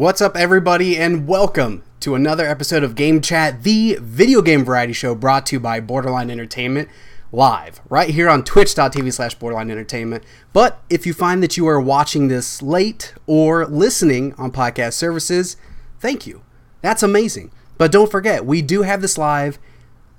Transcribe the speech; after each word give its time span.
What's 0.00 0.22
up, 0.22 0.34
everybody, 0.34 0.96
and 0.96 1.28
welcome 1.28 1.82
to 2.00 2.14
another 2.14 2.46
episode 2.46 2.82
of 2.82 2.94
Game 2.94 3.20
Chat, 3.20 3.64
the 3.64 3.98
video 4.00 4.40
game 4.40 4.64
variety 4.64 4.94
show 4.94 5.14
brought 5.14 5.44
to 5.44 5.56
you 5.56 5.60
by 5.60 5.78
Borderline 5.80 6.30
Entertainment, 6.30 6.88
live 7.32 7.82
right 7.90 8.08
here 8.08 8.30
on 8.30 8.42
twitch.tv 8.42 9.12
slash 9.12 9.34
borderline 9.34 9.70
entertainment. 9.70 10.24
But 10.54 10.82
if 10.88 11.04
you 11.04 11.12
find 11.12 11.42
that 11.42 11.58
you 11.58 11.68
are 11.68 11.78
watching 11.78 12.28
this 12.28 12.62
late 12.62 13.12
or 13.26 13.66
listening 13.66 14.32
on 14.38 14.52
podcast 14.52 14.94
services, 14.94 15.58
thank 15.98 16.26
you. 16.26 16.40
That's 16.80 17.02
amazing. 17.02 17.52
But 17.76 17.92
don't 17.92 18.10
forget, 18.10 18.46
we 18.46 18.62
do 18.62 18.80
have 18.80 19.02
this 19.02 19.18
live 19.18 19.58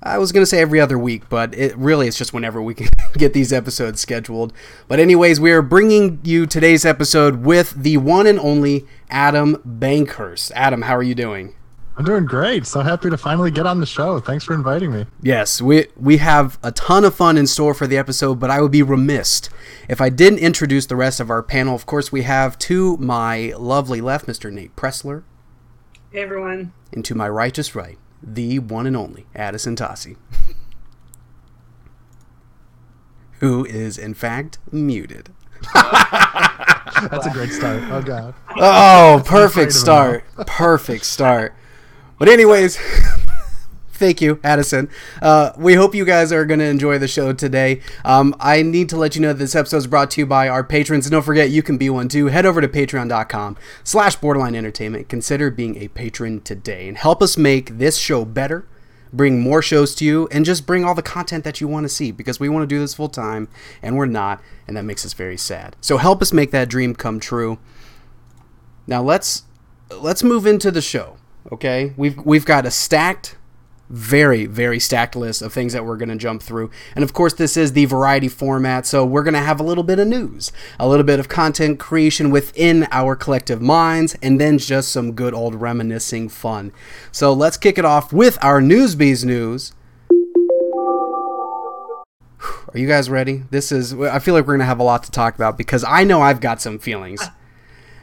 I 0.04 0.18
was 0.18 0.32
going 0.32 0.42
to 0.42 0.46
say 0.46 0.60
every 0.60 0.80
other 0.80 0.98
week, 0.98 1.28
but 1.28 1.54
it 1.54 1.76
really 1.76 2.08
it's 2.08 2.18
just 2.18 2.32
whenever 2.32 2.60
we 2.60 2.74
can 2.74 2.88
get 3.14 3.34
these 3.34 3.52
episodes 3.52 4.00
scheduled. 4.00 4.52
But 4.88 4.98
anyways, 4.98 5.38
we 5.38 5.52
are 5.52 5.62
bringing 5.62 6.20
you 6.24 6.46
today's 6.46 6.84
episode 6.84 7.44
with 7.44 7.70
the 7.70 7.98
one 7.98 8.26
and 8.26 8.38
only 8.40 8.84
Adam 9.10 9.56
Bankhurst. 9.66 10.50
Adam, 10.54 10.82
how 10.82 10.96
are 10.96 11.02
you 11.02 11.14
doing? 11.14 11.54
I'm 11.96 12.04
doing 12.04 12.24
great. 12.24 12.66
So 12.66 12.80
happy 12.80 13.10
to 13.10 13.18
finally 13.18 13.50
get 13.50 13.66
on 13.66 13.78
the 13.78 13.86
show. 13.86 14.18
Thanks 14.18 14.44
for 14.44 14.54
inviting 14.54 14.92
me. 14.92 15.06
Yes, 15.20 15.60
we 15.60 15.88
we 15.94 16.16
have 16.16 16.58
a 16.62 16.72
ton 16.72 17.04
of 17.04 17.14
fun 17.14 17.36
in 17.36 17.46
store 17.46 17.74
for 17.74 17.86
the 17.86 17.98
episode, 17.98 18.40
but 18.40 18.50
I 18.50 18.62
would 18.62 18.72
be 18.72 18.82
remiss 18.82 19.50
if 19.88 20.00
I 20.00 20.08
didn't 20.08 20.38
introduce 20.38 20.86
the 20.86 20.96
rest 20.96 21.20
of 21.20 21.28
our 21.28 21.42
panel. 21.42 21.74
Of 21.74 21.84
course, 21.84 22.10
we 22.10 22.22
have 22.22 22.58
to 22.60 22.96
my 22.96 23.52
lovely 23.58 24.00
left, 24.00 24.26
Mr. 24.26 24.50
Nate 24.50 24.74
Pressler. 24.74 25.22
Hey 26.10 26.22
everyone. 26.22 26.72
And 26.92 27.04
to 27.04 27.14
my 27.14 27.28
righteous 27.28 27.74
right, 27.74 27.98
the 28.22 28.58
one 28.58 28.86
and 28.86 28.96
only 28.96 29.26
Addison 29.34 29.76
Tossi, 29.76 30.16
who 33.40 33.64
is 33.64 33.98
in 33.98 34.14
fact 34.14 34.58
muted. 34.70 35.30
That's 35.74 37.26
a 37.26 37.30
great 37.32 37.50
start. 37.50 37.82
Oh 37.90 38.02
god. 38.02 38.34
Oh, 38.56 39.22
perfect 39.24 39.72
start. 39.72 40.24
Perfect 40.46 41.04
start. 41.04 41.54
But 42.18 42.28
anyways, 42.28 42.78
thank 44.02 44.20
you, 44.20 44.40
Addison. 44.42 44.90
Uh, 45.22 45.52
we 45.56 45.74
hope 45.74 45.94
you 45.94 46.04
guys 46.04 46.32
are 46.32 46.44
going 46.44 46.58
to 46.58 46.66
enjoy 46.66 46.98
the 46.98 47.06
show 47.06 47.32
today. 47.32 47.80
Um, 48.04 48.34
I 48.40 48.62
need 48.62 48.88
to 48.88 48.96
let 48.96 49.14
you 49.14 49.22
know 49.22 49.28
that 49.28 49.38
this 49.38 49.54
episode 49.54 49.76
is 49.76 49.86
brought 49.86 50.10
to 50.12 50.20
you 50.20 50.26
by 50.26 50.48
our 50.48 50.64
patrons. 50.64 51.06
And 51.06 51.12
don't 51.12 51.22
forget, 51.22 51.50
you 51.50 51.62
can 51.62 51.78
be 51.78 51.88
one 51.88 52.08
too. 52.08 52.26
Head 52.26 52.44
over 52.44 52.60
to 52.60 52.66
patreon.com 52.66 53.56
slash 53.84 54.16
borderline 54.16 54.56
entertainment. 54.56 55.08
Consider 55.08 55.52
being 55.52 55.76
a 55.76 55.86
patron 55.86 56.40
today 56.40 56.88
and 56.88 56.96
help 56.96 57.22
us 57.22 57.36
make 57.36 57.78
this 57.78 57.96
show 57.96 58.24
better, 58.24 58.66
bring 59.12 59.38
more 59.38 59.62
shows 59.62 59.94
to 59.94 60.04
you, 60.04 60.26
and 60.32 60.44
just 60.44 60.66
bring 60.66 60.84
all 60.84 60.96
the 60.96 61.02
content 61.02 61.44
that 61.44 61.60
you 61.60 61.68
want 61.68 61.84
to 61.84 61.88
see 61.88 62.10
because 62.10 62.40
we 62.40 62.48
want 62.48 62.64
to 62.64 62.74
do 62.74 62.80
this 62.80 62.94
full 62.94 63.08
time 63.08 63.46
and 63.82 63.96
we're 63.96 64.06
not. 64.06 64.42
And 64.66 64.76
that 64.76 64.82
makes 64.82 65.06
us 65.06 65.12
very 65.12 65.36
sad. 65.36 65.76
So 65.80 65.98
help 65.98 66.20
us 66.20 66.32
make 66.32 66.50
that 66.50 66.68
dream 66.68 66.96
come 66.96 67.20
true. 67.20 67.60
Now 68.84 69.00
let's 69.00 69.44
let's 69.96 70.24
move 70.24 70.44
into 70.44 70.72
the 70.72 70.82
show. 70.82 71.18
Okay, 71.52 71.92
we've 71.96 72.16
we've 72.24 72.44
got 72.44 72.66
a 72.66 72.70
stacked 72.72 73.36
very, 73.92 74.46
very 74.46 74.80
stacked 74.80 75.14
list 75.14 75.42
of 75.42 75.52
things 75.52 75.74
that 75.74 75.84
we're 75.84 75.98
going 75.98 76.08
to 76.08 76.16
jump 76.16 76.42
through. 76.42 76.70
And 76.96 77.04
of 77.04 77.12
course, 77.12 77.34
this 77.34 77.58
is 77.58 77.74
the 77.74 77.84
variety 77.84 78.28
format, 78.28 78.86
so 78.86 79.04
we're 79.04 79.22
going 79.22 79.34
to 79.34 79.40
have 79.40 79.60
a 79.60 79.62
little 79.62 79.84
bit 79.84 79.98
of 79.98 80.08
news, 80.08 80.50
a 80.80 80.88
little 80.88 81.04
bit 81.04 81.20
of 81.20 81.28
content 81.28 81.78
creation 81.78 82.30
within 82.30 82.88
our 82.90 83.14
collective 83.14 83.60
minds, 83.60 84.16
and 84.22 84.40
then 84.40 84.56
just 84.56 84.90
some 84.90 85.12
good 85.12 85.34
old 85.34 85.54
reminiscing 85.54 86.30
fun. 86.30 86.72
So 87.12 87.34
let's 87.34 87.58
kick 87.58 87.76
it 87.76 87.84
off 87.84 88.14
with 88.14 88.42
our 88.42 88.62
Newsbees 88.62 89.26
news. 89.26 89.74
Are 92.40 92.78
you 92.78 92.88
guys 92.88 93.10
ready? 93.10 93.42
This 93.50 93.70
is, 93.70 93.92
I 93.92 94.18
feel 94.18 94.32
like 94.32 94.46
we're 94.46 94.54
going 94.54 94.60
to 94.60 94.64
have 94.64 94.80
a 94.80 94.84
lot 94.84 95.02
to 95.04 95.10
talk 95.10 95.34
about 95.34 95.58
because 95.58 95.84
I 95.84 96.04
know 96.04 96.22
I've 96.22 96.40
got 96.40 96.62
some 96.62 96.78
feelings. 96.78 97.22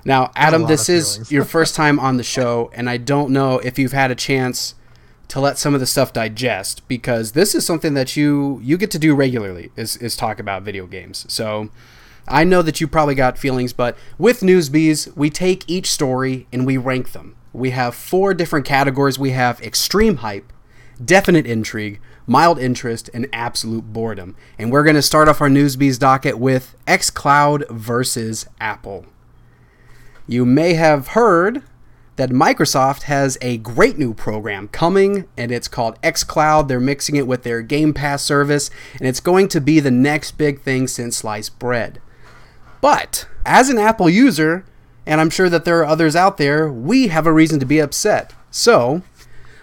Now, 0.05 0.31
Adam, 0.35 0.67
this 0.67 0.87
is 0.87 1.31
your 1.31 1.43
first 1.43 1.73
time 1.73 1.99
on 1.99 2.17
the 2.17 2.23
show, 2.23 2.69
and 2.75 2.87
I 2.87 2.97
don't 2.97 3.31
know 3.31 3.57
if 3.57 3.79
you've 3.79 3.91
had 3.91 4.11
a 4.11 4.15
chance 4.15 4.75
to 5.29 5.39
let 5.39 5.57
some 5.57 5.73
of 5.73 5.79
the 5.79 5.85
stuff 5.85 6.11
digest 6.11 6.85
because 6.87 7.31
this 7.31 7.55
is 7.55 7.65
something 7.65 7.93
that 7.93 8.17
you 8.17 8.59
you 8.61 8.77
get 8.77 8.91
to 8.91 8.99
do 8.99 9.15
regularly 9.15 9.71
is, 9.75 9.95
is 9.97 10.15
talk 10.15 10.39
about 10.39 10.63
video 10.63 10.85
games. 10.85 11.25
So 11.29 11.69
i 12.27 12.43
know 12.43 12.61
that 12.61 12.79
you 12.79 12.87
probably 12.87 13.15
got 13.15 13.39
feelings 13.39 13.73
but 13.73 13.97
with 14.19 14.41
newsbees 14.41 15.11
we 15.15 15.31
take 15.31 15.67
each 15.67 15.89
story 15.89 16.47
and 16.51 16.65
we 16.65 16.77
rank 16.77 17.13
them. 17.13 17.35
We 17.53 17.71
have 17.71 17.95
four 17.95 18.33
different 18.33 18.65
categories. 18.65 19.17
We 19.17 19.31
have 19.31 19.61
extreme 19.61 20.17
hype 20.17 20.51
definite 21.03 21.45
intrigue 21.47 21.99
mild 22.29 22.59
interest 22.59 23.09
and 23.11 23.27
absolute 23.33 23.91
boredom. 23.91 24.35
And 24.59 24.71
we're 24.71 24.83
going 24.83 24.95
to 24.95 25.01
start 25.01 25.27
off 25.27 25.41
our 25.41 25.49
newsbees 25.49 25.97
docket 25.97 26.37
with 26.37 26.75
xcloud 26.85 27.67
versus 27.71 28.45
apple. 28.61 29.07
You 30.27 30.45
may 30.45 30.75
have 30.75 31.09
heard 31.09 31.63
that 32.19 32.31
Microsoft 32.31 33.03
has 33.03 33.37
a 33.39 33.55
great 33.59 33.97
new 33.97 34.13
program 34.13 34.67
coming, 34.67 35.25
and 35.37 35.53
it's 35.53 35.69
called 35.69 35.97
xCloud. 36.01 36.67
They're 36.67 36.77
mixing 36.77 37.15
it 37.15 37.25
with 37.25 37.43
their 37.43 37.61
Game 37.61 37.93
Pass 37.93 38.23
service, 38.23 38.69
and 38.99 39.07
it's 39.07 39.21
going 39.21 39.47
to 39.47 39.61
be 39.61 39.79
the 39.79 39.89
next 39.89 40.31
big 40.37 40.59
thing 40.59 40.89
since 40.89 41.15
sliced 41.15 41.57
bread. 41.59 42.01
But 42.81 43.25
as 43.45 43.69
an 43.69 43.77
Apple 43.77 44.09
user, 44.09 44.65
and 45.05 45.21
I'm 45.21 45.29
sure 45.29 45.47
that 45.47 45.63
there 45.63 45.79
are 45.79 45.85
others 45.85 46.13
out 46.13 46.35
there, 46.35 46.69
we 46.69 47.07
have 47.07 47.25
a 47.25 47.31
reason 47.31 47.57
to 47.61 47.65
be 47.65 47.79
upset. 47.79 48.33
So, 48.51 49.01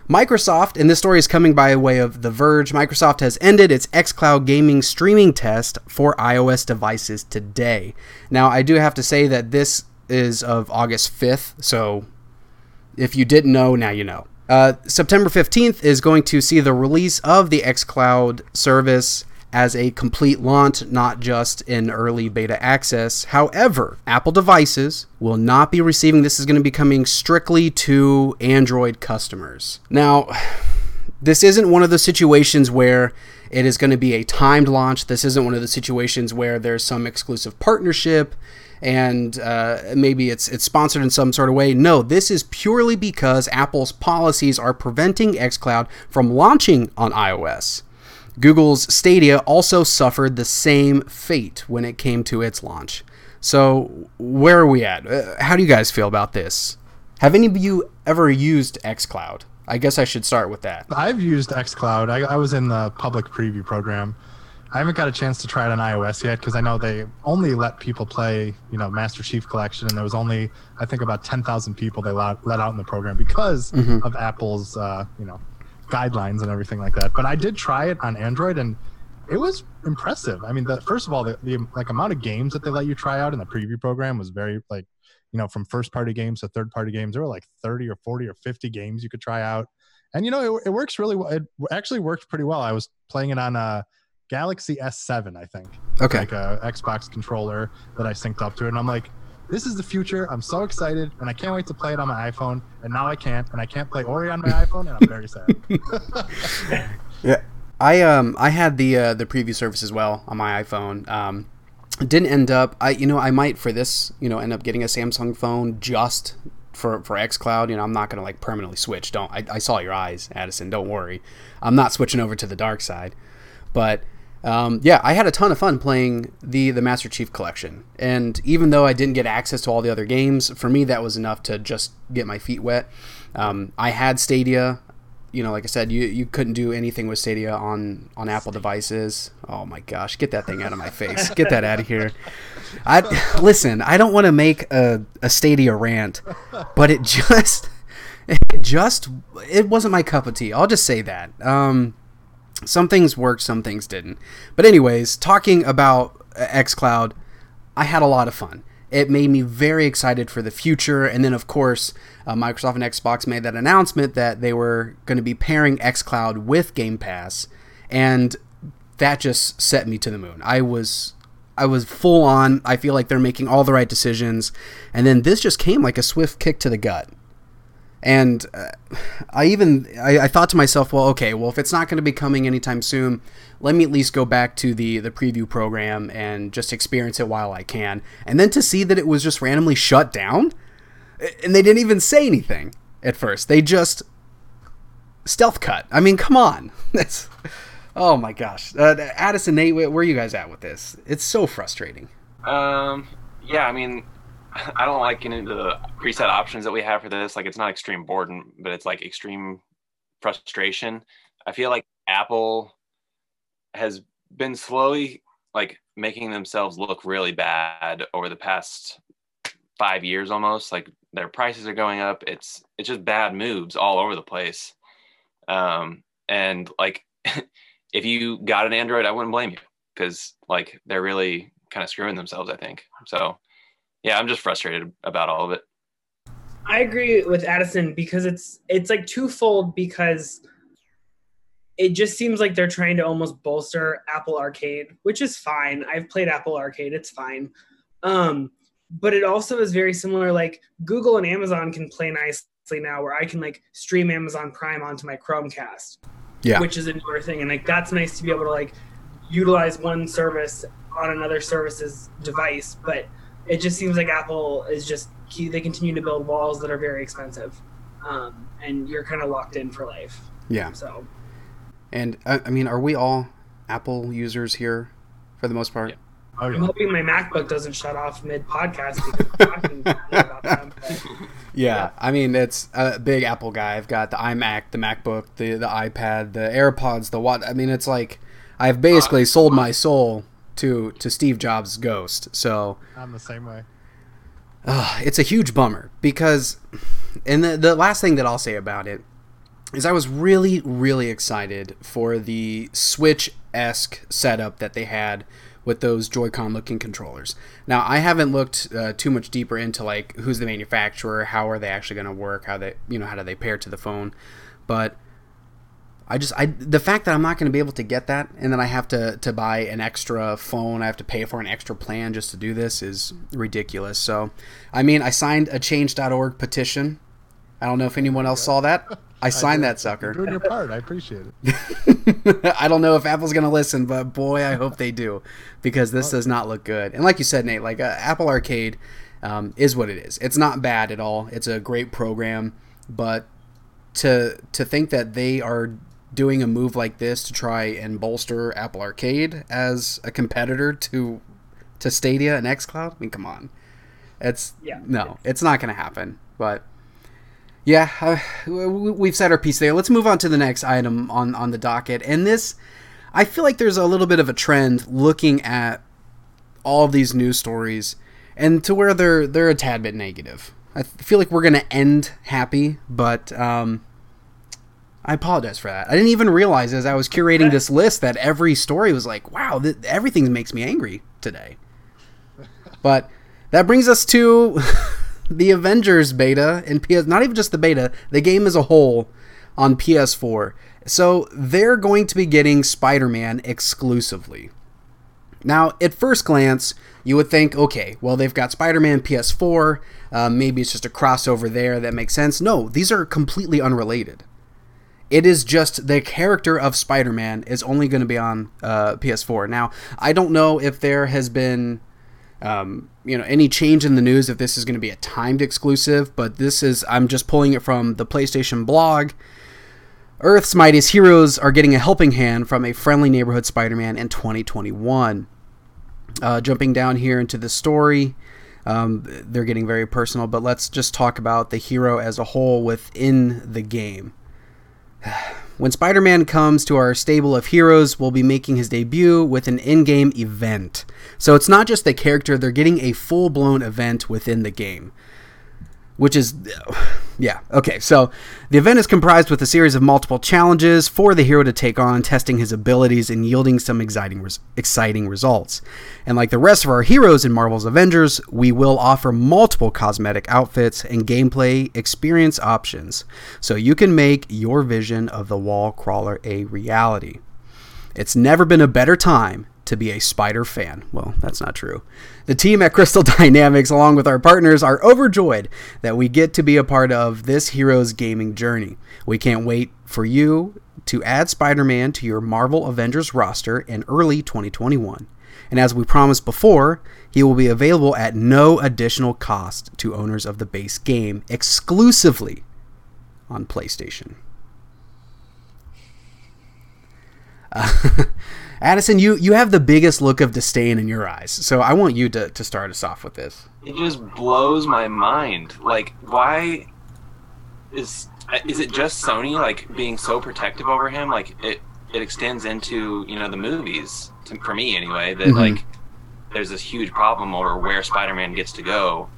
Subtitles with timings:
[0.08, 3.86] Microsoft, and this story is coming by way of The Verge, Microsoft has ended its
[3.88, 7.94] xCloud gaming streaming test for iOS devices today.
[8.30, 12.06] Now, I do have to say that this is of August 5th, so
[12.96, 14.26] if you didn't know, now you know.
[14.48, 19.90] Uh, September 15th is going to see the release of the xCloud service as a
[19.92, 23.24] complete launch, not just in early beta access.
[23.24, 28.36] However, Apple devices will not be receiving this is going to be coming strictly to
[28.40, 29.80] Android customers.
[29.88, 30.28] Now,
[31.22, 33.12] this isn't one of the situations where
[33.50, 35.06] it is going to be a timed launch.
[35.06, 38.34] This isn't one of the situations where there's some exclusive partnership
[38.82, 41.74] and uh, maybe it's it's sponsored in some sort of way.
[41.74, 47.82] No, this is purely because Apple's policies are preventing xCloud from launching on iOS.
[48.38, 53.02] Google's Stadia also suffered the same fate when it came to its launch.
[53.40, 55.06] So, where are we at?
[55.06, 56.76] Uh, how do you guys feel about this?
[57.20, 59.42] Have any of you ever used xCloud?
[59.68, 60.86] I guess I should start with that.
[60.90, 62.10] I've used xCloud.
[62.10, 64.16] I, I was in the public preview program
[64.76, 67.06] I haven't got a chance to try it on iOS yet because I know they
[67.24, 71.00] only let people play, you know, Master Chief Collection, and there was only I think
[71.00, 74.00] about ten thousand people they let, let out in the program because mm-hmm.
[74.02, 75.40] of Apple's, uh, you know,
[75.88, 77.14] guidelines and everything like that.
[77.14, 78.76] But I did try it on Android, and
[79.30, 80.44] it was impressive.
[80.44, 82.84] I mean, the, first of all, the, the like amount of games that they let
[82.84, 84.84] you try out in the preview program was very like,
[85.32, 87.96] you know, from first party games to third party games, there were like thirty or
[88.04, 89.68] forty or fifty games you could try out,
[90.12, 91.28] and you know, it, it works really well.
[91.28, 92.60] It actually worked pretty well.
[92.60, 93.56] I was playing it on.
[93.56, 93.80] Uh,
[94.28, 95.68] Galaxy S7, I think.
[96.00, 96.18] Okay.
[96.18, 98.68] Like a Xbox controller that I synced up to it.
[98.68, 99.10] And I'm like,
[99.48, 100.30] this is the future.
[100.30, 102.62] I'm so excited, and I can't wait to play it on my iPhone.
[102.82, 105.28] And now I can't, and I can't play Ori on my iPhone, and I'm very
[105.28, 105.46] sad.
[107.22, 107.42] yeah,
[107.80, 111.08] I um I had the uh, the preview service as well on my iPhone.
[111.08, 111.48] Um,
[111.98, 112.76] didn't end up.
[112.80, 115.78] I you know I might for this you know end up getting a Samsung phone
[115.80, 116.34] just
[116.72, 117.70] for for XCloud.
[117.70, 119.12] You know I'm not gonna like permanently switch.
[119.12, 120.70] Don't I, I saw your eyes, Addison.
[120.70, 121.22] Don't worry.
[121.62, 123.14] I'm not switching over to the dark side,
[123.72, 124.02] but
[124.46, 128.40] Um, yeah, I had a ton of fun playing the the Master Chief Collection, and
[128.44, 131.16] even though I didn't get access to all the other games, for me that was
[131.16, 132.88] enough to just get my feet wet.
[133.34, 134.80] Um, I had Stadia.
[135.32, 138.52] You know, like I said, you, you couldn't do anything with Stadia on, on Apple
[138.52, 139.32] devices.
[139.46, 141.28] Oh my gosh, get that thing out of my face!
[141.30, 142.12] Get that out of here!
[142.86, 143.00] I
[143.42, 143.82] listen.
[143.82, 146.22] I don't want to make a, a Stadia rant,
[146.74, 147.68] but it just
[148.28, 149.08] it just
[149.50, 150.52] it wasn't my cup of tea.
[150.52, 151.32] I'll just say that.
[151.44, 151.94] Um,
[152.64, 154.18] some things worked, some things didn't.
[154.54, 157.12] But anyways, talking about xCloud,
[157.76, 158.64] I had a lot of fun.
[158.90, 161.04] It made me very excited for the future.
[161.04, 161.92] And then, of course,
[162.26, 166.44] uh, Microsoft and Xbox made that announcement that they were going to be pairing xCloud
[166.44, 167.48] with Game Pass,
[167.90, 168.36] and
[168.98, 170.40] that just set me to the moon.
[170.42, 171.14] I was
[171.58, 172.60] I was full on.
[172.64, 174.52] I feel like they're making all the right decisions,
[174.94, 177.08] and then this just came like a swift kick to the gut.
[178.02, 178.96] And uh,
[179.30, 182.02] I even I, I, thought to myself, well, okay, well if it's not going to
[182.02, 183.20] be coming anytime soon,
[183.60, 187.28] let me at least go back to the the preview program and just experience it
[187.28, 188.02] while I can.
[188.26, 190.52] And then to see that it was just randomly shut down,
[191.42, 193.48] and they didn't even say anything at first.
[193.48, 194.02] They just
[195.24, 195.86] stealth cut.
[195.90, 197.28] I mean, come on, that's
[197.96, 198.76] oh my gosh.
[198.76, 200.96] Uh, Addison, Nate, where are you guys at with this?
[201.06, 202.08] It's so frustrating.
[202.44, 203.08] Um,
[203.44, 204.04] yeah, I mean,
[204.76, 207.36] I don't like getting into the preset options that we have for this.
[207.36, 209.60] Like it's not extreme boredom, but it's like extreme
[210.20, 211.02] frustration.
[211.46, 212.74] I feel like Apple
[213.74, 214.02] has
[214.34, 215.22] been slowly
[215.54, 219.00] like making themselves look really bad over the past
[219.78, 220.72] five years almost.
[220.72, 222.24] Like their prices are going up.
[222.26, 224.74] It's it's just bad moves all over the place.
[225.48, 227.04] Um, and like
[227.92, 229.58] if you got an Android, I wouldn't blame you
[229.94, 232.50] because like they're really kind of screwing themselves.
[232.50, 233.38] I think so
[234.06, 235.62] yeah, I'm just frustrated about all of it.
[236.64, 240.40] I agree with Addison because it's it's like twofold because
[241.76, 245.84] it just seems like they're trying to almost bolster Apple Arcade, which is fine.
[245.92, 247.50] I've played Apple Arcade, it's fine.
[248.04, 248.52] Um,
[248.90, 253.14] but it also is very similar like Google and Amazon can play nicely now where
[253.14, 255.98] I can like stream Amazon Prime onto my Chromecast.
[256.42, 256.60] Yeah.
[256.60, 258.72] Which is a newer thing and like that's nice to be able to like
[259.28, 260.64] utilize one service
[260.96, 263.06] on another service's device, but
[263.48, 267.02] it just seems like Apple is just they continue to build walls that are very
[267.02, 267.60] expensive,
[268.06, 270.20] um, and you're kind of locked in for life.
[270.48, 270.72] Yeah.
[270.72, 271.06] So.
[271.92, 273.28] And uh, I mean, are we all
[273.68, 274.90] Apple users here,
[275.38, 275.90] for the most part?
[275.90, 275.96] Yeah.
[276.38, 276.56] Oh, yeah.
[276.56, 279.00] I'm hoping my MacBook doesn't shut off mid podcast
[281.54, 283.76] Yeah, yeah, I mean it's a big Apple guy.
[283.76, 287.46] I've got the iMac, the MacBook, the the iPad, the AirPods, the what.
[287.46, 288.18] I mean, it's like
[288.58, 290.24] I've basically uh, sold my soul
[290.56, 292.34] to to Steve Jobs' ghost.
[292.34, 293.64] So I'm the same way.
[294.64, 296.58] Uh, it's a huge bummer because,
[297.24, 299.02] and the the last thing that I'll say about it
[299.72, 305.24] is I was really really excited for the Switch esque setup that they had
[305.64, 307.34] with those Joy-Con looking controllers.
[307.66, 311.58] Now I haven't looked uh, too much deeper into like who's the manufacturer, how are
[311.58, 313.76] they actually going to work, how they you know how do they pair to the
[313.76, 314.14] phone,
[314.66, 314.96] but
[316.08, 318.30] I just I the fact that I'm not going to be able to get that
[318.38, 321.40] and then I have to to buy an extra phone, I have to pay for
[321.40, 323.98] an extra plan just to do this is ridiculous.
[323.98, 324.30] So,
[324.72, 327.00] I mean, I signed a change.org petition.
[327.60, 328.86] I don't know if anyone else saw that.
[329.20, 330.06] I signed I that sucker.
[330.06, 330.70] You're doing your part.
[330.70, 332.54] I appreciate it.
[332.60, 335.22] I don't know if Apple's going to listen, but boy, I hope they do
[335.62, 336.94] because this does not look good.
[336.94, 338.76] And like you said, Nate, like uh, Apple Arcade
[339.22, 340.18] um, is what it is.
[340.18, 341.28] It's not bad at all.
[341.32, 342.54] It's a great program,
[342.88, 343.26] but
[343.94, 345.74] to to think that they are
[346.14, 351.20] doing a move like this to try and bolster Apple Arcade as a competitor to
[351.78, 352.92] to Stadia and XCloud?
[352.92, 353.50] I mean, come on.
[354.20, 354.80] It's yeah.
[354.84, 356.18] no, it's not going to happen.
[356.38, 356.64] But
[357.64, 359.72] yeah, uh, we've said our piece there.
[359.72, 362.02] Let's move on to the next item on on the docket.
[362.04, 362.54] And this,
[363.12, 365.82] I feel like there's a little bit of a trend looking at
[366.64, 367.96] all of these news stories,
[368.36, 370.52] and to where they're they're a tad bit negative.
[370.74, 373.85] I feel like we're going to end happy, but um,
[375.06, 375.88] I apologize for that.
[375.88, 379.30] I didn't even realize as I was curating this list that every story was like,
[379.30, 381.56] wow, th- everything makes me angry today.
[382.82, 383.10] But
[383.50, 384.60] that brings us to
[385.30, 387.06] the Avengers beta and PS.
[387.06, 389.08] Not even just the beta, the game as a whole
[389.56, 390.52] on PS4.
[390.84, 394.50] So they're going to be getting Spider-Man exclusively.
[395.42, 399.80] Now, at first glance, you would think, okay, well, they've got Spider Man PS4,
[400.12, 402.40] uh, maybe it's just a crossover there that makes sense.
[402.40, 404.24] No, these are completely unrelated.
[405.08, 408.96] It is just the character of Spider Man is only going to be on uh,
[408.96, 409.48] PS4.
[409.48, 411.80] Now, I don't know if there has been.
[412.42, 414.96] Um, you know any change in the news if this is going to be a
[414.96, 419.12] timed exclusive but this is i'm just pulling it from the playstation blog
[420.20, 424.08] Earth's mightiest heroes are getting a helping hand from a friendly neighborhood Spider Man in
[424.08, 425.26] 2021.
[426.22, 428.14] Uh, jumping down here into the story,
[428.64, 432.64] um, they're getting very personal, but let's just talk about the hero as a whole
[432.64, 434.14] within the game.
[435.58, 439.48] When Spider Man comes to our stable of heroes, we'll be making his debut with
[439.48, 440.84] an in game event.
[441.16, 444.92] So it's not just the character, they're getting a full blown event within the game
[445.96, 446.34] which is
[447.18, 448.10] yeah okay so
[448.48, 451.80] the event is comprised with a series of multiple challenges for the hero to take
[451.80, 455.62] on testing his abilities and yielding some exciting res- exciting results.
[456.04, 460.26] And like the rest of our heroes in marvel's avengers we will offer multiple cosmetic
[460.28, 463.04] outfits and gameplay experience options
[463.40, 467.18] so you can make your vision of the wall crawler a reality.
[467.96, 470.84] It's never been a better time to be a Spider fan.
[470.92, 471.82] Well, that's not true.
[472.26, 475.48] The team at Crystal Dynamics, along with our partners, are overjoyed
[475.82, 478.76] that we get to be a part of this hero's gaming journey.
[479.04, 483.84] We can't wait for you to add Spider Man to your Marvel Avengers roster in
[483.88, 485.06] early 2021.
[485.50, 486.80] And as we promised before,
[487.10, 492.42] he will be available at no additional cost to owners of the base game exclusively
[493.28, 494.14] on PlayStation.
[497.52, 498.04] Uh,
[498.66, 501.94] Addison, you you have the biggest look of disdain in your eyes, so I want
[501.94, 503.48] you to, to start us off with this.
[503.64, 505.56] It just blows my mind.
[505.60, 506.66] Like, why
[507.72, 508.08] is
[508.44, 511.08] is it just Sony like being so protective over him?
[511.08, 511.60] Like, it
[511.94, 515.14] it extends into you know the movies to, for me anyway.
[515.14, 515.36] That mm-hmm.
[515.36, 515.64] like
[516.32, 519.08] there's this huge problem over where Spider-Man gets to go,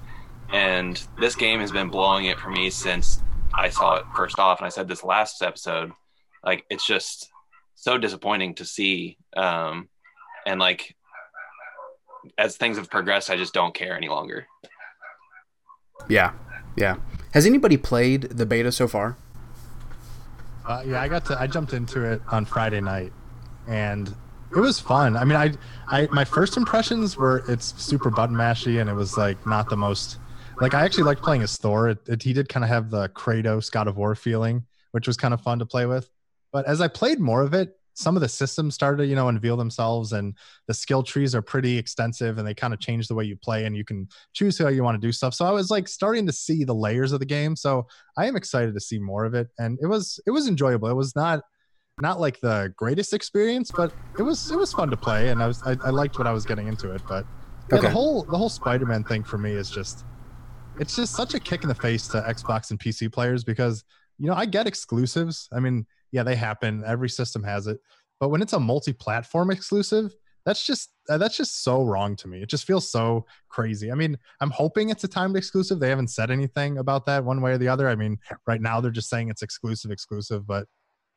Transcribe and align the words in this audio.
and 0.52 1.02
this 1.19 1.35
game 1.35 1.61
has 1.61 1.73
been 1.73 1.88
blowing 1.88 2.26
it 2.26 2.38
for 2.38 2.50
me 2.50 2.69
since 2.69 3.23
I 3.55 3.71
saw 3.71 3.95
it 3.95 4.05
first 4.14 4.38
off. 4.38 4.59
And 4.59 4.67
I 4.67 4.69
said 4.69 4.88
this 4.88 5.02
last 5.02 5.40
episode. 5.40 5.93
Like, 6.45 6.67
it's 6.69 6.87
just 6.87 7.31
so 7.78 7.97
disappointing 7.97 8.56
to 8.56 8.64
see. 8.64 9.16
Um, 9.37 9.88
and 10.47 10.58
like, 10.58 10.97
as 12.37 12.56
things 12.56 12.76
have 12.76 12.90
progressed, 12.90 13.30
I 13.30 13.37
just 13.37 13.54
don't 13.54 13.73
care 13.73 13.97
any 13.97 14.08
longer. 14.08 14.47
Yeah, 16.08 16.32
yeah. 16.76 16.97
Has 17.32 17.47
anybody 17.47 17.76
played 17.76 18.23
the 18.23 18.47
beta 18.47 18.73
so 18.73 18.88
far? 18.88 19.16
Uh, 20.66 20.82
yeah, 20.87 21.00
I 21.00 21.08
got 21.08 21.25
to. 21.26 21.40
I 21.40 21.47
jumped 21.47 21.73
into 21.73 22.02
it 22.02 22.20
on 22.30 22.44
Friday 22.44 22.80
night, 22.80 23.12
and 23.68 24.08
it 24.54 24.58
was 24.58 24.80
fun. 24.80 25.16
I 25.16 25.25
mean, 25.25 25.37
I, 25.37 25.52
I, 25.87 26.08
my 26.11 26.25
first 26.25 26.56
impressions 26.56 27.16
were 27.16 27.44
it's 27.49 27.80
super 27.82 28.11
button 28.11 28.37
mashy, 28.37 28.80
and 28.80 28.90
it 28.90 28.94
was 28.94 29.16
like 29.16 29.47
not 29.47 29.68
the 29.70 29.76
most. 29.76 30.18
Like 30.61 30.75
I 30.75 30.85
actually 30.85 31.04
liked 31.04 31.23
playing 31.23 31.42
as 31.42 31.56
Thor. 31.56 31.90
It, 31.90 31.99
it, 32.08 32.23
he 32.23 32.32
did 32.32 32.49
kind 32.49 32.64
of 32.64 32.70
have 32.70 32.90
the 32.90 33.08
Kratos 33.11 33.70
God 33.70 33.87
of 33.87 33.97
War 33.97 34.14
feeling, 34.16 34.66
which 34.90 35.06
was 35.06 35.16
kind 35.16 35.32
of 35.32 35.40
fun 35.40 35.61
to 35.61 35.66
play 35.66 35.87
with. 35.87 36.11
But 36.52 36.67
as 36.67 36.81
I 36.81 36.88
played 36.88 37.21
more 37.21 37.43
of 37.43 37.55
it, 37.55 37.78
some 37.99 38.14
of 38.14 38.23
the 38.23 38.28
systems 38.28 38.76
started, 38.76 38.99
to, 38.99 39.07
you 39.07 39.17
know, 39.17 39.26
unveil 39.26 39.57
themselves 39.57 40.12
and 40.12 40.37
the 40.69 40.75
skill 40.75 41.02
trees 41.02 41.35
are 41.35 41.43
pretty 41.43 41.76
extensive 41.76 42.38
and 42.38 42.47
they 42.47 42.55
kind 42.55 42.73
of 42.73 42.78
change 42.78 43.09
the 43.09 43.14
way 43.14 43.25
you 43.25 43.35
play 43.35 43.64
and 43.64 43.76
you 43.76 43.85
can 43.85 44.07
choose 44.35 44.57
how 44.57 44.69
you 44.69 44.85
want 44.85 44.95
to 44.95 45.05
do 45.05 45.11
stuff. 45.11 45.35
So 45.35 45.45
I 45.45 45.50
was 45.50 45.69
like 45.69 45.88
starting 45.88 46.25
to 46.26 46.33
see 46.33 46.62
the 46.62 46.75
layers 46.75 47.11
of 47.11 47.19
the 47.19 47.26
game. 47.26 47.57
So 47.57 47.88
I 48.17 48.26
am 48.26 48.37
excited 48.37 48.73
to 48.75 48.81
see 48.81 49.00
more 49.00 49.25
of 49.25 49.35
it. 49.35 49.49
And 49.59 49.81
it 49.83 49.87
was 49.87 50.21
it 50.28 50.31
was 50.31 50.47
enjoyable. 50.47 50.88
It 50.88 50.95
was 50.95 51.17
not 51.17 51.40
not 52.00 52.21
like 52.21 52.38
the 52.38 52.73
greatest 52.76 53.12
experience, 53.14 53.73
but 53.73 53.93
it 54.17 54.23
was 54.23 54.52
it 54.52 54.57
was 54.57 54.73
fun 54.73 54.90
to 54.90 54.97
play 54.97 55.31
and 55.31 55.43
I 55.43 55.49
was 55.49 55.61
I, 55.64 55.76
I 55.85 55.90
liked 55.90 56.19
what 56.19 56.28
I 56.28 56.33
was 56.33 56.47
getting 56.47 56.69
into 56.69 56.93
it. 56.93 57.02
But 57.09 57.26
yeah, 57.69 57.78
okay. 57.78 57.87
the 57.88 57.93
whole 57.93 58.23
the 58.23 58.38
whole 58.38 58.49
Spider-Man 58.49 59.02
thing 59.02 59.25
for 59.25 59.38
me 59.38 59.50
is 59.50 59.71
just 59.71 60.05
it's 60.78 60.95
just 60.95 61.17
such 61.17 61.35
a 61.35 61.40
kick 61.40 61.64
in 61.64 61.69
the 61.69 61.75
face 61.75 62.07
to 62.09 62.21
Xbox 62.21 62.71
and 62.71 62.78
PC 62.78 63.12
players 63.12 63.43
because 63.43 63.83
you 64.19 64.28
know 64.28 64.35
I 64.35 64.47
get 64.47 64.69
exclusives. 64.69 65.49
I 65.52 65.59
mean 65.59 65.85
yeah, 66.12 66.23
they 66.23 66.37
happen. 66.37 66.83
Every 66.87 67.09
system 67.09 67.43
has 67.45 67.67
it. 67.67 67.79
But 68.21 68.31
when 68.31 68.43
it's 68.43 68.53
a 68.53 68.61
multi-platform 68.61 69.50
exclusive, 69.50 70.15
that's 70.45 70.65
just 70.65 70.91
uh, 71.11 71.19
that's 71.19 71.37
just 71.37 71.62
so 71.62 71.83
wrong 71.83 72.17
to 72.17 72.29
me. 72.29 72.43
It 72.43 72.49
just 72.49 72.67
feels 72.67 72.91
so 72.91 73.27
crazy. 73.49 73.93
I 73.93 73.95
mean, 73.95 74.17
I'm 74.41 74.50
hoping 74.50 74.88
it's 74.88 75.05
a 75.05 75.09
timed 75.09 75.37
exclusive. 75.37 75.79
They 75.79 75.91
haven't 75.91 76.09
said 76.09 76.31
anything 76.31 76.79
about 76.79 77.07
that 77.07 77.25
one 77.25 77.43
way 77.43 77.53
or 77.53 77.59
the 77.59 77.69
other. 77.69 77.88
I 77.88 77.95
mean, 77.95 78.19
right 78.47 78.61
now 78.61 78.81
they're 78.81 78.91
just 78.91 79.11
saying 79.11 79.29
it's 79.29 79.43
exclusive, 79.43 79.91
exclusive, 79.91 80.47
but 80.47 80.67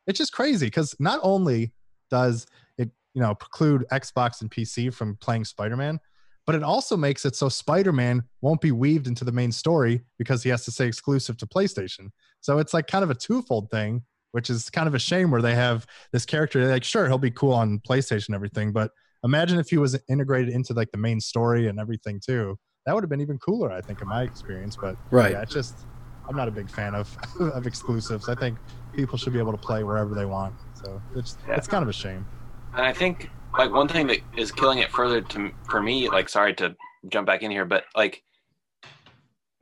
it's 0.06 0.18
just 0.18 0.32
crazy 0.32 0.66
because 0.66 0.94
not 0.98 1.20
only 1.22 1.72
does 2.10 2.46
it, 2.76 2.90
you 3.14 3.22
know, 3.22 3.34
preclude 3.34 3.86
Xbox 3.90 4.42
and 4.42 4.50
PC 4.50 4.92
from 4.92 5.16
playing 5.16 5.44
Spider-Man, 5.44 5.98
but 6.44 6.54
it 6.54 6.62
also 6.62 6.96
makes 6.96 7.24
it 7.24 7.36
so 7.36 7.48
Spider-Man 7.48 8.22
won't 8.40 8.60
be 8.60 8.72
weaved 8.72 9.06
into 9.06 9.24
the 9.24 9.32
main 9.32 9.52
story 9.52 10.02
because 10.18 10.42
he 10.42 10.50
has 10.50 10.64
to 10.64 10.70
say 10.70 10.86
exclusive 10.86 11.36
to 11.38 11.46
PlayStation. 11.46 12.10
So 12.40 12.58
it's 12.58 12.74
like 12.74 12.86
kind 12.86 13.04
of 13.04 13.10
a 13.10 13.14
twofold 13.14 13.70
thing 13.70 14.02
which 14.32 14.50
is 14.50 14.68
kind 14.70 14.88
of 14.88 14.94
a 14.94 14.98
shame 14.98 15.30
where 15.30 15.42
they 15.42 15.54
have 15.54 15.86
this 16.12 16.26
character 16.26 16.66
like 16.66 16.84
sure 16.84 17.06
he'll 17.06 17.18
be 17.18 17.30
cool 17.30 17.52
on 17.52 17.78
playstation 17.88 18.28
and 18.28 18.34
everything 18.34 18.72
but 18.72 18.90
imagine 19.24 19.58
if 19.58 19.68
he 19.68 19.78
was 19.78 19.98
integrated 20.08 20.52
into 20.52 20.74
like 20.74 20.90
the 20.90 20.98
main 20.98 21.20
story 21.20 21.68
and 21.68 21.78
everything 21.78 22.20
too. 22.24 22.58
That 22.84 22.94
would 22.94 23.04
have 23.04 23.10
been 23.10 23.20
even 23.20 23.38
cooler 23.38 23.70
i 23.70 23.80
think 23.80 24.02
in 24.02 24.08
my 24.08 24.22
experience 24.22 24.76
but 24.76 24.96
right. 25.12 25.32
yeah 25.32 25.42
it's 25.42 25.52
just 25.52 25.86
i'm 26.28 26.34
not 26.34 26.48
a 26.48 26.50
big 26.50 26.68
fan 26.68 26.94
of 26.94 27.16
of 27.40 27.66
exclusives. 27.66 28.28
I 28.28 28.34
think 28.34 28.58
people 28.92 29.16
should 29.16 29.32
be 29.32 29.38
able 29.38 29.52
to 29.52 29.58
play 29.58 29.84
wherever 29.84 30.14
they 30.14 30.26
want 30.26 30.54
so 30.74 31.00
it's 31.14 31.36
yeah. 31.46 31.56
it's 31.56 31.68
kind 31.68 31.82
of 31.82 31.88
a 31.88 31.92
shame. 31.92 32.26
And 32.74 32.84
i 32.84 32.92
think 32.92 33.30
like 33.56 33.70
one 33.70 33.86
thing 33.86 34.08
that 34.08 34.18
is 34.36 34.50
killing 34.50 34.78
it 34.78 34.90
further 34.90 35.20
to 35.20 35.52
for 35.68 35.80
me 35.80 36.08
like 36.08 36.28
sorry 36.28 36.54
to 36.54 36.74
jump 37.08 37.26
back 37.26 37.42
in 37.42 37.50
here 37.50 37.64
but 37.64 37.84
like 37.94 38.22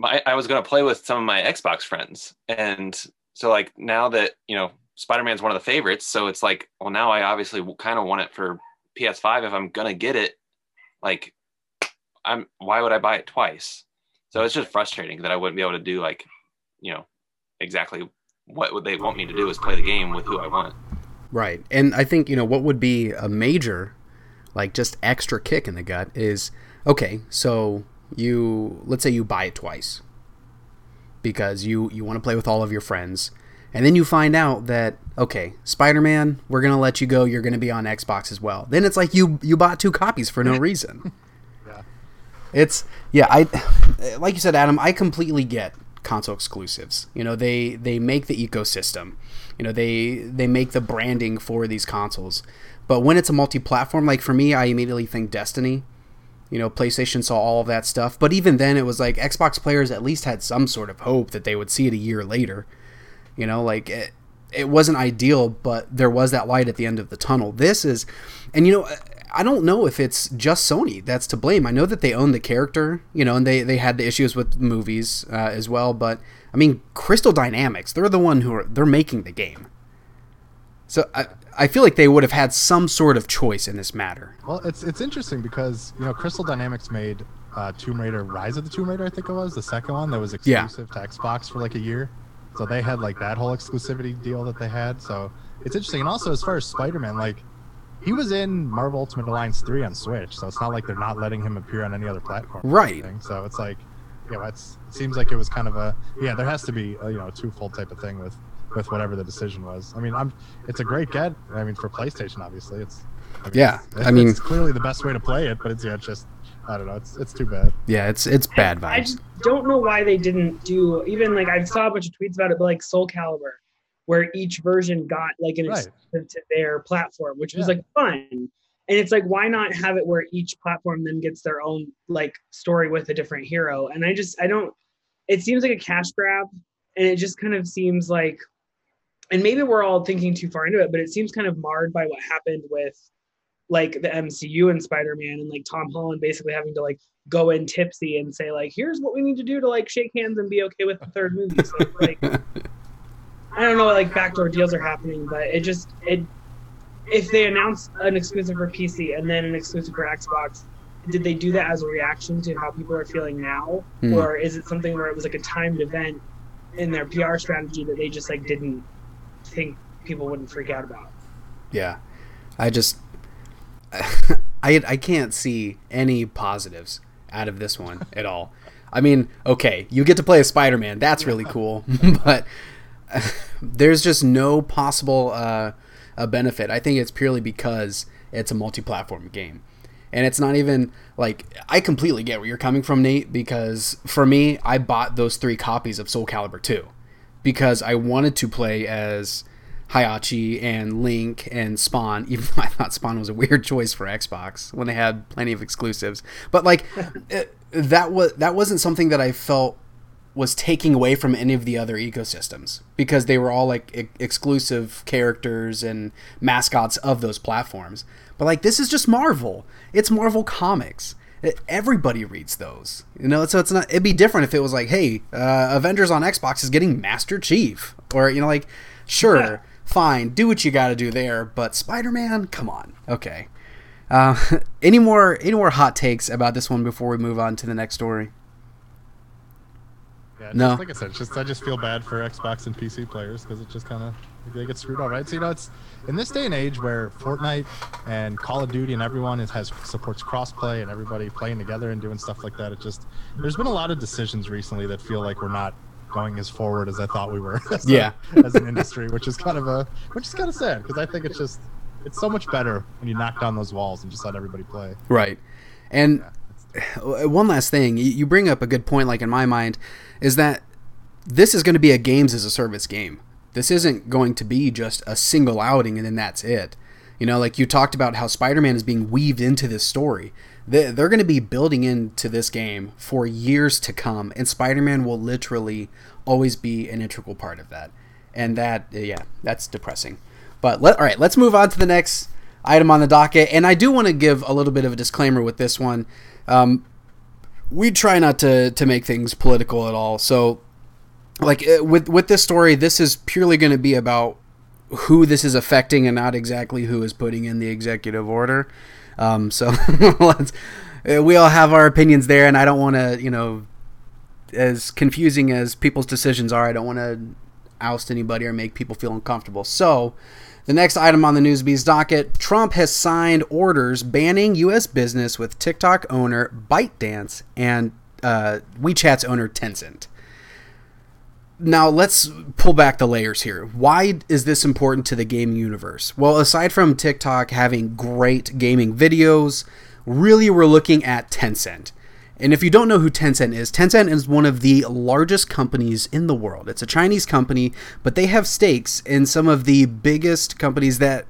my, 0.01 0.23
I 0.25 0.35
was 0.35 0.47
going 0.47 0.63
to 0.63 0.67
play 0.67 0.83
with 0.83 1.05
some 1.05 1.19
of 1.19 1.25
my 1.25 1.43
Xbox 1.43 1.83
friends, 1.83 2.35
and 2.49 2.99
so 3.41 3.49
like 3.49 3.73
now 3.79 4.11
that 4.11 4.33
you 4.49 4.55
know 4.55 4.71
Spider-Man's 4.97 5.41
one 5.41 5.51
of 5.51 5.57
the 5.57 5.65
favorites, 5.65 6.07
so 6.07 6.27
it's 6.27 6.43
like, 6.43 6.69
well, 6.79 6.91
now 6.91 7.11
I 7.11 7.23
obviously 7.23 7.65
kind 7.79 7.99
of 7.99 8.05
want 8.05 8.21
it 8.21 8.35
for 8.35 8.59
PS5 9.01 9.47
if 9.47 9.55
I'm 9.55 9.71
gonna 9.71 9.95
get 9.95 10.15
it. 10.15 10.35
Like, 11.03 11.33
I'm 12.23 12.47
why 12.59 12.83
would 12.83 12.93
I 12.93 12.99
buy 12.99 13.17
it 13.17 13.27
twice? 13.27 13.85
So 14.29 14.43
it's 14.43 14.53
just 14.53 14.71
frustrating 14.71 15.23
that 15.23 15.31
I 15.31 15.37
wouldn't 15.37 15.57
be 15.57 15.63
able 15.63 15.73
to 15.73 15.79
do 15.79 16.03
like, 16.03 16.27
you 16.81 16.93
know, 16.93 17.07
exactly 17.61 18.11
what 18.45 18.75
would 18.75 18.85
they 18.85 18.97
want 18.97 19.17
me 19.17 19.25
to 19.25 19.33
do 19.33 19.49
is 19.49 19.57
play 19.57 19.75
the 19.75 19.81
game 19.81 20.13
with 20.13 20.27
who 20.27 20.39
I 20.39 20.47
want. 20.47 20.75
Right, 21.33 21.65
and 21.71 21.95
I 21.95 22.05
think 22.05 22.29
you 22.29 22.37
know 22.37 22.45
what 22.45 22.63
would 22.63 22.79
be 22.79 23.13
a 23.13 23.27
major, 23.31 23.95
like 24.55 24.75
just 24.75 24.99
extra 25.03 25.41
kick 25.41 25.67
in 25.67 25.77
the 25.77 25.83
gut 25.83 26.11
is 26.15 26.51
okay. 26.87 27.21
So 27.31 27.85
you 28.15 28.83
let's 28.85 29.03
say 29.03 29.09
you 29.09 29.25
buy 29.25 29.45
it 29.45 29.55
twice 29.55 30.03
because 31.23 31.65
you 31.65 31.91
you 31.93 32.05
want 32.05 32.17
to 32.17 32.21
play 32.21 32.35
with 32.35 32.49
all 32.49 32.63
of 32.63 32.73
your 32.73 32.81
friends. 32.81 33.31
And 33.73 33.87
then 33.87 33.95
you 33.95 34.05
find 34.05 34.35
out 34.35 34.67
that 34.67 34.97
okay 35.17 35.55
spider-man 35.65 36.41
we're 36.49 36.61
going 36.61 36.73
to 36.73 36.79
let 36.79 37.01
you 37.01 37.07
go 37.07 37.25
you're 37.25 37.43
going 37.43 37.53
to 37.53 37.59
be 37.59 37.71
on 37.71 37.85
xbox 37.85 38.33
as 38.33 38.41
well. 38.41 38.67
Then 38.71 38.85
it's 38.85 38.97
like 38.97 39.15
you 39.15 39.39
you 39.43 39.57
bought 39.57 39.79
two 39.79 39.93
copies 39.93 40.31
for 40.31 40.43
no 40.43 40.59
reason. 40.59 41.13
Yeah. 41.67 41.83
It's 42.53 42.85
yeah 43.13 43.27
i 43.31 43.47
like 44.19 44.35
you 44.35 44.41
said 44.41 44.55
adam 44.55 44.79
i 44.79 44.93
completely 44.93 45.45
get 45.45 45.75
console 46.03 46.35
exclusives. 46.35 47.07
You 47.15 47.25
know 47.25 47.37
they 47.37 47.77
they 47.77 47.99
make 47.99 48.27
the 48.27 48.47
ecosystem. 48.49 49.15
You 49.59 49.65
know 49.65 49.73
they 49.73 50.17
they 50.17 50.47
make 50.47 50.73
the 50.73 50.81
branding 50.81 51.39
for 51.39 51.67
these 51.67 51.85
consoles. 51.85 52.43
But 52.89 53.01
when 53.01 53.17
it's 53.17 53.31
a 53.31 53.33
multi-platform 53.33 54.05
like 54.05 54.21
for 54.21 54.35
me 54.35 54.53
i 54.53 54.65
immediately 54.65 55.07
think 55.07 55.31
destiny 55.31 55.85
you 56.51 56.59
know, 56.59 56.69
PlayStation 56.69 57.23
saw 57.23 57.39
all 57.39 57.61
of 57.61 57.67
that 57.69 57.87
stuff. 57.87 58.19
But 58.19 58.33
even 58.33 58.57
then, 58.57 58.77
it 58.77 58.85
was 58.85 59.01
like 59.01 59.17
Xbox 59.17 59.61
players 59.61 59.91
at 59.91 60.03
least 60.03 60.25
had 60.25 60.43
some 60.43 60.67
sort 60.67 60.91
of 60.91 61.01
hope 61.01 61.31
that 61.31 61.45
they 61.45 61.57
would 61.57 61.71
see 61.71 61.87
it 61.87 61.93
a 61.93 61.97
year 61.97 62.25
later. 62.25 62.67
You 63.37 63.47
know, 63.47 63.63
like 63.63 63.89
it, 63.89 64.11
it 64.53 64.69
wasn't 64.69 64.99
ideal, 64.99 65.49
but 65.49 65.95
there 65.97 66.11
was 66.11 66.31
that 66.33 66.49
light 66.49 66.69
at 66.69 66.77
the 66.77 66.87
end 66.87 66.99
of 66.99 67.09
the 67.09 67.17
tunnel. 67.17 67.53
This 67.53 67.85
is, 67.85 68.05
and 68.53 68.67
you 68.67 68.73
know, 68.73 68.89
I 69.33 69.43
don't 69.43 69.65
know 69.65 69.87
if 69.87 70.01
it's 70.01 70.29
just 70.31 70.71
Sony 70.71 71.05
that's 71.05 71.27
to 71.29 71.37
blame. 71.37 71.67
I 71.67 71.71
know 71.71 71.87
that 71.87 72.01
they 72.01 72.13
own 72.13 72.33
the 72.33 72.41
character, 72.41 73.03
you 73.15 73.25
know, 73.25 73.37
and 73.37 73.47
they, 73.47 73.63
they 73.63 73.77
had 73.77 73.97
the 73.97 74.07
issues 74.07 74.35
with 74.35 74.59
movies 74.59 75.25
uh, 75.31 75.37
as 75.37 75.69
well. 75.69 75.95
But 75.95 76.21
I 76.53 76.57
mean, 76.57 76.83
Crystal 76.95 77.33
Dynamics, 77.33 77.93
they're 77.93 78.09
the 78.09 78.19
one 78.19 78.41
who 78.41 78.53
are 78.55 78.65
they're 78.65 78.85
making 78.85 79.23
the 79.23 79.33
game. 79.33 79.69
So 80.89 81.09
I, 81.15 81.27
I 81.61 81.67
feel 81.67 81.83
like 81.83 81.97
they 81.97 82.09
would 82.09 82.23
have 82.23 82.33
had 82.33 82.55
some 82.55 82.89
sort 82.89 83.19
of 83.19 83.29
choice 83.29 83.69
in 83.69 83.77
this 83.77 83.95
matter. 83.95 84.35
Well, 84.49 84.61
it's 84.65 84.83
it's 84.83 85.03
interesting 85.03 85.43
because 85.43 85.93
you 85.99 86.07
know 86.07 86.15
Crystal 86.15 86.43
Dynamics 86.43 86.91
made 86.91 87.23
uh, 87.55 87.73
Tomb 87.73 88.01
Raider: 88.01 88.25
Rise 88.25 88.57
of 88.57 88.65
the 88.65 88.71
Tomb 88.71 88.89
Raider, 88.89 89.05
I 89.05 89.11
think 89.11 89.29
it 89.29 89.33
was 89.33 89.55
the 89.55 89.63
second 89.63 89.93
one 89.93 90.11
that 90.11 90.19
was 90.19 90.33
exclusive 90.33 90.89
yeah. 90.95 91.03
to 91.03 91.09
Xbox 91.09 91.51
for 91.53 91.59
like 91.59 91.75
a 91.75 91.79
year. 91.79 92.11
So 92.57 92.65
they 92.65 92.81
had 92.81 93.01
like 93.01 93.19
that 93.19 93.37
whole 93.37 93.55
exclusivity 93.55 94.21
deal 94.23 94.43
that 94.45 94.59
they 94.59 94.69
had. 94.69 95.03
So 95.03 95.31
it's 95.65 95.77
interesting. 95.77 96.01
And 96.01 96.09
also 96.09 96.33
as 96.33 96.43
far 96.43 96.57
as 96.57 96.65
Spider-Man, 96.65 97.19
like 97.19 97.37
he 98.03 98.15
was 98.15 98.33
in 98.33 98.67
Marvel 98.67 99.01
Ultimate 99.01 99.29
Alliance 99.29 99.61
3 99.61 99.85
on 99.85 99.95
Switch, 99.95 100.35
so 100.35 100.47
it's 100.49 100.61
not 100.63 100.73
like 100.73 100.87
they're 100.87 100.97
not 100.97 101.19
letting 101.19 101.43
him 101.43 101.59
appear 101.59 101.85
on 101.85 101.93
any 101.93 102.09
other 102.09 102.21
platform. 102.21 102.63
Right. 102.65 103.05
So 103.21 103.45
it's 103.45 103.59
like, 103.59 103.77
yeah, 104.31 104.33
you 104.33 104.39
know, 104.39 104.45
it 104.45 104.59
seems 104.89 105.19
like 105.19 105.31
it 105.31 105.37
was 105.37 105.51
kind 105.51 105.69
of 105.69 105.77
a 105.77 105.95
yeah. 106.23 106.35
There 106.35 106.47
has 106.47 106.63
to 106.63 106.73
be 106.73 106.97
a, 107.03 107.11
you 107.11 107.19
know 107.19 107.29
a 107.29 107.33
twofold 107.33 107.75
type 107.75 107.91
of 107.91 107.99
thing 107.99 108.19
with 108.19 108.35
with 108.75 108.91
whatever 108.91 109.17
the 109.17 109.25
decision 109.25 109.65
was. 109.65 109.93
I 109.97 110.01
mean, 110.01 110.15
I'm 110.15 110.33
it's 110.69 110.81
a 110.81 110.85
great 110.85 111.11
get. 111.11 111.35
I 111.53 111.65
mean, 111.65 111.75
for 111.75 111.89
PlayStation, 111.89 112.41
obviously, 112.41 112.81
it's 112.83 113.05
I 113.41 113.45
mean, 113.45 113.53
yeah. 113.55 113.81
It's, 113.97 114.07
I 114.07 114.11
mean, 114.11 114.29
it's 114.29 114.41
clearly 114.41 114.73
the 114.73 114.81
best 114.81 115.05
way 115.05 115.13
to 115.13 115.21
play 115.21 115.47
it, 115.47 115.59
but 115.63 115.73
it's 115.73 115.85
yeah, 115.85 115.95
it's 115.95 116.07
just 116.07 116.27
I 116.69 116.77
don't 116.77 116.87
know. 116.87 116.97
It's 116.97 117.17
it's 117.17 117.33
too 117.33 117.47
bad. 117.47 117.73
Yeah, 117.87 118.09
it's 118.09 118.27
it's 118.27 118.47
bad 118.47 118.79
vibes. 118.79 118.91
I 118.91 119.01
just 119.01 119.19
don't 119.41 119.67
know 119.67 119.79
why 119.79 120.05
they 120.05 120.17
didn't 120.17 120.63
do 120.65 121.05
even 121.05 121.35
like 121.35 121.49
I 121.49 121.65
saw 121.65 121.89
a 121.89 121.91
bunch 121.91 122.07
of 122.07 122.13
tweets 122.21 122.35
about 122.35 122.51
it, 122.51 122.59
but 122.59 122.65
like 122.65 122.83
Soul 122.83 123.07
Calibur, 123.07 123.55
where 124.07 124.31
each 124.35 124.59
version 124.59 125.07
got 125.07 125.31
like 125.41 125.59
an 125.59 125.69
right. 125.69 125.89
to 126.13 126.41
their 126.55 126.81
platform, 126.81 127.39
which 127.39 127.55
was 127.55 127.69
like 127.69 127.83
fun. 127.95 128.27
And 128.89 128.99
it's 128.99 129.13
like, 129.13 129.25
why 129.25 129.47
not 129.47 129.73
have 129.73 129.97
it 129.97 130.07
where 130.07 130.27
each 130.33 130.57
platform 130.61 131.05
then 131.05 131.21
gets 131.21 131.43
their 131.43 131.63
own 131.63 131.87
like 132.09 132.35
story 132.51 132.91
with 132.91 133.09
a 133.09 133.15
different 133.15 133.47
hero? 133.47 133.89
And 133.89 134.05
I 134.05 134.13
just 134.13 134.41
I 134.41 134.47
don't. 134.47 134.75
It 135.29 135.43
seems 135.43 135.63
like 135.63 135.73
a 135.73 135.77
cash 135.77 136.11
grab, 136.11 136.49
and 136.97 137.07
it 137.07 137.17
just 137.17 137.39
kind 137.39 137.55
of 137.55 137.69
seems 137.69 138.11
like 138.11 138.41
and 139.31 139.43
maybe 139.43 139.63
we're 139.63 139.85
all 139.85 140.05
thinking 140.05 140.35
too 140.35 140.51
far 140.51 140.67
into 140.67 140.81
it, 140.81 140.91
but 140.91 141.01
it 141.01 141.11
seems 141.11 141.33
kind 141.33 141.47
of 141.47 141.59
marred 141.59 141.93
by 141.93 142.07
what 142.07 142.21
happened 142.21 142.65
with 142.71 142.99
like 143.69 143.93
the 144.03 144.09
MCU 144.09 144.71
and 144.71 144.83
Spider-Man 144.83 145.39
and 145.41 145.49
like 145.49 145.65
Tom 145.71 145.91
Holland 145.93 146.21
basically 146.21 146.53
having 146.53 146.75
to 146.75 146.83
like 146.83 146.99
go 147.29 147.51
in 147.51 147.67
tipsy 147.67 148.19
and 148.19 148.35
say 148.35 148.51
like, 148.51 148.73
here's 148.75 148.99
what 149.01 149.15
we 149.15 149.23
need 149.23 149.37
to 149.37 149.45
do 149.45 149.61
to 149.61 149.69
like 149.69 149.89
shake 149.89 150.11
hands 150.17 150.39
and 150.39 150.51
be 150.51 150.63
okay 150.65 150.85
with 150.85 150.99
the 150.99 151.07
third 151.07 151.35
movie. 151.35 151.63
So 151.63 151.77
like, 152.01 152.19
I 153.53 153.63
don't 153.63 153.79
know 153.79 153.85
what 153.85 153.95
like 153.95 154.13
backdoor 154.13 154.49
deals 154.49 154.75
are 154.75 154.81
happening, 154.81 155.27
but 155.27 155.43
it 155.43 155.61
just 155.61 155.91
it 156.07 156.21
if 157.07 157.31
they 157.31 157.47
announce 157.47 157.91
an 158.01 158.17
exclusive 158.17 158.57
for 158.57 158.69
PC 158.69 159.17
and 159.17 159.29
then 159.29 159.45
an 159.45 159.55
exclusive 159.55 159.95
for 159.95 160.07
Xbox, 160.07 160.63
did 161.11 161.25
they 161.25 161.35
do 161.35 161.53
that 161.53 161.71
as 161.71 161.83
a 161.83 161.87
reaction 161.87 162.43
to 162.43 162.55
how 162.55 162.71
people 162.71 162.95
are 162.95 163.05
feeling 163.05 163.41
now, 163.41 163.85
mm. 164.03 164.15
or 164.15 164.37
is 164.37 164.57
it 164.57 164.67
something 164.67 164.95
where 164.95 165.07
it 165.07 165.15
was 165.15 165.25
like 165.25 165.35
a 165.35 165.41
timed 165.41 165.81
event 165.81 166.21
in 166.77 166.91
their 166.91 167.07
PR 167.07 167.37
strategy 167.39 167.85
that 167.85 167.97
they 167.97 168.09
just 168.09 168.31
like 168.31 168.47
didn't 168.47 168.85
think 169.51 169.77
people 170.05 170.27
wouldn't 170.27 170.51
freak 170.51 170.71
out 170.71 170.85
about. 170.85 171.11
Yeah, 171.73 171.99
I 172.59 172.71
just 172.71 172.97
I 173.93 174.81
I 174.87 174.97
can't 174.97 175.35
see 175.35 175.79
any 175.91 176.27
positives 176.27 177.01
out 177.33 177.49
of 177.49 177.59
this 177.59 177.79
one 177.79 178.07
at 178.13 178.27
all. 178.27 178.53
I 178.93 179.01
mean, 179.01 179.29
okay, 179.47 179.87
you 179.89 180.05
get 180.05 180.17
to 180.17 180.23
play 180.23 180.41
a 180.41 180.45
Spider-Man. 180.45 180.99
That's 180.99 181.25
really 181.25 181.45
cool, 181.45 181.85
but 182.25 182.45
there's 183.63 184.03
just 184.03 184.25
no 184.25 184.63
possible 184.63 185.31
uh, 185.33 185.73
a 186.17 186.27
benefit. 186.27 186.71
I 186.71 186.81
think 186.81 186.99
it's 186.99 187.11
purely 187.11 187.41
because 187.41 188.07
it's 188.33 188.51
a 188.51 188.55
multi-platform 188.55 189.29
game. 189.29 189.63
And 190.13 190.27
it's 190.27 190.41
not 190.41 190.57
even 190.57 190.91
like 191.17 191.47
I 191.69 191.81
completely 191.81 192.25
get 192.25 192.41
where 192.41 192.49
you're 192.49 192.57
coming 192.57 192.83
from, 192.83 193.01
Nate, 193.01 193.33
because 193.33 193.97
for 194.05 194.27
me, 194.27 194.59
I 194.65 194.79
bought 194.79 195.15
those 195.15 195.37
three 195.37 195.57
copies 195.57 196.01
of 196.01 196.11
Soul 196.11 196.27
Calibur 196.27 196.61
2 196.61 196.89
because 197.43 197.83
I 197.83 197.95
wanted 197.95 198.37
to 198.37 198.49
play 198.49 198.87
as 198.87 199.45
Heihachi 199.91 200.63
and 200.63 201.03
Link 201.03 201.49
and 201.51 201.79
Spawn, 201.79 202.27
even 202.29 202.45
though 202.55 202.63
I 202.63 202.67
thought 202.67 202.93
Spawn 202.95 203.19
was 203.19 203.29
a 203.29 203.35
weird 203.35 203.65
choice 203.65 203.93
for 203.93 204.07
Xbox 204.07 204.73
when 204.73 204.87
they 204.87 204.95
had 204.95 205.29
plenty 205.29 205.53
of 205.53 205.63
exclusives. 205.63 206.23
But 206.51 206.65
like 206.65 206.85
it, 207.29 207.55
uh, 207.75 207.81
that 207.81 208.13
was 208.13 208.33
that 208.35 208.55
wasn't 208.55 208.81
something 208.81 209.09
that 209.09 209.21
I 209.21 209.33
felt 209.33 209.77
was 210.35 210.55
taking 210.55 210.95
away 210.95 211.17
from 211.17 211.35
any 211.35 211.55
of 211.55 211.65
the 211.65 211.77
other 211.77 211.97
ecosystems 211.97 212.83
because 212.97 213.27
they 213.27 213.37
were 213.37 213.51
all 213.51 213.67
like 213.67 214.13
exclusive 214.21 215.03
characters 215.05 215.83
and 215.83 216.13
mascots 216.41 216.97
of 216.99 217.21
those 217.21 217.39
platforms. 217.39 218.05
But 218.39 218.45
like 218.45 218.63
this 218.63 218.79
is 218.79 218.89
just 218.89 219.09
Marvel. 219.09 219.67
It's 219.93 220.11
Marvel 220.11 220.45
Comics 220.45 221.17
everybody 221.69 222.25
reads 222.25 222.57
those. 222.57 223.05
You 223.19 223.29
know 223.29 223.47
so 223.47 223.59
it's 223.59 223.73
not 223.73 223.91
it'd 223.91 224.03
be 224.03 224.13
different 224.13 224.45
if 224.45 224.55
it 224.55 224.61
was 224.61 224.73
like 224.73 224.89
hey 224.89 225.23
uh, 225.33 225.69
avengers 225.73 226.11
on 226.11 226.23
xbox 226.23 226.63
is 226.63 226.71
getting 226.71 227.01
master 227.01 227.39
chief. 227.39 227.95
Or 228.15 228.31
you 228.31 228.41
know 228.41 228.47
like 228.47 228.67
sure 229.07 229.37
yeah. 229.37 229.59
fine 229.85 230.31
do 230.31 230.47
what 230.47 230.65
you 230.65 230.71
gotta 230.71 230.97
do 230.97 231.11
there 231.11 231.45
but 231.45 231.75
spider-man 231.75 232.47
come 232.49 232.69
on. 232.69 232.95
Okay. 233.09 233.49
Uh, 234.11 234.59
any 234.83 234.99
more 234.99 235.39
any 235.41 235.55
more 235.55 235.71
hot 235.71 235.95
takes 235.95 236.29
about 236.29 236.55
this 236.55 236.69
one 236.69 236.83
before 236.83 237.09
we 237.09 237.19
move 237.19 237.39
on 237.39 237.57
to 237.57 237.67
the 237.67 237.75
next 237.75 237.95
story? 237.95 238.31
Yeah, 240.41 240.53
no. 240.55 240.75
like 240.75 240.89
I 240.89 240.95
said, 240.95 241.13
just 241.13 241.37
I 241.37 241.45
just 241.45 241.63
feel 241.63 241.77
bad 241.77 242.03
for 242.03 242.27
Xbox 242.27 242.67
and 242.67 242.77
PC 242.77 243.09
players 243.09 243.43
because 243.43 243.61
it 243.61 243.69
just 243.69 243.87
kind 243.87 244.03
of 244.03 244.15
they 244.55 244.67
get 244.67 244.79
screwed 244.79 245.01
all 245.01 245.09
right. 245.09 245.29
So 245.29 245.35
you 245.35 245.41
know, 245.41 245.51
it's 245.51 245.71
in 246.09 246.17
this 246.17 246.31
day 246.31 246.45
and 246.45 246.55
age 246.55 246.81
where 246.81 247.11
Fortnite 247.11 247.67
and 248.07 248.39
Call 248.39 248.63
of 248.63 248.73
Duty 248.73 248.93
and 248.93 249.03
everyone 249.03 249.41
is, 249.41 249.51
has 249.51 249.73
supports 249.85 250.23
crossplay 250.23 250.83
and 250.83 250.91
everybody 250.91 251.31
playing 251.31 251.59
together 251.59 251.91
and 251.91 252.01
doing 252.01 252.19
stuff 252.19 252.43
like 252.43 252.57
that. 252.57 252.73
It 252.73 252.81
just 252.81 253.07
there's 253.39 253.57
been 253.57 253.67
a 253.67 253.73
lot 253.73 253.91
of 253.91 253.99
decisions 253.99 254.51
recently 254.51 254.87
that 254.87 255.01
feel 255.01 255.21
like 255.21 255.43
we're 255.43 255.49
not 255.49 255.75
going 256.11 256.39
as 256.39 256.49
forward 256.49 256.89
as 256.89 256.99
I 256.99 257.07
thought 257.07 257.33
we 257.33 257.39
were. 257.39 257.61
As 257.73 257.89
yeah, 257.89 258.13
a, 258.35 258.41
as 258.45 258.57
an 258.57 258.67
industry, 258.67 259.07
which 259.09 259.29
is 259.29 259.37
kind 259.37 259.57
of 259.57 259.69
a 259.69 259.87
which 260.13 260.27
is 260.27 260.35
kind 260.35 260.49
of 260.49 260.55
sad 260.55 260.83
because 260.83 260.99
I 260.99 261.07
think 261.11 261.25
it's 261.25 261.39
just 261.39 261.61
it's 262.05 262.21
so 262.21 262.29
much 262.29 262.51
better 262.51 262.85
when 262.99 263.09
you 263.09 263.15
knock 263.15 263.41
down 263.41 263.55
those 263.55 263.73
walls 263.73 264.03
and 264.03 264.11
just 264.11 264.25
let 264.25 264.35
everybody 264.35 264.65
play. 264.65 264.95
Right, 265.09 265.39
and. 265.91 266.19
Yeah 266.19 266.31
one 267.03 267.49
last 267.49 267.69
thing 267.71 267.97
you 267.97 268.25
bring 268.25 268.49
up 268.49 268.63
a 268.63 268.67
good 268.69 268.87
point 268.87 269.09
like 269.09 269.21
in 269.23 269.29
my 269.29 269.45
mind 269.45 269.77
is 270.21 270.37
that 270.37 270.63
this 271.27 271.55
is 271.55 271.65
going 271.65 271.75
to 271.75 271.81
be 271.81 271.91
a 271.91 271.99
games 271.99 272.33
as 272.33 272.45
a 272.45 272.51
service 272.51 272.87
game 272.87 273.21
this 273.53 273.71
isn't 273.71 274.09
going 274.09 274.35
to 274.37 274.45
be 274.45 274.71
just 274.71 275.03
a 275.07 275.17
single 275.17 275.61
outing 275.61 275.97
and 275.97 276.07
then 276.07 276.15
that's 276.15 276.45
it. 276.45 276.77
You 277.19 277.27
know, 277.27 277.39
like 277.39 277.59
you 277.59 277.67
talked 277.67 277.95
about 277.95 278.17
how 278.17 278.27
Spider 278.27 278.61
Man 278.63 278.77
is 278.77 278.83
being 278.83 279.11
weaved 279.11 279.41
into 279.41 279.69
this 279.69 279.87
story. 279.87 280.33
They're 280.67 281.09
going 281.09 281.19
to 281.19 281.25
be 281.25 281.41
building 281.41 281.85
into 281.85 282.29
this 282.29 282.49
game 282.49 282.93
for 282.97 283.27
years 283.27 283.81
to 283.81 283.93
come, 283.93 284.33
and 284.37 284.47
Spider 284.47 284.81
Man 284.81 285.05
will 285.05 285.19
literally 285.19 285.89
always 286.25 286.55
be 286.55 286.89
an 286.89 287.03
integral 287.03 287.35
part 287.35 287.59
of 287.59 287.69
that. 287.71 287.91
And 288.35 288.57
that, 288.57 288.87
yeah, 288.93 289.25
that's 289.43 289.67
depressing. 289.67 290.19
But 290.61 290.81
let, 290.81 290.97
all 290.97 291.05
right, 291.05 291.19
let's 291.19 291.37
move 291.37 291.55
on 291.55 291.71
to 291.71 291.79
the 291.79 291.87
next 291.87 292.29
item 292.65 292.91
on 292.91 293.01
the 293.01 293.07
docket. 293.07 293.49
And 293.53 293.67
I 293.67 293.75
do 293.75 293.91
want 293.91 294.07
to 294.07 294.13
give 294.13 294.43
a 294.47 294.53
little 294.53 294.73
bit 294.73 294.85
of 294.85 294.93
a 294.93 294.97
disclaimer 294.97 295.43
with 295.43 295.57
this 295.57 295.81
one. 295.81 296.07
Um, 296.47 296.87
we 297.71 297.91
try 297.91 298.19
not 298.19 298.39
to, 298.41 298.71
to 298.71 298.87
make 298.87 299.05
things 299.05 299.35
political 299.35 299.89
at 299.89 299.95
all. 299.95 300.19
So 300.19 300.61
like 301.43 301.67
uh, 301.67 301.85
with 301.85 302.09
with 302.09 302.29
this 302.29 302.43
story, 302.43 302.75
this 302.75 303.01
is 303.01 303.17
purely 303.17 303.57
going 303.57 303.73
to 303.73 303.79
be 303.79 303.95
about 303.95 304.37
who 304.89 305.25
this 305.25 305.45
is 305.45 305.55
affecting 305.55 306.07
and 306.07 306.15
not 306.15 306.35
exactly 306.35 306.85
who 306.85 307.03
is 307.03 307.13
putting 307.13 307.45
in 307.45 307.59
the 307.59 307.69
executive 307.69 308.29
order. 308.29 308.69
Um, 309.19 309.51
so 309.51 309.73
let's 310.21 310.53
uh, 311.09 311.23
we 311.23 311.37
all 311.37 311.49
have 311.49 311.73
our 311.73 311.87
opinions 311.87 312.27
there, 312.27 312.47
and 312.47 312.57
I 312.57 312.65
don't 312.65 312.79
want 312.79 312.97
to, 312.97 313.21
you 313.21 313.31
know, 313.31 313.67
as 314.53 314.91
confusing 314.91 315.51
as 315.51 315.75
people's 315.75 316.07
decisions 316.07 316.53
are, 316.53 316.67
I 316.67 316.73
don't 316.73 316.87
want 316.87 316.99
to 316.99 317.21
oust 317.81 318.11
anybody 318.11 318.47
or 318.47 318.53
make 318.53 318.75
people 318.75 318.95
feel 318.95 319.13
uncomfortable. 319.13 319.65
So. 319.65 320.15
The 320.67 320.75
next 320.75 320.99
item 320.99 321.25
on 321.25 321.35
the 321.35 321.41
Newsbees 321.41 321.85
docket 321.85 322.39
Trump 322.39 322.75
has 322.75 322.95
signed 322.95 323.43
orders 323.49 324.05
banning 324.05 324.55
U.S. 324.57 324.87
business 324.87 325.37
with 325.37 325.59
TikTok 325.59 326.07
owner 326.11 326.55
ByteDance 326.71 327.43
and 327.57 327.91
uh, 328.23 328.61
WeChat's 328.81 329.25
owner 329.25 329.49
Tencent 329.49 330.07
now 331.61 331.89
let's 331.89 332.31
pull 332.57 332.73
back 332.73 332.99
the 332.99 333.07
layers 333.07 333.43
here. 333.43 333.67
Why 333.67 334.19
is 334.29 334.45
this 334.45 334.65
important 334.65 335.07
to 335.07 335.17
the 335.17 335.25
gaming 335.25 335.57
universe? 335.57 336.17
Well, 336.17 336.39
aside 336.39 336.73
from 336.73 336.97
TikTok 336.97 337.51
having 337.51 337.95
great 337.95 338.59
gaming 338.59 338.95
videos, 338.97 339.65
really 340.07 340.51
we're 340.51 340.67
looking 340.67 341.05
at 341.05 341.31
Tencent. 341.31 341.93
And 342.39 342.55
if 342.55 342.63
you 342.63 342.71
don't 342.71 342.89
know 342.89 342.99
who 342.99 343.11
Tencent 343.11 343.55
is, 343.55 343.71
Tencent 343.71 344.11
is 344.11 344.27
one 344.27 344.47
of 344.47 344.61
the 344.61 344.87
largest 344.89 345.51
companies 345.51 346.07
in 346.07 346.27
the 346.27 346.35
world. 346.35 346.69
It's 346.69 346.81
a 346.81 346.87
Chinese 346.87 347.27
company, 347.27 347.73
but 348.03 348.15
they 348.15 348.27
have 348.27 348.47
stakes 348.47 349.01
in 349.01 349.27
some 349.27 349.47
of 349.47 349.65
the 349.65 349.85
biggest 349.85 350.59
companies 350.59 350.99
that 350.99 351.27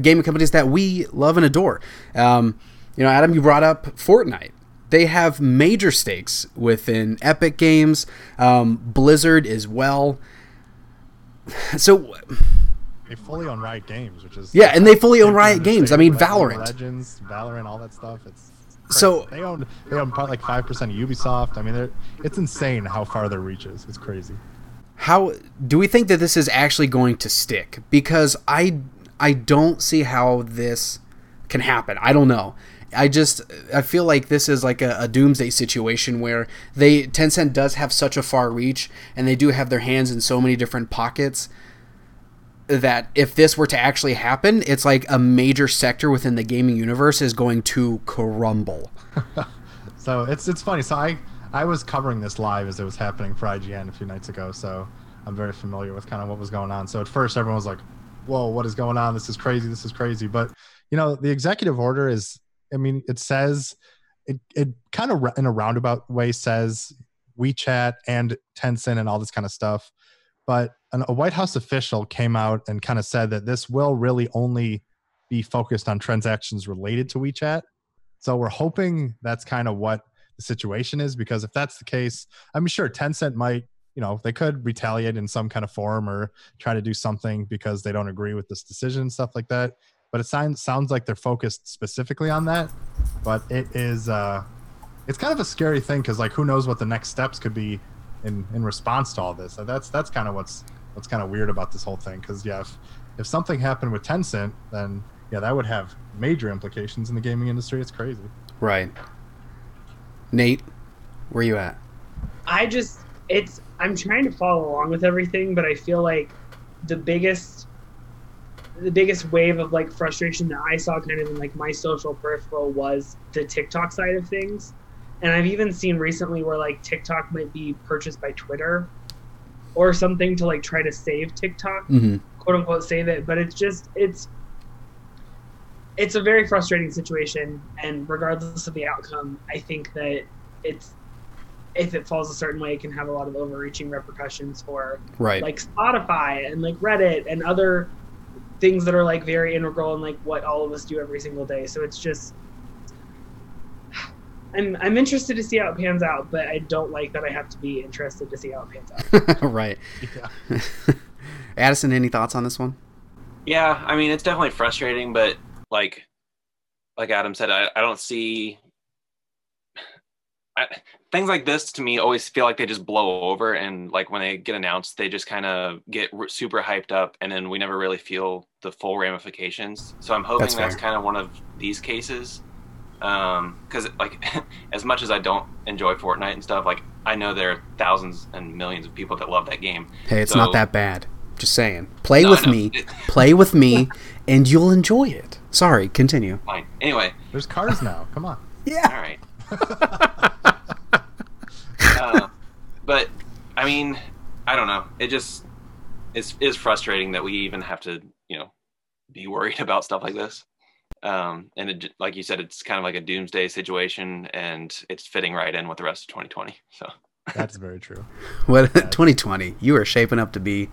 gaming 0.00 0.22
companies 0.22 0.52
that 0.52 0.68
we 0.68 1.06
love 1.06 1.36
and 1.36 1.44
adore. 1.44 1.80
Um, 2.14 2.58
you 2.96 3.02
know, 3.02 3.10
Adam, 3.10 3.34
you 3.34 3.42
brought 3.42 3.64
up 3.64 3.86
Fortnite 3.96 4.52
they 4.92 5.06
have 5.06 5.40
major 5.40 5.90
stakes 5.90 6.46
within 6.54 7.18
Epic 7.22 7.56
Games, 7.56 8.06
um, 8.38 8.76
Blizzard 8.76 9.46
as 9.46 9.66
well. 9.66 10.20
So 11.76 12.14
they 13.08 13.16
fully 13.16 13.48
own 13.48 13.58
Riot 13.58 13.86
Games, 13.88 14.22
which 14.22 14.36
is 14.36 14.54
yeah, 14.54 14.70
and 14.74 14.86
they 14.86 14.94
fully 14.94 15.22
own 15.22 15.34
Riot 15.42 15.64
Games. 15.64 15.90
I 15.90 15.96
mean, 15.96 16.14
Valorant, 16.14 16.58
Legends, 16.58 17.20
Valorant, 17.28 17.64
all 17.64 17.78
that 17.78 17.92
stuff. 17.92 18.20
It's 18.26 18.52
so 18.90 19.26
they 19.30 19.42
own 19.42 19.66
they 19.90 19.96
own 19.96 20.12
probably 20.12 20.32
like 20.32 20.42
five 20.42 20.66
percent 20.66 20.92
of 20.92 20.96
Ubisoft. 20.96 21.56
I 21.58 21.62
mean, 21.62 21.90
it's 22.22 22.38
insane 22.38 22.84
how 22.84 23.04
far 23.04 23.28
their 23.28 23.40
reach 23.40 23.66
is. 23.66 23.86
It's 23.88 23.98
crazy. 23.98 24.34
How 24.94 25.32
do 25.66 25.78
we 25.78 25.88
think 25.88 26.06
that 26.08 26.20
this 26.20 26.36
is 26.36 26.48
actually 26.50 26.86
going 26.86 27.16
to 27.16 27.28
stick? 27.28 27.80
Because 27.90 28.36
I 28.46 28.78
I 29.18 29.32
don't 29.32 29.82
see 29.82 30.04
how 30.04 30.42
this 30.42 31.00
can 31.48 31.62
happen. 31.62 31.98
I 32.00 32.12
don't 32.12 32.28
know. 32.28 32.54
I 32.94 33.08
just 33.08 33.40
I 33.72 33.82
feel 33.82 34.04
like 34.04 34.28
this 34.28 34.48
is 34.48 34.62
like 34.62 34.82
a, 34.82 34.96
a, 34.98 35.08
doomsday 35.08 35.50
situation 35.50 36.20
where 36.20 36.46
they 36.74 37.04
Tencent 37.04 37.52
does 37.52 37.74
have 37.74 37.92
such 37.92 38.16
a 38.16 38.22
far 38.22 38.50
reach 38.50 38.90
and 39.16 39.26
they 39.26 39.36
do 39.36 39.48
have 39.48 39.70
their 39.70 39.80
hands 39.80 40.10
in 40.10 40.20
so 40.20 40.40
many 40.40 40.56
different 40.56 40.90
pockets 40.90 41.48
that 42.66 43.10
if 43.14 43.34
this 43.34 43.56
were 43.56 43.66
to 43.66 43.78
actually 43.78 44.14
happen, 44.14 44.62
it's 44.66 44.84
like 44.84 45.04
a 45.08 45.18
major 45.18 45.68
sector 45.68 46.10
within 46.10 46.36
the 46.36 46.42
gaming 46.42 46.76
universe 46.76 47.20
is 47.20 47.32
going 47.32 47.62
to 47.62 48.00
crumble. 48.06 48.90
so 49.96 50.22
it's 50.24 50.48
it's 50.48 50.62
funny. 50.62 50.82
So 50.82 50.96
I 50.96 51.18
I 51.52 51.64
was 51.64 51.82
covering 51.84 52.20
this 52.20 52.38
live 52.38 52.68
as 52.68 52.80
it 52.80 52.84
was 52.84 52.96
happening 52.96 53.34
for 53.34 53.46
IGN 53.46 53.88
a 53.88 53.92
few 53.92 54.06
nights 54.06 54.28
ago, 54.28 54.52
so 54.52 54.88
I'm 55.26 55.36
very 55.36 55.52
familiar 55.52 55.92
with 55.92 56.06
kind 56.06 56.22
of 56.22 56.28
what 56.28 56.38
was 56.38 56.50
going 56.50 56.70
on. 56.70 56.86
So 56.86 57.00
at 57.00 57.08
first 57.08 57.36
everyone 57.36 57.56
was 57.56 57.66
like, 57.66 57.80
"Whoa, 58.26 58.48
what 58.48 58.66
is 58.66 58.74
going 58.74 58.96
on? 58.96 59.14
This 59.14 59.28
is 59.28 59.36
crazy. 59.36 59.68
This 59.68 59.84
is 59.84 59.92
crazy." 59.92 60.26
But 60.26 60.50
you 60.90 60.96
know, 60.96 61.16
the 61.16 61.30
executive 61.30 61.78
order 61.78 62.08
is 62.08 62.38
I 62.72 62.76
mean, 62.76 63.02
it 63.08 63.18
says 63.18 63.76
it 64.26 64.40
it 64.54 64.68
kind 64.92 65.10
of 65.10 65.24
in 65.36 65.46
a 65.46 65.52
roundabout 65.52 66.10
way 66.10 66.32
says 66.32 66.92
WeChat 67.38 67.94
and 68.06 68.36
Tencent 68.56 68.98
and 68.98 69.08
all 69.08 69.18
this 69.18 69.30
kind 69.30 69.44
of 69.44 69.50
stuff. 69.50 69.90
But 70.46 70.72
an, 70.92 71.04
a 71.08 71.12
White 71.12 71.32
House 71.32 71.56
official 71.56 72.04
came 72.04 72.36
out 72.36 72.62
and 72.68 72.82
kind 72.82 72.98
of 72.98 73.04
said 73.04 73.30
that 73.30 73.46
this 73.46 73.68
will 73.68 73.94
really 73.94 74.28
only 74.34 74.82
be 75.28 75.42
focused 75.42 75.88
on 75.88 75.98
transactions 75.98 76.68
related 76.68 77.08
to 77.10 77.18
WeChat. 77.18 77.62
So 78.18 78.36
we're 78.36 78.48
hoping 78.48 79.14
that's 79.22 79.44
kind 79.44 79.66
of 79.66 79.78
what 79.78 80.02
the 80.36 80.42
situation 80.42 81.00
is 81.00 81.16
because 81.16 81.44
if 81.44 81.52
that's 81.52 81.78
the 81.78 81.84
case, 81.84 82.26
I'm 82.54 82.66
sure 82.66 82.88
Tencent 82.88 83.34
might, 83.34 83.64
you 83.94 84.00
know, 84.00 84.20
they 84.22 84.32
could 84.32 84.64
retaliate 84.64 85.16
in 85.16 85.26
some 85.26 85.48
kind 85.48 85.64
of 85.64 85.70
form 85.70 86.08
or 86.08 86.32
try 86.58 86.74
to 86.74 86.82
do 86.82 86.94
something 86.94 87.44
because 87.46 87.82
they 87.82 87.92
don't 87.92 88.08
agree 88.08 88.34
with 88.34 88.48
this 88.48 88.62
decision 88.62 89.02
and 89.02 89.12
stuff 89.12 89.30
like 89.34 89.48
that 89.48 89.72
but 90.12 90.20
it 90.20 90.24
sounds 90.24 90.62
sounds 90.62 90.90
like 90.90 91.06
they're 91.06 91.16
focused 91.16 91.66
specifically 91.66 92.30
on 92.30 92.44
that. 92.44 92.70
But 93.24 93.42
it 93.50 93.74
is 93.74 94.08
uh, 94.08 94.44
it's 95.08 95.18
kind 95.18 95.32
of 95.32 95.40
a 95.40 95.44
scary 95.44 95.80
thing 95.80 96.02
because 96.02 96.18
like 96.18 96.32
who 96.32 96.44
knows 96.44 96.68
what 96.68 96.78
the 96.78 96.86
next 96.86 97.08
steps 97.08 97.40
could 97.40 97.54
be 97.54 97.80
in 98.22 98.46
in 98.54 98.62
response 98.62 99.14
to 99.14 99.22
all 99.22 99.34
this. 99.34 99.54
So 99.54 99.64
that's 99.64 99.88
that's 99.88 100.10
kind 100.10 100.28
of 100.28 100.34
what's 100.34 100.64
what's 100.94 101.08
kind 101.08 101.22
of 101.22 101.30
weird 101.30 101.50
about 101.50 101.72
this 101.72 101.82
whole 101.82 101.96
thing. 101.96 102.20
Because 102.20 102.44
yeah, 102.44 102.60
if 102.60 102.78
if 103.18 103.26
something 103.26 103.58
happened 103.58 103.90
with 103.90 104.02
Tencent, 104.02 104.52
then 104.70 105.02
yeah, 105.32 105.40
that 105.40 105.56
would 105.56 105.66
have 105.66 105.94
major 106.18 106.50
implications 106.50 107.08
in 107.08 107.14
the 107.14 107.20
gaming 107.20 107.48
industry. 107.48 107.80
It's 107.80 107.90
crazy. 107.90 108.22
Right. 108.60 108.92
Nate, 110.30 110.62
where 111.30 111.42
you 111.42 111.56
at? 111.56 111.78
I 112.46 112.66
just 112.66 113.00
it's 113.30 113.62
I'm 113.80 113.96
trying 113.96 114.24
to 114.24 114.30
follow 114.30 114.68
along 114.68 114.90
with 114.90 115.04
everything, 115.04 115.54
but 115.54 115.64
I 115.64 115.74
feel 115.74 116.02
like 116.02 116.30
the 116.86 116.96
biggest 116.96 117.66
the 118.82 118.90
biggest 118.90 119.30
wave 119.32 119.58
of 119.58 119.72
like 119.72 119.92
frustration 119.92 120.48
that 120.48 120.60
I 120.68 120.76
saw 120.76 121.00
kind 121.00 121.20
of 121.20 121.28
in 121.28 121.38
like 121.38 121.54
my 121.54 121.72
social 121.72 122.14
peripheral 122.14 122.70
was 122.70 123.16
the 123.32 123.44
TikTok 123.44 123.92
side 123.92 124.14
of 124.14 124.28
things. 124.28 124.74
And 125.22 125.32
I've 125.32 125.46
even 125.46 125.72
seen 125.72 125.98
recently 125.98 126.42
where 126.42 126.58
like 126.58 126.82
TikTok 126.82 127.32
might 127.32 127.52
be 127.52 127.74
purchased 127.84 128.20
by 128.20 128.32
Twitter 128.32 128.88
or 129.74 129.92
something 129.92 130.36
to 130.36 130.46
like 130.46 130.62
try 130.62 130.82
to 130.82 130.92
save 130.92 131.34
TikTok, 131.34 131.84
mm-hmm. 131.88 132.16
quote 132.40 132.56
unquote 132.56 132.84
save 132.84 133.08
it. 133.08 133.24
But 133.24 133.38
it's 133.38 133.54
just 133.54 133.88
it's 133.94 134.28
it's 135.96 136.14
a 136.14 136.22
very 136.22 136.46
frustrating 136.46 136.90
situation 136.90 137.62
and 137.82 138.08
regardless 138.08 138.66
of 138.66 138.74
the 138.74 138.86
outcome, 138.86 139.38
I 139.54 139.58
think 139.58 139.92
that 139.94 140.24
it's 140.64 140.94
if 141.74 141.94
it 141.94 142.06
falls 142.06 142.30
a 142.30 142.34
certain 142.34 142.60
way, 142.60 142.74
it 142.74 142.80
can 142.80 142.92
have 142.92 143.08
a 143.08 143.12
lot 143.12 143.28
of 143.28 143.36
overreaching 143.36 143.88
repercussions 143.88 144.60
for 144.60 145.00
right. 145.18 145.42
like 145.42 145.56
Spotify 145.56 146.50
and 146.50 146.60
like 146.60 146.74
Reddit 146.76 147.24
and 147.30 147.42
other 147.42 147.88
things 148.62 148.84
that 148.84 148.94
are 148.94 149.02
like 149.02 149.24
very 149.24 149.56
integral 149.56 149.92
in 149.96 150.00
like 150.00 150.16
what 150.20 150.44
all 150.44 150.64
of 150.64 150.70
us 150.70 150.84
do 150.84 151.00
every 151.00 151.18
single 151.18 151.44
day. 151.44 151.66
So 151.66 151.82
it's 151.82 151.98
just 151.98 152.32
I'm 154.54 154.76
I'm 154.80 154.96
interested 154.96 155.36
to 155.36 155.42
see 155.42 155.58
how 155.58 155.72
it 155.72 155.76
pans 155.76 156.02
out, 156.02 156.30
but 156.30 156.46
I 156.46 156.58
don't 156.58 156.92
like 156.92 157.12
that 157.12 157.24
I 157.24 157.30
have 157.30 157.48
to 157.50 157.58
be 157.58 157.80
interested 157.80 158.30
to 158.30 158.36
see 158.38 158.52
how 158.52 158.62
it 158.62 158.68
pans 158.70 158.92
out. 158.92 159.42
right. 159.52 159.76
Yeah. 160.14 160.60
Addison, 161.56 161.92
any 161.92 162.08
thoughts 162.08 162.36
on 162.36 162.44
this 162.44 162.56
one? 162.56 162.76
Yeah, 163.46 163.82
I 163.84 163.96
mean 163.96 164.12
it's 164.12 164.22
definitely 164.22 164.50
frustrating, 164.50 165.12
but 165.12 165.36
like 165.72 166.04
like 166.96 167.10
Adam 167.10 167.34
said, 167.34 167.50
I, 167.50 167.68
I 167.74 167.80
don't 167.80 167.98
see 167.98 168.60
I, 170.56 170.68
things 171.12 171.28
like 171.28 171.44
this 171.44 171.70
to 171.72 171.82
me 171.82 171.98
always 171.98 172.28
feel 172.28 172.46
like 172.46 172.56
they 172.56 172.66
just 172.66 172.84
blow 172.84 173.20
over 173.20 173.52
and 173.52 173.92
like 173.92 174.10
when 174.10 174.22
they 174.22 174.38
get 174.38 174.54
announced 174.54 174.96
they 174.96 175.08
just 175.08 175.26
kind 175.26 175.44
of 175.44 175.80
get 175.90 176.10
super 176.28 176.62
hyped 176.62 176.90
up 176.90 177.16
and 177.20 177.30
then 177.30 177.50
we 177.50 177.58
never 177.58 177.76
really 177.76 177.98
feel 177.98 178.48
the 178.62 178.72
full 178.72 178.98
ramifications. 178.98 179.94
So 180.00 180.14
i'm 180.14 180.24
hoping 180.24 180.46
that's, 180.46 180.54
that's 180.54 180.74
kind 180.74 180.96
of 180.96 181.04
one 181.04 181.16
of 181.16 181.30
these 181.58 181.80
cases 181.80 182.42
um 183.02 183.58
because 183.68 183.88
like 183.98 184.24
as 184.72 184.84
much 184.84 185.02
as 185.02 185.10
i 185.10 185.18
don't 185.18 185.46
enjoy 185.66 185.94
fortnite 185.94 186.34
and 186.34 186.42
stuff 186.42 186.64
like 186.64 186.82
i 187.04 187.16
know 187.16 187.34
there 187.34 187.50
are 187.50 187.62
thousands 187.76 188.28
and 188.32 188.56
millions 188.56 188.86
of 188.86 188.94
people 188.94 189.16
that 189.16 189.28
love 189.28 189.44
that 189.46 189.60
game. 189.60 189.88
Hey 190.06 190.22
it's 190.22 190.32
so, 190.32 190.38
not 190.38 190.52
that 190.52 190.72
bad. 190.72 191.06
Just 191.38 191.54
saying. 191.54 191.88
Play 192.04 192.22
no, 192.22 192.30
with 192.30 192.46
me. 192.46 192.70
Play 193.08 193.34
with 193.34 193.52
me 193.54 193.88
and 194.28 194.48
you'll 194.48 194.70
enjoy 194.70 195.08
it. 195.08 195.38
Sorry 195.50 195.88
continue. 195.88 196.38
Fine. 196.46 196.66
Anyway. 196.80 197.12
There's 197.32 197.46
cars 197.46 197.82
now. 197.82 198.06
Come 198.14 198.24
on. 198.24 198.38
Yeah. 198.64 198.88
All 198.88 199.02
right 199.02 199.18
but 202.92 203.08
I 203.56 203.64
mean, 203.64 203.98
I 204.46 204.54
don't 204.54 204.66
know. 204.66 204.84
It 204.98 205.08
just 205.08 205.46
is 206.12 206.34
is 206.40 206.56
frustrating 206.56 207.12
that 207.12 207.24
we 207.24 207.32
even 207.32 207.62
have 207.62 207.80
to, 207.80 208.02
you 208.28 208.38
know, 208.38 208.52
be 209.10 209.26
worried 209.26 209.60
about 209.66 209.84
stuff 209.84 210.02
like 210.02 210.14
this. 210.14 210.44
Um, 211.02 211.50
and 211.56 211.70
it, 211.70 211.94
like 211.98 212.16
you 212.16 212.22
said, 212.22 212.38
it's 212.38 212.62
kind 212.62 212.76
of 212.76 212.84
like 212.84 212.94
a 212.94 213.00
doomsday 213.00 213.48
situation, 213.48 214.26
and 214.34 214.78
it's 214.90 215.06
fitting 215.06 215.32
right 215.32 215.54
in 215.54 215.68
with 215.68 215.78
the 215.78 215.84
rest 215.84 216.02
of 216.02 216.08
2020. 216.08 216.54
So 216.68 216.86
that's 217.34 217.56
very 217.56 217.80
true. 217.80 218.04
What 218.44 218.74
2020? 218.74 219.54
You 219.60 219.74
are 219.76 219.86
shaping 219.86 220.18
up 220.18 220.34
to 220.34 220.40
be 220.40 220.68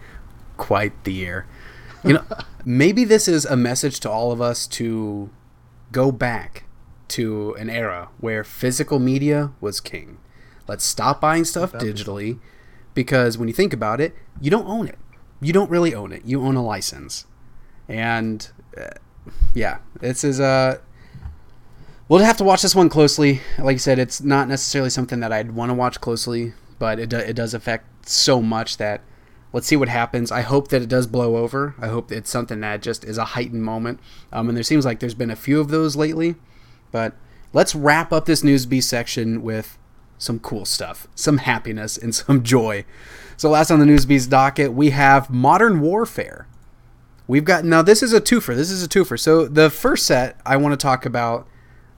quite 0.57 1.05
the 1.05 1.13
year. 1.13 1.47
You 2.03 2.15
know, 2.15 2.25
maybe 2.65 3.05
this 3.05 3.29
is 3.29 3.45
a 3.45 3.55
message 3.55 4.01
to 4.01 4.11
all 4.11 4.33
of 4.33 4.41
us 4.41 4.67
to 4.67 5.29
go 5.93 6.11
back 6.11 6.65
to 7.09 7.55
an 7.55 7.69
era 7.69 8.09
where 8.19 8.43
physical 8.43 8.99
media 8.99 9.51
was 9.61 9.79
king. 9.79 10.17
Let's 10.69 10.85
stop 10.85 11.19
buying 11.19 11.45
stuff 11.45 11.73
digitally 11.73 12.37
because 12.93 13.39
when 13.39 13.47
you 13.47 13.55
think 13.55 13.73
about 13.73 13.99
it, 13.99 14.15
you 14.39 14.51
don't 14.51 14.67
own 14.67 14.87
it. 14.87 14.99
You 15.41 15.51
don't 15.51 15.67
really 15.67 15.95
own 15.95 16.11
it. 16.11 16.25
You 16.25 16.43
own 16.43 16.55
a 16.55 16.63
license. 16.63 17.25
And 17.87 18.47
uh, 18.79 18.91
yeah, 19.55 19.79
this 19.99 20.23
is 20.23 20.39
a. 20.39 20.45
Uh, 20.45 20.77
we'll 22.07 22.19
have 22.19 22.37
to 22.37 22.43
watch 22.43 22.61
this 22.61 22.75
one 22.75 22.87
closely. 22.87 23.41
Like 23.57 23.73
I 23.73 23.77
said, 23.77 23.97
it's 23.97 24.21
not 24.21 24.47
necessarily 24.47 24.91
something 24.91 25.21
that 25.21 25.33
I'd 25.33 25.53
want 25.53 25.71
to 25.71 25.73
watch 25.73 25.99
closely, 26.01 26.53
but 26.77 26.99
it, 26.99 27.09
do, 27.09 27.17
it 27.17 27.35
does 27.35 27.55
affect 27.55 28.07
so 28.07 28.39
much 28.39 28.77
that 28.77 29.01
let's 29.51 29.65
see 29.65 29.75
what 29.75 29.89
happens. 29.89 30.31
I 30.31 30.41
hope 30.41 30.67
that 30.67 30.83
it 30.83 30.89
does 30.89 31.07
blow 31.07 31.37
over. 31.37 31.73
I 31.79 31.87
hope 31.87 32.11
it's 32.11 32.29
something 32.29 32.59
that 32.59 32.83
just 32.83 33.03
is 33.03 33.17
a 33.17 33.25
heightened 33.25 33.63
moment. 33.63 33.99
Um, 34.31 34.49
and 34.49 34.55
there 34.55 34.63
seems 34.63 34.85
like 34.85 34.99
there's 34.99 35.15
been 35.15 35.31
a 35.31 35.35
few 35.35 35.59
of 35.59 35.69
those 35.69 35.95
lately. 35.95 36.35
But 36.91 37.15
let's 37.53 37.73
wrap 37.73 38.13
up 38.13 38.27
this 38.27 38.43
news 38.43 38.67
B 38.67 38.81
section 38.81 39.41
with 39.41 39.78
some 40.19 40.37
cool 40.39 40.65
stuff, 40.65 41.07
some 41.15 41.39
happiness, 41.39 41.97
and 41.97 42.13
some 42.13 42.43
joy. 42.43 42.85
So, 43.37 43.49
last 43.49 43.71
on 43.71 43.79
the 43.79 43.85
Newsbeast 43.85 44.29
docket, 44.29 44.73
we 44.73 44.91
have 44.91 45.31
Modern 45.31 45.81
Warfare. 45.81 46.47
We've 47.25 47.45
got 47.45 47.65
now. 47.65 47.81
This 47.81 48.03
is 48.03 48.13
a 48.13 48.21
twofer. 48.21 48.55
This 48.55 48.69
is 48.69 48.83
a 48.83 48.89
twofer. 48.89 49.19
So, 49.19 49.47
the 49.47 49.71
first 49.71 50.05
set 50.05 50.39
I 50.45 50.57
want 50.57 50.73
to 50.73 50.77
talk 50.77 51.05
about 51.05 51.47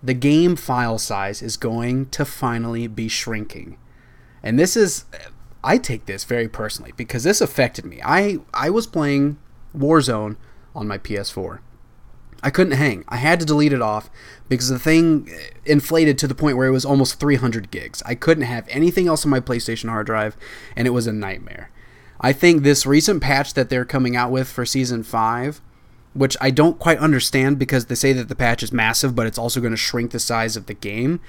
the 0.01 0.13
game 0.13 0.55
file 0.55 0.97
size 0.97 1.41
is 1.41 1.57
going 1.57 2.07
to 2.09 2.23
finally 2.23 2.87
be 2.87 3.09
shrinking, 3.09 3.77
and 4.41 4.57
this 4.57 4.77
is. 4.77 5.03
I 5.63 5.77
take 5.77 6.07
this 6.07 6.23
very 6.23 6.47
personally 6.47 6.91
because 6.97 7.23
this 7.23 7.39
affected 7.39 7.85
me. 7.85 8.01
I 8.03 8.39
I 8.53 8.71
was 8.71 8.87
playing 8.87 9.37
Warzone 9.77 10.37
on 10.73 10.87
my 10.87 10.97
PS4 10.97 11.59
I 12.43 12.49
couldn't 12.49 12.73
hang. 12.73 13.05
I 13.07 13.17
had 13.17 13.39
to 13.39 13.45
delete 13.45 13.73
it 13.73 13.81
off 13.81 14.09
because 14.49 14.69
the 14.69 14.79
thing 14.79 15.29
inflated 15.65 16.17
to 16.19 16.27
the 16.27 16.35
point 16.35 16.57
where 16.57 16.67
it 16.67 16.71
was 16.71 16.85
almost 16.85 17.19
300 17.19 17.69
gigs. 17.71 18.01
I 18.05 18.15
couldn't 18.15 18.43
have 18.45 18.67
anything 18.69 19.07
else 19.07 19.25
on 19.25 19.31
my 19.31 19.39
PlayStation 19.39 19.89
hard 19.89 20.07
drive, 20.07 20.35
and 20.75 20.87
it 20.87 20.91
was 20.91 21.07
a 21.07 21.13
nightmare. 21.13 21.69
I 22.19 22.33
think 22.33 22.63
this 22.63 22.85
recent 22.85 23.21
patch 23.21 23.53
that 23.53 23.69
they're 23.69 23.85
coming 23.85 24.15
out 24.15 24.31
with 24.31 24.47
for 24.49 24.65
Season 24.65 25.03
5, 25.03 25.61
which 26.13 26.35
I 26.41 26.51
don't 26.51 26.79
quite 26.79 26.99
understand 26.99 27.59
because 27.59 27.85
they 27.85 27.95
say 27.95 28.13
that 28.13 28.27
the 28.27 28.35
patch 28.35 28.63
is 28.63 28.71
massive, 28.71 29.15
but 29.15 29.27
it's 29.27 29.37
also 29.37 29.59
going 29.59 29.71
to 29.71 29.77
shrink 29.77 30.11
the 30.11 30.19
size 30.19 30.55
of 30.55 30.65
the 30.65 30.73
game. 30.73 31.19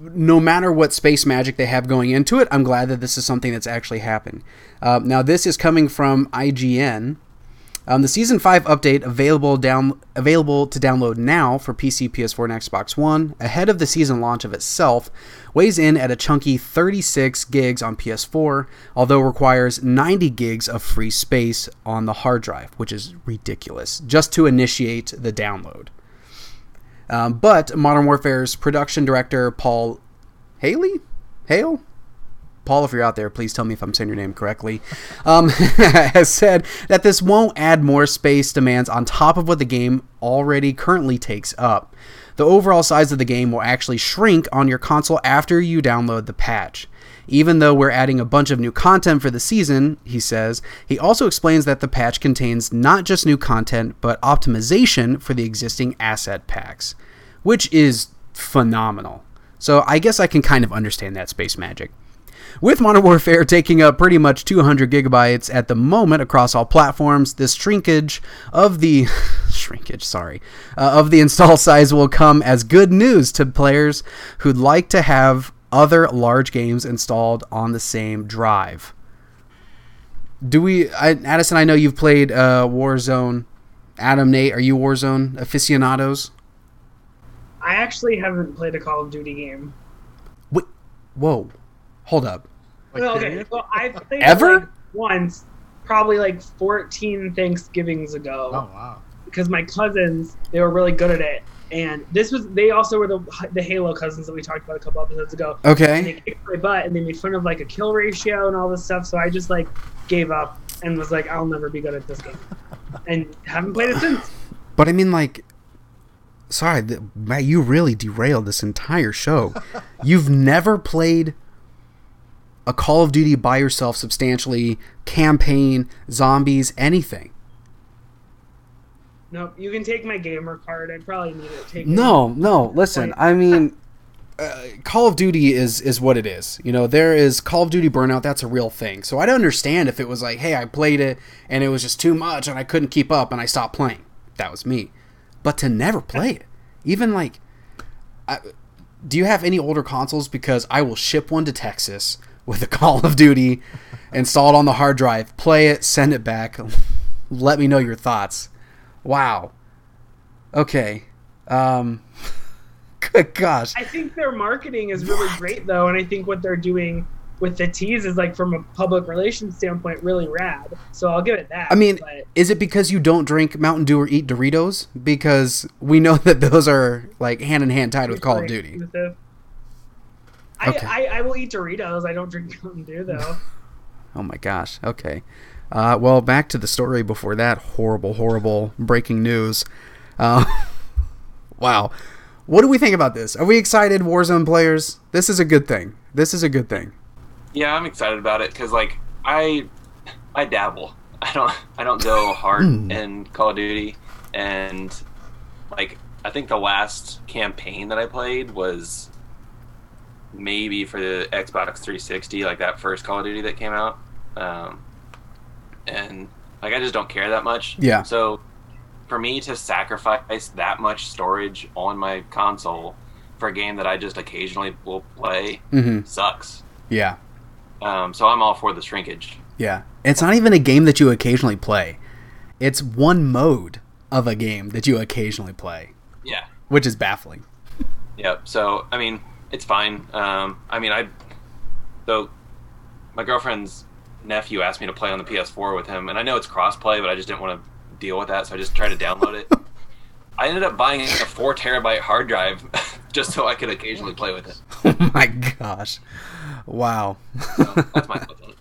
No 0.00 0.38
matter 0.38 0.72
what 0.72 0.92
space 0.92 1.26
magic 1.26 1.56
they 1.56 1.66
have 1.66 1.88
going 1.88 2.10
into 2.10 2.38
it, 2.38 2.48
I'm 2.52 2.62
glad 2.62 2.88
that 2.88 3.00
this 3.00 3.18
is 3.18 3.26
something 3.26 3.52
that's 3.52 3.66
actually 3.66 3.98
happened. 3.98 4.44
Uh, 4.80 5.00
now, 5.02 5.22
this 5.22 5.46
is 5.46 5.56
coming 5.56 5.88
from 5.88 6.26
IGN 6.26 7.16
Um, 7.90 8.02
the 8.02 8.08
season 8.08 8.38
five 8.38 8.64
update 8.64 9.02
available 9.02 9.56
down 9.56 9.98
available 10.14 10.66
to 10.66 10.78
download 10.78 11.16
now 11.16 11.56
for 11.56 11.72
PC, 11.72 12.10
PS4, 12.10 12.44
and 12.44 12.52
Xbox 12.52 12.98
One 12.98 13.34
ahead 13.40 13.70
of 13.70 13.78
the 13.78 13.86
season 13.86 14.20
launch 14.20 14.44
of 14.44 14.52
itself 14.52 15.10
weighs 15.54 15.78
in 15.78 15.96
at 15.96 16.10
a 16.10 16.16
chunky 16.16 16.58
36 16.58 17.46
gigs 17.46 17.80
on 17.80 17.96
PS4, 17.96 18.66
although 18.94 19.20
requires 19.20 19.82
90 19.82 20.28
gigs 20.28 20.68
of 20.68 20.82
free 20.82 21.08
space 21.08 21.66
on 21.86 22.04
the 22.04 22.12
hard 22.12 22.42
drive, 22.42 22.74
which 22.74 22.92
is 22.92 23.14
ridiculous 23.24 24.00
just 24.00 24.34
to 24.34 24.44
initiate 24.44 25.14
the 25.16 25.32
download. 25.32 25.88
Um, 27.08 27.38
but 27.38 27.74
Modern 27.74 28.04
Warfare's 28.04 28.54
production 28.54 29.06
director 29.06 29.50
Paul 29.50 29.98
Haley, 30.58 31.00
Hale, 31.46 31.80
Paul, 32.68 32.84
if 32.84 32.92
you're 32.92 33.02
out 33.02 33.16
there, 33.16 33.30
please 33.30 33.54
tell 33.54 33.64
me 33.64 33.72
if 33.72 33.82
I'm 33.82 33.94
saying 33.94 34.08
your 34.08 34.16
name 34.16 34.34
correctly, 34.34 34.82
um, 35.24 35.48
has 35.78 36.28
said 36.28 36.66
that 36.88 37.02
this 37.02 37.22
won't 37.22 37.58
add 37.58 37.82
more 37.82 38.06
space 38.06 38.52
demands 38.52 38.90
on 38.90 39.06
top 39.06 39.38
of 39.38 39.48
what 39.48 39.58
the 39.58 39.64
game 39.64 40.06
already 40.20 40.74
currently 40.74 41.16
takes 41.16 41.54
up. 41.56 41.96
The 42.36 42.44
overall 42.44 42.82
size 42.82 43.10
of 43.10 43.16
the 43.16 43.24
game 43.24 43.52
will 43.52 43.62
actually 43.62 43.96
shrink 43.96 44.46
on 44.52 44.68
your 44.68 44.76
console 44.76 45.18
after 45.24 45.62
you 45.62 45.80
download 45.80 46.26
the 46.26 46.34
patch. 46.34 46.86
Even 47.26 47.58
though 47.58 47.72
we're 47.72 47.88
adding 47.88 48.20
a 48.20 48.26
bunch 48.26 48.50
of 48.50 48.60
new 48.60 48.70
content 48.70 49.22
for 49.22 49.30
the 49.30 49.40
season, 49.40 49.96
he 50.04 50.20
says, 50.20 50.60
he 50.86 50.98
also 50.98 51.26
explains 51.26 51.64
that 51.64 51.80
the 51.80 51.88
patch 51.88 52.20
contains 52.20 52.70
not 52.70 53.04
just 53.04 53.24
new 53.24 53.38
content, 53.38 53.96
but 54.02 54.20
optimization 54.20 55.22
for 55.22 55.32
the 55.32 55.44
existing 55.44 55.96
asset 55.98 56.46
packs, 56.46 56.94
which 57.42 57.72
is 57.72 58.08
phenomenal. 58.34 59.24
So 59.58 59.84
I 59.86 59.98
guess 59.98 60.20
I 60.20 60.26
can 60.26 60.42
kind 60.42 60.64
of 60.64 60.72
understand 60.74 61.16
that 61.16 61.30
space 61.30 61.56
magic. 61.56 61.92
With 62.60 62.80
Modern 62.80 63.02
Warfare 63.02 63.44
taking 63.44 63.80
up 63.82 63.98
pretty 63.98 64.18
much 64.18 64.44
200 64.44 64.90
gigabytes 64.90 65.52
at 65.54 65.68
the 65.68 65.74
moment 65.74 66.22
across 66.22 66.54
all 66.54 66.64
platforms, 66.64 67.34
this 67.34 67.54
shrinkage 67.54 68.20
of 68.52 68.80
the 68.80 69.06
shrinkage, 69.50 70.02
sorry, 70.02 70.40
uh, 70.76 70.92
of 70.98 71.10
the 71.10 71.20
install 71.20 71.56
size 71.56 71.94
will 71.94 72.08
come 72.08 72.42
as 72.42 72.64
good 72.64 72.92
news 72.92 73.30
to 73.32 73.46
players 73.46 74.02
who'd 74.38 74.56
like 74.56 74.88
to 74.90 75.02
have 75.02 75.52
other 75.70 76.08
large 76.08 76.52
games 76.52 76.84
installed 76.84 77.44
on 77.52 77.72
the 77.72 77.80
same 77.80 78.26
drive. 78.26 78.94
Do 80.46 80.62
we, 80.62 80.90
I, 80.90 81.10
Addison? 81.10 81.56
I 81.56 81.64
know 81.64 81.74
you've 81.74 81.96
played 81.96 82.30
uh, 82.30 82.66
Warzone. 82.68 83.44
Adam, 83.98 84.30
Nate, 84.30 84.52
are 84.52 84.60
you 84.60 84.76
Warzone 84.76 85.36
aficionados? 85.36 86.30
I 87.60 87.74
actually 87.74 88.18
haven't 88.18 88.56
played 88.56 88.74
a 88.76 88.80
Call 88.80 89.02
of 89.02 89.10
Duty 89.10 89.34
game. 89.34 89.74
Wait, 90.50 90.64
whoa. 91.14 91.50
Hold 92.08 92.24
up. 92.24 92.48
Like, 92.94 93.02
well, 93.02 93.16
okay, 93.18 93.44
well, 93.50 93.68
I've 93.70 93.94
played 94.08 94.22
ever 94.22 94.60
like 94.60 94.68
once, 94.94 95.44
probably 95.84 96.16
like 96.16 96.40
14 96.40 97.34
Thanksgivings 97.34 98.14
ago. 98.14 98.50
Oh 98.50 98.70
wow! 98.74 99.02
Because 99.26 99.50
my 99.50 99.62
cousins, 99.62 100.34
they 100.50 100.60
were 100.60 100.70
really 100.70 100.92
good 100.92 101.10
at 101.10 101.20
it, 101.20 101.42
and 101.70 102.06
this 102.10 102.32
was 102.32 102.48
they 102.48 102.70
also 102.70 102.98
were 102.98 103.08
the 103.08 103.18
the 103.52 103.62
Halo 103.62 103.94
cousins 103.94 104.26
that 104.26 104.32
we 104.32 104.40
talked 104.40 104.64
about 104.64 104.76
a 104.76 104.78
couple 104.78 105.02
episodes 105.02 105.34
ago. 105.34 105.58
Okay. 105.66 105.98
And 105.98 106.06
they 106.06 106.12
kicked 106.14 106.46
my 106.46 106.56
butt, 106.56 106.86
and 106.86 106.96
they 106.96 107.00
made 107.00 107.18
fun 107.18 107.34
of 107.34 107.44
like 107.44 107.60
a 107.60 107.66
kill 107.66 107.92
ratio 107.92 108.46
and 108.48 108.56
all 108.56 108.70
this 108.70 108.82
stuff. 108.82 109.04
So 109.04 109.18
I 109.18 109.28
just 109.28 109.50
like 109.50 109.68
gave 110.08 110.30
up 110.30 110.58
and 110.82 110.96
was 110.96 111.10
like, 111.10 111.28
I'll 111.28 111.44
never 111.44 111.68
be 111.68 111.82
good 111.82 111.92
at 111.92 112.06
this 112.06 112.22
game, 112.22 112.38
and 113.06 113.36
haven't 113.44 113.74
played 113.74 113.90
it 113.90 113.98
since. 113.98 114.30
But 114.76 114.88
I 114.88 114.92
mean, 114.92 115.12
like, 115.12 115.44
sorry, 116.48 116.86
Matt, 117.14 117.44
you 117.44 117.60
really 117.60 117.94
derailed 117.94 118.46
this 118.46 118.62
entire 118.62 119.12
show. 119.12 119.52
You've 120.02 120.30
never 120.30 120.78
played 120.78 121.34
a 122.68 122.74
Call 122.74 123.02
of 123.02 123.12
Duty 123.12 123.34
by 123.34 123.56
yourself 123.56 123.96
substantially, 123.96 124.78
campaign, 125.06 125.88
zombies, 126.10 126.74
anything. 126.76 127.32
No, 129.32 129.52
you 129.56 129.70
can 129.70 129.82
take 129.84 130.04
my 130.04 130.18
gamer 130.18 130.58
card. 130.58 130.90
I 130.90 131.02
probably 131.02 131.32
need 131.32 131.50
it. 131.50 131.68
Take 131.68 131.86
no, 131.86 132.28
it. 132.28 132.36
no. 132.36 132.66
Listen, 132.74 133.14
I 133.16 133.32
mean, 133.32 133.74
uh, 134.38 134.64
Call 134.84 135.06
of 135.06 135.16
Duty 135.16 135.54
is 135.54 135.80
is 135.80 135.98
what 135.98 136.18
it 136.18 136.26
is. 136.26 136.60
You 136.62 136.72
know, 136.72 136.86
there 136.86 137.16
is 137.16 137.40
Call 137.40 137.62
of 137.62 137.70
Duty 137.70 137.88
burnout. 137.88 138.22
That's 138.22 138.42
a 138.42 138.46
real 138.46 138.68
thing. 138.68 139.02
So 139.02 139.18
I'd 139.18 139.30
understand 139.30 139.88
if 139.88 139.98
it 139.98 140.06
was 140.06 140.22
like, 140.22 140.38
hey, 140.38 140.54
I 140.54 140.66
played 140.66 141.00
it 141.00 141.18
and 141.48 141.64
it 141.64 141.68
was 141.68 141.82
just 141.82 141.98
too 141.98 142.14
much 142.14 142.46
and 142.48 142.58
I 142.58 142.64
couldn't 142.64 142.88
keep 142.88 143.10
up 143.10 143.32
and 143.32 143.40
I 143.40 143.46
stopped 143.46 143.74
playing. 143.74 144.04
That 144.36 144.50
was 144.50 144.66
me. 144.66 144.90
But 145.42 145.56
to 145.58 145.70
never 145.70 146.02
play 146.02 146.30
it, 146.32 146.44
even 146.84 147.14
like, 147.14 147.40
I, 148.26 148.38
do 149.06 149.16
you 149.16 149.24
have 149.24 149.42
any 149.42 149.58
older 149.58 149.82
consoles? 149.82 150.28
Because 150.28 150.66
I 150.70 150.82
will 150.82 150.96
ship 150.96 151.30
one 151.30 151.46
to 151.46 151.52
Texas 151.52 152.18
with 152.48 152.62
a 152.62 152.66
Call 152.78 153.04
of 153.04 153.14
Duty, 153.14 153.62
install 154.12 154.54
it 154.54 154.56
on 154.56 154.64
the 154.64 154.72
hard 154.72 154.96
drive, 154.96 155.36
play 155.36 155.68
it, 155.68 155.84
send 155.84 156.12
it 156.12 156.24
back. 156.24 156.58
Let 157.30 157.58
me 157.58 157.68
know 157.68 157.78
your 157.78 157.94
thoughts. 157.94 158.48
Wow. 159.04 159.52
Okay. 160.54 161.04
Um, 161.46 162.02
good 163.12 163.34
gosh. 163.34 163.74
I 163.76 163.84
think 163.84 164.14
their 164.14 164.32
marketing 164.32 164.90
is 164.90 165.04
really 165.04 165.28
what? 165.28 165.38
great 165.38 165.66
though, 165.66 165.88
and 165.88 165.96
I 165.96 166.02
think 166.02 166.26
what 166.26 166.42
they're 166.42 166.56
doing 166.56 167.06
with 167.40 167.56
the 167.56 167.68
tease 167.68 168.04
is 168.04 168.16
like 168.16 168.34
from 168.34 168.54
a 168.54 168.62
public 168.74 169.06
relations 169.06 169.56
standpoint 169.56 170.02
really 170.02 170.26
rad. 170.26 170.76
So 170.92 171.08
I'll 171.08 171.22
give 171.22 171.38
it 171.38 171.48
that. 171.50 171.70
I 171.70 171.74
mean, 171.74 171.96
but... 172.00 172.24
is 172.34 172.50
it 172.50 172.58
because 172.58 172.90
you 172.90 172.98
don't 172.98 173.24
drink 173.24 173.58
Mountain 173.58 173.84
Dew 173.84 174.00
or 174.00 174.08
eat 174.08 174.26
Doritos? 174.26 174.88
Because 175.00 175.68
we 175.80 176.00
know 176.00 176.16
that 176.16 176.40
those 176.40 176.66
are 176.66 177.08
like 177.20 177.42
hand 177.42 177.62
in 177.62 177.70
hand 177.70 177.92
tied 177.92 178.10
with 178.10 178.22
Call 178.22 178.38
of 178.38 178.46
Duty. 178.46 178.80
Okay. 180.66 180.86
I, 180.86 181.06
I, 181.06 181.18
I 181.18 181.20
will 181.22 181.36
eat 181.36 181.52
Doritos. 181.52 182.04
I 182.06 182.12
don't 182.12 182.30
drink 182.30 182.62
Mountain 182.62 182.84
Dew 182.84 183.04
though. 183.04 183.36
oh 184.14 184.22
my 184.22 184.36
gosh. 184.36 184.78
Okay. 184.82 185.22
Uh, 185.70 185.98
well, 186.00 186.20
back 186.20 186.48
to 186.48 186.58
the 186.58 186.66
story 186.66 187.02
before 187.02 187.36
that 187.36 187.58
horrible, 187.58 188.14
horrible 188.14 188.72
breaking 188.78 189.22
news. 189.22 189.64
Uh, 190.18 190.44
wow. 191.58 191.90
What 192.46 192.62
do 192.62 192.68
we 192.68 192.78
think 192.78 192.94
about 192.94 193.14
this? 193.14 193.36
Are 193.36 193.44
we 193.44 193.58
excited, 193.58 194.00
Warzone 194.00 194.46
players? 194.46 194.98
This 195.12 195.28
is 195.28 195.38
a 195.38 195.44
good 195.44 195.68
thing. 195.68 195.94
This 196.14 196.32
is 196.32 196.42
a 196.42 196.48
good 196.48 196.68
thing. 196.70 196.92
Yeah, 197.52 197.74
I'm 197.74 197.84
excited 197.84 198.18
about 198.18 198.40
it 198.40 198.50
because, 198.50 198.72
like, 198.72 198.96
I 199.24 199.68
I 200.34 200.46
dabble. 200.46 200.94
I 201.20 201.32
don't 201.32 201.52
I 201.76 201.84
don't 201.84 202.02
go 202.02 202.32
hard 202.34 202.64
in 202.64 203.26
Call 203.26 203.50
of 203.50 203.56
Duty, 203.56 203.96
and 204.32 204.94
like 205.70 205.98
I 206.24 206.30
think 206.30 206.48
the 206.48 206.56
last 206.56 207.26
campaign 207.26 207.88
that 207.88 207.98
I 207.98 208.06
played 208.06 208.52
was 208.52 209.10
maybe 210.32 210.84
for 210.84 211.00
the 211.00 211.28
Xbox 211.32 211.78
360, 211.78 212.44
like 212.44 212.58
that 212.58 212.80
first 212.80 213.04
Call 213.04 213.18
of 213.18 213.24
Duty 213.24 213.42
that 213.42 213.56
came 213.56 213.72
out. 213.72 213.98
Um, 214.36 214.84
and 215.86 216.28
like 216.62 216.74
I 216.74 216.78
just 216.80 216.94
don't 216.94 217.08
care 217.08 217.30
that 217.30 217.44
much. 217.44 217.76
Yeah. 217.78 218.02
So 218.02 218.40
for 219.08 219.18
me 219.18 219.40
to 219.40 219.56
sacrifice 219.56 220.48
that 220.48 220.80
much 220.80 221.06
storage 221.06 221.68
on 221.74 221.96
my 221.96 222.20
console 222.30 222.94
for 223.38 223.48
a 223.48 223.52
game 223.52 223.76
that 223.76 223.86
I 223.86 223.96
just 223.96 224.18
occasionally 224.18 224.76
will 224.84 225.02
play 225.16 225.60
mm-hmm. 225.72 226.04
sucks. 226.04 226.62
Yeah. 226.88 227.16
Um, 227.80 228.12
so 228.12 228.26
I'm 228.26 228.42
all 228.42 228.54
for 228.54 228.72
the 228.72 228.82
shrinkage. 228.82 229.38
Yeah. 229.56 229.82
It's 230.04 230.20
not 230.20 230.34
even 230.34 230.52
a 230.52 230.58
game 230.58 230.84
that 230.84 231.00
you 231.00 231.10
occasionally 231.10 231.56
play. 231.56 231.98
It's 232.60 232.82
one 232.82 233.24
mode 233.24 233.80
of 234.10 234.26
a 234.26 234.34
game 234.34 234.70
that 234.70 234.86
you 234.86 234.98
occasionally 234.98 235.52
play. 235.52 235.92
Yeah. 236.24 236.46
Which 236.68 236.86
is 236.86 236.96
baffling. 236.96 237.44
Yep. 238.16 238.48
So 238.48 238.86
I 238.90 238.98
mean, 238.98 239.20
it's 239.50 239.64
fine. 239.64 240.06
Um, 240.12 240.60
I 240.68 240.78
mean, 240.78 240.92
I 240.92 241.08
so 242.06 242.30
my 243.14 243.24
girlfriend's 243.24 243.84
nephew 244.24 244.62
asked 244.62 244.80
me 244.80 244.86
to 244.86 244.92
play 244.92 245.10
on 245.10 245.18
the 245.18 245.24
PS4 245.24 245.76
with 245.76 245.86
him, 245.86 246.08
and 246.08 246.18
I 246.18 246.22
know 246.22 246.36
it's 246.36 246.46
crossplay, 246.46 247.00
but 247.00 247.08
I 247.08 247.14
just 247.14 247.28
didn't 247.28 247.40
want 247.40 247.62
to 247.62 247.70
deal 247.98 248.18
with 248.18 248.28
that, 248.28 248.46
so 248.46 248.54
I 248.54 248.58
just 248.58 248.74
tried 248.74 248.90
to 248.90 248.96
download 248.96 249.34
it. 249.34 249.52
I 250.38 250.48
ended 250.48 250.62
up 250.62 250.76
buying 250.76 251.00
a 251.00 251.06
four 251.06 251.54
terabyte 251.54 251.98
hard 251.98 252.28
drive 252.28 252.64
just 253.12 253.32
so 253.32 253.48
I 253.48 253.54
could 253.54 253.70
occasionally 253.70 254.14
play 254.14 254.32
with 254.32 254.48
it. 254.48 254.60
Oh 254.84 255.10
my 255.12 255.26
gosh! 255.26 255.98
Wow. 256.66 257.16
so 257.56 257.64
that's 257.94 258.08
my 258.08 258.18
thoughts. 258.18 258.54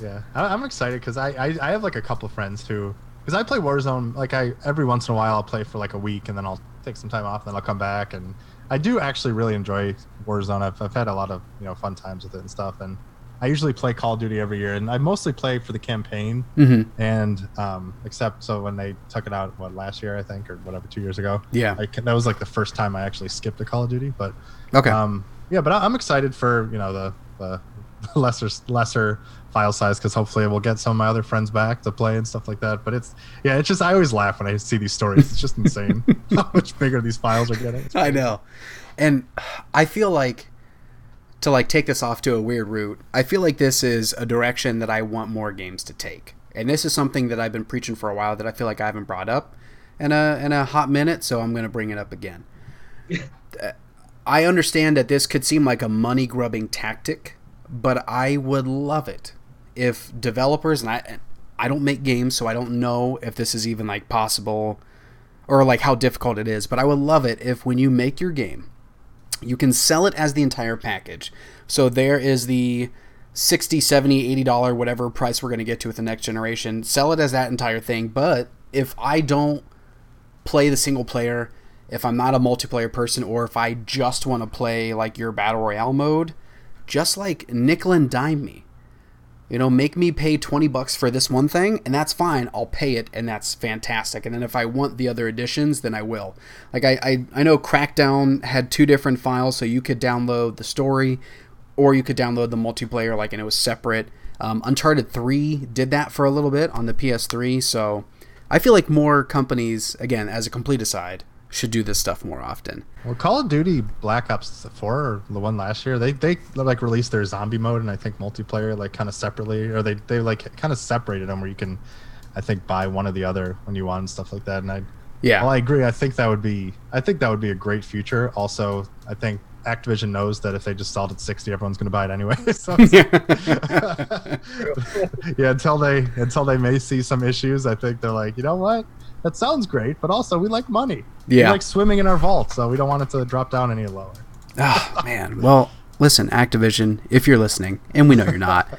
Yeah, 0.00 0.22
I, 0.34 0.52
am 0.52 0.64
excited 0.64 1.00
because 1.00 1.16
I, 1.16 1.30
I 1.30 1.56
I 1.60 1.70
have 1.70 1.82
like 1.82 1.96
a 1.96 2.02
couple 2.02 2.26
of 2.26 2.32
friends 2.32 2.66
who 2.66 2.94
because 3.20 3.34
I 3.34 3.42
play 3.42 3.58
Warzone 3.58 4.14
like 4.14 4.34
I 4.34 4.52
every 4.64 4.84
once 4.84 5.08
in 5.08 5.14
a 5.14 5.16
while 5.16 5.34
I'll 5.34 5.42
play 5.42 5.64
for 5.64 5.78
like 5.78 5.94
a 5.94 5.98
week 5.98 6.28
and 6.28 6.36
then 6.36 6.46
I'll 6.46 6.60
take 6.84 6.96
some 6.96 7.08
time 7.08 7.24
off 7.24 7.42
and 7.42 7.48
then 7.48 7.54
I'll 7.56 7.66
come 7.66 7.78
back 7.78 8.12
and 8.12 8.34
I 8.70 8.78
do 8.78 9.00
actually 9.00 9.32
really 9.32 9.54
enjoy 9.54 9.94
Warzone. 10.26 10.62
I've, 10.62 10.80
I've 10.80 10.94
had 10.94 11.08
a 11.08 11.14
lot 11.14 11.30
of 11.30 11.42
you 11.60 11.66
know 11.66 11.74
fun 11.74 11.94
times 11.94 12.24
with 12.24 12.34
it 12.34 12.40
and 12.40 12.50
stuff. 12.50 12.80
And 12.80 12.96
I 13.40 13.46
usually 13.46 13.72
play 13.72 13.92
Call 13.92 14.14
of 14.14 14.20
Duty 14.20 14.40
every 14.40 14.58
year, 14.58 14.74
and 14.74 14.90
I 14.90 14.98
mostly 14.98 15.32
play 15.32 15.58
for 15.58 15.72
the 15.72 15.78
campaign. 15.78 16.44
Mm-hmm. 16.56 17.00
And 17.00 17.46
um, 17.58 17.94
except 18.04 18.42
so 18.42 18.62
when 18.62 18.76
they 18.76 18.94
took 19.08 19.26
it 19.26 19.32
out, 19.32 19.58
what 19.58 19.74
last 19.74 20.02
year 20.02 20.16
I 20.16 20.22
think 20.22 20.48
or 20.48 20.56
whatever, 20.58 20.86
two 20.86 21.02
years 21.02 21.18
ago. 21.18 21.42
Yeah, 21.52 21.76
I, 21.78 21.86
that 21.86 22.12
was 22.12 22.26
like 22.26 22.38
the 22.38 22.46
first 22.46 22.74
time 22.74 22.96
I 22.96 23.02
actually 23.02 23.28
skipped 23.28 23.60
a 23.60 23.64
Call 23.64 23.84
of 23.84 23.90
Duty. 23.90 24.14
But 24.16 24.34
okay, 24.72 24.90
um, 24.90 25.24
yeah, 25.50 25.60
but 25.60 25.72
I, 25.72 25.84
am 25.84 25.94
excited 25.94 26.34
for 26.34 26.68
you 26.72 26.78
know 26.78 26.92
the 26.92 27.14
the 27.38 27.60
lesser 28.18 28.48
lesser 28.68 29.20
file 29.54 29.72
size 29.72 29.98
because 29.98 30.12
hopefully 30.12 30.46
we'll 30.48 30.60
get 30.60 30.80
some 30.80 30.90
of 30.90 30.96
my 30.96 31.06
other 31.06 31.22
friends 31.22 31.48
back 31.48 31.80
to 31.82 31.92
play 31.92 32.16
and 32.16 32.26
stuff 32.26 32.48
like 32.48 32.60
that. 32.60 32.84
But 32.84 32.92
it's 32.92 33.14
yeah, 33.44 33.56
it's 33.56 33.68
just 33.68 33.80
I 33.80 33.94
always 33.94 34.12
laugh 34.12 34.40
when 34.40 34.52
I 34.52 34.56
see 34.58 34.76
these 34.76 34.92
stories. 34.92 35.30
It's 35.32 35.40
just 35.40 35.56
insane 35.56 36.04
how 36.34 36.50
much 36.52 36.76
bigger 36.78 37.00
these 37.00 37.16
files 37.16 37.50
are 37.50 37.56
getting. 37.56 37.86
I 37.94 38.10
know, 38.10 38.40
and 38.98 39.26
I 39.72 39.84
feel 39.84 40.10
like 40.10 40.48
to 41.40 41.50
like 41.50 41.68
take 41.68 41.86
this 41.86 42.02
off 42.02 42.20
to 42.22 42.34
a 42.34 42.42
weird 42.42 42.68
route. 42.68 43.00
I 43.14 43.22
feel 43.22 43.40
like 43.40 43.58
this 43.58 43.84
is 43.84 44.12
a 44.18 44.26
direction 44.26 44.80
that 44.80 44.90
I 44.90 45.02
want 45.02 45.30
more 45.30 45.52
games 45.52 45.84
to 45.84 45.92
take. 45.92 46.34
And 46.54 46.68
this 46.68 46.84
is 46.84 46.92
something 46.92 47.28
that 47.28 47.40
I've 47.40 47.52
been 47.52 47.64
preaching 47.64 47.94
for 47.94 48.10
a 48.10 48.14
while 48.14 48.36
that 48.36 48.46
I 48.46 48.52
feel 48.52 48.66
like 48.66 48.80
I 48.80 48.86
haven't 48.86 49.04
brought 49.04 49.28
up 49.28 49.54
in 50.00 50.10
a 50.10 50.40
in 50.42 50.52
a 50.52 50.64
hot 50.64 50.90
minute, 50.90 51.22
so 51.22 51.40
I'm 51.40 51.52
going 51.52 51.64
to 51.64 51.68
bring 51.68 51.90
it 51.90 51.98
up 51.98 52.12
again. 52.12 52.44
I 54.26 54.44
understand 54.44 54.96
that 54.96 55.08
this 55.08 55.26
could 55.26 55.44
seem 55.44 55.64
like 55.64 55.82
a 55.82 55.88
money 55.88 56.26
grubbing 56.26 56.68
tactic, 56.68 57.36
but 57.68 58.08
I 58.08 58.38
would 58.38 58.66
love 58.66 59.06
it 59.06 59.32
if 59.76 60.12
developers 60.18 60.80
and 60.82 60.90
I 60.90 61.18
I 61.58 61.68
don't 61.68 61.82
make 61.82 62.02
games, 62.02 62.36
so 62.36 62.46
I 62.46 62.52
don't 62.52 62.80
know 62.80 63.18
if 63.22 63.34
this 63.34 63.54
is 63.54 63.66
even 63.66 63.86
like 63.86 64.08
possible 64.08 64.80
or 65.46 65.64
like 65.64 65.80
how 65.80 65.94
difficult 65.94 66.38
it 66.38 66.48
is, 66.48 66.66
but 66.66 66.78
I 66.78 66.84
would 66.84 66.98
love 66.98 67.24
it 67.24 67.40
if 67.40 67.64
when 67.64 67.78
you 67.78 67.90
make 67.90 68.20
your 68.20 68.30
game, 68.30 68.70
you 69.40 69.56
can 69.56 69.72
sell 69.72 70.06
it 70.06 70.14
as 70.14 70.34
the 70.34 70.42
entire 70.42 70.76
package. 70.76 71.32
So 71.66 71.88
there 71.88 72.18
is 72.18 72.46
the 72.46 72.90
60 73.34 73.80
70 73.80 74.30
80 74.30 74.44
dollar 74.44 74.74
whatever 74.74 75.10
price 75.10 75.42
we're 75.42 75.48
going 75.48 75.58
to 75.58 75.64
get 75.64 75.80
to 75.80 75.88
with 75.88 75.96
the 75.96 76.02
next 76.02 76.22
generation 76.22 76.84
sell 76.84 77.12
it 77.12 77.18
as 77.18 77.32
that 77.32 77.50
entire 77.50 77.80
thing 77.80 78.06
but 78.06 78.48
if 78.72 78.94
i 78.96 79.20
don't 79.20 79.64
play 80.44 80.68
the 80.68 80.76
single 80.76 81.04
player 81.04 81.50
if 81.88 82.04
i'm 82.04 82.16
not 82.16 82.32
a 82.32 82.38
multiplayer 82.38 82.90
person 82.90 83.24
or 83.24 83.42
if 83.42 83.56
i 83.56 83.74
just 83.74 84.24
want 84.24 84.40
to 84.40 84.46
play 84.46 84.94
like 84.94 85.18
your 85.18 85.32
battle 85.32 85.62
royale 85.62 85.92
mode 85.92 86.32
just 86.86 87.16
like 87.16 87.52
nickel 87.52 87.90
and 87.90 88.08
dime 88.08 88.44
me 88.44 88.63
you 89.48 89.58
know 89.58 89.68
make 89.68 89.96
me 89.96 90.10
pay 90.10 90.36
20 90.36 90.68
bucks 90.68 90.96
for 90.96 91.10
this 91.10 91.28
one 91.28 91.48
thing 91.48 91.80
and 91.84 91.94
that's 91.94 92.12
fine. 92.12 92.50
I'll 92.54 92.66
pay 92.66 92.96
it 92.96 93.10
and 93.12 93.28
that's 93.28 93.54
fantastic. 93.54 94.24
And 94.24 94.34
then 94.34 94.42
if 94.42 94.56
i 94.56 94.64
want 94.64 94.96
the 94.96 95.08
other 95.08 95.28
editions 95.28 95.82
then 95.82 95.94
i 95.94 96.02
will. 96.02 96.34
Like 96.72 96.84
i 96.84 96.98
i, 97.02 97.24
I 97.34 97.42
know 97.42 97.58
crackdown 97.58 98.44
had 98.44 98.70
two 98.70 98.86
different 98.86 99.20
files 99.20 99.56
so 99.56 99.64
you 99.64 99.82
could 99.82 100.00
download 100.00 100.56
the 100.56 100.64
story 100.64 101.18
or 101.76 101.94
you 101.94 102.02
could 102.02 102.16
download 102.16 102.50
the 102.50 102.56
multiplayer 102.56 103.16
like 103.16 103.32
and 103.32 103.40
it 103.40 103.44
was 103.44 103.54
separate. 103.54 104.08
Um, 104.40 104.62
Uncharted 104.64 105.10
3 105.10 105.68
did 105.72 105.90
that 105.92 106.10
for 106.10 106.24
a 106.24 106.30
little 106.30 106.50
bit 106.50 106.70
on 106.72 106.86
the 106.86 106.94
PS3, 106.94 107.62
so 107.62 108.04
I 108.50 108.58
feel 108.58 108.72
like 108.72 108.90
more 108.90 109.24
companies, 109.24 109.94
again, 110.00 110.28
as 110.28 110.46
a 110.46 110.50
complete 110.50 110.82
aside, 110.82 111.24
should 111.54 111.70
do 111.70 111.84
this 111.84 111.98
stuff 111.98 112.24
more 112.24 112.40
often. 112.40 112.84
Well, 113.04 113.14
Call 113.14 113.40
of 113.40 113.48
Duty 113.48 113.82
Black 114.00 114.30
Ops 114.30 114.66
4 114.74 114.94
or 114.94 115.22
the 115.30 115.38
one 115.38 115.56
last 115.56 115.86
year, 115.86 115.98
they 115.98 116.12
they 116.12 116.36
like 116.56 116.82
released 116.82 117.12
their 117.12 117.24
zombie 117.24 117.58
mode 117.58 117.80
and 117.80 117.90
I 117.90 117.96
think 117.96 118.18
multiplayer 118.18 118.76
like 118.76 118.92
kind 118.92 119.08
of 119.08 119.14
separately 119.14 119.68
or 119.68 119.82
they 119.82 119.94
they 119.94 120.18
like 120.18 120.56
kind 120.56 120.72
of 120.72 120.78
separated 120.78 121.28
them 121.28 121.40
where 121.40 121.48
you 121.48 121.54
can 121.54 121.78
I 122.34 122.40
think 122.40 122.66
buy 122.66 122.88
one 122.88 123.06
or 123.06 123.12
the 123.12 123.24
other 123.24 123.56
when 123.64 123.76
you 123.76 123.86
want 123.86 124.00
and 124.00 124.10
stuff 124.10 124.32
like 124.32 124.44
that 124.46 124.64
and 124.64 124.72
I 124.72 124.82
yeah. 125.22 125.42
Well, 125.42 125.52
I 125.52 125.56
agree. 125.56 125.84
I 125.84 125.90
think 125.90 126.16
that 126.16 126.26
would 126.26 126.42
be 126.42 126.74
I 126.92 127.00
think 127.00 127.20
that 127.20 127.30
would 127.30 127.40
be 127.40 127.50
a 127.50 127.54
great 127.54 127.84
future. 127.84 128.30
Also, 128.34 128.86
I 129.08 129.14
think 129.14 129.40
Activision 129.64 130.10
knows 130.10 130.40
that 130.40 130.54
if 130.54 130.64
they 130.64 130.74
just 130.74 130.90
sold 130.90 131.12
at 131.12 131.20
60, 131.20 131.52
everyone's 131.52 131.78
going 131.78 131.86
to 131.86 131.90
buy 131.90 132.04
it 132.04 132.10
anyway. 132.10 132.34
so, 132.52 132.76
yeah, 135.38 135.50
until 135.50 135.78
they 135.78 136.06
until 136.16 136.44
they 136.44 136.58
may 136.58 136.78
see 136.78 137.00
some 137.00 137.22
issues, 137.22 137.64
I 137.64 137.74
think 137.74 138.02
they're 138.02 138.10
like, 138.10 138.36
you 138.36 138.42
know 138.42 138.56
what, 138.56 138.84
that 139.24 139.36
sounds 139.36 139.66
great, 139.66 140.00
but 140.00 140.10
also 140.10 140.38
we 140.38 140.48
like 140.48 140.68
money. 140.68 141.02
Yeah, 141.26 141.46
we 141.46 141.52
like 141.52 141.62
swimming 141.62 141.98
in 141.98 142.06
our 142.06 142.18
vault, 142.18 142.52
so 142.52 142.68
we 142.68 142.76
don't 142.76 142.88
want 142.88 143.02
it 143.02 143.10
to 143.10 143.24
drop 143.24 143.50
down 143.50 143.72
any 143.72 143.86
lower. 143.86 144.12
Oh 144.58 145.00
man, 145.04 145.40
well, 145.40 145.70
listen, 145.98 146.28
Activision, 146.28 147.00
if 147.10 147.26
you're 147.26 147.38
listening, 147.38 147.80
and 147.94 148.08
we 148.08 148.14
know 148.14 148.24
you're 148.24 148.38
not, 148.38 148.68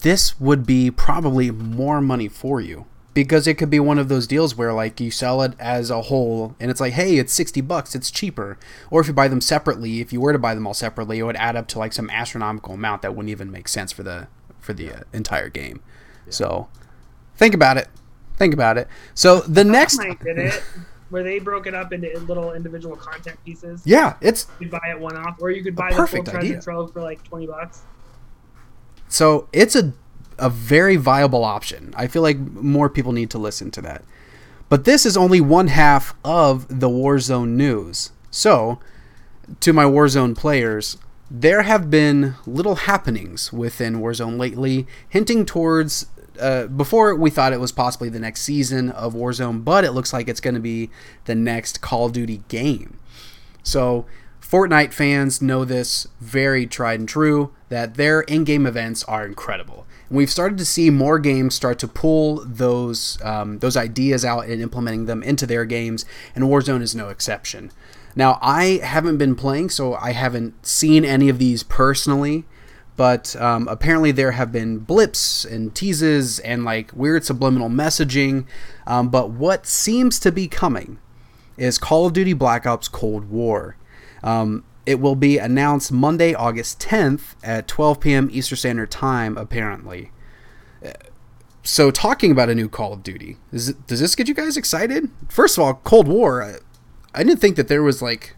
this 0.00 0.40
would 0.40 0.66
be 0.66 0.90
probably 0.90 1.50
more 1.50 2.00
money 2.00 2.28
for 2.28 2.60
you 2.60 2.86
because 3.12 3.46
it 3.46 3.54
could 3.54 3.70
be 3.70 3.80
one 3.80 3.98
of 3.98 4.08
those 4.08 4.26
deals 4.26 4.56
where 4.56 4.72
like 4.72 5.00
you 5.00 5.10
sell 5.10 5.40
it 5.42 5.54
as 5.58 5.90
a 5.90 6.02
whole 6.02 6.54
and 6.60 6.70
it's 6.70 6.80
like 6.80 6.92
hey 6.92 7.16
it's 7.16 7.32
60 7.32 7.62
bucks 7.62 7.94
it's 7.94 8.10
cheaper 8.10 8.58
or 8.90 9.00
if 9.00 9.06
you 9.06 9.14
buy 9.14 9.26
them 9.26 9.40
separately 9.40 10.02
if 10.02 10.12
you 10.12 10.20
were 10.20 10.34
to 10.34 10.38
buy 10.38 10.54
them 10.54 10.66
all 10.66 10.74
separately 10.74 11.18
it 11.18 11.22
would 11.22 11.36
add 11.36 11.56
up 11.56 11.66
to 11.66 11.78
like 11.78 11.94
some 11.94 12.10
astronomical 12.10 12.74
amount 12.74 13.00
that 13.00 13.16
wouldn't 13.16 13.30
even 13.30 13.50
make 13.50 13.68
sense 13.68 13.90
for 13.90 14.02
the 14.02 14.28
for 14.60 14.74
the 14.74 14.92
uh, 14.92 15.00
entire 15.14 15.48
game 15.48 15.80
yeah. 16.26 16.30
so 16.30 16.68
think 17.36 17.54
about 17.54 17.78
it 17.78 17.88
think 18.36 18.54
about 18.54 18.78
it 18.78 18.88
so 19.14 19.40
the 19.40 19.62
oh 19.62 19.64
next 19.64 19.98
did 20.24 20.52
where 21.08 21.22
they 21.22 21.38
broke 21.38 21.66
it 21.66 21.74
up 21.74 21.92
into 21.92 22.18
little 22.20 22.52
individual 22.52 22.96
content 22.96 23.38
pieces 23.44 23.82
yeah 23.84 24.16
it's 24.20 24.46
you 24.58 24.68
could 24.68 24.72
buy 24.72 24.88
it 24.90 24.98
one 24.98 25.16
off 25.16 25.36
or 25.40 25.50
you 25.50 25.62
could 25.62 25.76
buy 25.76 25.92
the 25.92 26.06
full 26.06 26.24
treasure 26.24 26.60
trove 26.60 26.92
for 26.92 27.00
like 27.00 27.22
20 27.24 27.46
bucks 27.46 27.82
so 29.08 29.48
it's 29.52 29.76
a 29.76 29.92
a 30.38 30.50
very 30.50 30.96
viable 30.96 31.44
option. 31.44 31.92
I 31.96 32.06
feel 32.06 32.22
like 32.22 32.38
more 32.38 32.88
people 32.88 33.12
need 33.12 33.30
to 33.30 33.38
listen 33.38 33.70
to 33.72 33.82
that. 33.82 34.04
But 34.68 34.84
this 34.84 35.06
is 35.06 35.16
only 35.16 35.40
one 35.40 35.68
half 35.68 36.14
of 36.24 36.66
the 36.68 36.88
Warzone 36.88 37.50
news. 37.50 38.10
So, 38.30 38.80
to 39.60 39.72
my 39.72 39.84
Warzone 39.84 40.36
players, 40.36 40.98
there 41.30 41.62
have 41.62 41.88
been 41.88 42.34
little 42.46 42.74
happenings 42.74 43.52
within 43.52 44.00
Warzone 44.00 44.38
lately, 44.38 44.86
hinting 45.08 45.46
towards. 45.46 46.06
Uh, 46.38 46.66
before 46.66 47.14
we 47.14 47.30
thought 47.30 47.52
it 47.52 47.60
was 47.60 47.72
possibly 47.72 48.08
the 48.08 48.20
next 48.20 48.42
season 48.42 48.90
of 48.90 49.14
Warzone, 49.14 49.64
but 49.64 49.84
it 49.84 49.92
looks 49.92 50.12
like 50.12 50.28
it's 50.28 50.40
going 50.40 50.54
to 50.54 50.60
be 50.60 50.90
the 51.24 51.34
next 51.34 51.80
Call 51.80 52.06
of 52.06 52.12
Duty 52.12 52.42
game. 52.48 52.98
So, 53.62 54.06
Fortnite 54.40 54.92
fans 54.92 55.42
know 55.42 55.64
this 55.64 56.06
very 56.20 56.66
tried 56.66 57.00
and 57.00 57.08
true 57.08 57.52
that 57.68 57.94
their 57.94 58.20
in 58.22 58.44
game 58.44 58.64
events 58.64 59.02
are 59.04 59.26
incredible 59.26 59.86
And 60.08 60.16
we've 60.16 60.30
started 60.30 60.56
to 60.58 60.64
see 60.64 60.88
more 60.88 61.18
games 61.18 61.56
start 61.56 61.80
to 61.80 61.88
pull 61.88 62.44
those 62.44 63.18
um, 63.24 63.58
those 63.58 63.76
ideas 63.76 64.24
out 64.24 64.46
and 64.46 64.62
implementing 64.62 65.06
them 65.06 65.22
into 65.22 65.46
their 65.46 65.64
games, 65.64 66.04
and 66.34 66.44
Warzone 66.44 66.82
is 66.82 66.94
no 66.94 67.08
exception. 67.08 67.72
Now, 68.14 68.38
I 68.40 68.80
haven't 68.82 69.18
been 69.18 69.34
playing, 69.34 69.70
so 69.70 69.94
I 69.94 70.12
haven't 70.12 70.64
seen 70.64 71.04
any 71.04 71.28
of 71.28 71.38
these 71.38 71.62
personally, 71.62 72.44
but 72.96 73.36
um, 73.36 73.68
apparently 73.68 74.10
there 74.10 74.32
have 74.32 74.50
been 74.50 74.78
blips 74.78 75.44
and 75.44 75.74
teases 75.74 76.38
and 76.40 76.64
like 76.64 76.90
weird 76.94 77.24
subliminal 77.24 77.68
messaging. 77.68 78.46
Um, 78.86 79.10
but 79.10 79.30
what 79.30 79.66
seems 79.66 80.18
to 80.20 80.32
be 80.32 80.48
coming 80.48 80.98
is 81.56 81.78
Call 81.78 82.06
of 82.06 82.12
Duty 82.14 82.32
Black 82.32 82.66
Ops 82.66 82.88
Cold 82.88 83.30
War. 83.30 83.76
Um, 84.22 84.64
it 84.86 85.00
will 85.00 85.16
be 85.16 85.36
announced 85.36 85.92
Monday, 85.92 86.32
August 86.32 86.80
10th 86.80 87.34
at 87.42 87.68
12 87.68 88.00
p.m. 88.00 88.28
Eastern 88.32 88.56
Standard 88.56 88.90
Time, 88.90 89.36
apparently. 89.36 90.12
So, 91.64 91.90
talking 91.90 92.30
about 92.30 92.48
a 92.48 92.54
new 92.54 92.68
Call 92.68 92.92
of 92.92 93.02
Duty, 93.02 93.38
it, 93.52 93.86
does 93.88 94.00
this 94.00 94.14
get 94.14 94.28
you 94.28 94.34
guys 94.34 94.56
excited? 94.56 95.10
First 95.28 95.58
of 95.58 95.64
all, 95.64 95.74
Cold 95.82 96.06
War, 96.06 96.42
I, 96.42 96.54
I 97.12 97.24
didn't 97.24 97.40
think 97.40 97.56
that 97.56 97.66
there 97.66 97.82
was 97.82 98.00
like 98.00 98.36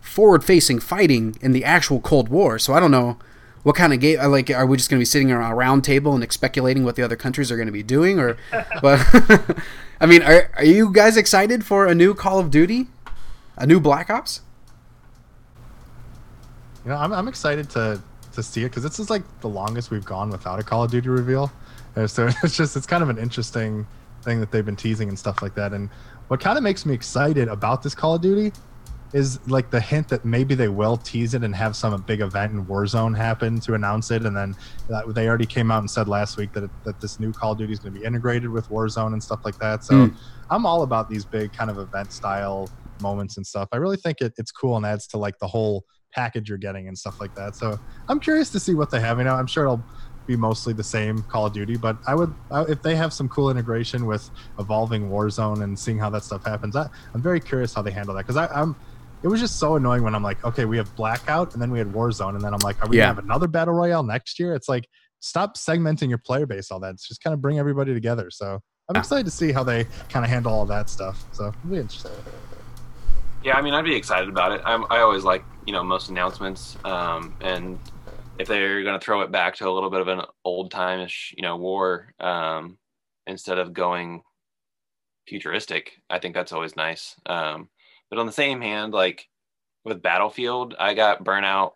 forward 0.00 0.44
facing 0.44 0.78
fighting 0.78 1.36
in 1.40 1.50
the 1.50 1.64
actual 1.64 2.00
Cold 2.00 2.28
War, 2.28 2.58
so 2.60 2.72
I 2.72 2.78
don't 2.78 2.92
know 2.92 3.18
what 3.64 3.74
kind 3.74 3.92
of 3.92 3.98
game 3.98 4.20
uh, 4.20 4.28
like 4.28 4.48
are 4.50 4.64
we 4.64 4.76
just 4.76 4.88
going 4.88 4.98
to 4.98 5.00
be 5.00 5.06
sitting 5.06 5.32
around 5.32 5.50
a 5.50 5.54
round 5.54 5.82
table 5.82 6.14
and 6.14 6.32
speculating 6.32 6.84
what 6.84 6.94
the 6.94 7.02
other 7.02 7.16
countries 7.16 7.50
are 7.50 7.56
going 7.56 7.66
to 7.66 7.72
be 7.72 7.82
doing 7.82 8.20
or 8.20 8.36
but 8.80 9.04
i 10.00 10.06
mean 10.06 10.22
are, 10.22 10.50
are 10.54 10.64
you 10.64 10.92
guys 10.92 11.16
excited 11.16 11.64
for 11.64 11.86
a 11.86 11.94
new 11.94 12.14
call 12.14 12.38
of 12.38 12.50
duty 12.50 12.86
a 13.56 13.66
new 13.66 13.80
black 13.80 14.08
ops 14.08 14.40
you 16.84 16.90
know, 16.90 16.96
I'm, 16.96 17.12
I'm 17.12 17.28
excited 17.28 17.70
to 17.70 18.00
to 18.34 18.42
see 18.42 18.62
it 18.62 18.68
because 18.68 18.82
this 18.82 18.98
is 18.98 19.10
like 19.10 19.22
the 19.40 19.48
longest 19.48 19.90
we've 19.90 20.04
gone 20.04 20.28
without 20.30 20.58
a 20.58 20.62
Call 20.62 20.84
of 20.84 20.90
Duty 20.90 21.08
reveal. 21.08 21.50
And 21.96 22.10
so 22.10 22.28
it's 22.42 22.56
just 22.56 22.76
it's 22.76 22.86
kind 22.86 23.02
of 23.02 23.08
an 23.08 23.18
interesting 23.18 23.86
thing 24.22 24.40
that 24.40 24.50
they've 24.50 24.64
been 24.64 24.76
teasing 24.76 25.08
and 25.08 25.18
stuff 25.18 25.42
like 25.42 25.54
that. 25.54 25.72
And 25.72 25.88
what 26.28 26.40
kind 26.40 26.58
of 26.58 26.64
makes 26.64 26.84
me 26.84 26.94
excited 26.94 27.48
about 27.48 27.82
this 27.82 27.94
Call 27.94 28.14
of 28.14 28.22
Duty 28.22 28.52
is 29.14 29.38
like 29.48 29.70
the 29.70 29.80
hint 29.80 30.08
that 30.08 30.24
maybe 30.24 30.56
they 30.56 30.66
will 30.66 30.96
tease 30.96 31.34
it 31.34 31.44
and 31.44 31.54
have 31.54 31.76
some 31.76 32.02
big 32.02 32.20
event 32.20 32.52
in 32.52 32.66
Warzone 32.66 33.16
happen 33.16 33.60
to 33.60 33.74
announce 33.74 34.10
it. 34.10 34.26
And 34.26 34.36
then 34.36 34.56
they 35.14 35.28
already 35.28 35.46
came 35.46 35.70
out 35.70 35.78
and 35.78 35.90
said 35.90 36.08
last 36.08 36.36
week 36.36 36.52
that 36.52 36.68
that 36.84 37.00
this 37.00 37.20
new 37.20 37.32
Call 37.32 37.52
of 37.52 37.58
Duty 37.58 37.72
is 37.72 37.78
going 37.78 37.94
to 37.94 38.00
be 38.00 38.04
integrated 38.04 38.50
with 38.50 38.68
Warzone 38.68 39.12
and 39.12 39.22
stuff 39.22 39.44
like 39.44 39.56
that. 39.60 39.84
So 39.84 39.94
mm. 39.94 40.16
I'm 40.50 40.66
all 40.66 40.82
about 40.82 41.08
these 41.08 41.24
big 41.24 41.52
kind 41.52 41.70
of 41.70 41.78
event 41.78 42.12
style 42.12 42.68
moments 43.00 43.36
and 43.36 43.46
stuff. 43.46 43.68
I 43.70 43.76
really 43.76 43.96
think 43.96 44.20
it, 44.20 44.34
it's 44.36 44.50
cool 44.50 44.76
and 44.76 44.84
adds 44.84 45.06
to 45.08 45.16
like 45.16 45.38
the 45.38 45.46
whole 45.46 45.84
package 46.12 46.48
you're 46.48 46.58
getting 46.58 46.88
and 46.88 46.98
stuff 46.98 47.20
like 47.20 47.36
that. 47.36 47.54
So 47.54 47.78
I'm 48.08 48.18
curious 48.18 48.50
to 48.50 48.60
see 48.60 48.74
what 48.74 48.90
they 48.90 49.00
have. 49.00 49.18
You 49.18 49.24
know, 49.24 49.34
I'm 49.34 49.46
sure 49.46 49.64
it'll 49.64 49.84
be 50.26 50.34
mostly 50.34 50.72
the 50.72 50.82
same 50.82 51.22
Call 51.22 51.46
of 51.46 51.52
Duty, 51.52 51.76
but 51.76 51.98
I 52.08 52.16
would 52.16 52.34
if 52.68 52.82
they 52.82 52.96
have 52.96 53.12
some 53.12 53.28
cool 53.28 53.48
integration 53.48 54.06
with 54.06 54.28
evolving 54.58 55.08
Warzone 55.08 55.62
and 55.62 55.78
seeing 55.78 56.00
how 56.00 56.10
that 56.10 56.24
stuff 56.24 56.44
happens. 56.44 56.74
I, 56.74 56.88
I'm 57.14 57.22
very 57.22 57.38
curious 57.38 57.74
how 57.74 57.82
they 57.82 57.92
handle 57.92 58.16
that 58.16 58.26
because 58.26 58.36
I'm. 58.50 58.74
It 59.24 59.28
was 59.28 59.40
just 59.40 59.58
so 59.58 59.76
annoying 59.76 60.02
when 60.02 60.14
I'm 60.14 60.22
like, 60.22 60.44
okay, 60.44 60.66
we 60.66 60.76
have 60.76 60.94
Blackout 60.96 61.54
and 61.54 61.62
then 61.62 61.70
we 61.70 61.78
had 61.78 61.90
Warzone, 61.90 62.34
and 62.34 62.44
then 62.44 62.52
I'm 62.52 62.60
like, 62.60 62.80
are 62.84 62.88
we 62.88 62.98
yeah. 62.98 63.04
gonna 63.04 63.14
have 63.14 63.24
another 63.24 63.48
battle 63.48 63.72
royale 63.72 64.02
next 64.02 64.38
year? 64.38 64.54
It's 64.54 64.68
like 64.68 64.86
stop 65.20 65.56
segmenting 65.56 66.10
your 66.10 66.18
player 66.18 66.44
base 66.44 66.70
all 66.70 66.78
that. 66.80 66.90
It's 66.90 67.08
just 67.08 67.22
kind 67.22 67.32
of 67.32 67.40
bring 67.40 67.58
everybody 67.58 67.94
together. 67.94 68.30
So 68.30 68.60
I'm 68.86 68.96
excited 68.96 69.24
to 69.24 69.30
see 69.30 69.50
how 69.50 69.64
they 69.64 69.84
kind 70.10 70.26
of 70.26 70.30
handle 70.30 70.52
all 70.52 70.66
that 70.66 70.90
stuff. 70.90 71.24
So 71.32 71.48
it'll 71.48 71.70
be 71.70 71.78
interesting. 71.78 72.12
Yeah, 73.42 73.56
I 73.56 73.62
mean, 73.62 73.72
I'd 73.72 73.86
be 73.86 73.96
excited 73.96 74.28
about 74.28 74.52
it. 74.52 74.60
I'm, 74.62 74.84
I 74.90 74.98
always 74.98 75.24
like 75.24 75.42
you 75.66 75.72
know 75.72 75.82
most 75.82 76.10
announcements, 76.10 76.76
um, 76.84 77.34
and 77.40 77.78
if 78.38 78.46
they're 78.46 78.82
going 78.82 79.00
to 79.00 79.02
throw 79.02 79.22
it 79.22 79.32
back 79.32 79.56
to 79.56 79.66
a 79.66 79.72
little 79.72 79.88
bit 79.88 80.02
of 80.02 80.08
an 80.08 80.20
old 80.44 80.70
timeish 80.70 81.32
you 81.34 81.42
know 81.42 81.56
war 81.56 82.12
um, 82.20 82.76
instead 83.26 83.56
of 83.56 83.72
going 83.72 84.22
futuristic, 85.26 86.02
I 86.10 86.18
think 86.18 86.34
that's 86.34 86.52
always 86.52 86.76
nice. 86.76 87.16
Um, 87.24 87.70
but 88.10 88.18
on 88.18 88.26
the 88.26 88.32
same 88.32 88.60
hand, 88.60 88.92
like 88.92 89.28
with 89.84 90.02
Battlefield, 90.02 90.74
I 90.78 90.94
got 90.94 91.24
burnout 91.24 91.72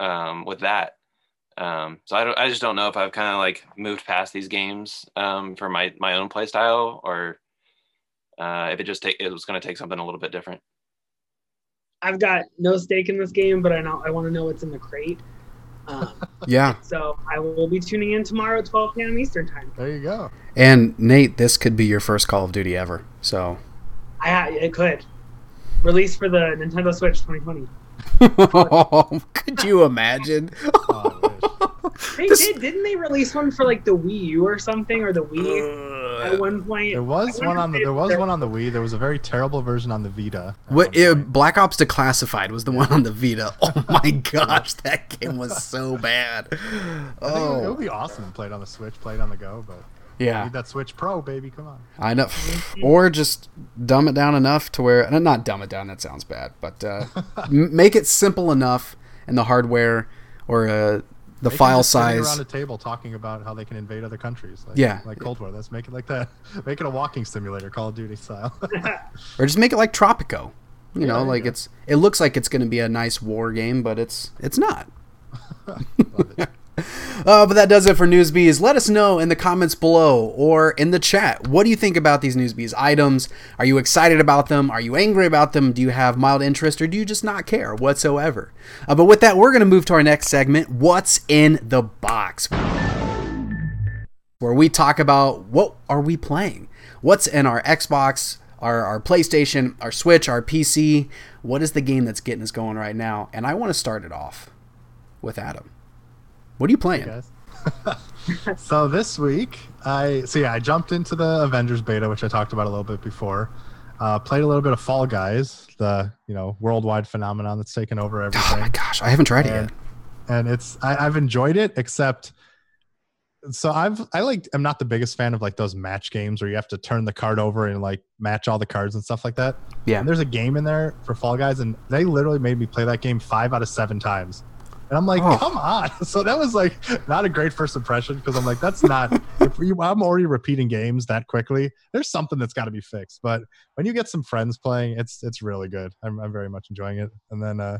um, 0.00 0.44
with 0.44 0.60
that. 0.60 0.96
Um, 1.56 2.00
so 2.04 2.16
I 2.16 2.24
don't, 2.24 2.38
I 2.38 2.48
just 2.48 2.60
don't 2.60 2.76
know 2.76 2.88
if 2.88 2.96
I've 2.96 3.12
kind 3.12 3.28
of 3.28 3.38
like 3.38 3.64
moved 3.76 4.04
past 4.04 4.32
these 4.32 4.48
games 4.48 5.04
um, 5.16 5.54
for 5.54 5.68
my 5.68 5.92
my 5.98 6.14
own 6.14 6.28
play 6.28 6.46
style, 6.46 7.00
or 7.04 7.38
uh, 8.38 8.70
if 8.72 8.80
it 8.80 8.84
just 8.84 9.02
take 9.02 9.16
it 9.20 9.30
was 9.30 9.44
going 9.44 9.60
to 9.60 9.66
take 9.66 9.76
something 9.76 9.98
a 9.98 10.04
little 10.04 10.20
bit 10.20 10.32
different. 10.32 10.60
I've 12.02 12.18
got 12.18 12.42
no 12.58 12.76
stake 12.76 13.08
in 13.08 13.18
this 13.18 13.30
game, 13.30 13.62
but 13.62 13.72
I 13.72 13.80
know 13.80 14.02
I 14.04 14.10
want 14.10 14.26
to 14.26 14.30
know 14.32 14.44
what's 14.44 14.62
in 14.62 14.70
the 14.70 14.78
crate. 14.78 15.20
Um, 15.86 16.12
yeah. 16.46 16.76
So 16.82 17.16
I 17.32 17.38
will 17.38 17.68
be 17.68 17.78
tuning 17.78 18.12
in 18.12 18.24
tomorrow 18.24 18.58
at 18.58 18.66
12 18.66 18.94
p.m. 18.94 19.18
Eastern 19.18 19.46
time. 19.46 19.72
There 19.76 19.88
you 19.88 20.02
go. 20.02 20.30
And 20.56 20.98
Nate, 20.98 21.36
this 21.36 21.56
could 21.56 21.76
be 21.76 21.84
your 21.84 22.00
first 22.00 22.28
Call 22.28 22.44
of 22.44 22.52
Duty 22.52 22.76
ever. 22.76 23.04
So. 23.20 23.58
I 24.20 24.50
it 24.50 24.72
could. 24.72 25.04
Released 25.84 26.18
for 26.18 26.28
the 26.28 26.56
Nintendo 26.58 26.94
Switch 26.94 27.20
2020. 27.22 27.68
could 29.34 29.62
you 29.62 29.84
imagine? 29.84 30.50
oh, 30.88 31.92
they 32.16 32.26
this... 32.26 32.46
did, 32.46 32.60
didn't 32.60 32.82
they 32.82 32.96
release 32.96 33.34
one 33.34 33.50
for 33.50 33.64
like 33.64 33.84
the 33.84 33.96
Wii 33.96 34.20
U 34.22 34.46
or 34.46 34.58
something 34.58 35.02
or 35.02 35.12
the 35.12 35.22
Wii? 35.22 36.04
at 36.24 36.38
one 36.38 36.64
point. 36.64 36.92
There 36.92 37.02
was 37.02 37.40
one 37.40 37.56
on 37.56 37.72
the 37.72 37.78
there 37.80 37.92
was 37.92 38.16
one 38.16 38.30
on 38.30 38.40
the 38.40 38.48
Wii. 38.48 38.72
There 38.72 38.80
was 38.80 38.92
a 38.92 38.98
very 38.98 39.18
terrible 39.18 39.62
version 39.62 39.90
on 39.90 40.02
the 40.02 40.08
Vita. 40.08 40.54
What 40.68 40.96
it, 40.96 41.32
Black 41.32 41.58
Ops 41.58 41.76
Declassified 41.76 42.50
was 42.50 42.64
the 42.64 42.72
one 42.72 42.90
on 42.92 43.02
the 43.02 43.12
Vita. 43.12 43.54
Oh 43.64 43.84
my 43.88 44.10
gosh, 44.10 44.74
that 44.74 45.18
game 45.18 45.36
was 45.36 45.62
so 45.62 45.96
bad. 45.96 46.58
Oh, 47.22 47.64
it 47.64 47.68
would 47.68 47.78
be 47.78 47.88
oh. 47.88 47.94
awesome 47.94 48.26
to 48.26 48.30
play 48.30 48.46
it 48.46 48.52
on 48.52 48.60
the 48.60 48.66
Switch, 48.66 48.94
play 49.00 49.14
it 49.14 49.20
on 49.20 49.30
the 49.30 49.36
go, 49.36 49.64
but 49.66 49.82
yeah, 50.18 50.44
need 50.44 50.52
that 50.52 50.68
Switch 50.68 50.96
Pro, 50.96 51.20
baby. 51.22 51.50
Come 51.50 51.66
on. 51.66 51.80
I 51.98 52.14
know, 52.14 52.28
or 52.82 53.10
just 53.10 53.48
dumb 53.84 54.08
it 54.08 54.14
down 54.14 54.34
enough 54.34 54.70
to 54.72 54.82
where 54.82 55.10
not 55.10 55.44
dumb 55.44 55.62
it 55.62 55.70
down. 55.70 55.88
That 55.88 56.00
sounds 56.00 56.24
bad, 56.24 56.52
but 56.60 56.82
uh, 56.84 57.06
make 57.50 57.94
it 57.96 58.06
simple 58.06 58.52
enough 58.52 58.96
in 59.26 59.34
the 59.34 59.44
hardware 59.44 60.08
or 60.46 60.68
uh, 60.68 61.00
the 61.42 61.50
they 61.50 61.56
file 61.56 61.82
size 61.82 62.20
around 62.20 62.40
a 62.40 62.44
table 62.44 62.78
talking 62.78 63.14
about 63.14 63.44
how 63.44 63.54
they 63.54 63.64
can 63.64 63.76
invade 63.76 64.04
other 64.04 64.16
countries. 64.16 64.64
Like, 64.66 64.78
yeah, 64.78 65.00
like 65.04 65.18
Cold 65.18 65.40
War. 65.40 65.50
Let's 65.50 65.70
make 65.70 65.86
it 65.86 65.92
like 65.92 66.06
that. 66.06 66.28
make 66.66 66.80
it 66.80 66.86
a 66.86 66.90
walking 66.90 67.24
simulator, 67.24 67.70
Call 67.70 67.88
of 67.88 67.94
Duty 67.94 68.16
style. 68.16 68.56
or 69.38 69.46
just 69.46 69.58
make 69.58 69.72
it 69.72 69.76
like 69.76 69.92
Tropico. 69.92 70.52
You 70.94 71.02
yeah, 71.02 71.06
know, 71.08 71.24
like 71.24 71.44
it's 71.44 71.68
it 71.86 71.96
looks 71.96 72.20
like 72.20 72.36
it's 72.36 72.48
going 72.48 72.62
to 72.62 72.68
be 72.68 72.78
a 72.78 72.88
nice 72.88 73.20
war 73.20 73.52
game, 73.52 73.82
but 73.82 73.98
it's 73.98 74.30
it's 74.38 74.58
not. 74.58 74.88
Uh, 77.26 77.46
but 77.46 77.54
that 77.54 77.70
does 77.70 77.86
it 77.86 77.96
for 77.96 78.06
Newsbees. 78.06 78.60
Let 78.60 78.76
us 78.76 78.90
know 78.90 79.18
in 79.18 79.30
the 79.30 79.36
comments 79.36 79.74
below 79.74 80.26
or 80.36 80.72
in 80.72 80.90
the 80.90 80.98
chat. 80.98 81.48
What 81.48 81.64
do 81.64 81.70
you 81.70 81.76
think 81.76 81.96
about 81.96 82.20
these 82.20 82.36
Newsbees 82.36 82.74
items? 82.76 83.30
Are 83.58 83.64
you 83.64 83.78
excited 83.78 84.20
about 84.20 84.48
them? 84.48 84.70
Are 84.70 84.80
you 84.80 84.94
angry 84.94 85.24
about 85.24 85.54
them? 85.54 85.72
Do 85.72 85.80
you 85.80 85.88
have 85.88 86.18
mild 86.18 86.42
interest 86.42 86.82
or 86.82 86.86
do 86.86 86.98
you 86.98 87.06
just 87.06 87.24
not 87.24 87.46
care 87.46 87.74
whatsoever? 87.74 88.52
Uh, 88.86 88.94
but 88.94 89.06
with 89.06 89.20
that, 89.20 89.38
we're 89.38 89.52
going 89.52 89.60
to 89.60 89.66
move 89.66 89.86
to 89.86 89.94
our 89.94 90.02
next 90.02 90.28
segment 90.28 90.68
What's 90.68 91.20
in 91.28 91.60
the 91.62 91.82
Box? 91.82 92.50
Where 94.38 94.52
we 94.52 94.68
talk 94.68 94.98
about 94.98 95.44
what 95.44 95.76
are 95.88 96.02
we 96.02 96.18
playing? 96.18 96.68
What's 97.00 97.26
in 97.26 97.46
our 97.46 97.62
Xbox, 97.62 98.36
our, 98.58 98.84
our 98.84 99.00
PlayStation, 99.00 99.76
our 99.80 99.92
Switch, 99.92 100.28
our 100.28 100.42
PC? 100.42 101.08
What 101.40 101.62
is 101.62 101.72
the 101.72 101.80
game 101.80 102.04
that's 102.04 102.20
getting 102.20 102.42
us 102.42 102.50
going 102.50 102.76
right 102.76 102.96
now? 102.96 103.30
And 103.32 103.46
I 103.46 103.54
want 103.54 103.70
to 103.70 103.74
start 103.74 104.04
it 104.04 104.12
off 104.12 104.50
with 105.22 105.38
Adam. 105.38 105.70
What 106.64 106.70
are 106.70 106.72
you 106.72 106.78
playing? 106.78 107.06
Hey 107.06 107.92
so 108.56 108.88
this 108.88 109.18
week, 109.18 109.58
I 109.84 110.22
so 110.24 110.38
yeah, 110.38 110.54
I 110.54 110.58
jumped 110.58 110.92
into 110.92 111.14
the 111.14 111.42
Avengers 111.42 111.82
beta, 111.82 112.08
which 112.08 112.24
I 112.24 112.28
talked 112.28 112.54
about 112.54 112.66
a 112.66 112.70
little 112.70 112.84
bit 112.84 113.02
before. 113.02 113.50
Uh, 114.00 114.18
played 114.18 114.42
a 114.42 114.46
little 114.46 114.62
bit 114.62 114.72
of 114.72 114.80
Fall 114.80 115.06
Guys, 115.06 115.66
the 115.76 116.10
you 116.26 116.32
know 116.32 116.56
worldwide 116.60 117.06
phenomenon 117.06 117.58
that's 117.58 117.74
taken 117.74 117.98
over 117.98 118.22
everything. 118.22 118.56
Oh 118.56 118.60
my 118.60 118.70
gosh, 118.70 119.02
I 119.02 119.10
haven't 119.10 119.26
tried 119.26 119.46
and, 119.46 119.70
it 119.70 119.74
yet. 119.74 120.34
And 120.34 120.48
it's 120.48 120.78
I, 120.82 121.04
I've 121.04 121.18
enjoyed 121.18 121.58
it, 121.58 121.74
except 121.76 122.32
so 123.50 123.70
I've 123.70 124.00
I 124.14 124.20
like 124.20 124.48
I'm 124.54 124.62
not 124.62 124.78
the 124.78 124.86
biggest 124.86 125.18
fan 125.18 125.34
of 125.34 125.42
like 125.42 125.56
those 125.56 125.74
match 125.74 126.10
games 126.10 126.40
where 126.40 126.48
you 126.48 126.56
have 126.56 126.68
to 126.68 126.78
turn 126.78 127.04
the 127.04 127.12
card 127.12 127.38
over 127.38 127.66
and 127.66 127.82
like 127.82 128.00
match 128.18 128.48
all 128.48 128.58
the 128.58 128.64
cards 128.64 128.94
and 128.94 129.04
stuff 129.04 129.22
like 129.22 129.34
that. 129.34 129.54
Yeah. 129.84 129.98
And 129.98 130.08
there's 130.08 130.20
a 130.20 130.24
game 130.24 130.56
in 130.56 130.64
there 130.64 130.94
for 131.04 131.14
Fall 131.14 131.36
Guys, 131.36 131.60
and 131.60 131.76
they 131.90 132.04
literally 132.04 132.38
made 132.38 132.58
me 132.58 132.64
play 132.64 132.86
that 132.86 133.02
game 133.02 133.20
five 133.20 133.52
out 133.52 133.60
of 133.60 133.68
seven 133.68 134.00
times. 134.00 134.44
And 134.90 134.98
I'm 134.98 135.06
like, 135.06 135.22
oh. 135.22 135.36
come 135.38 135.56
on. 135.56 135.90
So 136.04 136.22
that 136.22 136.38
was 136.38 136.54
like 136.54 136.74
not 137.08 137.24
a 137.24 137.28
great 137.28 137.52
first 137.52 137.76
impression 137.76 138.16
because 138.16 138.36
I'm 138.36 138.44
like, 138.44 138.60
that's 138.60 138.82
not, 138.82 139.12
if 139.40 139.58
you, 139.58 139.76
I'm 139.80 140.02
already 140.02 140.26
repeating 140.26 140.68
games 140.68 141.06
that 141.06 141.26
quickly, 141.26 141.70
there's 141.92 142.10
something 142.10 142.38
that's 142.38 142.52
got 142.52 142.66
to 142.66 142.70
be 142.70 142.80
fixed. 142.80 143.20
But 143.22 143.42
when 143.74 143.86
you 143.86 143.92
get 143.92 144.08
some 144.08 144.22
friends 144.22 144.58
playing, 144.58 144.98
it's, 144.98 145.22
it's 145.22 145.42
really 145.42 145.68
good. 145.68 145.92
I'm, 146.02 146.20
I'm 146.20 146.32
very 146.32 146.48
much 146.48 146.66
enjoying 146.70 146.98
it. 146.98 147.10
And 147.30 147.42
then 147.42 147.60
uh, 147.60 147.78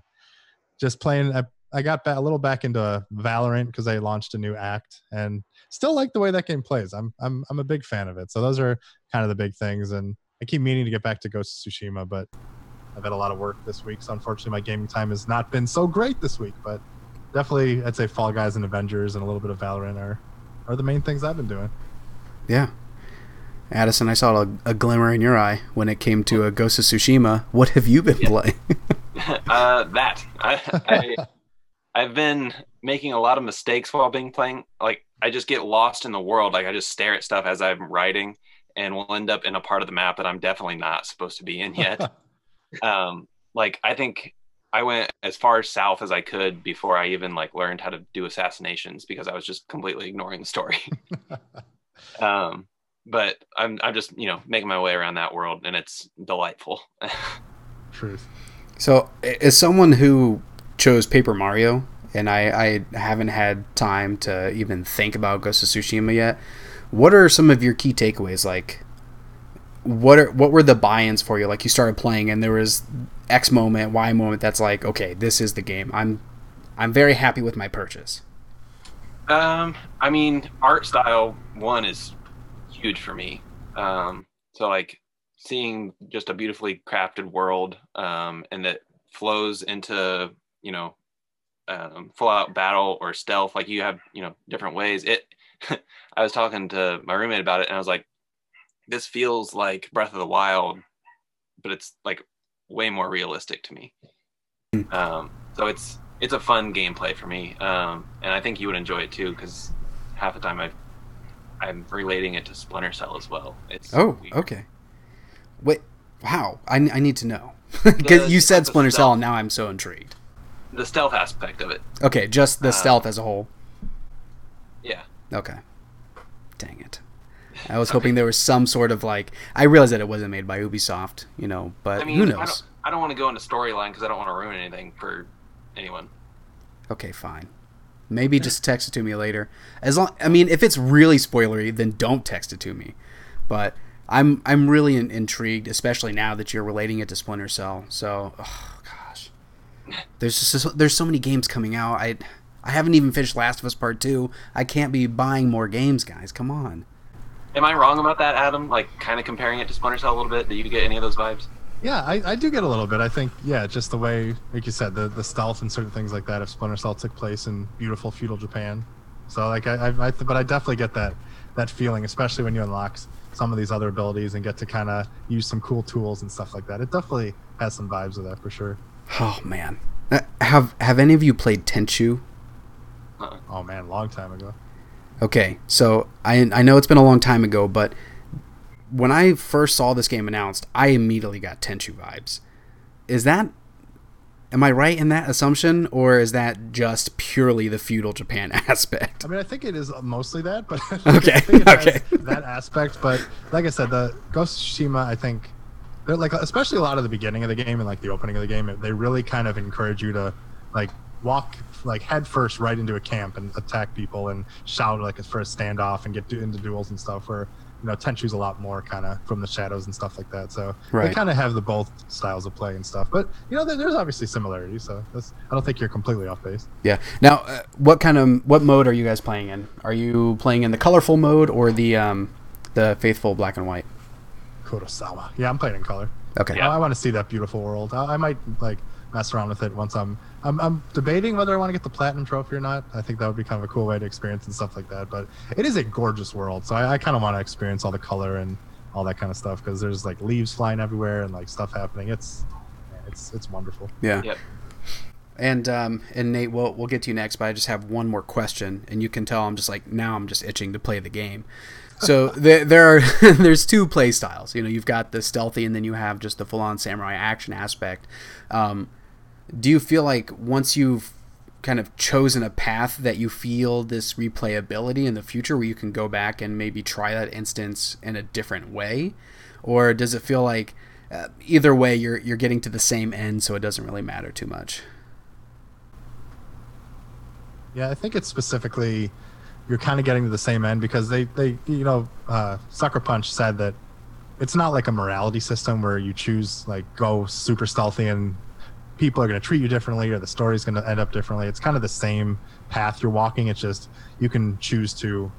just 0.81 1.01
playing, 1.01 1.35
I, 1.35 1.45
I 1.73 1.83
got 1.83 2.05
back, 2.05 2.17
a 2.17 2.21
little 2.21 2.39
back 2.39 2.65
into 2.65 3.05
Valorant 3.13 3.67
because 3.67 3.85
they 3.85 3.99
launched 3.99 4.35
a 4.35 4.39
new 4.39 4.55
act 4.55 5.03
and 5.13 5.43
still 5.71 5.95
like 5.95 6.13
the 6.15 6.21
way 6.21 6.31
that 6.31 6.47
game 6.47 6.63
plays. 6.63 6.93
I'm, 6.93 7.13
I'm, 7.21 7.45
I'm 7.51 7.59
a 7.59 7.65
big 7.65 7.85
fan 7.85 8.09
of 8.09 8.17
it. 8.17 8.31
So 8.31 8.41
those 8.41 8.59
are 8.59 8.79
kind 9.13 9.23
of 9.23 9.29
the 9.29 9.35
big 9.35 9.55
things. 9.55 9.91
And 9.93 10.17
I 10.41 10.47
keep 10.47 10.63
meaning 10.63 10.85
to 10.85 10.91
get 10.91 11.03
back 11.03 11.21
to 11.21 11.29
Ghost 11.29 11.67
of 11.67 11.73
Tsushima, 11.73 12.09
but 12.09 12.29
I've 12.97 13.03
had 13.03 13.13
a 13.13 13.17
lot 13.17 13.33
of 13.33 13.39
work 13.39 13.57
this 13.67 13.85
week. 13.85 14.03
So 14.03 14.13
unfortunately, 14.13 14.53
my 14.53 14.61
gaming 14.61 14.87
time 14.87 15.11
has 15.11 15.27
not 15.27 15.51
been 15.51 15.67
so 15.67 15.87
great 15.87 16.21
this 16.21 16.39
week, 16.39 16.55
but 16.65 16.81
definitely, 17.35 17.85
I'd 17.85 17.97
say 17.97 18.07
Fall 18.07 18.33
Guys 18.33 18.57
and 18.57 18.65
Avengers 18.65 19.15
and 19.15 19.23
a 19.23 19.27
little 19.27 19.41
bit 19.41 19.51
of 19.51 19.59
Valorant 19.59 19.97
are 19.97 20.19
are 20.67 20.77
the 20.77 20.83
main 20.83 21.03
things 21.03 21.23
I've 21.23 21.37
been 21.37 21.49
doing. 21.49 21.71
Yeah. 22.49 22.71
Addison, 23.71 24.09
I 24.09 24.15
saw 24.15 24.43
a, 24.43 24.49
a 24.65 24.75
glimmer 24.75 25.13
in 25.13 25.21
your 25.21 25.37
eye 25.37 25.61
when 25.75 25.89
it 25.89 26.01
came 26.01 26.25
to 26.25 26.45
a 26.45 26.51
Ghost 26.51 26.79
of 26.79 26.85
Tsushima. 26.85 27.45
What 27.51 27.71
have 27.71 27.87
you 27.87 28.03
been 28.03 28.19
yeah. 28.19 28.29
playing? 28.29 28.61
uh, 29.49 29.85
that 29.85 30.25
I, 30.39 31.27
I 31.95 32.01
have 32.03 32.15
been 32.15 32.53
making 32.83 33.13
a 33.13 33.21
lot 33.21 33.39
of 33.39 33.45
mistakes 33.45 33.93
while 33.93 34.11
being 34.11 34.33
playing. 34.33 34.65
Like 34.81 35.05
I 35.23 35.31
just 35.31 35.47
get 35.47 35.65
lost 35.65 36.05
in 36.05 36.13
the 36.13 36.21
world. 36.21 36.53
Like 36.53 36.67
I 36.67 36.73
just 36.73 36.91
stare 36.91 37.15
at 37.15 37.25
stuff 37.25 37.47
as 37.47 37.63
I'm 37.63 37.91
writing, 37.91 38.37
and 38.77 38.95
will 38.95 39.15
end 39.15 39.31
up 39.31 39.45
in 39.45 39.55
a 39.55 39.61
part 39.61 39.83
of 39.83 39.87
the 39.87 39.93
map 39.93 40.17
that 40.17 40.27
I'm 40.27 40.39
definitely 40.41 40.77
not 40.77 41.07
supposed 41.07 41.39
to 41.39 41.45
be 41.45 41.61
in 41.61 41.75
yet. 41.75 42.13
um, 42.83 43.29
like 43.55 43.79
I 43.83 43.95
think 43.95 44.35
I 44.75 44.83
went 44.83 45.13
as 45.23 45.37
far 45.37 45.63
south 45.63 46.03
as 46.03 46.11
I 46.11 46.21
could 46.21 46.65
before 46.65 46.99
I 46.99 47.11
even 47.11 47.37
like 47.37 47.55
learned 47.55 47.81
how 47.81 47.91
to 47.91 48.05
do 48.13 48.25
assassinations 48.25 49.05
because 49.05 49.29
I 49.29 49.35
was 49.35 49.47
just 49.47 49.69
completely 49.69 50.09
ignoring 50.09 50.41
the 50.41 50.47
story. 50.47 50.79
um, 52.19 52.67
but 53.07 53.37
I'm 53.57 53.79
I'm 53.85 53.95
just 53.95 54.19
you 54.19 54.27
know 54.27 54.43
making 54.49 54.67
my 54.67 54.81
way 54.81 54.93
around 54.93 55.15
that 55.15 55.33
world 55.33 55.63
and 55.65 55.77
it's 55.77 56.11
delightful. 56.23 56.81
Truth. 57.93 58.27
So, 58.77 59.09
as 59.23 59.57
someone 59.57 59.93
who 59.93 60.43
chose 60.77 61.07
Paper 61.07 61.35
Mario, 61.35 61.87
and 62.13 62.29
I, 62.29 62.85
I 62.93 62.99
haven't 62.99 63.29
had 63.29 63.65
time 63.77 64.17
to 64.19 64.51
even 64.51 64.83
think 64.83 65.15
about 65.15 65.43
Ghost 65.43 65.63
of 65.63 65.69
Tsushima 65.69 66.13
yet, 66.13 66.37
what 66.91 67.15
are 67.15 67.29
some 67.29 67.49
of 67.49 67.63
your 67.63 67.75
key 67.75 67.95
takeaways? 67.95 68.45
Like, 68.45 68.81
what 69.85 70.19
are 70.19 70.31
what 70.31 70.51
were 70.51 70.63
the 70.63 70.75
buy-ins 70.75 71.23
for 71.23 71.39
you? 71.39 71.47
Like 71.47 71.65
you 71.65 71.71
started 71.71 71.97
playing 71.97 72.31
and 72.31 72.43
there 72.43 72.53
was 72.53 72.83
X 73.29 73.51
moment, 73.51 73.93
Y 73.93 74.13
moment 74.13 74.41
that's 74.41 74.61
like, 74.61 74.85
okay, 74.85 75.15
this 75.15 75.41
is 75.41 75.55
the 75.55 75.63
game. 75.63 75.91
I'm 75.95 76.21
I'm 76.77 76.93
very 76.93 77.15
happy 77.15 77.43
with 77.43 77.57
my 77.57 77.69
purchase. 77.69 78.23
Um, 79.29 79.75
I 80.01 80.11
mean, 80.11 80.51
art 80.61 80.87
style 80.87 81.37
one 81.55 81.85
is 81.85 82.15
huge 82.71 83.01
for 83.01 83.15
me. 83.15 83.41
Um, 83.77 84.27
so 84.53 84.69
like 84.69 85.01
seeing 85.37 85.93
just 86.09 86.31
a 86.31 86.35
beautifully 86.35 86.83
crafted 86.87 87.31
world, 87.31 87.77
um, 87.95 88.45
and 88.51 88.65
that 88.65 88.81
flows 89.13 89.63
into 89.63 90.31
you 90.63 90.73
know 90.73 90.97
um, 91.69 92.11
full 92.15 92.29
out 92.29 92.55
battle 92.55 92.99
or 93.01 93.13
stealth. 93.15 93.55
Like 93.55 93.69
you 93.69 93.83
have 93.83 94.01
you 94.13 94.23
know 94.23 94.35
different 94.49 94.75
ways. 94.75 95.05
It. 95.05 95.27
I 96.17 96.23
was 96.23 96.33
talking 96.33 96.69
to 96.71 97.01
my 97.05 97.15
roommate 97.15 97.41
about 97.41 97.61
it, 97.61 97.69
and 97.69 97.75
I 97.75 97.79
was 97.79 97.87
like, 97.87 98.07
this 98.89 99.07
feels 99.07 99.55
like 99.55 99.91
Breath 99.93 100.13
of 100.13 100.19
the 100.19 100.27
Wild, 100.27 100.79
but 101.63 101.73
it's 101.73 101.93
like 102.05 102.23
way 102.69 102.91
more 102.91 103.09
realistic 103.09 103.63
to 103.65 103.75
me. 103.75 103.95
Hmm. 104.75 104.95
Um, 104.95 105.31
so 105.57 105.67
it's 105.67 105.99
it's 106.21 106.33
a 106.33 106.41
fun 106.41 106.73
gameplay 106.75 107.15
for 107.15 107.27
me, 107.27 107.57
um, 107.61 108.07
and 108.23 108.33
I 108.33 108.41
think 108.41 108.61
you 108.61 108.67
would 108.67 108.77
enjoy 108.77 109.01
it 109.01 109.13
too 109.13 109.31
because 109.31 109.71
half 110.15 110.35
the 110.35 110.41
time 110.41 110.61
I 110.61 110.71
I'm 111.61 111.87
relating 111.91 112.35
it 112.35 112.45
to 112.47 112.55
Splinter 112.55 112.93
Cell 112.93 113.17
as 113.17 113.31
well. 113.31 113.57
It's 113.71 113.95
oh 113.95 114.19
weird. 114.21 114.35
okay. 114.35 114.67
Wait, 115.63 115.81
wow! 116.23 116.61
I, 116.69 116.77
I 116.77 117.01
need 117.01 117.17
to 117.19 117.27
know 117.27 117.53
because 117.85 118.31
you 118.31 118.41
said 118.41 118.67
Splinter 118.67 118.91
Cell, 118.91 119.13
and 119.13 119.21
now 119.21 119.35
I'm 119.35 119.51
so 119.51 119.69
intrigued. 119.71 120.17
The 120.73 120.85
stealth 120.85 121.15
aspect 121.15 121.63
of 121.63 121.71
it. 121.71 121.81
Okay, 122.03 122.27
just 122.27 122.61
the 122.61 122.69
uh, 122.69 122.73
stealth 122.73 123.07
as 123.07 123.17
a 123.17 123.23
whole. 123.23 123.49
Yeah. 124.83 125.03
Okay. 125.33 125.59
Dang 126.59 126.81
it. 126.81 127.01
I 127.69 127.79
was 127.79 127.91
hoping 127.91 128.15
there 128.15 128.25
was 128.25 128.37
some 128.37 128.67
sort 128.67 128.93
of 128.93 129.03
like. 129.03 129.33
I 129.55 129.65
realized 129.65 129.93
that 129.93 130.01
it 130.01 130.09
wasn't 130.09 130.31
made 130.31 130.47
by 130.47 130.61
Ubisoft, 130.61 131.27
you 131.39 131.49
know, 131.49 131.73
but 131.83 132.03
I 132.03 132.05
mean, 132.05 132.17
who 132.17 132.27
knows? 132.27 132.37
I 132.39 132.45
don't, 132.45 132.63
I 132.85 132.91
don't 132.91 133.01
want 133.01 133.11
to 133.11 133.19
go 133.19 133.29
into 133.29 133.41
storyline 133.41 133.89
because 133.89 134.03
I 134.03 134.09
don't 134.09 134.19
want 134.19 134.29
to 134.29 134.35
ruin 134.35 134.57
anything 134.57 134.93
for 134.99 135.27
anyone. 135.77 136.09
Okay, 136.91 137.13
fine. 137.13 137.49
Maybe 138.11 138.39
just 138.39 138.63
text 138.63 138.89
it 138.89 138.91
to 138.93 139.03
me 139.03 139.15
later. 139.15 139.49
As 139.81 139.97
long, 139.97 140.15
I 140.21 140.29
mean, 140.29 140.49
if 140.49 140.63
it's 140.63 140.77
really 140.77 141.17
spoilery, 141.17 141.75
then 141.75 141.95
don't 141.97 142.25
text 142.25 142.53
it 142.53 142.61
to 142.61 142.75
me. 142.75 142.95
But 143.49 143.75
I'm 144.09 144.43
I'm 144.45 144.69
really 144.69 144.97
in, 144.97 145.11
intrigued, 145.11 145.67
especially 145.69 146.13
now 146.13 146.35
that 146.35 146.53
you're 146.53 146.65
relating 146.65 146.99
it 146.99 147.09
to 147.09 147.17
Splinter 147.17 147.49
Cell. 147.49 147.87
So, 147.89 148.35
oh, 148.39 148.81
gosh, 148.85 149.31
there's 150.19 150.39
just 150.39 150.77
there's 150.77 150.97
so 150.97 151.05
many 151.05 151.19
games 151.19 151.49
coming 151.49 151.75
out. 151.75 152.01
I 152.01 152.17
I 152.63 152.71
haven't 152.71 152.95
even 152.95 153.13
finished 153.13 153.37
Last 153.37 153.61
of 153.61 153.65
Us 153.65 153.75
Part 153.75 154.01
Two. 154.01 154.31
I 154.55 154.65
can't 154.65 154.93
be 154.93 155.07
buying 155.07 155.49
more 155.49 155.69
games, 155.69 156.05
guys. 156.05 156.31
Come 156.33 156.51
on. 156.51 156.85
Am 157.55 157.65
I 157.65 157.73
wrong 157.75 157.99
about 157.99 158.19
that, 158.19 158.35
Adam? 158.35 158.69
Like, 158.69 158.89
kind 158.99 159.21
of 159.21 159.27
comparing 159.27 159.61
it 159.61 159.69
to 159.69 159.75
Splinter 159.75 159.99
Cell 159.99 160.15
a 160.15 160.17
little 160.17 160.31
bit. 160.31 160.49
Do 160.49 160.55
you 160.55 160.65
get 160.65 160.83
any 160.83 160.97
of 160.97 161.03
those 161.03 161.17
vibes? 161.17 161.47
Yeah, 161.83 162.03
I, 162.03 162.33
I 162.33 162.35
do 162.35 162.51
get 162.51 162.65
a 162.65 162.69
little 162.69 162.87
bit. 162.87 163.01
I 163.01 163.09
think, 163.09 163.31
yeah, 163.45 163.67
just 163.67 163.91
the 163.91 163.99
way, 163.99 164.35
like 164.53 164.67
you 164.67 164.73
said, 164.73 164.95
the, 164.95 165.09
the 165.09 165.23
stealth 165.23 165.61
and 165.61 165.71
certain 165.71 165.91
things 165.91 166.13
like 166.13 166.27
that. 166.27 166.41
If 166.43 166.49
Splinter 166.49 166.77
Cell 166.77 166.95
took 166.95 167.15
place 167.15 167.47
in 167.47 167.69
beautiful 167.79 168.11
feudal 168.11 168.37
Japan, 168.37 168.85
so 169.29 169.49
like 169.49 169.67
I, 169.67 169.89
I, 169.89 170.07
I 170.07 170.11
but 170.11 170.37
I 170.37 170.43
definitely 170.43 170.77
get 170.77 170.95
that 170.95 171.15
that 171.57 171.71
feeling, 171.71 172.05
especially 172.05 172.45
when 172.45 172.55
you 172.55 172.63
unlock 172.63 172.99
some 173.33 173.53
of 173.53 173.59
these 173.59 173.71
other 173.71 173.89
abilities 173.89 174.35
and 174.35 174.43
get 174.43 174.57
to 174.59 174.67
kind 174.67 174.89
of 174.91 175.07
use 175.29 175.47
some 175.47 175.61
cool 175.61 175.83
tools 175.83 176.23
and 176.23 176.31
stuff 176.31 176.55
like 176.55 176.67
that. 176.67 176.81
It 176.81 176.91
definitely 176.91 177.35
has 177.61 177.75
some 177.75 177.89
vibes 177.89 178.17
of 178.17 178.25
that 178.25 178.39
for 178.41 178.51
sure. 178.51 178.79
Oh 179.21 179.41
man, 179.45 179.79
uh, 180.11 180.21
have 180.41 180.75
have 180.81 180.99
any 180.99 181.15
of 181.15 181.23
you 181.23 181.35
played 181.35 181.67
Tenchu? 181.67 182.21
Uh-uh. 183.21 183.39
Oh 183.49 183.63
man, 183.63 183.89
long 183.89 184.09
time 184.09 184.33
ago. 184.33 184.55
Okay, 185.23 185.59
so 185.67 186.09
I 186.25 186.51
I 186.53 186.63
know 186.63 186.77
it's 186.77 186.87
been 186.87 186.99
a 186.99 187.05
long 187.05 187.21
time 187.21 187.45
ago, 187.45 187.69
but 187.69 187.93
when 188.91 189.11
I 189.11 189.35
first 189.35 189.77
saw 189.77 189.95
this 189.95 190.09
game 190.09 190.29
announced, 190.29 190.67
I 190.75 190.89
immediately 190.89 191.41
got 191.41 191.61
Tenchu 191.61 191.93
vibes. 191.93 192.41
Is 193.09 193.25
that 193.25 193.51
am 194.55 194.63
I 194.63 194.71
right 194.71 194.97
in 194.97 195.09
that 195.09 195.29
assumption, 195.29 195.89
or 195.91 196.19
is 196.19 196.33
that 196.33 196.73
just 196.73 197.17
purely 197.17 197.69
the 197.69 197.79
feudal 197.79 198.13
Japan 198.13 198.53
aspect? 198.69 199.25
I 199.25 199.29
mean, 199.29 199.41
I 199.41 199.43
think 199.43 199.65
it 199.65 199.77
is 199.77 199.93
mostly 200.03 200.41
that, 200.43 200.69
but 200.69 200.81
okay, 201.07 201.43
okay, 201.51 202.01
that 202.13 202.45
aspect. 202.45 202.99
But 203.03 203.27
like 203.53 203.67
I 203.67 203.71
said, 203.71 203.91
the 203.91 204.17
Ghost 204.33 204.61
of 204.61 204.87
Tsushima, 204.87 205.05
I 205.05 205.17
think, 205.17 205.51
like 206.07 206.33
especially 206.33 206.79
a 206.79 206.83
lot 206.83 206.97
of 206.97 207.03
the 207.03 207.11
beginning 207.11 207.43
of 207.43 207.49
the 207.49 207.57
game 207.57 207.81
and 207.81 207.87
like 207.87 208.01
the 208.01 208.11
opening 208.11 208.37
of 208.37 208.43
the 208.43 208.49
game, 208.49 208.75
they 208.81 208.93
really 208.93 209.23
kind 209.23 209.49
of 209.49 209.59
encourage 209.59 210.03
you 210.03 210.13
to 210.13 210.33
like 210.73 210.91
walk 211.23 211.57
like 211.85 212.03
head 212.03 212.27
first 212.27 212.59
right 212.59 212.79
into 212.79 212.95
a 212.97 213.01
camp 213.01 213.37
and 213.37 213.55
attack 213.57 213.95
people 213.95 214.29
and 214.29 214.45
shout 214.65 215.01
like 215.01 215.23
for 215.25 215.41
a 215.41 215.45
standoff 215.45 216.05
and 216.05 216.15
get 216.15 216.31
into 216.33 216.59
duels 216.59 216.91
and 216.91 216.99
stuff. 216.99 217.29
Where 217.29 217.49
you 217.83 217.89
know 217.89 217.97
Tenchu's 217.97 218.33
a 218.33 218.37
lot 218.37 218.61
more 218.61 218.81
kind 218.83 219.05
of 219.05 219.19
from 219.27 219.41
the 219.41 219.47
shadows 219.47 219.87
and 219.87 219.95
stuff 219.95 220.17
like 220.17 220.31
that. 220.31 220.53
So 220.53 220.75
right. 220.93 221.09
they 221.09 221.15
kind 221.15 221.29
of 221.29 221.37
have 221.37 221.55
the 221.55 221.61
both 221.61 221.91
styles 222.11 222.47
of 222.47 222.55
play 222.55 222.75
and 222.75 222.85
stuff. 222.85 223.09
But 223.11 223.29
you 223.51 223.57
know, 223.57 223.65
there's 223.65 223.95
obviously 223.95 224.27
similarities. 224.27 224.83
So 224.85 225.05
I 225.15 225.21
don't 225.55 225.65
think 225.65 225.81
you're 225.81 225.89
completely 225.89 226.27
off 226.27 226.43
base. 226.43 226.69
Yeah. 226.83 226.99
Now, 227.21 227.37
uh, 227.47 227.63
what 227.77 228.01
kind 228.01 228.19
of 228.19 228.47
what 228.47 228.63
mode 228.63 228.87
are 228.87 228.93
you 228.93 229.05
guys 229.05 229.21
playing 229.21 229.49
in? 229.49 229.69
Are 229.83 229.93
you 229.93 230.37
playing 230.41 230.63
in 230.63 230.71
the 230.71 230.79
colorful 230.79 231.17
mode 231.17 231.51
or 231.51 231.73
the 231.73 231.97
um, 231.97 232.35
the 232.75 232.97
faithful 233.01 233.35
black 233.35 233.57
and 233.57 233.67
white? 233.67 233.85
Kurosawa. 234.65 235.31
Yeah, 235.37 235.51
I'm 235.51 235.59
playing 235.59 235.77
in 235.77 235.83
color. 235.83 236.09
Okay. 236.41 236.59
I, 236.59 236.75
I 236.75 236.79
want 236.79 236.93
to 236.93 236.99
see 236.99 237.11
that 237.11 237.29
beautiful 237.29 237.61
world. 237.61 237.93
I, 237.93 238.15
I 238.15 238.17
might 238.17 238.39
like 238.61 238.79
mess 239.13 239.33
around 239.33 239.49
with 239.49 239.63
it 239.63 239.75
once 239.75 239.95
I'm, 239.95 240.19
I'm 240.45 240.61
I'm 240.61 240.83
debating 240.93 241.37
whether 241.37 241.55
I 241.55 241.57
want 241.57 241.71
to 241.71 241.73
get 241.73 241.83
the 241.83 241.91
platinum 241.91 242.25
trophy 242.25 242.57
or 242.57 242.61
not. 242.61 242.85
I 242.95 243.01
think 243.01 243.19
that 243.19 243.27
would 243.27 243.37
be 243.37 243.45
kind 243.45 243.63
of 243.63 243.69
a 243.69 243.73
cool 243.73 243.87
way 243.87 243.99
to 243.99 244.05
experience 244.05 244.45
and 244.45 244.55
stuff 244.55 244.77
like 244.77 244.89
that. 244.91 245.11
But 245.11 245.27
it 245.57 245.65
is 245.65 245.77
a 245.77 245.83
gorgeous 245.83 246.35
world, 246.35 246.65
so 246.65 246.75
I, 246.75 246.93
I 246.93 246.99
kind 246.99 247.17
of 247.17 247.23
want 247.23 247.35
to 247.35 247.41
experience 247.41 247.85
all 247.85 247.91
the 247.91 247.99
color 247.99 248.37
and 248.37 248.57
all 248.95 249.05
that 249.05 249.17
kind 249.17 249.31
of 249.31 249.37
stuff 249.37 249.65
because 249.65 249.81
there's 249.81 250.05
like 250.05 250.21
leaves 250.21 250.55
flying 250.55 250.81
everywhere 250.81 251.23
and 251.23 251.33
like 251.33 251.49
stuff 251.49 251.73
happening. 251.73 252.11
It's 252.11 252.45
it's 253.09 253.33
it's 253.33 253.51
wonderful. 253.51 253.91
Yeah. 254.03 254.23
Yep. 254.23 254.39
And 255.37 255.69
um, 255.69 256.03
and 256.15 256.31
Nate, 256.31 256.53
we'll 256.53 256.75
we'll 256.75 256.87
get 256.87 257.03
to 257.03 257.11
you 257.11 257.15
next, 257.15 257.37
but 257.37 257.47
I 257.47 257.53
just 257.53 257.67
have 257.67 257.85
one 257.85 258.07
more 258.07 258.23
question, 258.23 258.85
and 258.87 259.03
you 259.03 259.09
can 259.09 259.25
tell 259.25 259.45
I'm 259.47 259.57
just 259.57 259.69
like 259.69 259.87
now 259.91 260.15
I'm 260.15 260.29
just 260.29 260.45
itching 260.45 260.73
to 260.75 260.79
play 260.79 261.01
the 261.01 261.09
game. 261.09 261.45
So 261.99 262.29
there, 262.37 262.65
there 262.65 262.97
are 262.97 263.01
there's 263.33 263.67
two 263.67 263.87
play 263.87 264.13
styles. 264.13 264.55
You 264.55 264.63
know, 264.63 264.69
you've 264.69 264.87
got 264.87 265.11
the 265.11 265.23
stealthy, 265.23 265.65
and 265.65 265.75
then 265.75 265.85
you 265.85 265.95
have 265.95 266.19
just 266.19 266.39
the 266.39 266.45
full 266.45 266.61
on 266.61 266.79
samurai 266.79 267.15
action 267.15 267.53
aspect. 267.53 268.07
Um, 268.51 268.89
do 269.59 269.71
you 269.71 269.81
feel 269.81 270.03
like 270.03 270.37
once 270.39 270.77
you've 270.77 271.13
kind 271.63 271.81
of 271.81 271.95
chosen 271.97 272.43
a 272.43 272.51
path 272.51 272.99
that 272.99 273.17
you 273.17 273.29
feel 273.29 273.83
this 273.83 274.15
replayability 274.15 275.07
in 275.07 275.15
the 275.15 275.23
future 275.23 275.57
where 275.57 275.67
you 275.67 275.75
can 275.75 275.93
go 275.93 276.09
back 276.09 276.43
and 276.43 276.59
maybe 276.59 276.83
try 276.83 277.15
that 277.15 277.33
instance 277.33 277.97
in 278.03 278.17
a 278.17 278.23
different 278.23 278.71
way? 278.71 279.15
Or 279.63 279.95
does 279.95 280.15
it 280.15 280.23
feel 280.23 280.43
like 280.43 280.75
uh, 281.11 281.29
either 281.47 281.75
way 281.75 281.95
you're 281.95 282.19
you're 282.19 282.37
getting 282.37 282.61
to 282.63 282.69
the 282.69 282.79
same 282.79 283.15
end 283.15 283.43
so 283.43 283.55
it 283.55 283.61
doesn't 283.61 283.85
really 283.85 284.03
matter 284.03 284.31
too 284.31 284.47
much? 284.47 284.83
Yeah 287.75 287.91
i 287.91 287.95
think 287.95 288.15
it's 288.15 288.29
specifically 288.29 289.11
you're 289.69 289.79
kind 289.79 289.99
of 289.99 290.07
getting 290.07 290.25
to 290.25 290.31
the 290.31 290.39
same 290.39 290.65
end 290.65 290.81
because 290.81 291.09
they 291.09 291.25
they 291.25 291.59
you 291.67 291.85
know 291.85 292.09
uh, 292.29 292.59
sucker 292.71 293.01
punch 293.01 293.33
said 293.33 293.59
that 293.59 293.75
it's 294.41 294.55
not 294.55 294.69
like 294.69 294.89
a 294.89 294.93
morality 294.93 295.41
system 295.41 295.83
where 295.83 295.99
you 295.99 296.13
choose 296.13 296.67
like 296.69 296.85
go 296.97 297.25
super 297.27 297.67
stealthy 297.67 298.09
and 298.09 298.37
people 298.97 299.23
are 299.23 299.27
going 299.27 299.41
to 299.41 299.45
treat 299.45 299.61
you 299.61 299.69
differently 299.69 300.11
or 300.11 300.19
the 300.19 300.27
story's 300.27 300.65
going 300.65 300.75
to 300.75 300.89
end 300.89 301.01
up 301.01 301.13
differently. 301.13 301.49
It's 301.49 301.61
kind 301.61 301.77
of 301.77 301.83
the 301.83 301.89
same 301.89 302.39
path 302.69 303.03
you're 303.03 303.13
walking. 303.13 303.49
It's 303.49 303.61
just 303.61 303.89
you 304.21 304.29
can 304.29 304.59
choose 304.59 304.95
to 304.95 305.31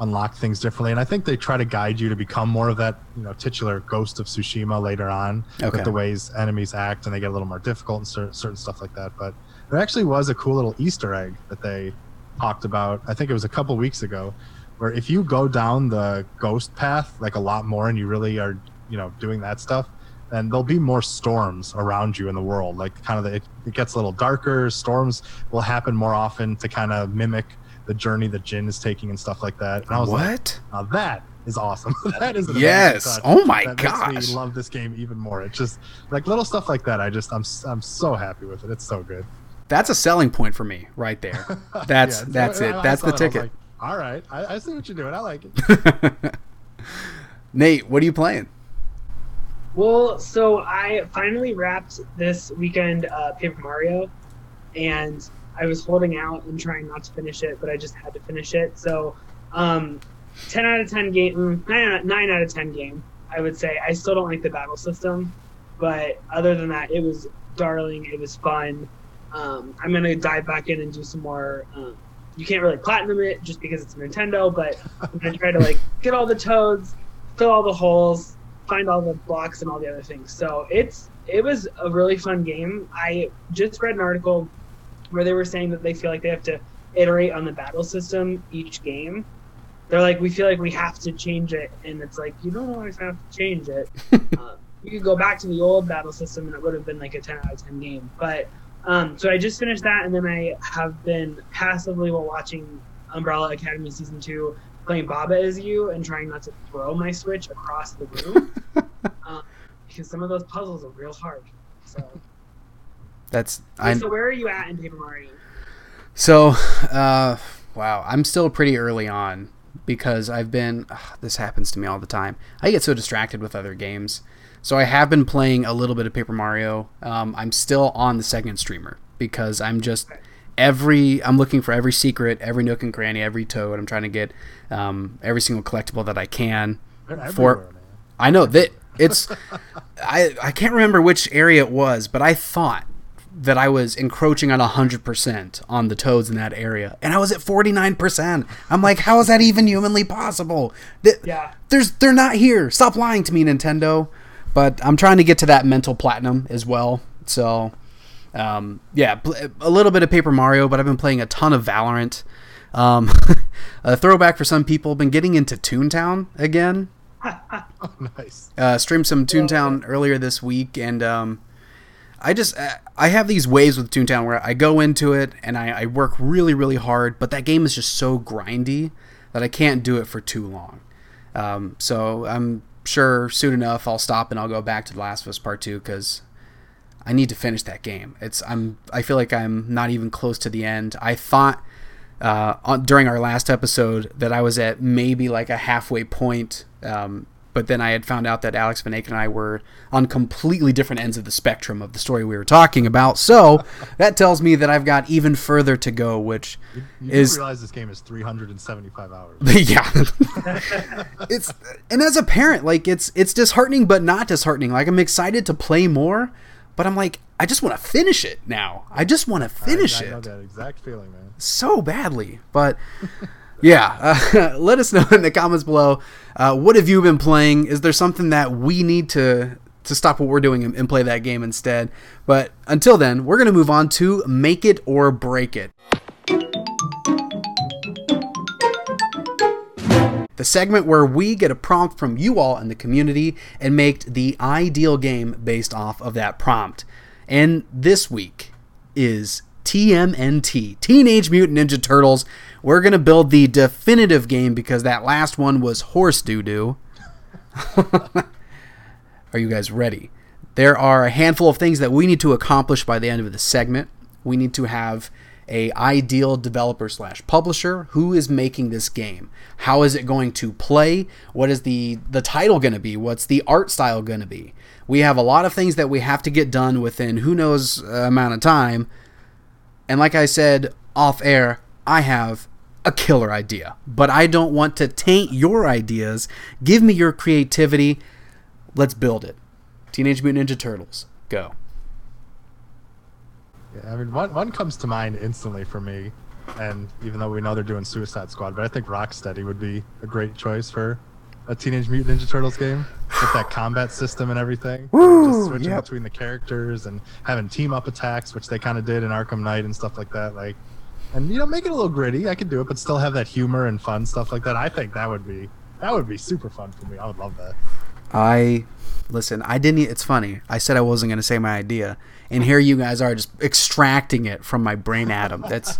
unlock 0.00 0.34
things 0.34 0.60
differently. 0.60 0.90
And 0.90 1.00
I 1.00 1.04
think 1.04 1.24
they 1.24 1.36
try 1.36 1.56
to 1.56 1.64
guide 1.64 2.00
you 2.00 2.08
to 2.08 2.16
become 2.16 2.48
more 2.48 2.68
of 2.68 2.76
that, 2.78 2.98
you 3.16 3.22
know, 3.22 3.34
titular 3.34 3.80
ghost 3.80 4.18
of 4.18 4.26
Tsushima 4.26 4.80
later 4.80 5.08
on 5.08 5.44
okay. 5.62 5.70
with 5.70 5.84
the 5.84 5.92
ways 5.92 6.30
enemies 6.36 6.74
act 6.74 7.06
and 7.06 7.14
they 7.14 7.20
get 7.20 7.30
a 7.30 7.32
little 7.32 7.48
more 7.48 7.58
difficult 7.58 7.98
and 7.98 8.08
certain, 8.08 8.32
certain 8.32 8.56
stuff 8.56 8.80
like 8.80 8.94
that. 8.94 9.12
But 9.18 9.34
there 9.70 9.78
actually 9.78 10.04
was 10.04 10.28
a 10.30 10.34
cool 10.34 10.54
little 10.54 10.74
Easter 10.78 11.14
egg 11.14 11.36
that 11.48 11.62
they 11.62 11.92
talked 12.40 12.64
about. 12.64 13.02
I 13.06 13.14
think 13.14 13.30
it 13.30 13.34
was 13.34 13.44
a 13.44 13.48
couple 13.48 13.76
weeks 13.76 14.02
ago 14.02 14.34
where 14.78 14.90
if 14.90 15.10
you 15.10 15.22
go 15.22 15.46
down 15.46 15.90
the 15.90 16.24
ghost 16.38 16.74
path 16.74 17.14
like 17.20 17.34
a 17.34 17.40
lot 17.40 17.66
more 17.66 17.90
and 17.90 17.98
you 17.98 18.06
really 18.06 18.38
are, 18.38 18.58
you 18.88 18.96
know, 18.96 19.12
doing 19.20 19.40
that 19.40 19.60
stuff, 19.60 19.86
and 20.32 20.50
there'll 20.50 20.62
be 20.62 20.78
more 20.78 21.02
storms 21.02 21.74
around 21.76 22.18
you 22.18 22.28
in 22.28 22.34
the 22.34 22.42
world. 22.42 22.76
Like 22.76 23.02
kind 23.02 23.18
of 23.18 23.24
the, 23.24 23.36
it, 23.36 23.42
it 23.66 23.74
gets 23.74 23.94
a 23.94 23.98
little 23.98 24.12
darker. 24.12 24.70
Storms 24.70 25.22
will 25.50 25.60
happen 25.60 25.94
more 25.94 26.14
often 26.14 26.56
to 26.56 26.68
kind 26.68 26.92
of 26.92 27.14
mimic 27.14 27.46
the 27.86 27.94
journey 27.94 28.28
that 28.28 28.44
Jin 28.44 28.68
is 28.68 28.78
taking 28.78 29.10
and 29.10 29.18
stuff 29.18 29.42
like 29.42 29.58
that. 29.58 29.82
And 29.82 29.90
I 29.90 30.00
was 30.00 30.10
what? 30.10 30.20
like, 30.20 30.72
now 30.72 30.82
that 30.92 31.24
is 31.46 31.58
awesome. 31.58 31.94
that 32.20 32.36
is 32.36 32.48
yes. 32.54 33.18
Oh 33.24 33.44
my 33.44 33.64
that 33.64 33.76
gosh. 33.76 34.14
Makes 34.14 34.28
me 34.28 34.34
love 34.34 34.54
this 34.54 34.68
game 34.68 34.94
even 34.96 35.18
more. 35.18 35.42
It's 35.42 35.58
just 35.58 35.80
like 36.10 36.26
little 36.26 36.44
stuff 36.44 36.68
like 36.68 36.84
that. 36.84 37.00
I 37.00 37.10
just 37.10 37.32
I'm 37.32 37.44
I'm 37.66 37.82
so 37.82 38.14
happy 38.14 38.46
with 38.46 38.64
it. 38.64 38.70
It's 38.70 38.84
so 38.84 39.02
good. 39.02 39.24
That's 39.68 39.90
a 39.90 39.94
selling 39.94 40.30
point 40.30 40.54
for 40.54 40.64
me 40.64 40.88
right 40.96 41.20
there. 41.20 41.46
That's 41.86 42.20
yeah, 42.22 42.26
that's 42.28 42.60
it. 42.60 42.74
That's 42.82 43.02
the 43.02 43.12
ticket. 43.12 43.42
Like, 43.42 43.50
All 43.80 43.96
right, 43.96 44.24
I, 44.30 44.54
I 44.54 44.58
see 44.58 44.74
what 44.74 44.88
you're 44.88 44.96
doing. 44.96 45.14
I 45.14 45.20
like 45.20 45.42
it. 45.44 46.34
Nate, 47.52 47.88
what 47.88 48.02
are 48.02 48.06
you 48.06 48.12
playing? 48.12 48.48
Well, 49.74 50.18
so 50.18 50.58
I 50.58 51.04
finally 51.12 51.54
wrapped 51.54 52.00
this 52.16 52.50
weekend 52.50 53.06
uh, 53.06 53.32
Paper 53.32 53.60
Mario, 53.60 54.10
and 54.74 55.28
I 55.58 55.66
was 55.66 55.84
holding 55.84 56.16
out 56.16 56.44
and 56.44 56.58
trying 56.58 56.88
not 56.88 57.04
to 57.04 57.12
finish 57.12 57.42
it, 57.42 57.60
but 57.60 57.70
I 57.70 57.76
just 57.76 57.94
had 57.94 58.12
to 58.14 58.20
finish 58.20 58.54
it. 58.54 58.76
So, 58.78 59.14
um, 59.52 60.00
ten 60.48 60.66
out 60.66 60.80
of 60.80 60.90
ten 60.90 61.12
game, 61.12 61.34
mm, 61.36 61.68
nine, 61.68 62.06
nine 62.06 62.30
out 62.30 62.42
of 62.42 62.52
ten 62.52 62.72
game. 62.72 63.02
I 63.30 63.40
would 63.40 63.56
say 63.56 63.78
I 63.78 63.92
still 63.92 64.16
don't 64.16 64.28
like 64.28 64.42
the 64.42 64.50
battle 64.50 64.76
system, 64.76 65.32
but 65.78 66.20
other 66.32 66.56
than 66.56 66.68
that, 66.70 66.90
it 66.90 67.00
was 67.00 67.28
darling. 67.56 68.06
It 68.06 68.18
was 68.18 68.36
fun. 68.36 68.88
Um, 69.32 69.76
I'm 69.80 69.92
gonna 69.92 70.16
dive 70.16 70.46
back 70.46 70.68
in 70.68 70.80
and 70.80 70.92
do 70.92 71.04
some 71.04 71.20
more. 71.20 71.64
Um, 71.76 71.96
you 72.36 72.44
can't 72.44 72.62
really 72.62 72.76
platinum 72.76 73.20
it 73.20 73.42
just 73.44 73.60
because 73.60 73.82
it's 73.82 73.94
Nintendo, 73.94 74.52
but 74.52 74.80
I'm 75.00 75.16
gonna 75.18 75.38
try 75.38 75.52
to 75.52 75.60
like 75.60 75.78
get 76.02 76.12
all 76.12 76.26
the 76.26 76.34
toads, 76.34 76.96
fill 77.36 77.50
all 77.50 77.62
the 77.62 77.72
holes, 77.72 78.36
find 78.70 78.88
all 78.88 79.02
the 79.02 79.14
blocks 79.26 79.60
and 79.60 79.70
all 79.70 79.80
the 79.80 79.88
other 79.88 80.02
things. 80.02 80.32
So 80.32 80.66
it's 80.70 81.10
it 81.26 81.42
was 81.44 81.68
a 81.82 81.90
really 81.90 82.16
fun 82.16 82.44
game. 82.44 82.88
I 82.94 83.30
just 83.52 83.82
read 83.82 83.96
an 83.96 84.00
article 84.00 84.48
where 85.10 85.24
they 85.24 85.32
were 85.32 85.44
saying 85.44 85.70
that 85.70 85.82
they 85.82 85.92
feel 85.92 86.10
like 86.10 86.22
they 86.22 86.30
have 86.30 86.44
to 86.44 86.60
iterate 86.94 87.32
on 87.32 87.44
the 87.44 87.52
battle 87.52 87.82
system 87.82 88.42
each 88.52 88.82
game. 88.82 89.24
They're 89.88 90.00
like, 90.00 90.20
we 90.20 90.30
feel 90.30 90.46
like 90.46 90.60
we 90.60 90.70
have 90.70 91.00
to 91.00 91.10
change 91.10 91.52
it, 91.52 91.72
and 91.84 92.00
it's 92.00 92.16
like 92.16 92.34
you 92.44 92.52
don't 92.52 92.72
always 92.72 92.96
have 92.98 93.16
to 93.16 93.36
change 93.36 93.68
it. 93.68 93.88
uh, 94.38 94.54
you 94.84 94.92
could 94.92 95.02
go 95.02 95.16
back 95.16 95.38
to 95.40 95.48
the 95.48 95.60
old 95.60 95.88
battle 95.88 96.12
system, 96.12 96.46
and 96.46 96.54
it 96.54 96.62
would 96.62 96.74
have 96.74 96.86
been 96.86 97.00
like 97.00 97.14
a 97.14 97.20
ten 97.20 97.38
out 97.38 97.52
of 97.52 97.62
ten 97.62 97.80
game. 97.80 98.08
But 98.18 98.48
um, 98.84 99.18
so 99.18 99.28
I 99.30 99.36
just 99.36 99.58
finished 99.58 99.82
that, 99.82 100.04
and 100.04 100.14
then 100.14 100.26
I 100.26 100.54
have 100.62 101.04
been 101.04 101.42
passively 101.50 102.12
while 102.12 102.24
watching 102.24 102.80
Umbrella 103.12 103.50
Academy 103.52 103.90
season 103.90 104.20
two 104.20 104.56
playing 104.90 105.06
Baba 105.06 105.38
Is 105.38 105.56
You 105.56 105.90
and 105.90 106.04
trying 106.04 106.30
not 106.30 106.42
to 106.42 106.52
throw 106.68 106.96
my 106.96 107.12
Switch 107.12 107.48
across 107.48 107.92
the 107.92 108.06
room 108.06 108.52
um, 109.24 109.44
because 109.86 110.10
some 110.10 110.20
of 110.20 110.28
those 110.28 110.42
puzzles 110.42 110.82
are 110.82 110.88
real 110.88 111.12
hard. 111.12 111.44
So 111.84 112.04
that's. 113.30 113.62
I, 113.78 113.94
so 113.94 114.08
where 114.08 114.24
are 114.24 114.32
you 114.32 114.48
at 114.48 114.68
in 114.68 114.78
Paper 114.78 114.96
Mario? 114.96 115.30
So, 116.16 116.54
uh, 116.90 117.36
wow, 117.76 118.04
I'm 118.04 118.24
still 118.24 118.50
pretty 118.50 118.76
early 118.76 119.06
on 119.06 119.50
because 119.86 120.28
I've 120.28 120.50
been. 120.50 120.86
this 121.20 121.36
happens 121.36 121.70
to 121.70 121.78
me 121.78 121.86
all 121.86 122.00
the 122.00 122.06
time. 122.06 122.34
I 122.60 122.72
get 122.72 122.82
so 122.82 122.92
distracted 122.92 123.40
with 123.40 123.54
other 123.54 123.74
games. 123.74 124.22
So 124.60 124.76
I 124.76 124.84
have 124.84 125.08
been 125.08 125.24
playing 125.24 125.64
a 125.64 125.72
little 125.72 125.94
bit 125.94 126.04
of 126.04 126.12
Paper 126.12 126.32
Mario. 126.32 126.88
Um, 127.00 127.32
I'm 127.38 127.52
still 127.52 127.90
on 127.94 128.16
the 128.16 128.24
second 128.24 128.56
streamer 128.56 128.98
because 129.18 129.60
I'm 129.60 129.80
just. 129.80 130.10
Okay 130.10 130.20
every 130.56 131.22
I'm 131.22 131.36
looking 131.36 131.62
for 131.62 131.72
every 131.72 131.92
secret, 131.92 132.40
every 132.40 132.64
nook 132.64 132.82
and 132.82 132.92
cranny, 132.92 133.22
every 133.22 133.44
toad. 133.44 133.78
I'm 133.78 133.86
trying 133.86 134.02
to 134.02 134.08
get 134.08 134.32
um, 134.70 135.18
every 135.22 135.40
single 135.40 135.62
collectible 135.62 136.04
that 136.06 136.18
I 136.18 136.26
can. 136.26 136.78
For 137.32 137.68
I 138.18 138.30
know 138.30 138.46
that 138.46 138.70
it's 138.98 139.28
I 140.02 140.36
I 140.42 140.52
can't 140.52 140.72
remember 140.72 141.00
which 141.00 141.28
area 141.32 141.62
it 141.62 141.70
was, 141.70 142.08
but 142.08 142.22
I 142.22 142.34
thought 142.34 142.86
that 143.32 143.56
I 143.56 143.68
was 143.68 143.94
encroaching 143.94 144.50
on 144.50 144.58
100% 144.58 145.62
on 145.68 145.88
the 145.88 145.94
toads 145.94 146.28
in 146.28 146.36
that 146.36 146.52
area. 146.52 146.96
And 147.00 147.14
I 147.14 147.18
was 147.18 147.30
at 147.30 147.38
49%. 147.38 148.46
I'm 148.68 148.82
like, 148.82 149.00
how 149.00 149.20
is 149.20 149.28
that 149.28 149.40
even 149.40 149.68
humanly 149.68 150.02
possible? 150.04 150.74
yeah. 151.24 151.54
There's 151.68 151.92
they're 151.92 152.12
not 152.12 152.34
here. 152.34 152.70
Stop 152.70 152.96
lying 152.96 153.22
to 153.24 153.32
me, 153.32 153.44
Nintendo. 153.44 154.08
But 154.52 154.84
I'm 154.84 154.96
trying 154.96 155.16
to 155.18 155.24
get 155.24 155.38
to 155.38 155.46
that 155.46 155.64
mental 155.64 155.94
platinum 155.94 156.46
as 156.50 156.66
well. 156.66 157.00
So 157.24 157.72
um, 158.34 158.80
yeah, 158.94 159.20
a 159.60 159.70
little 159.70 159.92
bit 159.92 160.02
of 160.02 160.10
Paper 160.10 160.32
Mario, 160.32 160.68
but 160.68 160.78
I've 160.80 160.86
been 160.86 160.96
playing 160.96 161.20
a 161.20 161.26
ton 161.26 161.52
of 161.52 161.64
Valorant. 161.64 162.22
Um, 162.72 163.10
a 163.84 163.96
throwback 163.96 164.36
for 164.36 164.44
some 164.44 164.64
people. 164.64 164.94
Been 164.94 165.10
getting 165.10 165.34
into 165.34 165.56
Toontown 165.56 166.26
again. 166.36 166.88
oh, 167.24 168.10
nice. 168.16 168.50
Uh, 168.56 168.78
streamed 168.78 169.06
some 169.06 169.26
Toontown 169.26 169.82
earlier 169.86 170.18
this 170.18 170.42
week, 170.42 170.78
and 170.78 171.02
um, 171.02 171.40
I 172.20 172.34
just 172.34 172.56
I 172.96 173.08
have 173.08 173.28
these 173.28 173.48
waves 173.48 173.76
with 173.76 173.90
Toontown 173.90 174.26
where 174.26 174.44
I 174.44 174.54
go 174.54 174.80
into 174.80 175.12
it 175.12 175.32
and 175.42 175.56
I, 175.56 175.82
I 175.82 175.86
work 175.86 176.14
really 176.18 176.54
really 176.54 176.76
hard, 176.76 177.18
but 177.18 177.30
that 177.30 177.44
game 177.44 177.64
is 177.64 177.74
just 177.74 177.94
so 177.94 178.18
grindy 178.18 178.90
that 179.32 179.42
I 179.42 179.48
can't 179.48 179.82
do 179.82 179.96
it 179.98 180.06
for 180.06 180.20
too 180.20 180.46
long. 180.46 180.80
Um, 181.34 181.76
so 181.78 182.26
I'm 182.26 182.62
sure 182.84 183.30
soon 183.30 183.54
enough 183.54 183.86
I'll 183.88 183.98
stop 183.98 184.30
and 184.30 184.38
I'll 184.38 184.48
go 184.48 184.60
back 184.60 184.84
to 184.86 184.94
The 184.94 185.00
Last 185.00 185.22
of 185.22 185.28
Us 185.28 185.38
Part 185.38 185.60
Two 185.60 185.78
because 185.78 186.22
I 187.06 187.12
need 187.12 187.28
to 187.30 187.34
finish 187.34 187.62
that 187.64 187.82
game. 187.82 188.16
It's 188.20 188.42
I'm 188.46 188.78
I 188.92 189.02
feel 189.02 189.16
like 189.16 189.32
I'm 189.32 189.72
not 189.72 189.90
even 189.90 190.10
close 190.10 190.38
to 190.38 190.50
the 190.50 190.64
end. 190.64 190.96
I 191.00 191.14
thought 191.14 191.62
uh, 192.20 192.54
on, 192.64 192.84
during 192.84 193.08
our 193.08 193.18
last 193.18 193.48
episode 193.48 194.12
that 194.16 194.32
I 194.32 194.42
was 194.42 194.58
at 194.58 194.80
maybe 194.80 195.28
like 195.28 195.48
a 195.48 195.56
halfway 195.56 196.04
point, 196.04 196.66
um, 196.82 197.26
but 197.54 197.66
then 197.66 197.80
I 197.80 197.90
had 197.90 198.04
found 198.04 198.26
out 198.26 198.42
that 198.42 198.54
Alex 198.54 198.82
Van 198.82 198.92
and 198.94 199.14
I 199.14 199.26
were 199.26 199.62
on 199.90 200.06
completely 200.06 200.72
different 200.72 201.00
ends 201.00 201.16
of 201.16 201.24
the 201.24 201.30
spectrum 201.30 201.82
of 201.82 201.94
the 201.94 201.98
story 201.98 202.24
we 202.24 202.36
were 202.36 202.44
talking 202.44 202.86
about. 202.86 203.18
So 203.18 203.64
that 203.98 204.16
tells 204.16 204.42
me 204.42 204.54
that 204.54 204.68
I've 204.68 204.84
got 204.84 205.08
even 205.08 205.34
further 205.34 205.76
to 205.78 205.90
go, 205.90 206.18
which 206.18 206.58
you, 206.74 206.82
you 207.00 207.12
is 207.12 207.36
realize 207.36 207.60
this 207.62 207.72
game 207.72 207.88
is 207.88 208.00
375 208.00 209.12
hours. 209.12 209.38
yeah, 209.70 209.90
it's 211.30 211.52
and 211.90 212.02
as 212.02 212.16
a 212.16 212.22
parent, 212.22 212.64
like 212.64 212.86
it's 212.86 213.10
it's 213.14 213.32
disheartening, 213.32 213.86
but 213.86 214.02
not 214.02 214.28
disheartening. 214.28 214.72
Like 214.72 214.86
I'm 214.86 214.98
excited 214.98 215.46
to 215.46 215.54
play 215.54 215.88
more 215.88 216.32
but 216.80 216.86
I'm 216.86 216.96
like, 216.96 217.18
I 217.38 217.44
just 217.44 217.62
want 217.62 217.76
to 217.76 217.88
finish 217.90 218.24
it 218.24 218.40
now. 218.46 218.86
I 218.90 219.04
just 219.04 219.28
want 219.28 219.42
to 219.42 219.50
finish 219.50 220.00
I, 220.00 220.06
I 220.06 220.08
it. 220.16 220.22
That 220.22 220.40
exact 220.40 220.80
feeling, 220.80 221.12
man. 221.12 221.34
So 221.36 221.82
badly. 221.82 222.40
But 222.52 222.78
yeah, 223.60 223.98
uh, 224.32 224.56
let 224.58 224.78
us 224.78 224.90
know 224.90 225.04
in 225.12 225.20
the 225.20 225.30
comments 225.30 225.62
below. 225.62 226.00
Uh, 226.34 226.56
what 226.56 226.76
have 226.76 226.88
you 226.88 227.02
been 227.02 227.18
playing? 227.18 227.66
Is 227.66 227.82
there 227.82 227.92
something 227.92 228.30
that 228.30 228.52
we 228.52 228.82
need 228.82 229.10
to 229.10 229.58
to 229.84 229.94
stop 229.94 230.20
what 230.20 230.30
we're 230.30 230.40
doing 230.40 230.64
and, 230.64 230.74
and 230.74 230.88
play 230.88 231.02
that 231.02 231.18
game 231.18 231.42
instead? 231.42 231.90
But 232.24 232.52
until 232.66 232.96
then, 232.96 233.26
we're 233.26 233.36
gonna 233.36 233.52
move 233.52 233.68
on 233.68 233.90
to 233.90 234.24
make 234.26 234.64
it 234.64 234.80
or 234.86 235.10
break 235.10 235.56
it. 235.56 235.72
The 240.40 240.44
segment 240.44 240.86
where 240.86 241.04
we 241.04 241.34
get 241.34 241.50
a 241.50 241.54
prompt 241.54 241.98
from 241.98 242.16
you 242.16 242.38
all 242.38 242.56
in 242.56 242.68
the 242.68 242.74
community 242.74 243.36
and 243.60 243.76
make 243.76 244.06
the 244.06 244.34
ideal 244.40 244.96
game 244.96 245.32
based 245.44 245.74
off 245.74 246.00
of 246.00 246.14
that 246.14 246.38
prompt. 246.38 246.86
And 247.28 247.64
this 247.70 248.10
week 248.10 248.50
is 248.96 249.42
TMNT, 249.66 250.80
Teenage 250.80 251.28
Mutant 251.30 251.58
Ninja 251.58 251.82
Turtles. 251.82 252.24
We're 252.62 252.80
going 252.80 252.94
to 252.94 252.98
build 252.98 253.30
the 253.30 253.48
definitive 253.48 254.28
game 254.28 254.54
because 254.54 254.82
that 254.82 255.04
last 255.04 255.36
one 255.36 255.60
was 255.60 255.82
horse 255.82 256.22
doo 256.22 256.42
doo. 256.42 256.78
are 257.76 259.38
you 259.38 259.50
guys 259.50 259.70
ready? 259.70 260.08
There 260.54 260.78
are 260.78 261.04
a 261.04 261.10
handful 261.10 261.50
of 261.50 261.58
things 261.58 261.80
that 261.80 261.92
we 261.92 262.06
need 262.06 262.20
to 262.20 262.32
accomplish 262.32 262.86
by 262.86 262.98
the 262.98 263.10
end 263.10 263.20
of 263.20 263.30
the 263.30 263.38
segment. 263.38 263.90
We 264.24 264.38
need 264.38 264.54
to 264.54 264.64
have 264.64 265.10
a 265.50 265.72
ideal 265.72 266.36
developer 266.36 266.88
slash 266.88 267.26
publisher. 267.26 267.84
Who 267.90 268.14
is 268.14 268.30
making 268.30 268.70
this 268.70 268.88
game? 268.88 269.30
How 269.58 269.82
is 269.82 269.94
it 269.94 270.06
going 270.06 270.32
to 270.32 270.52
play? 270.52 271.06
What 271.32 271.50
is 271.50 271.62
the 271.62 271.98
the 272.08 272.22
title 272.22 272.60
going 272.60 272.72
to 272.72 272.80
be? 272.80 272.96
What's 272.96 273.26
the 273.26 273.42
art 273.46 273.70
style 273.70 274.02
going 274.02 274.20
to 274.20 274.26
be? 274.26 274.54
We 274.86 275.00
have 275.00 275.16
a 275.16 275.22
lot 275.22 275.44
of 275.44 275.52
things 275.52 275.76
that 275.76 275.90
we 275.90 276.00
have 276.00 276.22
to 276.22 276.30
get 276.30 276.50
done 276.50 276.80
within 276.80 277.18
who 277.18 277.34
knows 277.34 277.82
uh, 277.82 278.04
amount 278.06 278.34
of 278.34 278.40
time. 278.40 278.88
And 279.88 279.98
like 279.98 280.14
i 280.14 280.24
said 280.24 280.72
off 280.94 281.20
air 281.24 281.60
i 281.86 282.00
have 282.00 282.46
a 282.84 282.92
killer 282.92 283.32
idea 283.32 283.76
but 283.86 284.08
i 284.08 284.26
don't 284.26 284.54
want 284.54 284.76
to 284.76 284.88
taint 284.88 285.32
your 285.32 285.66
ideas. 285.66 286.28
Give 286.62 286.82
me 286.82 286.92
your 286.92 287.12
creativity. 287.12 287.98
Let's 288.76 288.94
build 288.94 289.24
it. 289.24 289.36
Teenage 289.90 290.22
mutant 290.22 290.48
ninja 290.48 290.58
turtles 290.58 291.06
go 291.28 291.52
yeah, 293.74 293.92
I 293.92 293.96
mean, 293.96 294.12
one, 294.12 294.32
one 294.34 294.50
comes 294.50 294.76
to 294.78 294.86
mind 294.86 295.16
instantly 295.16 295.64
for 295.64 295.80
me, 295.80 296.12
and 296.58 296.88
even 297.04 297.20
though 297.20 297.30
we 297.30 297.40
know 297.40 297.54
they're 297.54 297.64
doing 297.64 297.84
Suicide 297.84 298.30
Squad, 298.30 298.56
but 298.56 298.64
I 298.64 298.68
think 298.68 298.86
Rocksteady 298.86 299.44
would 299.44 299.60
be 299.60 299.82
a 300.02 300.06
great 300.06 300.34
choice 300.34 300.70
for 300.70 300.98
a 301.48 301.54
Teenage 301.54 301.88
Mutant 301.88 302.20
Ninja 302.20 302.28
Turtles 302.28 302.56
game 302.56 302.84
with 303.20 303.32
that 303.32 303.50
combat 303.50 303.92
system 303.92 304.30
and 304.30 304.38
everything. 304.38 304.88
Woo, 304.92 305.26
just 305.26 305.48
switching 305.48 305.70
yep. 305.70 305.84
between 305.84 306.02
the 306.02 306.10
characters 306.10 306.86
and 306.86 307.00
having 307.24 307.48
team 307.48 307.72
up 307.72 307.88
attacks, 307.88 308.34
which 308.34 308.48
they 308.48 308.58
kind 308.58 308.78
of 308.78 308.84
did 308.84 309.02
in 309.02 309.10
Arkham 309.10 309.40
Knight 309.40 309.64
and 309.64 309.74
stuff 309.74 309.98
like 309.98 310.12
that. 310.12 310.34
Like, 310.34 310.56
and 311.14 311.30
you 311.30 311.38
know, 311.38 311.46
make 311.46 311.64
it 311.64 311.70
a 311.70 311.74
little 311.74 311.88
gritty. 311.88 312.28
I 312.28 312.34
could 312.34 312.50
do 312.50 312.60
it, 312.60 312.68
but 312.68 312.78
still 312.78 312.98
have 312.98 313.14
that 313.14 313.26
humor 313.26 313.66
and 313.66 313.80
fun 313.80 314.06
stuff 314.06 314.32
like 314.32 314.44
that. 314.44 314.56
I 314.56 314.68
think 314.68 314.94
that 314.94 315.08
would 315.08 315.26
be 315.26 315.48
that 315.80 315.92
would 315.92 316.08
be 316.08 316.18
super 316.18 316.50
fun 316.50 316.72
for 316.72 316.86
me. 316.86 316.98
I 316.98 317.06
would 317.06 317.18
love 317.18 317.36
that. 317.38 317.54
I 318.12 318.64
listen. 319.10 319.42
I 319.42 319.58
didn't. 319.58 319.80
It's 319.80 320.04
funny. 320.04 320.40
I 320.48 320.58
said 320.58 320.76
I 320.76 320.82
wasn't 320.82 321.10
going 321.10 321.18
to 321.18 321.22
say 321.22 321.38
my 321.38 321.56
idea, 321.56 321.96
and 322.30 322.44
here 322.44 322.58
you 322.58 322.76
guys 322.76 323.00
are 323.02 323.14
just 323.14 323.30
extracting 323.42 324.26
it 324.26 324.44
from 324.44 324.62
my 324.62 324.74
brain 324.74 325.10
Adam. 325.10 325.44
That's. 325.48 325.78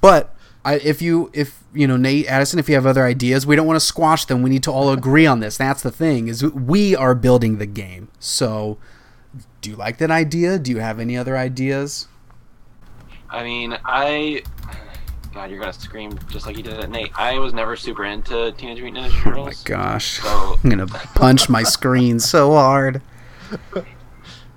but 0.00 0.34
I, 0.64 0.74
if 0.76 1.00
you 1.02 1.30
if 1.32 1.62
you 1.72 1.86
know 1.86 1.96
Nate 1.96 2.26
Addison, 2.26 2.58
if 2.58 2.68
you 2.68 2.74
have 2.74 2.86
other 2.86 3.04
ideas, 3.04 3.46
we 3.46 3.56
don't 3.56 3.66
want 3.66 3.76
to 3.76 3.84
squash 3.84 4.24
them. 4.24 4.42
We 4.42 4.50
need 4.50 4.62
to 4.64 4.72
all 4.72 4.90
agree 4.90 5.26
on 5.26 5.40
this. 5.40 5.56
That's 5.56 5.82
the 5.82 5.90
thing 5.90 6.28
is 6.28 6.44
we 6.44 6.94
are 6.94 7.14
building 7.14 7.58
the 7.58 7.66
game. 7.66 8.08
So, 8.18 8.78
do 9.60 9.70
you 9.70 9.76
like 9.76 9.98
that 9.98 10.10
idea? 10.10 10.58
Do 10.58 10.70
you 10.70 10.78
have 10.78 11.00
any 11.00 11.16
other 11.16 11.36
ideas? 11.36 12.08
I 13.30 13.42
mean, 13.42 13.78
I 13.84 14.42
God, 15.32 15.50
you're 15.50 15.60
gonna 15.60 15.72
scream 15.72 16.18
just 16.28 16.46
like 16.46 16.56
you 16.56 16.62
did 16.62 16.74
at 16.74 16.90
Nate. 16.90 17.12
I 17.16 17.38
was 17.38 17.54
never 17.54 17.76
super 17.76 18.04
into 18.04 18.52
Teenage 18.52 18.82
Mutant 18.82 19.06
Ninja 19.06 19.22
Turtles. 19.22 19.64
Oh 19.66 19.72
my 19.72 19.76
gosh! 19.76 20.20
So, 20.20 20.58
I'm 20.62 20.70
gonna 20.70 20.86
punch 20.86 21.48
my 21.48 21.62
screen 21.62 22.20
so 22.20 22.52
hard. 22.52 23.00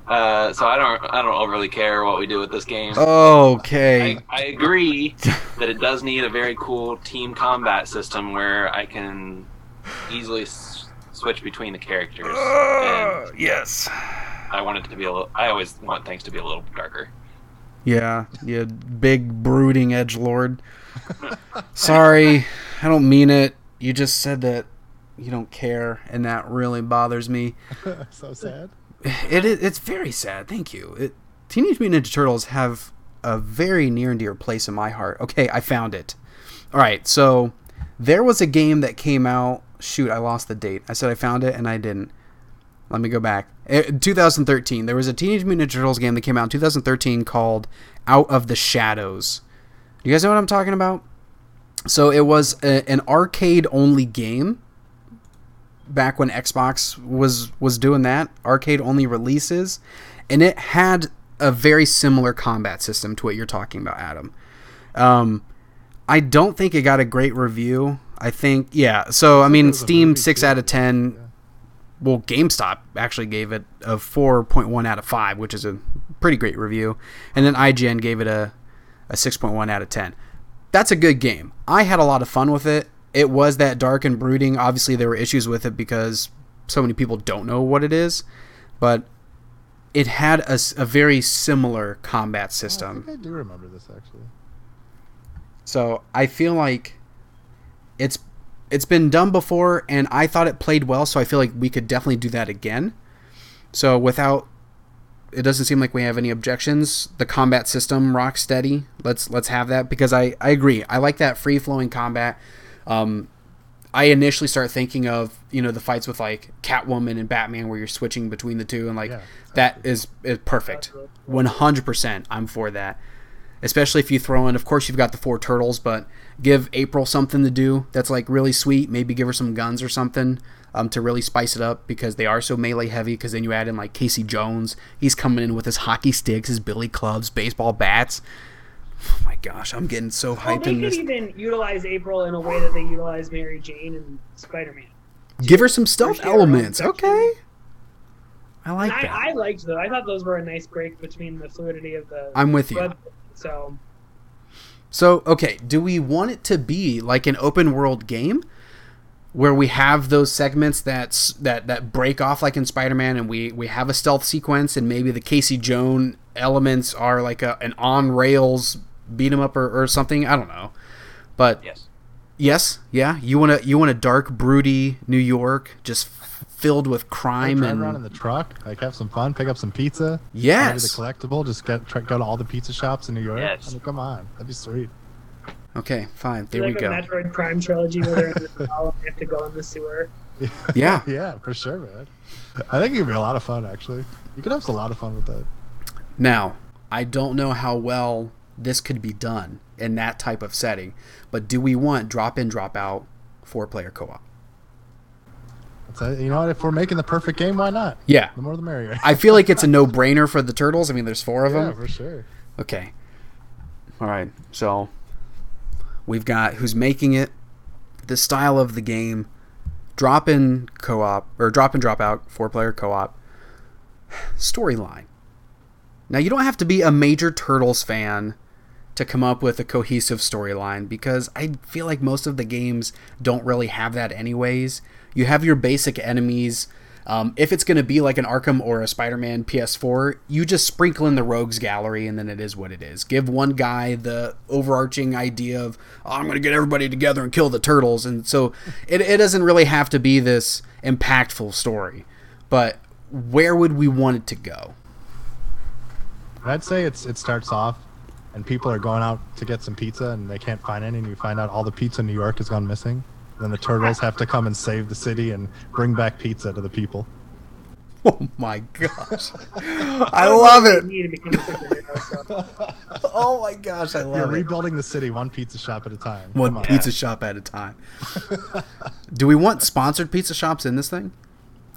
Uh, 0.06 0.52
so 0.52 0.68
I 0.68 0.76
don't, 0.76 1.02
I 1.14 1.22
don't 1.22 1.34
overly 1.34 1.70
care 1.70 2.04
what 2.04 2.20
we 2.20 2.28
do 2.28 2.38
with 2.40 2.52
this 2.52 2.66
game. 2.66 2.94
Okay. 2.98 4.18
I, 4.30 4.42
I 4.42 4.44
agree 4.48 5.16
that 5.58 5.70
it 5.70 5.80
does 5.80 6.04
need 6.04 6.26
a 6.26 6.30
very 6.30 6.56
cool 6.60 6.98
team 6.98 7.34
combat 7.34 7.88
system 7.88 8.34
where 8.34 8.74
I 8.76 8.86
can 8.86 9.46
easily 10.12 10.42
s- 10.42 10.90
switch 11.14 11.42
between 11.42 11.72
the 11.72 11.80
characters. 11.80 12.28
Uh, 12.28 13.32
yes. 13.38 13.88
I 14.52 14.62
want 14.62 14.80
it 14.80 14.90
to 14.90 14.96
be 14.98 15.06
a 15.06 15.12
little. 15.12 15.30
I 15.34 15.48
always 15.48 15.80
want 15.82 16.06
things 16.06 16.22
to 16.24 16.32
be 16.32 16.38
a 16.38 16.44
little 16.44 16.66
darker. 16.76 17.10
Yeah, 17.86 18.26
you 18.46 18.66
big 18.66 19.42
brooding 19.42 19.94
edge 19.94 20.16
lord. 20.16 20.62
Sorry, 21.74 22.46
I 22.82 22.88
don't 22.88 23.08
mean 23.08 23.30
it. 23.30 23.56
You 23.80 23.94
just 23.94 24.20
said 24.20 24.42
that 24.42 24.66
you 25.18 25.32
don't 25.32 25.50
care, 25.50 26.02
and 26.10 26.24
that 26.26 26.48
really 26.50 26.82
bothers 26.82 27.30
me. 27.30 27.56
so 28.10 28.34
sad. 28.34 28.70
It, 29.04 29.46
it 29.46 29.64
it's 29.64 29.80
very 29.80 30.12
sad. 30.12 30.48
Thank 30.48 30.74
you. 30.74 30.96
It, 30.96 31.14
Teenage 31.50 31.80
Mutant 31.80 32.06
Ninja 32.06 32.12
Turtles 32.12 32.46
have 32.46 32.92
a 33.24 33.38
very 33.38 33.90
near 33.90 34.12
and 34.12 34.20
dear 34.20 34.34
place 34.34 34.68
in 34.68 34.74
my 34.74 34.90
heart. 34.90 35.20
Okay, 35.22 35.50
I 35.50 35.60
found 35.60 35.94
it. 35.94 36.16
All 36.74 36.80
right, 36.80 37.08
so 37.08 37.54
there 38.00 38.24
was 38.24 38.42
a 38.42 38.48
game 38.48 38.82
that 38.82 38.98
came 38.98 39.28
out. 39.28 39.62
Shoot, 39.80 40.10
I 40.10 40.18
lost 40.18 40.48
the 40.48 40.56
date. 40.56 40.82
I 40.88 40.94
said 40.94 41.10
I 41.10 41.16
found 41.16 41.44
it 41.44 41.54
and 41.54 41.68
I 41.68 41.78
didn't. 41.78 42.12
Let 42.90 43.02
me 43.02 43.10
go 43.10 43.20
back. 43.20 43.50
Eh, 43.68 43.84
in 43.88 44.00
2013, 44.00 44.86
there 44.86 44.96
was 44.96 45.08
a 45.08 45.14
Teenage 45.14 45.44
Mutant 45.44 45.70
Ninja 45.70 45.74
Turtles 45.76 46.00
game 46.00 46.16
that 46.16 46.22
came 46.22 46.38
out 46.38 46.46
in 46.46 46.50
2013 46.50 47.24
called 47.24 47.68
Out 48.08 48.30
of 48.30 48.48
the 48.48 48.56
Shadows. 48.56 49.42
Do 50.04 50.10
you 50.10 50.16
guys 50.16 50.24
know 50.24 50.30
what 50.30 50.38
I'm 50.38 50.48
talking 50.48 50.74
about? 50.74 51.04
So 51.86 52.10
it 52.10 52.26
was 52.26 52.56
a, 52.64 52.90
an 52.90 53.02
arcade 53.02 53.68
only 53.72 54.06
game 54.06 54.63
back 55.94 56.20
when 56.20 56.30
Xbox 56.30 56.98
was 57.04 57.52
was 57.60 57.78
doing 57.78 58.02
that, 58.04 58.30
arcade 58.46 58.82
only 58.82 59.06
releases, 59.06 59.80
and 60.30 60.42
it 60.42 60.58
had 60.58 61.08
a 61.40 61.52
very 61.52 61.86
similar 61.86 62.34
combat 62.34 62.82
system 62.82 63.16
to 63.18 63.26
what 63.26 63.36
you're 63.36 63.46
talking 63.46 63.82
about, 63.82 63.98
Adam. 63.98 64.34
Um, 64.96 65.44
I 66.08 66.20
don't 66.20 66.58
think 66.58 66.76
it 66.76 66.82
got 66.82 67.00
a 67.00 67.06
great 67.06 67.36
review. 67.36 68.00
I 68.18 68.32
think 68.32 68.70
yeah. 68.72 69.10
So 69.10 69.42
I 69.42 69.48
mean, 69.48 69.74
Steam 69.74 70.16
six 70.16 70.44
out 70.44 70.58
of 70.58 70.66
ten 70.66 71.24
well, 72.04 72.20
GameStop 72.20 72.80
actually 72.98 73.28
gave 73.28 73.54
it 73.54 73.64
a 73.82 73.96
4.1 73.96 74.86
out 74.86 75.00
of 75.00 75.06
5, 75.06 75.38
which 75.38 75.54
is 75.54 75.64
a 75.64 75.78
pretty 76.20 76.36
great 76.36 76.58
review. 76.58 76.98
And 77.34 77.46
then 77.46 77.56
IGN 77.56 78.02
gave 78.02 78.20
it 78.20 78.28
a, 78.28 78.52
a 79.10 79.16
6.1 79.16 79.72
out 79.72 79.82
of 79.82 79.90
10. 79.90 80.14
That's 80.74 80.92
a 80.92 80.98
good 80.98 81.20
game. 81.20 81.54
I 81.66 81.84
had 81.84 82.00
a 82.00 82.04
lot 82.04 82.22
of 82.22 82.28
fun 82.28 82.52
with 82.52 82.66
it. 82.66 82.90
It 83.14 83.30
was 83.30 83.58
that 83.58 83.78
dark 83.78 84.06
and 84.06 84.18
brooding. 84.18 84.58
Obviously, 84.58 84.96
there 84.96 85.10
were 85.10 85.16
issues 85.16 85.48
with 85.48 85.66
it 85.66 85.78
because 85.78 86.30
so 86.68 86.82
many 86.82 86.94
people 86.94 87.18
don't 87.18 87.46
know 87.46 87.62
what 87.62 87.84
it 87.84 87.94
is. 87.94 88.24
But 88.80 89.06
it 89.94 90.08
had 90.08 90.40
a, 90.42 90.58
a 90.78 90.86
very 90.86 91.22
similar 91.22 92.00
combat 92.02 92.52
system. 92.52 93.06
Oh, 93.08 93.12
I, 93.12 93.14
I 93.14 93.18
do 93.18 93.30
remember 93.32 93.68
this 93.68 93.88
actually. 93.96 94.24
So 95.66 96.02
I 96.14 96.26
feel 96.26 96.54
like 96.54 96.96
it's 98.00 98.20
it's 98.72 98.86
been 98.86 99.10
done 99.10 99.30
before, 99.30 99.86
and 99.88 100.08
I 100.10 100.26
thought 100.26 100.48
it 100.48 100.60
played 100.60 100.86
well. 100.86 101.06
So 101.06 101.20
I 101.20 101.26
feel 101.26 101.38
like 101.38 101.52
we 101.58 101.70
could 101.70 101.88
definitely 101.88 102.16
do 102.16 102.30
that 102.30 102.50
again. 102.50 102.94
So 103.72 104.00
without, 104.00 104.48
it 105.32 105.44
doesn't 105.44 105.66
seem 105.66 105.80
like 105.80 105.94
we 105.94 106.02
have 106.04 106.18
any 106.18 106.32
objections. 106.32 107.10
The 107.20 107.26
combat 107.26 107.68
system 107.68 108.14
Rocksteady. 108.14 108.86
Let's 109.04 109.30
let's 109.30 109.50
have 109.50 109.68
that 109.68 109.90
because 109.90 110.12
I 110.12 110.36
I 110.42 110.50
agree. 110.50 110.84
I 110.90 110.98
like 110.98 111.18
that 111.18 111.38
free 111.38 111.60
flowing 111.60 111.90
combat. 111.90 112.40
Um, 112.88 113.28
I 113.94 114.06
initially 114.06 114.48
start 114.48 114.72
thinking 114.72 115.08
of 115.08 115.40
you 115.52 115.62
know 115.62 115.72
the 115.72 115.80
fights 115.80 116.08
with 116.08 116.20
like 116.20 116.52
Catwoman 116.64 117.20
and 117.20 117.30
Batman 117.30 117.68
where 117.68 117.78
you're 117.78 117.88
switching 117.88 118.30
between 118.30 118.58
the 118.58 118.66
two 118.66 118.88
and 118.88 118.96
like 118.96 119.12
yeah, 119.12 119.22
that 119.54 119.80
is 119.84 120.08
is 120.24 120.40
perfect. 120.40 120.92
One 121.26 121.46
hundred 121.46 121.86
percent, 121.86 122.26
I'm 122.30 122.48
for 122.48 122.72
that. 122.72 123.00
Especially 123.62 124.02
if 124.02 124.12
you 124.12 124.20
throw 124.20 124.48
in, 124.50 124.56
of 124.56 124.66
course, 124.66 124.90
you've 124.90 124.98
got 124.98 125.14
the 125.14 125.18
four 125.18 125.40
turtles, 125.40 125.80
but 125.80 126.06
give 126.42 126.70
April 126.74 127.06
something 127.06 127.44
to 127.46 127.52
do 127.52 127.88
that's 127.94 128.10
like 128.10 128.28
really 128.28 128.52
sweet. 128.52 128.90
Maybe 128.90 129.14
give 129.14 129.28
her 129.28 129.32
some 129.32 129.54
guns 129.54 129.82
or 129.82 129.88
something 129.88 130.40
um, 130.74 130.90
to 130.90 131.00
really 131.00 131.22
spice 131.22 131.56
it 131.56 131.62
up 131.62 131.88
because 131.88 132.18
they 132.18 132.26
are 132.26 132.42
so 132.42 132.58
melee 132.58 132.88
heavy. 132.88 133.14
Because 133.14 133.32
then 133.32 133.44
you 133.44 133.54
add 133.54 133.70
in 133.70 133.78
like 133.78 133.94
Casey 133.94 134.24
Jones, 134.24 134.76
he's 135.00 135.16
coming 135.16 135.44
in 135.44 135.56
with 135.56 135.64
his 135.66 135.78
hockey 135.78 136.12
sticks, 136.12 136.50
his 136.50 136.60
billy 136.60 136.90
clubs, 136.90 137.30
baseball 137.30 137.72
bats. 137.72 138.22
Oh 139.06 139.20
my 139.26 139.36
gosh, 139.42 139.74
I'm 139.74 139.88
getting 139.88 140.12
so 140.12 140.36
hyped. 140.36 140.46
Well, 140.46 140.60
they 140.60 140.74
could 140.76 140.84
this. 140.84 140.98
even 140.98 141.34
utilize 141.38 141.86
April 141.86 142.24
in 142.24 142.34
a 142.34 142.40
way 142.40 142.60
that 142.60 142.74
they 142.74 142.82
utilize 142.82 143.32
Mary 143.32 143.60
Jane 143.60 143.96
and 143.96 144.20
Spider 144.36 144.74
Man. 144.74 144.86
Give 145.42 145.60
her 145.60 145.68
some 145.68 145.86
stealth 145.86 146.24
elements, 146.24 146.80
okay? 146.80 147.34
I 148.66 148.72
like 148.72 148.92
that. 148.92 149.12
I, 149.12 149.30
I, 149.30 149.34
liked 149.34 149.66
those. 149.66 149.78
I 149.78 149.90
thought 149.90 150.06
those 150.06 150.24
were 150.24 150.38
a 150.38 150.46
nice 150.46 150.68
break 150.68 151.00
between 151.02 151.40
the 151.40 151.50
fluidity 151.50 151.96
of 151.96 152.08
the. 152.10 152.32
I'm 152.36 152.52
with 152.54 152.72
you. 152.72 152.94
so. 153.34 153.78
So 154.90 155.24
okay, 155.26 155.58
do 155.68 155.82
we 155.82 156.00
want 156.00 156.32
it 156.32 156.44
to 156.46 156.58
be 156.58 157.02
like 157.02 157.26
an 157.28 157.36
open 157.38 157.74
world 157.74 158.08
game? 158.08 158.44
Where 159.34 159.54
we 159.54 159.68
have 159.68 160.10
those 160.10 160.32
segments 160.32 160.80
that's 160.80 161.34
that 161.34 161.66
that 161.66 161.92
break 161.92 162.22
off 162.22 162.44
like 162.44 162.56
in 162.56 162.66
Spider-Man, 162.66 163.18
and 163.18 163.28
we 163.28 163.52
we 163.52 163.68
have 163.68 163.90
a 163.90 163.94
stealth 163.94 164.24
sequence, 164.24 164.78
and 164.78 164.88
maybe 164.88 165.10
the 165.10 165.20
Casey 165.20 165.58
Jones 165.58 166.16
elements 166.36 166.94
are 166.94 167.22
like 167.22 167.42
a, 167.42 167.58
an 167.60 167.74
on 167.78 168.12
rails 168.12 168.78
beat 169.16 169.32
'em 169.34 169.40
up 169.40 169.56
or, 169.58 169.82
or 169.82 169.88
something. 169.88 170.26
I 170.28 170.36
don't 170.36 170.48
know, 170.48 170.72
but 171.38 171.64
yes, 171.64 171.88
yes, 172.38 172.80
yeah. 172.92 173.18
You 173.22 173.40
want 173.40 173.62
to 173.62 173.68
you 173.68 173.78
want 173.78 173.92
a 173.92 173.96
dark, 173.96 174.32
broody 174.32 174.98
New 175.08 175.18
York, 175.18 175.78
just 175.84 176.08
filled 176.08 176.88
with 176.88 177.10
crime 177.10 177.58
drive 177.58 177.72
and 177.72 177.82
around 177.82 177.96
in 177.96 178.04
the 178.04 178.10
truck, 178.10 178.56
like 178.66 178.80
have 178.80 178.96
some 178.96 179.10
fun, 179.10 179.34
pick 179.34 179.48
up 179.48 179.58
some 179.58 179.72
pizza. 179.72 180.20
Yes, 180.34 180.84
the 180.96 181.02
collectible. 181.02 181.46
Just 181.46 181.66
get 181.66 181.86
try, 181.88 182.02
go 182.02 182.18
to 182.18 182.24
all 182.24 182.38
the 182.38 182.46
pizza 182.46 182.72
shops 182.74 183.10
in 183.10 183.16
New 183.16 183.22
York. 183.22 183.40
Yes. 183.40 183.68
I 183.70 183.72
mean, 183.72 183.80
come 183.82 184.00
on, 184.00 184.28
that'd 184.34 184.48
be 184.48 184.54
sweet. 184.54 184.90
Okay, 185.76 186.08
fine. 186.16 186.48
There 186.52 186.62
like 186.62 186.76
we 186.76 186.82
go. 186.82 186.90
Metroid 186.92 187.34
Prime 187.34 187.60
trilogy 187.60 188.02
where 188.02 188.16
they're 188.16 188.28
in 188.28 188.48
the 188.58 188.68
hall 188.72 188.94
and 188.96 189.04
they 189.04 189.10
have 189.10 189.20
to 189.20 189.26
go 189.26 189.46
in 189.46 189.54
the 189.54 189.64
sewer. 189.64 190.10
Yeah. 190.76 191.02
yeah, 191.08 191.38
for 191.38 191.54
sure, 191.54 191.78
man. 191.78 192.08
I 192.72 192.80
think 192.80 192.96
it'd 192.96 193.08
be 193.08 193.14
a 193.14 193.20
lot 193.20 193.36
of 193.36 193.44
fun. 193.44 193.66
Actually, 193.66 194.04
you 194.36 194.42
could 194.44 194.52
have 194.52 194.68
a 194.68 194.72
lot 194.72 194.90
of 194.92 194.98
fun 194.98 195.16
with 195.16 195.26
that. 195.28 195.46
Now, 196.18 196.56
I 196.92 197.04
don't 197.04 197.36
know 197.36 197.52
how 197.52 197.76
well 197.76 198.32
this 198.58 198.82
could 198.82 199.02
be 199.02 199.14
done 199.14 199.60
in 199.78 199.96
that 199.96 200.20
type 200.20 200.42
of 200.44 200.54
setting, 200.54 200.94
but 201.32 201.48
do 201.48 201.60
we 201.60 201.76
want 201.76 202.10
drop 202.10 202.38
in, 202.38 202.50
drop 202.50 202.78
out, 202.78 203.06
four 203.44 203.68
player 203.68 203.90
co 203.92 204.06
op? 204.06 204.24
you 206.02 206.30
know 206.30 206.40
what? 206.40 206.50
If 206.50 206.64
we're 206.64 206.72
making 206.72 206.98
the 206.98 207.04
perfect 207.04 207.38
game, 207.38 207.58
why 207.58 207.70
not? 207.70 207.98
Yeah. 208.06 208.32
The 208.36 208.42
more 208.42 208.56
the 208.56 208.64
merrier. 208.64 208.98
I 209.04 209.16
feel 209.16 209.34
like 209.34 209.50
it's 209.50 209.64
a 209.64 209.68
no 209.68 209.86
brainer 209.86 210.28
for 210.28 210.42
the 210.42 210.54
turtles. 210.54 210.90
I 210.90 210.94
mean, 210.94 211.06
there's 211.06 211.22
four 211.22 211.46
of 211.46 211.54
them. 211.54 211.68
Yeah, 211.68 211.74
for 211.76 211.88
sure. 211.88 212.26
Okay. 212.60 212.94
All 214.02 214.08
right. 214.08 214.32
So 214.52 214.90
we've 216.06 216.26
got 216.26 216.56
who's 216.56 216.74
making 216.74 217.14
it, 217.14 217.30
the 218.08 218.18
style 218.18 218.58
of 218.60 218.76
the 218.76 218.82
game, 218.82 219.28
drop 219.96 220.28
in 220.28 220.70
co 220.82 221.02
op, 221.02 221.28
or 221.38 221.52
drop 221.52 221.76
in, 221.76 221.82
drop 221.82 222.02
out, 222.02 222.30
four 222.30 222.50
player 222.50 222.74
co 222.74 222.92
op, 222.92 223.18
storyline. 224.38 225.06
Now, 226.10 226.20
you 226.20 226.30
don't 226.30 226.44
have 226.44 226.58
to 226.58 226.66
be 226.66 226.82
a 226.82 226.92
major 226.92 227.32
Turtles 227.32 227.82
fan 227.82 228.36
to 228.96 229.06
come 229.06 229.24
up 229.24 229.42
with 229.42 229.60
a 229.60 229.64
cohesive 229.64 230.20
storyline 230.20 230.88
because 230.88 231.30
I 231.36 231.54
feel 231.66 231.86
like 231.86 232.02
most 232.02 232.28
of 232.28 232.38
the 232.38 232.44
games 232.44 232.94
don't 233.22 233.44
really 233.44 233.68
have 233.68 233.94
that, 233.94 234.12
anyways. 234.12 234.82
You 235.14 235.26
have 235.26 235.44
your 235.44 235.56
basic 235.56 235.98
enemies. 236.00 236.68
Um, 237.06 237.34
if 237.36 237.52
it's 237.52 237.64
going 237.64 237.78
to 237.78 237.84
be 237.84 238.00
like 238.00 238.18
an 238.18 238.26
Arkham 238.26 238.62
or 238.62 238.82
a 238.82 238.88
Spider 238.88 239.18
Man 239.18 239.44
PS4, 239.44 240.20
you 240.28 240.46
just 240.46 240.66
sprinkle 240.66 241.06
in 241.08 241.16
the 241.16 241.24
rogues 241.24 241.60
gallery 241.60 242.08
and 242.08 242.18
then 242.18 242.30
it 242.30 242.40
is 242.40 242.56
what 242.56 242.72
it 242.72 242.82
is. 242.82 243.04
Give 243.04 243.28
one 243.28 243.52
guy 243.52 243.96
the 243.96 244.36
overarching 244.48 245.16
idea 245.16 245.62
of, 245.62 245.78
oh, 246.06 246.12
I'm 246.12 246.24
going 246.24 246.36
to 246.36 246.40
get 246.40 246.54
everybody 246.54 246.88
together 246.88 247.24
and 247.24 247.32
kill 247.32 247.50
the 247.50 247.60
turtles. 247.60 248.06
And 248.06 248.26
so 248.26 248.54
it, 248.88 249.02
it 249.02 249.18
doesn't 249.18 249.44
really 249.44 249.66
have 249.66 249.90
to 249.90 250.00
be 250.00 250.20
this 250.20 250.62
impactful 250.84 251.54
story. 251.54 252.06
But 252.50 252.78
where 253.12 253.56
would 253.56 253.74
we 253.74 253.88
want 253.88 254.18
it 254.18 254.28
to 254.28 254.36
go? 254.36 254.76
I'd 256.46 256.64
say 256.64 256.84
it's 256.84 257.06
it 257.06 257.18
starts 257.18 257.52
off 257.52 257.78
and 258.34 258.46
people 258.46 258.72
are 258.72 258.80
going 258.80 259.04
out 259.04 259.20
to 259.38 259.46
get 259.46 259.62
some 259.62 259.76
pizza 259.76 260.10
and 260.10 260.30
they 260.30 260.40
can't 260.40 260.62
find 260.62 260.84
any 260.84 260.98
and 260.98 261.08
you 261.08 261.16
find 261.16 261.40
out 261.40 261.50
all 261.50 261.64
the 261.64 261.72
pizza 261.72 262.02
in 262.02 262.08
New 262.08 262.14
York 262.14 262.40
has 262.40 262.50
gone 262.50 262.66
missing. 262.66 263.04
Then 263.40 263.52
the 263.52 263.58
turtles 263.58 264.00
have 264.00 264.16
to 264.18 264.26
come 264.26 264.48
and 264.48 264.56
save 264.56 264.90
the 264.90 264.96
city 264.96 265.32
and 265.32 265.48
bring 265.72 265.94
back 265.94 266.20
pizza 266.20 266.54
to 266.54 266.62
the 266.62 266.70
people. 266.70 267.06
Oh 268.06 268.28
my 268.38 268.60
gosh. 268.60 269.32
I 269.56 270.28
love 270.28 270.66
it. 270.66 270.84
oh 273.14 273.40
my 273.42 273.54
gosh, 273.54 273.96
I 273.96 274.02
love 274.02 274.18
You're 274.18 274.26
it. 274.26 274.40
rebuilding 274.40 274.76
the 274.76 274.84
city 274.84 275.10
one 275.10 275.30
pizza 275.30 275.58
shop 275.58 275.86
at 275.86 275.94
a 275.94 275.98
time. 275.98 276.30
One 276.34 276.62
pizza 276.64 276.92
shop 276.92 277.24
at 277.24 277.38
a 277.38 277.42
time. 277.42 277.78
Do 279.14 279.26
we 279.26 279.36
want 279.36 279.64
sponsored 279.64 280.12
pizza 280.12 280.34
shops 280.34 280.66
in 280.66 280.76
this 280.76 280.90
thing? 280.90 281.14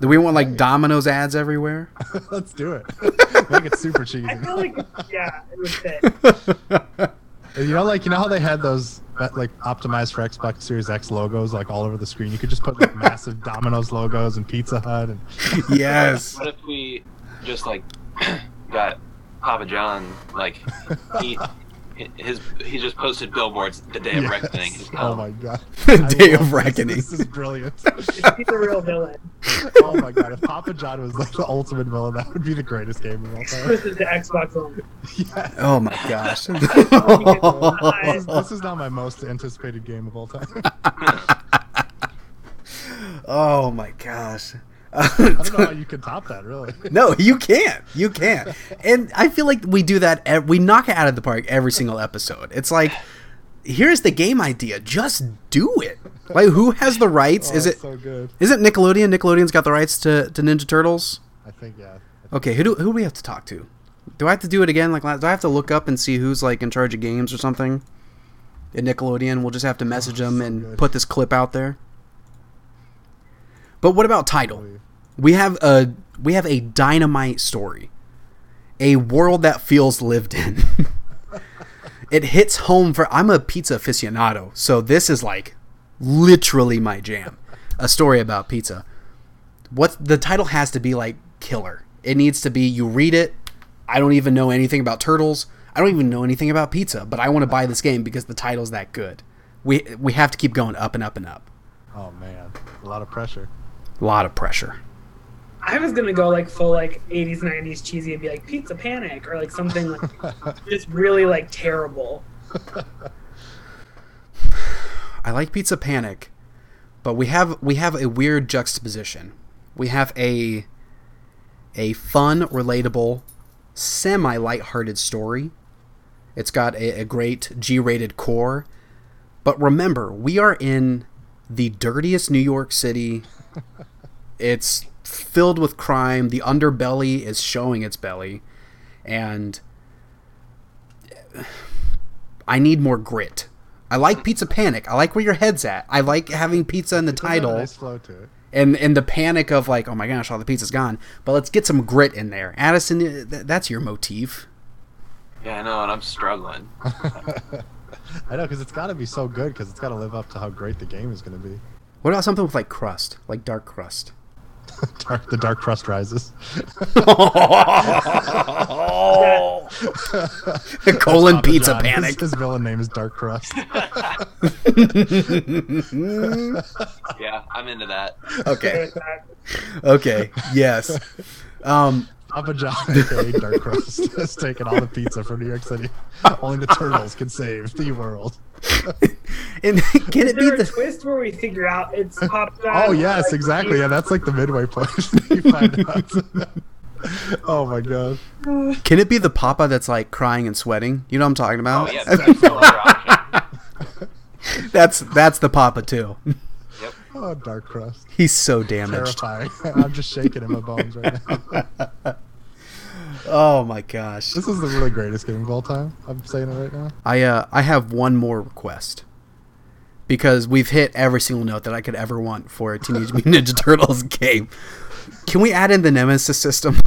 Do 0.00 0.08
we 0.08 0.18
want 0.18 0.34
like 0.34 0.56
Domino's 0.56 1.06
ads 1.06 1.36
everywhere? 1.36 1.90
Let's 2.32 2.52
do 2.52 2.72
it. 2.72 2.86
Make 3.50 3.64
it 3.64 3.76
super 3.78 4.04
cheesy. 4.04 4.26
I 4.26 4.36
feel 4.38 4.56
like 4.56 4.76
yeah, 5.12 5.40
it 5.52 5.58
would 5.58 5.70
fit. 6.98 7.10
You 7.56 7.72
know, 7.74 7.84
like 7.84 8.04
you 8.04 8.10
know 8.10 8.18
how 8.18 8.28
they 8.28 8.40
had 8.40 8.60
those 8.60 9.00
like 9.34 9.56
optimized 9.60 10.12
for 10.12 10.28
Xbox 10.28 10.62
Series 10.62 10.90
X 10.90 11.10
logos 11.10 11.54
like 11.54 11.70
all 11.70 11.84
over 11.84 11.96
the 11.96 12.06
screen. 12.06 12.30
You 12.30 12.38
could 12.38 12.50
just 12.50 12.62
put 12.62 12.78
like 12.78 12.94
massive 12.96 13.42
Domino's 13.42 13.92
logos 13.92 14.36
and 14.36 14.46
Pizza 14.46 14.80
Hut 14.80 15.08
and 15.08 15.20
yes. 15.70 16.36
What 16.38 16.48
if 16.48 16.62
we 16.66 17.02
just 17.44 17.66
like 17.66 17.82
got 18.70 18.98
Papa 19.40 19.64
John 19.64 20.12
like 20.34 20.60
he 21.20 21.38
his 22.16 22.40
he 22.64 22.78
just 22.78 22.96
posted 22.96 23.32
billboards 23.32 23.80
the 23.80 24.00
day 24.00 24.16
of 24.16 24.24
yes. 24.24 24.30
reckoning. 24.30 24.72
Oh 24.98 25.14
my 25.14 25.30
god, 25.30 25.60
the 25.86 26.16
day 26.18 26.32
of 26.32 26.52
reckoning. 26.52 26.96
This. 26.96 27.10
this. 27.10 27.20
is 27.20 27.26
brilliant. 27.26 27.74
He's 28.36 28.48
a 28.48 28.58
real 28.58 28.80
villain. 28.80 29.16
Oh 29.82 29.94
my 29.94 30.10
god, 30.10 30.32
if 30.32 30.40
Papa 30.40 30.74
John 30.74 31.00
was 31.00 31.14
like 31.14 31.30
the 31.32 31.46
ultimate 31.46 31.86
villain, 31.86 32.14
that 32.14 32.32
would 32.32 32.44
be 32.44 32.52
the 32.52 32.62
greatest 32.62 33.02
game 33.02 33.24
of 33.24 33.34
all 33.34 33.44
time. 33.44 33.68
This 33.68 33.84
is 33.84 33.96
the 33.96 34.04
Xbox 34.04 34.54
One. 34.56 34.82
Yeah. 35.16 35.54
Oh 35.58 35.78
my 35.78 35.92
gosh. 36.08 36.46
this 38.42 38.50
is 38.50 38.62
not 38.62 38.76
my 38.76 38.88
most 38.88 39.22
anticipated 39.22 39.84
game 39.84 40.08
of 40.08 40.16
all 40.16 40.26
time. 40.26 40.46
oh 43.28 43.70
my 43.70 43.92
gosh. 43.92 44.54
I 44.98 45.08
don't 45.18 45.58
know 45.58 45.64
how 45.66 45.70
you 45.72 45.84
can 45.84 46.00
top 46.00 46.28
that, 46.28 46.44
really. 46.44 46.72
no, 46.90 47.14
you 47.18 47.36
can't. 47.36 47.84
You 47.94 48.08
can't. 48.08 48.48
And 48.82 49.12
I 49.14 49.28
feel 49.28 49.44
like 49.44 49.62
we 49.66 49.82
do 49.82 49.98
that. 49.98 50.46
We 50.46 50.58
knock 50.58 50.88
it 50.88 50.96
out 50.96 51.06
of 51.06 51.16
the 51.16 51.22
park 51.22 51.44
every 51.48 51.70
single 51.70 52.00
episode. 52.00 52.50
It's 52.54 52.70
like, 52.70 52.92
here's 53.62 54.00
the 54.00 54.10
game 54.10 54.40
idea. 54.40 54.80
Just 54.80 55.24
do 55.50 55.74
it. 55.82 55.98
Like, 56.30 56.48
who 56.48 56.70
has 56.72 56.96
the 56.96 57.08
rights? 57.08 57.50
Oh, 57.52 57.56
is 57.56 57.66
it 57.66 57.78
so 57.78 57.96
good? 57.96 58.30
Is 58.40 58.50
it 58.50 58.60
Nickelodeon? 58.60 59.14
Nickelodeon's 59.14 59.50
got 59.50 59.64
the 59.64 59.72
rights 59.72 59.98
to, 60.00 60.30
to 60.30 60.42
Ninja 60.42 60.66
Turtles. 60.66 61.20
I 61.46 61.50
think 61.50 61.76
yeah. 61.78 61.98
Okay, 62.32 62.54
who 62.54 62.64
do 62.64 62.74
who 62.74 62.84
do 62.84 62.90
we 62.90 63.02
have 63.02 63.12
to 63.12 63.22
talk 63.22 63.44
to? 63.46 63.66
Do 64.18 64.26
I 64.26 64.30
have 64.30 64.40
to 64.40 64.48
do 64.48 64.62
it 64.62 64.68
again? 64.68 64.92
Like, 64.92 65.02
do 65.02 65.26
I 65.26 65.30
have 65.30 65.42
to 65.42 65.48
look 65.48 65.70
up 65.70 65.88
and 65.88 66.00
see 66.00 66.16
who's 66.16 66.42
like 66.42 66.62
in 66.62 66.70
charge 66.70 66.94
of 66.94 67.00
games 67.00 67.32
or 67.32 67.38
something? 67.38 67.82
At 68.74 68.84
Nickelodeon, 68.84 69.42
we'll 69.42 69.50
just 69.50 69.64
have 69.64 69.78
to 69.78 69.84
message 69.84 70.20
oh, 70.20 70.24
them 70.24 70.38
so 70.38 70.44
and 70.44 70.62
good. 70.62 70.78
put 70.78 70.92
this 70.92 71.04
clip 71.04 71.32
out 71.32 71.52
there. 71.52 71.76
But 73.80 73.92
what 73.92 74.06
about 74.06 74.26
title? 74.26 74.64
We 75.18 75.32
have 75.32 75.56
a 75.62 75.94
we 76.20 76.34
have 76.34 76.46
a 76.46 76.60
dynamite 76.60 77.40
story. 77.40 77.90
A 78.78 78.96
world 78.96 79.42
that 79.42 79.60
feels 79.60 80.02
lived 80.02 80.34
in. 80.34 80.62
it 82.10 82.24
hits 82.24 82.56
home 82.56 82.92
for 82.92 83.12
I'm 83.12 83.30
a 83.30 83.38
pizza 83.38 83.76
aficionado, 83.76 84.50
so 84.56 84.80
this 84.80 85.08
is 85.08 85.22
like 85.22 85.54
literally 85.98 86.78
my 86.78 87.00
jam. 87.00 87.38
A 87.78 87.88
story 87.88 88.20
about 88.20 88.48
pizza. 88.48 88.84
What 89.70 89.96
the 90.02 90.18
title 90.18 90.46
has 90.46 90.70
to 90.72 90.80
be 90.80 90.94
like 90.94 91.16
killer. 91.40 91.84
It 92.02 92.16
needs 92.16 92.40
to 92.42 92.50
be 92.50 92.60
you 92.60 92.86
read 92.86 93.14
it, 93.14 93.34
I 93.88 93.98
don't 93.98 94.12
even 94.12 94.34
know 94.34 94.50
anything 94.50 94.80
about 94.80 95.00
turtles. 95.00 95.46
I 95.74 95.80
don't 95.80 95.90
even 95.90 96.08
know 96.08 96.24
anything 96.24 96.50
about 96.50 96.70
pizza, 96.70 97.04
but 97.04 97.20
I 97.20 97.28
want 97.28 97.42
to 97.42 97.46
buy 97.46 97.66
this 97.66 97.82
game 97.82 98.02
because 98.02 98.24
the 98.24 98.34
title's 98.34 98.70
that 98.70 98.92
good. 98.92 99.22
We 99.64 99.82
we 99.98 100.12
have 100.14 100.30
to 100.30 100.38
keep 100.38 100.54
going 100.54 100.76
up 100.76 100.94
and 100.94 101.04
up 101.04 101.16
and 101.16 101.26
up. 101.26 101.50
Oh 101.94 102.10
man, 102.12 102.52
a 102.82 102.88
lot 102.88 103.02
of 103.02 103.10
pressure. 103.10 103.48
A 104.00 104.04
lot 104.04 104.26
of 104.26 104.34
pressure. 104.34 104.80
I 105.66 105.78
was 105.78 105.92
gonna 105.92 106.12
go 106.12 106.28
like 106.28 106.48
full 106.48 106.70
like 106.70 107.06
80s 107.08 107.40
90s 107.40 107.84
cheesy 107.84 108.12
and 108.12 108.22
be 108.22 108.28
like 108.28 108.46
Pizza 108.46 108.74
Panic 108.74 109.26
or 109.28 109.36
like 109.36 109.50
something 109.50 109.88
like 109.88 110.64
just 110.68 110.88
really 110.88 111.26
like 111.26 111.48
terrible. 111.50 112.22
I 115.24 115.32
like 115.32 115.50
Pizza 115.50 115.76
Panic, 115.76 116.30
but 117.02 117.14
we 117.14 117.26
have 117.26 117.60
we 117.60 117.74
have 117.74 118.00
a 118.00 118.08
weird 118.08 118.48
juxtaposition. 118.48 119.32
We 119.74 119.88
have 119.88 120.12
a 120.16 120.66
a 121.74 121.94
fun, 121.94 122.42
relatable, 122.42 123.22
semi 123.74 124.36
lighthearted 124.36 124.98
story. 124.98 125.50
It's 126.36 126.52
got 126.52 126.76
a, 126.76 127.00
a 127.00 127.04
great 127.04 127.50
G 127.58 127.80
rated 127.80 128.16
core. 128.16 128.66
But 129.42 129.60
remember, 129.60 130.12
we 130.12 130.38
are 130.38 130.56
in 130.60 131.06
the 131.50 131.70
dirtiest 131.70 132.30
New 132.30 132.38
York 132.38 132.70
City. 132.70 133.24
it's 134.38 134.86
filled 135.06 135.58
with 135.58 135.76
crime. 135.76 136.30
The 136.30 136.42
underbelly 136.44 137.22
is 137.22 137.40
showing 137.40 137.82
its 137.82 137.96
belly. 137.96 138.42
And 139.04 139.60
I 142.48 142.58
need 142.58 142.80
more 142.80 142.98
grit. 142.98 143.48
I 143.90 143.96
like 143.96 144.24
Pizza 144.24 144.46
Panic. 144.46 144.88
I 144.90 144.94
like 144.94 145.14
where 145.14 145.24
your 145.24 145.34
head's 145.34 145.64
at. 145.64 145.86
I 145.88 146.00
like 146.00 146.28
having 146.30 146.64
pizza 146.64 146.96
in 146.96 147.06
the 147.06 147.12
title. 147.12 147.58
Nice 147.58 147.76
flow 147.76 147.98
to 147.98 148.24
it. 148.24 148.28
And 148.52 148.76
and 148.76 148.96
the 148.96 149.02
panic 149.02 149.50
of 149.50 149.68
like, 149.68 149.86
oh 149.86 149.94
my 149.94 150.08
gosh, 150.08 150.30
all 150.30 150.38
the 150.38 150.44
pizza's 150.44 150.70
gone. 150.70 150.98
But 151.24 151.32
let's 151.32 151.50
get 151.50 151.66
some 151.66 151.84
grit 151.84 152.14
in 152.14 152.30
there. 152.30 152.54
Addison, 152.56 152.98
th- 152.98 153.44
that's 153.46 153.70
your 153.70 153.80
motif. 153.80 154.46
Yeah, 155.44 155.60
I 155.60 155.62
know, 155.62 155.82
and 155.82 155.92
I'm 155.92 156.02
struggling. 156.02 156.68
I 156.84 158.36
know, 158.36 158.42
because 158.42 158.60
it's 158.60 158.72
got 158.72 158.88
to 158.88 158.94
be 158.94 159.06
so 159.06 159.28
good, 159.28 159.52
because 159.52 159.70
it's 159.70 159.78
got 159.78 159.90
to 159.90 159.94
live 159.94 160.14
up 160.14 160.28
to 160.30 160.38
how 160.38 160.48
great 160.48 160.78
the 160.78 160.86
game 160.86 161.12
is 161.12 161.22
going 161.22 161.40
to 161.40 161.48
be. 161.48 161.60
What 162.02 162.12
about 162.12 162.24
something 162.24 162.44
with 162.44 162.54
like 162.54 162.68
crust, 162.68 163.18
like 163.28 163.44
dark 163.44 163.64
crust? 163.64 164.12
dark, 164.98 165.28
the 165.30 165.36
dark 165.36 165.58
crust 165.58 165.88
rises. 165.88 166.32
The 170.84 170.96
colon 171.00 171.42
pizza 171.42 171.72
John. 171.72 171.82
panic. 171.82 172.20
His, 172.20 172.30
his, 172.30 172.34
villain 172.34 172.62
name 172.62 172.80
is 172.80 172.88
Dark 172.88 173.14
Crust. 173.14 173.52
yeah, 173.56 173.66
I'm 177.50 177.68
into 177.68 177.86
that. 177.86 178.16
Okay. 178.46 178.90
Okay. 179.84 180.30
Yes. 180.54 180.98
Um, 181.64 182.08
Papa 182.36 182.52
John, 182.52 182.74
aka 182.90 183.32
Dark 183.32 183.62
Crust, 183.62 184.12
has 184.18 184.36
taken 184.36 184.68
all 184.68 184.78
the 184.78 184.86
pizza 184.86 185.24
from 185.24 185.40
New 185.40 185.46
York 185.46 185.62
City. 185.62 185.88
Only 186.42 186.58
the 186.58 186.66
turtles 186.66 187.14
can 187.14 187.30
save 187.30 187.72
the 187.72 187.92
world. 187.92 188.36
and 189.64 189.82
can 190.10 190.28
it 190.28 190.36
be 190.36 190.50
the 190.50 190.70
twist 190.70 191.06
where 191.06 191.18
we 191.18 191.30
figure 191.30 191.66
out 191.66 191.96
it's 191.96 192.18
Papa 192.18 192.52
John? 192.62 192.88
Oh 192.88 192.92
yes, 192.92 193.24
like, 193.24 193.32
exactly. 193.32 193.78
Yeah, 193.78 193.86
that's 193.88 194.10
like 194.10 194.26
the 194.26 194.34
midway 194.34 194.66
point. 194.66 194.90
you 195.30 195.40
find 195.50 195.88
out. 195.88 196.12
oh 197.48 197.64
my 197.64 197.80
god. 197.80 198.18
Can 198.84 198.98
it 198.98 199.08
be 199.08 199.16
the 199.16 199.30
Papa 199.30 199.66
that's 199.66 199.88
like 199.88 200.10
crying 200.10 200.46
and 200.46 200.54
sweating? 200.54 201.06
You 201.08 201.18
know 201.18 201.24
what 201.24 201.28
I'm 201.30 201.34
talking 201.36 201.60
about? 201.60 201.88
Oh, 201.88 201.92
yes, 201.92 202.04
that's, 204.44 204.72
that's 204.72 205.00
that's 205.00 205.38
the 205.38 205.48
Papa 205.48 205.80
too. 205.80 206.18
Yep. 206.26 206.94
Oh, 207.14 207.34
dark 207.34 207.64
crust. 207.64 208.04
He's 208.14 208.32
so 208.32 208.62
damaged. 208.62 209.16
Terrifying. 209.20 209.50
I'm 209.74 209.94
just 209.94 210.12
shaking 210.12 210.42
in 210.42 210.52
my 210.52 210.60
bones 210.60 210.96
right 210.96 211.18
now. 212.04 212.16
Oh 213.28 213.64
my 213.64 213.82
gosh. 213.82 214.32
This 214.32 214.46
is 214.48 214.60
the 214.60 214.68
really 214.68 214.90
greatest 214.90 215.26
game 215.26 215.42
of 215.42 215.50
all 215.50 215.62
time. 215.62 215.96
I'm 216.06 216.24
saying 216.24 216.50
it 216.50 216.54
right 216.54 216.72
now. 216.72 216.90
I 217.04 217.22
uh 217.22 217.46
I 217.52 217.62
have 217.62 217.92
one 217.92 218.16
more 218.16 218.42
request. 218.42 219.04
Because 220.08 220.46
we've 220.46 220.70
hit 220.70 220.92
every 220.94 221.20
single 221.20 221.44
note 221.44 221.64
that 221.64 221.74
I 221.74 221.80
could 221.80 221.96
ever 221.96 222.20
want 222.20 222.48
for 222.48 222.72
a 222.72 222.78
Teenage 222.78 223.12
Mutant 223.12 223.34
Ninja 223.34 223.60
Turtles 223.64 224.04
game. 224.04 224.48
Can 225.26 225.40
we 225.40 225.52
add 225.52 225.72
in 225.72 225.82
the 225.82 225.90
Nemesis 225.90 226.38
system? 226.38 226.78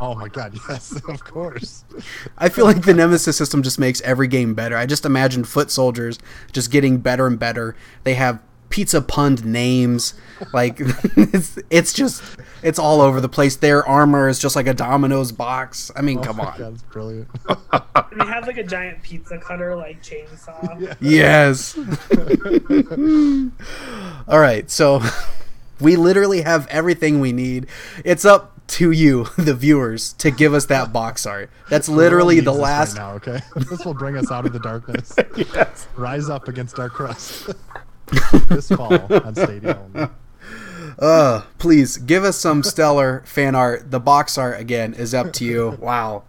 Oh 0.00 0.14
my 0.16 0.28
god, 0.28 0.58
yes, 0.68 1.00
of 1.08 1.22
course. 1.24 1.84
I 2.36 2.48
feel 2.48 2.64
like 2.64 2.82
the 2.82 2.94
Nemesis 2.94 3.36
system 3.36 3.62
just 3.62 3.78
makes 3.78 4.00
every 4.00 4.26
game 4.26 4.54
better. 4.54 4.76
I 4.76 4.86
just 4.86 5.04
imagine 5.04 5.44
foot 5.44 5.70
soldiers 5.70 6.18
just 6.52 6.70
getting 6.70 6.98
better 6.98 7.26
and 7.26 7.38
better. 7.38 7.76
They 8.02 8.14
have 8.14 8.40
pizza 8.74 9.00
punned 9.00 9.44
names. 9.44 10.14
Like 10.52 10.78
it's 10.80 11.60
it's 11.70 11.92
just 11.92 12.24
it's 12.60 12.76
all 12.76 13.00
over 13.00 13.20
the 13.20 13.28
place. 13.28 13.54
Their 13.54 13.86
armor 13.86 14.28
is 14.28 14.40
just 14.40 14.56
like 14.56 14.66
a 14.66 14.74
Domino's 14.74 15.30
box. 15.30 15.92
I 15.94 16.02
mean, 16.02 16.18
oh 16.18 16.22
come 16.22 16.40
on. 16.40 16.58
That's 16.58 16.82
brilliant. 16.82 17.28
they 17.44 18.24
have 18.26 18.48
like 18.48 18.58
a 18.58 18.64
giant 18.64 19.00
pizza 19.04 19.38
cutter 19.38 19.76
like 19.76 20.02
chainsaw. 20.02 20.80
Yeah. 20.80 20.94
Yes. 21.00 21.78
all 24.28 24.40
right, 24.40 24.68
so 24.68 25.00
we 25.80 25.94
literally 25.94 26.42
have 26.42 26.66
everything 26.66 27.20
we 27.20 27.30
need. 27.30 27.68
It's 28.04 28.24
up 28.24 28.60
to 28.66 28.90
you, 28.90 29.28
the 29.38 29.54
viewers, 29.54 30.14
to 30.14 30.32
give 30.32 30.52
us 30.52 30.66
that 30.66 30.92
box 30.92 31.26
art. 31.26 31.48
That's 31.70 31.88
literally 31.88 32.40
the 32.40 32.52
last. 32.52 32.98
Right 32.98 33.04
now, 33.04 33.12
okay, 33.14 33.40
this 33.54 33.84
will 33.84 33.94
bring 33.94 34.16
us 34.16 34.32
out 34.32 34.46
of 34.46 34.52
the 34.52 34.58
darkness. 34.58 35.14
yes. 35.36 35.86
Rise 35.94 36.28
up 36.28 36.48
against 36.48 36.80
our 36.80 36.88
crust. 36.88 37.50
This 38.48 38.68
fall 38.68 38.94
on 39.10 39.34
Stadia. 39.34 40.10
Uh, 40.96 41.42
please 41.58 41.96
give 41.96 42.22
us 42.22 42.38
some 42.38 42.62
stellar 42.62 43.22
fan 43.26 43.56
art. 43.56 43.90
The 43.90 43.98
box 43.98 44.38
art 44.38 44.60
again 44.60 44.94
is 44.94 45.12
up 45.12 45.32
to 45.32 45.44
you. 45.44 45.76
Wow, 45.80 46.22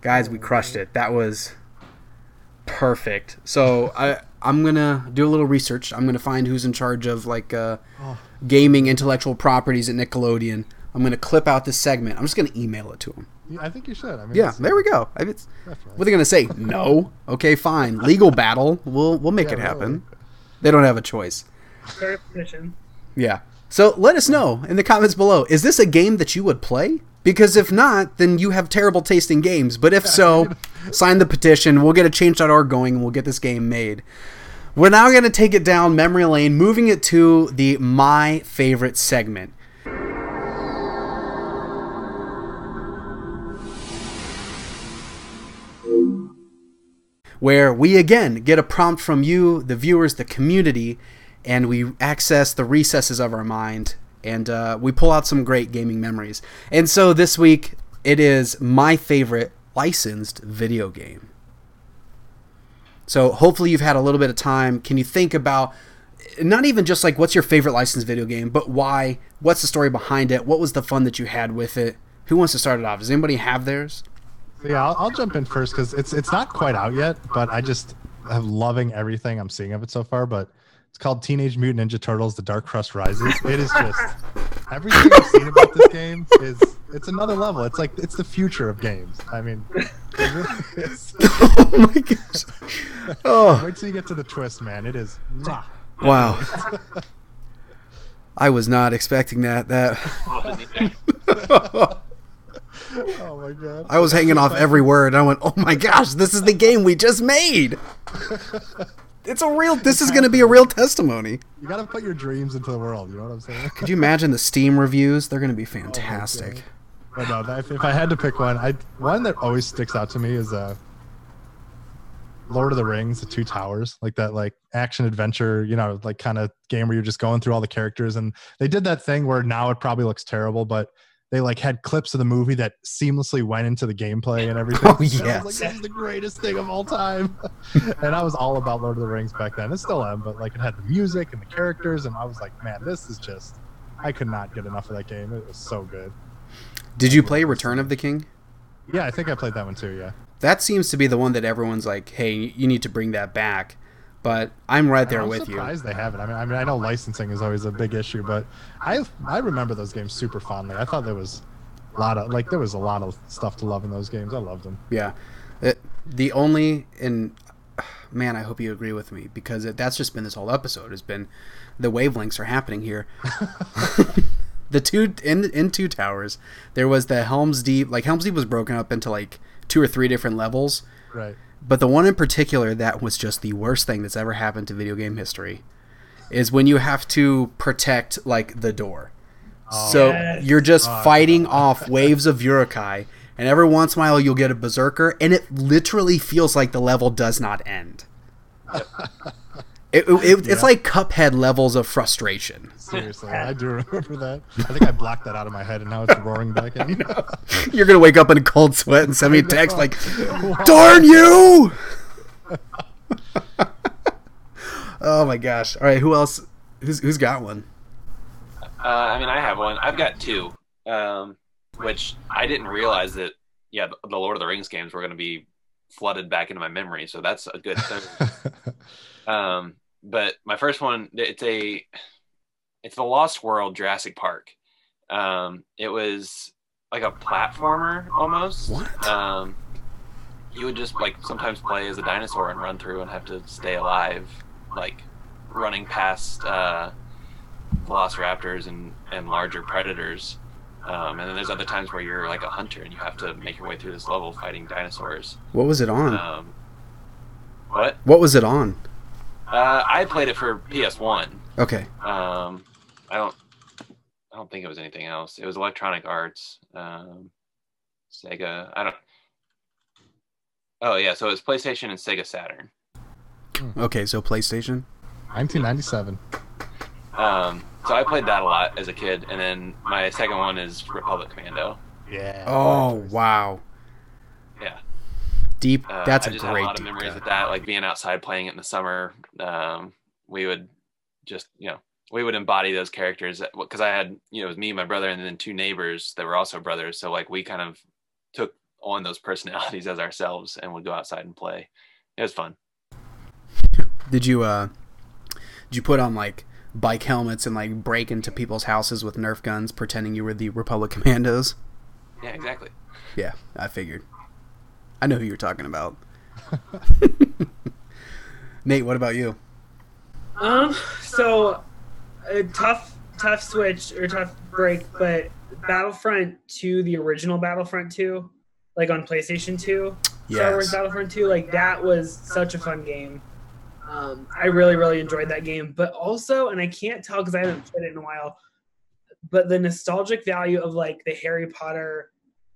guys, 0.00 0.28
we 0.28 0.36
crushed 0.36 0.74
it. 0.74 0.92
That 0.94 1.12
was 1.12 1.52
perfect. 2.66 3.36
So 3.44 3.92
I 3.96 4.18
I'm 4.42 4.64
gonna 4.64 5.08
do 5.12 5.26
a 5.26 5.30
little 5.30 5.46
research. 5.46 5.92
I'm 5.92 6.06
gonna 6.06 6.18
find 6.18 6.46
who's 6.46 6.64
in 6.64 6.72
charge 6.72 7.06
of 7.06 7.26
like 7.26 7.52
uh, 7.52 7.76
oh. 8.00 8.18
gaming 8.46 8.86
intellectual 8.86 9.34
properties 9.34 9.88
at 9.88 9.96
Nickelodeon. 9.96 10.64
I'm 10.94 11.02
gonna 11.02 11.16
clip 11.16 11.46
out 11.46 11.64
this 11.64 11.76
segment. 11.76 12.18
I'm 12.18 12.24
just 12.24 12.36
gonna 12.36 12.50
email 12.56 12.90
it 12.92 13.00
to 13.00 13.12
him. 13.12 13.26
Yeah, 13.50 13.60
I 13.62 13.70
think 13.70 13.88
you 13.88 13.94
should. 13.94 14.18
I 14.18 14.26
mean, 14.26 14.34
yeah, 14.34 14.52
there 14.58 14.74
we 14.74 14.82
go. 14.82 15.08
I 15.16 15.24
mean, 15.24 15.34
what 15.64 16.00
are 16.00 16.04
they 16.04 16.10
gonna 16.10 16.24
say? 16.24 16.48
No. 16.56 17.12
Okay, 17.28 17.54
fine. 17.54 17.98
Legal 17.98 18.30
battle. 18.30 18.80
We'll 18.84 19.18
we'll 19.18 19.32
make 19.32 19.48
yeah, 19.48 19.54
it 19.54 19.58
happen. 19.58 19.92
Really. 19.92 20.19
They 20.60 20.70
don't 20.70 20.84
have 20.84 20.96
a 20.96 21.02
choice. 21.02 21.44
Yeah. 23.16 23.40
So 23.68 23.94
let 23.96 24.16
us 24.16 24.28
know 24.28 24.64
in 24.68 24.76
the 24.76 24.82
comments 24.82 25.14
below. 25.14 25.44
Is 25.48 25.62
this 25.62 25.78
a 25.78 25.86
game 25.86 26.16
that 26.16 26.34
you 26.34 26.44
would 26.44 26.60
play? 26.60 27.00
Because 27.22 27.56
if 27.56 27.70
not, 27.70 28.18
then 28.18 28.38
you 28.38 28.50
have 28.50 28.68
terrible 28.68 29.02
taste 29.02 29.30
in 29.30 29.40
games. 29.40 29.76
But 29.76 29.92
if 29.92 30.06
so, 30.06 30.52
sign 30.90 31.18
the 31.18 31.26
petition. 31.26 31.82
We'll 31.82 31.92
get 31.92 32.06
a 32.06 32.10
change.org 32.10 32.68
going 32.68 32.94
and 32.94 33.02
we'll 33.02 33.12
get 33.12 33.24
this 33.24 33.38
game 33.38 33.68
made. 33.68 34.02
We're 34.74 34.90
now 34.90 35.10
going 35.10 35.24
to 35.24 35.30
take 35.30 35.52
it 35.52 35.64
down 35.64 35.94
memory 35.96 36.24
lane, 36.24 36.54
moving 36.54 36.88
it 36.88 37.02
to 37.04 37.48
the 37.48 37.76
my 37.78 38.40
favorite 38.40 38.96
segment. 38.96 39.52
Where 47.40 47.72
we 47.72 47.96
again 47.96 48.36
get 48.36 48.58
a 48.58 48.62
prompt 48.62 49.02
from 49.02 49.22
you, 49.22 49.62
the 49.62 49.76
viewers, 49.76 50.14
the 50.14 50.24
community, 50.24 50.98
and 51.44 51.68
we 51.68 51.92
access 52.00 52.52
the 52.52 52.64
recesses 52.64 53.18
of 53.18 53.32
our 53.32 53.44
mind 53.44 53.96
and 54.22 54.50
uh, 54.50 54.78
we 54.80 54.92
pull 54.92 55.10
out 55.10 55.26
some 55.26 55.44
great 55.44 55.72
gaming 55.72 56.00
memories. 56.00 56.42
And 56.70 56.88
so 56.88 57.12
this 57.12 57.38
week, 57.38 57.72
it 58.04 58.20
is 58.20 58.60
my 58.60 58.96
favorite 58.96 59.52
licensed 59.74 60.40
video 60.40 60.90
game. 60.90 61.30
So 63.06 63.32
hopefully 63.32 63.70
you've 63.70 63.80
had 63.80 63.96
a 63.96 64.00
little 64.00 64.20
bit 64.20 64.30
of 64.30 64.36
time. 64.36 64.80
Can 64.80 64.98
you 64.98 65.04
think 65.04 65.34
about 65.34 65.74
not 66.40 66.64
even 66.64 66.84
just 66.84 67.02
like 67.02 67.18
what's 67.18 67.34
your 67.34 67.42
favorite 67.42 67.72
licensed 67.72 68.06
video 68.06 68.24
game, 68.24 68.50
but 68.50 68.68
why? 68.68 69.18
What's 69.40 69.62
the 69.62 69.66
story 69.66 69.90
behind 69.90 70.30
it? 70.30 70.46
What 70.46 70.60
was 70.60 70.74
the 70.74 70.82
fun 70.82 71.04
that 71.04 71.18
you 71.18 71.26
had 71.26 71.52
with 71.52 71.76
it? 71.76 71.96
Who 72.26 72.36
wants 72.36 72.52
to 72.52 72.58
start 72.58 72.78
it 72.78 72.86
off? 72.86 73.00
Does 73.00 73.10
anybody 73.10 73.36
have 73.36 73.64
theirs? 73.64 74.04
Yeah, 74.64 74.84
I'll, 74.84 74.96
I'll 74.98 75.10
jump 75.10 75.36
in 75.36 75.44
first 75.44 75.72
because 75.72 75.94
it's 75.94 76.12
it's 76.12 76.32
not 76.32 76.50
quite 76.50 76.74
out 76.74 76.94
yet, 76.94 77.18
but 77.32 77.50
I 77.50 77.60
just 77.60 77.94
am 78.30 78.50
loving 78.50 78.92
everything 78.92 79.40
I'm 79.40 79.48
seeing 79.48 79.72
of 79.72 79.82
it 79.82 79.90
so 79.90 80.04
far. 80.04 80.26
But 80.26 80.50
it's 80.90 80.98
called 80.98 81.22
Teenage 81.22 81.56
Mutant 81.56 81.90
Ninja 81.90 82.00
Turtles: 82.00 82.34
The 82.34 82.42
Dark 82.42 82.66
Crust 82.66 82.94
Rises. 82.94 83.34
It 83.44 83.60
is 83.60 83.70
just 83.70 84.16
everything 84.70 85.12
I've 85.12 85.26
seen 85.26 85.48
about 85.48 85.74
this 85.74 85.88
game 85.88 86.26
is 86.40 86.60
it's 86.92 87.08
another 87.08 87.34
level. 87.34 87.62
It's 87.62 87.78
like 87.78 87.92
it's 87.98 88.16
the 88.16 88.24
future 88.24 88.68
of 88.68 88.80
games. 88.80 89.18
I 89.32 89.40
mean, 89.40 89.64
it 89.74 90.34
really 90.34 90.84
is. 90.84 91.14
oh 91.20 91.90
my 91.94 92.00
gosh! 92.00 93.16
Oh, 93.24 93.62
wait 93.64 93.76
till 93.76 93.88
you 93.88 93.94
get 93.94 94.06
to 94.08 94.14
the 94.14 94.24
twist, 94.24 94.60
man. 94.60 94.84
It 94.84 94.96
is. 94.96 95.18
Wow. 96.02 96.40
I 98.36 98.50
was 98.50 98.68
not 98.68 98.92
expecting 98.92 99.40
that. 99.42 99.68
That. 99.68 99.96
Oh 102.92 103.40
my 103.40 103.52
god! 103.52 103.86
I 103.88 103.98
was 103.98 104.12
hanging 104.12 104.38
off 104.38 104.54
every 104.54 104.80
word. 104.80 105.14
I 105.14 105.22
went, 105.22 105.40
"Oh 105.42 105.54
my 105.56 105.74
gosh, 105.74 106.14
this 106.14 106.34
is 106.34 106.42
the 106.42 106.52
game 106.52 106.84
we 106.84 106.94
just 106.94 107.22
made." 107.22 107.78
It's 109.24 109.42
a 109.42 109.50
real. 109.50 109.76
This 109.76 110.00
is 110.00 110.10
going 110.10 110.22
to 110.22 110.30
be 110.30 110.40
a 110.40 110.46
real 110.46 110.64
testimony. 110.64 111.40
You 111.60 111.68
got 111.68 111.76
to 111.76 111.84
put 111.84 112.02
your 112.02 112.14
dreams 112.14 112.54
into 112.54 112.72
the 112.72 112.78
world. 112.78 113.10
You 113.10 113.18
know 113.18 113.24
what 113.24 113.32
I'm 113.32 113.40
saying? 113.40 113.70
Could 113.76 113.88
you 113.88 113.96
imagine 113.96 114.30
the 114.30 114.38
Steam 114.38 114.80
reviews? 114.80 115.28
They're 115.28 115.40
going 115.40 115.50
to 115.50 115.56
be 115.56 115.64
oh 115.64 115.66
fantastic. 115.66 116.56
Oh 116.56 117.14
but 117.16 117.28
no, 117.28 117.58
if, 117.58 117.70
if 117.70 117.84
I 117.84 117.92
had 117.92 118.08
to 118.10 118.16
pick 118.16 118.38
one, 118.38 118.56
I 118.56 118.72
one 118.98 119.22
that 119.24 119.36
always 119.36 119.66
sticks 119.66 119.94
out 119.94 120.08
to 120.10 120.18
me 120.18 120.30
is 120.32 120.52
uh, 120.52 120.74
Lord 122.48 122.72
of 122.72 122.76
the 122.76 122.84
Rings: 122.84 123.20
The 123.20 123.26
Two 123.26 123.44
Towers, 123.44 123.98
like 124.00 124.14
that, 124.16 124.32
like 124.32 124.54
action 124.72 125.04
adventure, 125.04 125.64
you 125.64 125.76
know, 125.76 126.00
like 126.02 126.18
kind 126.18 126.38
of 126.38 126.50
game 126.68 126.88
where 126.88 126.94
you're 126.94 127.02
just 127.02 127.18
going 127.18 127.40
through 127.40 127.52
all 127.52 127.60
the 127.60 127.68
characters. 127.68 128.16
And 128.16 128.34
they 128.58 128.68
did 128.68 128.84
that 128.84 129.02
thing 129.02 129.26
where 129.26 129.42
now 129.42 129.70
it 129.70 129.80
probably 129.80 130.06
looks 130.06 130.24
terrible, 130.24 130.64
but 130.64 130.88
they 131.30 131.40
like 131.40 131.58
had 131.58 131.82
clips 131.82 132.12
of 132.12 132.18
the 132.18 132.24
movie 132.24 132.54
that 132.56 132.74
seamlessly 132.84 133.42
went 133.42 133.66
into 133.66 133.86
the 133.86 133.94
gameplay 133.94 134.48
and 134.48 134.58
everything. 134.58 134.90
Oh 134.90 134.98
yeah, 135.00 135.42
like, 135.42 135.54
this 135.54 135.62
is 135.62 135.80
the 135.80 135.88
greatest 135.88 136.40
thing 136.40 136.58
of 136.58 136.68
all 136.68 136.84
time. 136.84 137.36
and 138.02 138.14
I 138.14 138.22
was 138.22 138.34
all 138.34 138.56
about 138.56 138.82
Lord 138.82 138.96
of 138.96 139.00
the 139.00 139.06
Rings 139.06 139.32
back 139.32 139.56
then. 139.56 139.72
It 139.72 139.78
still 139.78 140.04
am, 140.04 140.22
but 140.22 140.40
like 140.40 140.54
it 140.54 140.60
had 140.60 140.76
the 140.76 140.82
music 140.82 141.32
and 141.32 141.40
the 141.40 141.46
characters, 141.46 142.06
and 142.06 142.16
I 142.16 142.24
was 142.24 142.40
like, 142.40 142.52
man, 142.64 142.84
this 142.84 143.08
is 143.08 143.18
just. 143.18 143.56
I 144.02 144.12
could 144.12 144.28
not 144.28 144.54
get 144.54 144.64
enough 144.64 144.88
of 144.88 144.96
that 144.96 145.06
game. 145.06 145.30
It 145.34 145.46
was 145.46 145.58
so 145.58 145.82
good. 145.82 146.10
Did 146.96 147.12
you 147.12 147.22
play 147.22 147.44
Return 147.44 147.78
of 147.78 147.90
the 147.90 147.96
King? 147.96 148.24
Yeah, 148.92 149.04
I 149.04 149.10
think 149.10 149.28
I 149.28 149.34
played 149.34 149.52
that 149.54 149.66
one 149.66 149.74
too. 149.74 149.96
Yeah. 149.96 150.12
That 150.40 150.62
seems 150.62 150.88
to 150.88 150.96
be 150.96 151.06
the 151.06 151.18
one 151.18 151.32
that 151.34 151.44
everyone's 151.44 151.86
like, 151.86 152.08
"Hey, 152.08 152.32
you 152.32 152.66
need 152.66 152.82
to 152.82 152.88
bring 152.88 153.12
that 153.12 153.34
back." 153.34 153.76
But 154.22 154.52
I'm 154.68 154.90
right 154.90 155.08
there 155.08 155.24
with 155.24 155.28
you. 155.28 155.34
I'm 155.34 155.40
with 155.40 155.48
you. 155.48 155.54
surprised 155.54 155.84
they 155.84 155.94
haven't. 155.94 156.20
I 156.20 156.26
mean, 156.26 156.36
I 156.36 156.44
mean, 156.44 156.58
I 156.58 156.64
know 156.64 156.76
licensing 156.76 157.30
is 157.30 157.40
always 157.40 157.64
a 157.64 157.72
big 157.72 157.94
issue, 157.94 158.22
but 158.22 158.44
I 158.80 159.00
I 159.26 159.38
remember 159.38 159.74
those 159.74 159.92
games 159.92 160.12
super 160.12 160.40
fondly. 160.40 160.76
I 160.76 160.84
thought 160.84 161.04
there 161.04 161.14
was 161.14 161.42
a 161.96 162.00
lot 162.00 162.18
of 162.18 162.30
like 162.30 162.50
there 162.50 162.58
was 162.58 162.74
a 162.74 162.78
lot 162.78 163.02
of 163.02 163.18
stuff 163.28 163.56
to 163.58 163.66
love 163.66 163.82
in 163.84 163.90
those 163.90 164.10
games. 164.10 164.34
I 164.34 164.38
loved 164.38 164.64
them. 164.64 164.78
Yeah, 164.90 165.12
it, 165.62 165.78
the 166.04 166.32
only 166.32 166.86
and 167.00 167.34
man, 168.12 168.36
I 168.36 168.42
hope 168.42 168.60
you 168.60 168.72
agree 168.72 168.92
with 168.92 169.10
me 169.10 169.28
because 169.32 169.64
it, 169.64 169.78
that's 169.78 169.96
just 169.96 170.12
been 170.14 170.24
this 170.24 170.34
whole 170.34 170.50
episode 170.50 170.90
has 170.90 171.02
been 171.02 171.26
the 171.78 171.90
wavelengths 171.90 172.38
are 172.38 172.44
happening 172.44 172.82
here. 172.82 173.06
the 174.70 174.80
two 174.80 175.14
in 175.24 175.50
in 175.50 175.70
two 175.70 175.88
towers, 175.88 176.36
there 176.74 176.88
was 176.88 177.06
the 177.06 177.24
Helm's 177.24 177.62
Deep. 177.62 177.90
Like 177.90 178.04
Helm's 178.04 178.24
Deep 178.24 178.34
was 178.34 178.44
broken 178.44 178.76
up 178.76 178.92
into 178.92 179.10
like 179.10 179.40
two 179.68 179.80
or 179.80 179.86
three 179.86 180.08
different 180.08 180.36
levels. 180.36 180.82
Right. 181.14 181.36
But 181.66 181.78
the 181.80 181.86
one 181.86 182.06
in 182.06 182.14
particular 182.14 182.74
that 182.74 183.00
was 183.02 183.16
just 183.18 183.42
the 183.42 183.52
worst 183.52 183.86
thing 183.86 184.02
that's 184.02 184.16
ever 184.16 184.32
happened 184.34 184.68
to 184.68 184.74
video 184.74 184.94
game 184.96 185.16
history 185.16 185.62
is 186.30 186.50
when 186.52 186.66
you 186.66 186.78
have 186.78 187.06
to 187.08 187.52
protect 187.58 188.24
like 188.26 188.60
the 188.60 188.72
door. 188.72 189.12
Oh. 189.72 189.90
so 189.92 190.08
Yes. 190.10 190.44
you're 190.44 190.60
just 190.60 190.88
Oh, 190.88 191.02
fighting 191.04 191.46
off 191.46 191.88
waves 191.88 192.26
of 192.26 192.42
Uruk-hai, 192.42 193.06
and 193.38 193.46
every 193.48 193.68
once 193.68 193.94
in 193.94 194.00
a 194.00 194.04
while 194.04 194.18
you'll 194.20 194.34
get 194.34 194.50
a 194.50 194.54
berserker, 194.54 195.16
and 195.20 195.32
it 195.32 195.50
literally 195.52 196.18
feels 196.18 196.56
like 196.56 196.72
the 196.72 196.80
level 196.80 197.08
does 197.10 197.40
not 197.40 197.62
end. 197.66 198.04
It, 199.92 200.08
it- 200.08 200.24
it- 200.24 200.46
It's 200.48 200.62
like 200.62 200.84
Cuphead 200.84 201.32
levels 201.34 201.74
of 201.76 201.86
frustration. 201.86 202.70
Seriously, 202.76 203.30
I 203.30 203.52
do 203.52 203.66
remember 203.66 204.16
that. 204.16 204.40
I 204.58 204.62
think 204.72 204.82
I 204.86 204.90
blocked 204.92 205.24
that 205.24 205.34
out 205.36 205.46
of 205.46 205.52
my 205.52 205.62
head, 205.64 205.80
and 205.80 205.90
now 205.90 206.04
it's 206.04 206.16
roaring 206.20 206.52
back 206.52 206.76
in. 206.76 207.02
You're 207.72 207.86
gonna 207.86 207.98
wake 207.98 208.16
up 208.16 208.30
in 208.30 208.38
a 208.38 208.42
cold 208.42 208.74
sweat 208.76 209.04
and 209.04 209.16
send 209.16 209.32
me 209.32 209.38
a 209.40 209.42
text 209.42 209.76
like, 209.76 209.96
"Darn 210.64 211.04
you!" 211.04 211.72
oh 215.00 215.24
my 215.24 215.36
gosh! 215.36 215.76
All 215.76 215.86
right, 215.86 215.98
who 215.98 216.14
else? 216.14 216.40
Who's 216.80 217.00
who's 217.00 217.18
got 217.18 217.42
one? 217.42 217.64
Uh, 218.62 218.86
I 218.86 219.18
mean, 219.18 219.28
I 219.28 219.40
have 219.40 219.58
one. 219.58 219.76
I've 219.78 219.96
got 219.96 220.18
two, 220.20 220.52
um, 220.86 221.36
which 221.76 222.14
I 222.30 222.46
didn't 222.46 222.68
realize 222.68 223.14
that. 223.14 223.32
Yeah, 223.72 223.86
the- 223.86 224.08
the 224.08 224.16
Lord 224.16 224.36
of 224.36 224.40
the 224.40 224.46
Rings 224.46 224.66
games 224.68 224.92
were 224.92 225.00
going 225.00 225.12
to 225.12 225.16
be 225.16 225.46
flooded 225.90 226.28
back 226.28 226.50
into 226.50 226.58
my 226.60 226.66
memory, 226.68 227.06
so 227.06 227.20
that's 227.20 227.46
a 227.46 227.58
good 227.58 227.78
thing. 227.78 228.52
um, 229.32 229.74
but 230.02 230.34
my 230.44 230.56
first 230.56 230.80
one, 230.80 231.08
it's 231.12 231.42
a, 231.42 231.84
it's 232.82 232.96
the 232.96 233.02
Lost 233.02 233.42
World 233.42 233.76
Jurassic 233.76 234.16
Park. 234.16 234.50
Um, 235.08 235.64
it 235.76 235.88
was 235.88 236.52
like 236.92 237.02
a 237.02 237.10
platformer 237.10 238.08
almost. 238.16 238.70
What? 238.70 239.06
Um, 239.06 239.56
you 240.52 240.66
would 240.66 240.76
just 240.76 240.94
like 241.00 241.16
sometimes 241.24 241.60
play 241.60 241.88
as 241.88 241.98
a 241.98 242.02
dinosaur 242.02 242.50
and 242.50 242.60
run 242.60 242.78
through 242.78 243.02
and 243.02 243.10
have 243.10 243.24
to 243.26 243.46
stay 243.46 243.76
alive, 243.76 244.28
like 244.76 245.02
running 245.52 245.84
past 245.84 246.44
uh, 246.44 246.90
velociraptors 247.86 248.66
and, 248.66 248.92
and 249.12 249.28
larger 249.28 249.62
predators. 249.62 250.38
Um, 250.84 251.20
and 251.20 251.28
then 251.28 251.36
there's 251.36 251.50
other 251.50 251.64
times 251.64 251.92
where 251.92 252.02
you're 252.02 252.26
like 252.26 252.42
a 252.42 252.48
hunter 252.48 252.82
and 252.82 252.92
you 252.92 252.98
have 252.98 253.16
to 253.18 253.34
make 253.34 253.58
your 253.58 253.68
way 253.68 253.76
through 253.76 253.92
this 253.92 254.08
level 254.08 254.32
fighting 254.32 254.66
dinosaurs. 254.66 255.36
What 255.52 255.66
was 255.66 255.80
it 255.80 255.88
on? 255.90 256.16
Um, 256.16 256.54
what? 257.68 257.98
What 258.04 258.18
was 258.18 258.34
it 258.34 258.42
on? 258.42 258.80
Uh, 259.50 259.82
I 259.86 260.04
played 260.04 260.28
it 260.28 260.36
for 260.36 260.58
PS1. 260.70 261.28
Okay. 261.58 261.86
Um, 262.04 262.64
I 263.10 263.16
don't. 263.16 263.34
I 264.32 264.36
don't 264.36 264.48
think 264.50 264.64
it 264.64 264.68
was 264.68 264.78
anything 264.78 265.06
else. 265.06 265.38
It 265.38 265.46
was 265.46 265.56
Electronic 265.56 266.04
Arts, 266.04 266.60
um, 266.74 267.30
Sega. 268.12 268.72
I 268.74 268.84
don't. 268.84 268.94
Oh 270.82 270.96
yeah, 270.96 271.14
so 271.14 271.26
it 271.26 271.32
was 271.32 271.40
PlayStation 271.40 271.90
and 271.90 271.98
Sega 271.98 272.24
Saturn. 272.24 272.70
Okay, 273.76 274.06
so 274.06 274.22
PlayStation. 274.22 274.84
1997. 275.34 276.18
Um, 277.14 277.62
so 277.86 277.94
I 277.94 278.02
played 278.02 278.26
that 278.26 278.42
a 278.42 278.44
lot 278.44 278.78
as 278.78 278.88
a 278.88 278.92
kid, 278.92 279.26
and 279.30 279.40
then 279.40 279.74
my 279.84 280.10
second 280.10 280.38
one 280.38 280.58
is 280.58 280.88
Republic 280.88 281.30
Commando. 281.30 281.78
Yeah. 282.10 282.44
Oh 282.46 283.06
wow. 283.10 283.60
Deep. 285.60 285.88
Uh, 285.88 286.04
That's 286.04 286.26
I 286.26 286.30
a 286.30 286.32
just 286.32 286.44
great 286.44 286.62
a 286.62 286.66
lot 286.66 286.78
of 286.78 286.84
memories 286.84 287.08
cut. 287.08 287.14
with 287.16 287.24
that, 287.24 287.48
like 287.48 287.66
being 287.66 287.84
outside 287.84 288.22
playing 288.22 288.46
it 288.46 288.50
in 288.50 288.56
the 288.56 288.64
summer. 288.64 289.12
Um, 289.38 289.92
we 290.26 290.46
would 290.46 290.68
just, 291.26 291.48
you 291.58 291.68
know, 291.68 291.78
we 292.10 292.24
would 292.24 292.34
embody 292.34 292.72
those 292.72 292.90
characters 292.90 293.42
because 293.56 293.80
I 293.80 293.88
had, 293.88 294.16
you 294.30 294.40
know, 294.40 294.46
it 294.46 294.48
was 294.48 294.56
me, 294.56 294.72
my 294.72 294.84
brother, 294.84 295.08
and 295.08 295.22
then 295.22 295.36
two 295.36 295.52
neighbors 295.52 296.14
that 296.16 296.26
were 296.26 296.34
also 296.34 296.58
brothers. 296.60 296.98
So 296.98 297.12
like 297.12 297.30
we 297.30 297.42
kind 297.42 297.62
of 297.62 297.78
took 298.32 298.54
on 298.82 299.02
those 299.02 299.18
personalities 299.28 299.86
as 299.86 299.98
ourselves 299.98 300.56
and 300.56 300.72
would 300.72 300.84
go 300.84 300.92
outside 300.92 301.24
and 301.24 301.36
play. 301.36 301.68
It 302.16 302.22
was 302.22 302.32
fun. 302.32 302.56
Did 304.10 304.26
you 304.26 304.42
uh 304.42 304.68
did 305.70 305.76
you 305.76 305.82
put 305.82 306.00
on 306.00 306.14
like 306.14 306.44
bike 306.74 307.02
helmets 307.04 307.46
and 307.46 307.54
like 307.54 307.84
break 307.84 308.10
into 308.10 308.32
people's 308.32 308.64
houses 308.64 309.04
with 309.04 309.16
Nerf 309.16 309.42
guns 309.42 309.72
pretending 309.72 310.14
you 310.14 310.24
were 310.24 310.34
the 310.34 310.48
Republic 310.48 310.90
Commandos? 310.96 311.54
Yeah, 312.22 312.30
exactly. 312.30 312.70
Yeah, 313.16 313.32
I 313.56 313.68
figured. 313.68 314.02
I 315.02 315.06
know 315.06 315.16
who 315.16 315.24
you're 315.24 315.36
talking 315.36 315.66
about. 315.66 315.96
Nate, 318.64 318.84
what 318.84 318.96
about 318.96 319.14
you? 319.14 319.36
Um, 320.38 320.74
so 321.00 321.62
a 322.28 322.44
tough, 322.44 322.96
tough 323.18 323.42
switch 323.42 323.92
or 323.92 324.06
tough 324.06 324.34
break, 324.50 324.82
but 324.98 325.28
Battlefront 325.66 326.36
2, 326.48 326.82
the 326.82 326.96
original 326.96 327.38
Battlefront 327.38 327.92
2, 327.92 328.28
like 328.76 328.90
on 328.90 329.06
PlayStation 329.06 329.60
2, 329.60 329.96
Star 330.30 330.50
Wars 330.52 330.66
Yes. 330.66 330.72
Battlefront 330.72 331.10
2, 331.10 331.26
like 331.26 331.50
that 331.52 331.82
was 331.82 332.14
such 332.14 332.54
a 332.54 332.58
fun 332.58 332.84
game. 332.84 333.20
Um, 333.88 334.28
I 334.36 334.46
really, 334.46 334.76
really 334.76 335.00
enjoyed 335.00 335.28
that 335.30 335.44
game, 335.44 335.72
but 335.76 335.92
also, 335.92 336.48
and 336.48 336.60
I 336.60 336.68
can't 336.68 337.04
tell 337.04 337.18
because 337.18 337.34
I 337.34 337.40
haven't 337.40 337.64
played 337.64 337.86
it 337.86 337.90
in 337.92 337.96
a 337.96 338.00
while, 338.00 338.36
but 339.30 339.48
the 339.48 339.58
nostalgic 339.58 340.24
value 340.24 340.60
of 340.60 340.74
like 340.74 341.02
the 341.04 341.14
Harry 341.14 341.48
Potter 341.48 342.10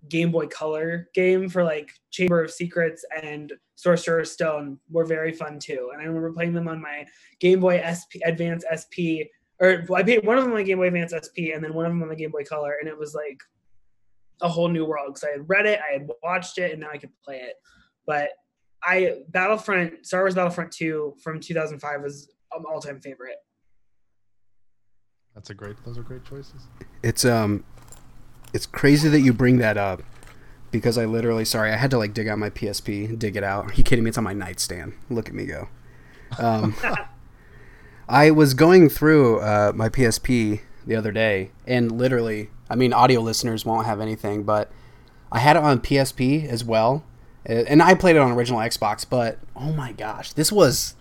Game 0.08 0.30
Boy 0.30 0.46
Color 0.46 1.08
game 1.14 1.48
for 1.48 1.64
like 1.64 1.90
Chamber 2.10 2.42
of 2.42 2.50
Secrets 2.50 3.04
and 3.22 3.52
Sorcerer's 3.76 4.32
Stone 4.32 4.78
were 4.90 5.04
very 5.04 5.32
fun 5.32 5.58
too. 5.58 5.90
And 5.92 6.00
I 6.00 6.04
remember 6.04 6.32
playing 6.32 6.54
them 6.54 6.68
on 6.68 6.80
my 6.80 7.06
Game 7.40 7.60
Boy 7.60 7.82
SP 7.84 8.20
Advance 8.24 8.64
SP, 8.68 9.28
or 9.60 9.84
I 9.94 10.02
paid 10.02 10.26
one 10.26 10.38
of 10.38 10.44
them 10.44 10.52
on 10.52 10.58
my 10.58 10.64
Game 10.64 10.78
Boy 10.78 10.88
Advance 10.88 11.12
SP, 11.14 11.54
and 11.54 11.62
then 11.62 11.74
one 11.74 11.86
of 11.86 11.92
them 11.92 12.02
on 12.02 12.08
the 12.08 12.16
Game 12.16 12.30
Boy 12.30 12.44
Color, 12.44 12.76
and 12.80 12.88
it 12.88 12.98
was 12.98 13.14
like 13.14 13.40
a 14.40 14.48
whole 14.48 14.68
new 14.68 14.84
world 14.84 15.14
because 15.14 15.24
I 15.24 15.30
had 15.30 15.48
read 15.48 15.66
it, 15.66 15.80
I 15.88 15.94
had 15.94 16.08
watched 16.22 16.58
it, 16.58 16.72
and 16.72 16.80
now 16.80 16.90
I 16.92 16.98
could 16.98 17.10
play 17.24 17.36
it. 17.36 17.54
But 18.06 18.30
I 18.82 19.22
Battlefront, 19.28 20.06
Star 20.06 20.22
Wars 20.22 20.34
Battlefront 20.34 20.72
2 20.72 21.16
from 21.22 21.40
2005 21.40 22.02
was 22.02 22.28
an 22.52 22.64
all-time 22.68 23.00
favorite. 23.00 23.36
That's 25.34 25.50
a 25.50 25.54
great. 25.54 25.76
Those 25.84 25.98
are 25.98 26.02
great 26.02 26.24
choices. 26.24 26.68
It's 27.02 27.24
um 27.24 27.64
it's 28.54 28.66
crazy 28.66 29.08
that 29.10 29.20
you 29.20 29.34
bring 29.34 29.58
that 29.58 29.76
up 29.76 30.02
because 30.70 30.96
I 30.96 31.04
literally 31.04 31.44
sorry, 31.44 31.70
I 31.72 31.76
had 31.76 31.90
to 31.90 31.98
like 31.98 32.14
dig 32.14 32.28
out 32.28 32.38
my 32.38 32.50
PSP 32.50 33.18
dig 33.18 33.36
it 33.36 33.44
out. 33.44 33.70
Are 33.70 33.74
you 33.74 33.84
kidding 33.84 34.04
me? 34.04 34.08
It's 34.08 34.18
on 34.18 34.24
my 34.24 34.32
nightstand. 34.32 34.94
Look 35.10 35.28
at 35.28 35.34
me 35.34 35.44
go. 35.44 35.68
Um 36.38 36.74
I 38.08 38.30
was 38.30 38.54
going 38.54 38.88
through 38.88 39.40
uh, 39.40 39.72
my 39.74 39.88
PSP 39.88 40.60
the 40.86 40.96
other 40.96 41.10
day, 41.12 41.50
and 41.66 41.90
literally, 41.90 42.50
I 42.68 42.76
mean, 42.76 42.92
audio 42.92 43.20
listeners 43.20 43.64
won't 43.64 43.86
have 43.86 44.00
anything, 44.00 44.42
but 44.42 44.70
I 45.32 45.38
had 45.38 45.56
it 45.56 45.62
on 45.62 45.80
PSP 45.80 46.46
as 46.46 46.64
well, 46.64 47.04
and 47.46 47.82
I 47.82 47.94
played 47.94 48.16
it 48.16 48.18
on 48.18 48.30
original 48.32 48.60
Xbox. 48.60 49.06
But 49.08 49.38
oh 49.56 49.72
my 49.72 49.92
gosh, 49.92 50.32
this 50.32 50.52
was 50.52 50.94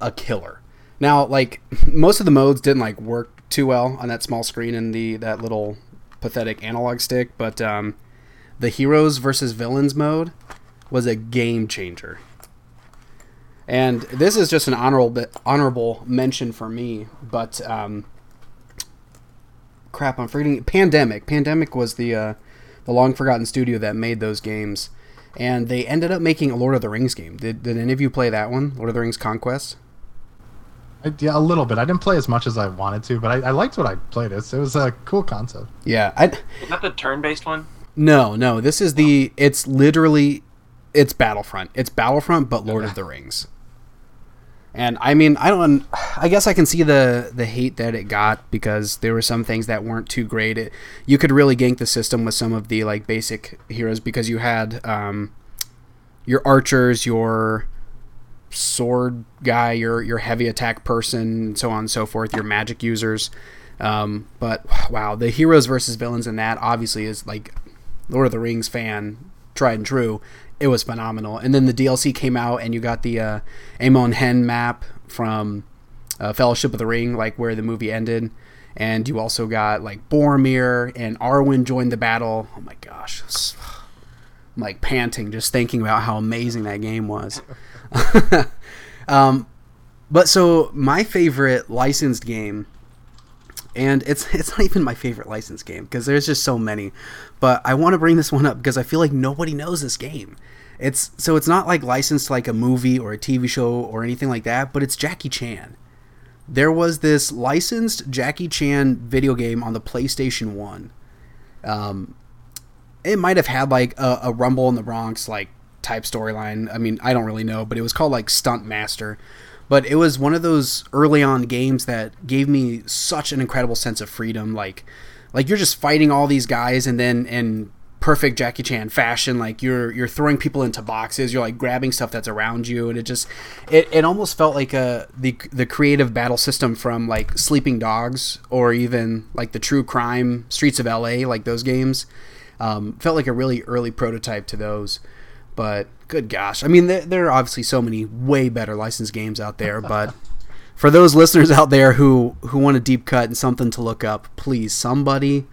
a 0.00 0.12
killer. 0.12 0.60
Now, 1.00 1.24
like 1.24 1.60
most 1.86 2.20
of 2.20 2.26
the 2.26 2.32
modes 2.32 2.60
didn't 2.60 2.80
like 2.80 3.00
work 3.00 3.42
too 3.50 3.66
well 3.66 3.96
on 3.98 4.08
that 4.08 4.22
small 4.22 4.42
screen 4.42 4.74
and 4.74 4.94
the 4.94 5.16
that 5.16 5.42
little 5.42 5.76
pathetic 6.22 6.64
analog 6.64 7.00
stick, 7.00 7.36
but 7.36 7.60
um, 7.60 7.94
the 8.58 8.70
heroes 8.70 9.18
versus 9.18 9.52
villains 9.52 9.94
mode 9.94 10.32
was 10.90 11.04
a 11.04 11.16
game 11.16 11.68
changer. 11.68 12.18
And 13.68 14.02
this 14.02 14.36
is 14.36 14.48
just 14.48 14.66
an 14.68 14.74
honorable 14.74 15.26
honorable 15.44 16.02
mention 16.06 16.52
for 16.52 16.68
me, 16.68 17.06
but 17.22 17.60
um, 17.68 18.04
crap, 19.92 20.18
I'm 20.18 20.28
forgetting. 20.28 20.64
Pandemic. 20.64 21.26
Pandemic 21.26 21.76
was 21.76 21.94
the 21.94 22.14
uh, 22.14 22.34
the 22.84 22.92
long 22.92 23.14
forgotten 23.14 23.46
studio 23.46 23.78
that 23.78 23.94
made 23.94 24.20
those 24.20 24.40
games, 24.40 24.90
and 25.36 25.68
they 25.68 25.86
ended 25.86 26.10
up 26.10 26.20
making 26.20 26.50
a 26.50 26.56
Lord 26.56 26.74
of 26.74 26.80
the 26.80 26.88
Rings 26.88 27.14
game. 27.14 27.36
Did, 27.36 27.62
did 27.62 27.76
any 27.76 27.92
of 27.92 28.00
you 28.00 28.10
play 28.10 28.28
that 28.30 28.50
one, 28.50 28.74
Lord 28.74 28.88
of 28.88 28.94
the 28.94 29.00
Rings 29.00 29.16
Conquest? 29.16 29.76
I, 31.04 31.12
yeah, 31.18 31.36
a 31.36 31.40
little 31.40 31.64
bit. 31.64 31.78
I 31.78 31.84
didn't 31.84 32.00
play 32.00 32.16
as 32.16 32.28
much 32.28 32.46
as 32.46 32.58
I 32.58 32.68
wanted 32.68 33.02
to, 33.04 33.20
but 33.20 33.30
I, 33.30 33.48
I 33.48 33.50
liked 33.50 33.76
what 33.76 33.86
I 33.86 33.96
played. 34.10 34.32
It, 34.32 34.52
it 34.52 34.58
was 34.58 34.76
a 34.76 34.92
cool 35.04 35.22
concept. 35.22 35.70
Yeah, 35.84 36.12
I. 36.16 36.26
Is 36.62 36.68
that 36.68 36.82
the 36.82 36.90
turn-based 36.90 37.46
one? 37.46 37.66
No, 37.96 38.36
no. 38.36 38.60
This 38.60 38.80
is 38.80 38.94
the. 38.94 39.32
It's 39.36 39.66
literally, 39.66 40.42
it's 40.94 41.12
Battlefront. 41.12 41.70
It's 41.74 41.90
Battlefront, 41.90 42.48
but 42.48 42.64
Lord 42.64 42.84
of 42.84 42.94
the 42.94 43.04
Rings. 43.04 43.48
And 44.74 44.96
I 45.00 45.12
mean, 45.14 45.36
I 45.36 45.50
don't. 45.50 45.84
I 46.16 46.28
guess 46.28 46.46
I 46.46 46.54
can 46.54 46.64
see 46.64 46.82
the 46.82 47.30
the 47.34 47.44
hate 47.44 47.76
that 47.76 47.94
it 47.94 48.04
got 48.04 48.50
because 48.50 48.98
there 48.98 49.12
were 49.12 49.22
some 49.22 49.44
things 49.44 49.66
that 49.66 49.84
weren't 49.84 50.08
too 50.08 50.24
great. 50.24 50.56
It, 50.56 50.72
you 51.04 51.18
could 51.18 51.30
really 51.30 51.56
gank 51.56 51.78
the 51.78 51.86
system 51.86 52.24
with 52.24 52.34
some 52.34 52.52
of 52.54 52.68
the 52.68 52.84
like 52.84 53.06
basic 53.06 53.60
heroes 53.68 54.00
because 54.00 54.30
you 54.30 54.38
had 54.38 54.80
um, 54.86 55.34
your 56.24 56.40
archers, 56.46 57.04
your 57.04 57.66
sword 58.52 59.24
guy, 59.42 59.72
your 59.72 60.02
your 60.02 60.18
heavy 60.18 60.46
attack 60.46 60.84
person, 60.84 61.56
so 61.56 61.70
on 61.70 61.80
and 61.80 61.90
so 61.90 62.06
forth. 62.06 62.34
Your 62.34 62.44
magic 62.44 62.82
users. 62.82 63.30
Um, 63.80 64.28
but 64.38 64.64
wow, 64.90 65.16
the 65.16 65.30
heroes 65.30 65.66
versus 65.66 65.96
villains 65.96 66.26
in 66.26 66.36
that 66.36 66.58
obviously 66.58 67.04
is 67.04 67.26
like 67.26 67.54
Lord 68.08 68.26
of 68.26 68.32
the 68.32 68.38
Rings 68.38 68.68
fan, 68.68 69.18
tried 69.54 69.78
and 69.78 69.86
true 69.86 70.20
it 70.62 70.68
was 70.68 70.84
phenomenal. 70.84 71.38
And 71.38 71.52
then 71.52 71.66
the 71.66 71.74
DLC 71.74 72.14
came 72.14 72.36
out, 72.36 72.58
and 72.58 72.72
you 72.72 72.78
got 72.78 73.02
the 73.02 73.18
uh, 73.18 73.40
Amon 73.80 74.12
Hen 74.12 74.46
map 74.46 74.84
from 75.08 75.64
uh, 76.20 76.32
Fellowship 76.32 76.72
of 76.72 76.78
the 76.78 76.86
Ring, 76.86 77.16
like 77.16 77.36
where 77.36 77.56
the 77.56 77.62
movie 77.62 77.90
ended. 77.90 78.30
And 78.76 79.08
you 79.08 79.18
also 79.18 79.48
got 79.48 79.82
like 79.82 80.08
Boromir 80.08 80.92
and 80.94 81.18
Arwen 81.18 81.64
joined 81.64 81.90
the 81.90 81.96
battle. 81.96 82.46
Oh 82.56 82.60
my 82.60 82.76
gosh. 82.80 83.22
I'm 84.56 84.62
like 84.62 84.80
panting 84.80 85.32
just 85.32 85.52
thinking 85.52 85.80
about 85.80 86.02
how 86.02 86.16
amazing 86.16 86.62
that 86.62 86.80
game 86.80 87.08
was. 87.08 87.42
um, 89.08 89.46
but 90.10 90.28
so 90.28 90.70
my 90.72 91.04
favorite 91.04 91.70
licensed 91.70 92.24
game 92.24 92.66
and 93.74 94.02
it's 94.06 94.32
it's 94.34 94.50
not 94.50 94.60
even 94.60 94.82
my 94.82 94.94
favorite 94.94 95.28
licensed 95.28 95.66
game 95.66 95.84
because 95.84 96.06
there's 96.06 96.26
just 96.26 96.42
so 96.42 96.58
many. 96.58 96.92
But 97.40 97.62
I 97.64 97.74
want 97.74 97.94
to 97.94 97.98
bring 97.98 98.16
this 98.16 98.32
one 98.32 98.46
up 98.46 98.58
because 98.58 98.76
I 98.76 98.82
feel 98.82 99.00
like 99.00 99.12
nobody 99.12 99.54
knows 99.54 99.80
this 99.80 99.96
game. 99.96 100.36
It's 100.78 101.10
so 101.16 101.36
it's 101.36 101.48
not 101.48 101.66
like 101.66 101.82
licensed 101.82 102.30
like 102.30 102.48
a 102.48 102.52
movie 102.52 102.98
or 102.98 103.12
a 103.12 103.18
TV 103.18 103.48
show 103.48 103.72
or 103.72 104.02
anything 104.02 104.28
like 104.28 104.44
that, 104.44 104.72
but 104.72 104.82
it's 104.82 104.96
Jackie 104.96 105.28
Chan. 105.28 105.76
There 106.48 106.72
was 106.72 106.98
this 106.98 107.30
licensed 107.30 108.10
Jackie 108.10 108.48
Chan 108.48 108.96
video 108.96 109.34
game 109.34 109.62
on 109.62 109.72
the 109.72 109.80
PlayStation 109.80 110.54
One. 110.54 110.92
Um, 111.64 112.16
it 113.04 113.18
might 113.18 113.36
have 113.36 113.46
had 113.46 113.70
like 113.70 113.98
a, 113.98 114.20
a 114.24 114.32
Rumble 114.32 114.68
in 114.68 114.74
the 114.74 114.82
Bronx 114.82 115.28
like 115.28 115.48
type 115.82 116.04
storyline. 116.04 116.72
I 116.72 116.78
mean, 116.78 116.98
I 117.02 117.12
don't 117.12 117.24
really 117.24 117.44
know, 117.44 117.64
but 117.64 117.78
it 117.78 117.82
was 117.82 117.92
called 117.92 118.12
like 118.12 118.30
Stunt 118.30 118.64
Master. 118.64 119.18
But 119.68 119.86
it 119.86 119.94
was 119.96 120.18
one 120.18 120.34
of 120.34 120.42
those 120.42 120.84
early 120.92 121.22
on 121.22 121.42
games 121.42 121.86
that 121.86 122.26
gave 122.26 122.48
me 122.48 122.82
such 122.86 123.32
an 123.32 123.40
incredible 123.40 123.74
sense 123.74 124.00
of 124.00 124.10
freedom. 124.10 124.54
Like 124.54 124.84
like 125.32 125.48
you're 125.48 125.58
just 125.58 125.76
fighting 125.76 126.10
all 126.10 126.26
these 126.26 126.46
guys 126.46 126.86
and 126.86 127.00
then 127.00 127.26
in 127.26 127.70
perfect 128.00 128.36
Jackie 128.36 128.64
Chan 128.64 128.88
fashion 128.88 129.38
like 129.38 129.62
you're 129.62 129.92
you're 129.92 130.08
throwing 130.08 130.36
people 130.36 130.62
into 130.62 130.82
boxes. 130.82 131.32
You're 131.32 131.42
like 131.42 131.56
grabbing 131.56 131.92
stuff 131.92 132.10
that's 132.10 132.28
around 132.28 132.68
you. 132.68 132.90
And 132.90 132.98
it 132.98 133.04
just 133.04 133.28
it, 133.70 133.88
it 133.92 134.04
almost 134.04 134.36
felt 134.36 134.54
like 134.54 134.74
a 134.74 135.08
the 135.16 135.36
the 135.52 135.64
creative 135.64 136.12
battle 136.12 136.36
system 136.36 136.74
from 136.74 137.08
like 137.08 137.38
Sleeping 137.38 137.78
Dogs 137.78 138.40
or 138.50 138.72
even 138.72 139.26
like 139.32 139.52
the 139.52 139.58
True 139.58 139.84
Crime 139.84 140.44
Streets 140.48 140.80
of 140.80 140.86
LA 140.86 141.26
like 141.26 141.44
those 141.44 141.62
games 141.62 142.06
um, 142.60 142.92
felt 142.98 143.16
like 143.16 143.26
a 143.26 143.32
really 143.32 143.62
early 143.62 143.90
prototype 143.90 144.46
to 144.48 144.56
those 144.56 145.00
but 145.54 145.88
good 146.08 146.28
gosh, 146.28 146.62
I 146.62 146.68
mean, 146.68 146.86
there, 146.86 147.00
there, 147.02 147.26
are 147.26 147.32
obviously 147.32 147.62
so 147.62 147.82
many 147.82 148.04
way 148.04 148.48
better 148.48 148.74
licensed 148.74 149.12
games 149.12 149.40
out 149.40 149.58
there. 149.58 149.80
But 149.80 150.14
for 150.74 150.90
those 150.90 151.14
listeners 151.14 151.50
out 151.50 151.70
there 151.70 151.94
who 151.94 152.36
who 152.42 152.58
want 152.58 152.76
a 152.76 152.80
deep 152.80 153.04
cut 153.04 153.24
and 153.24 153.36
something 153.36 153.70
to 153.72 153.82
look 153.82 154.04
up, 154.04 154.28
please 154.36 154.72
somebody 154.72 155.46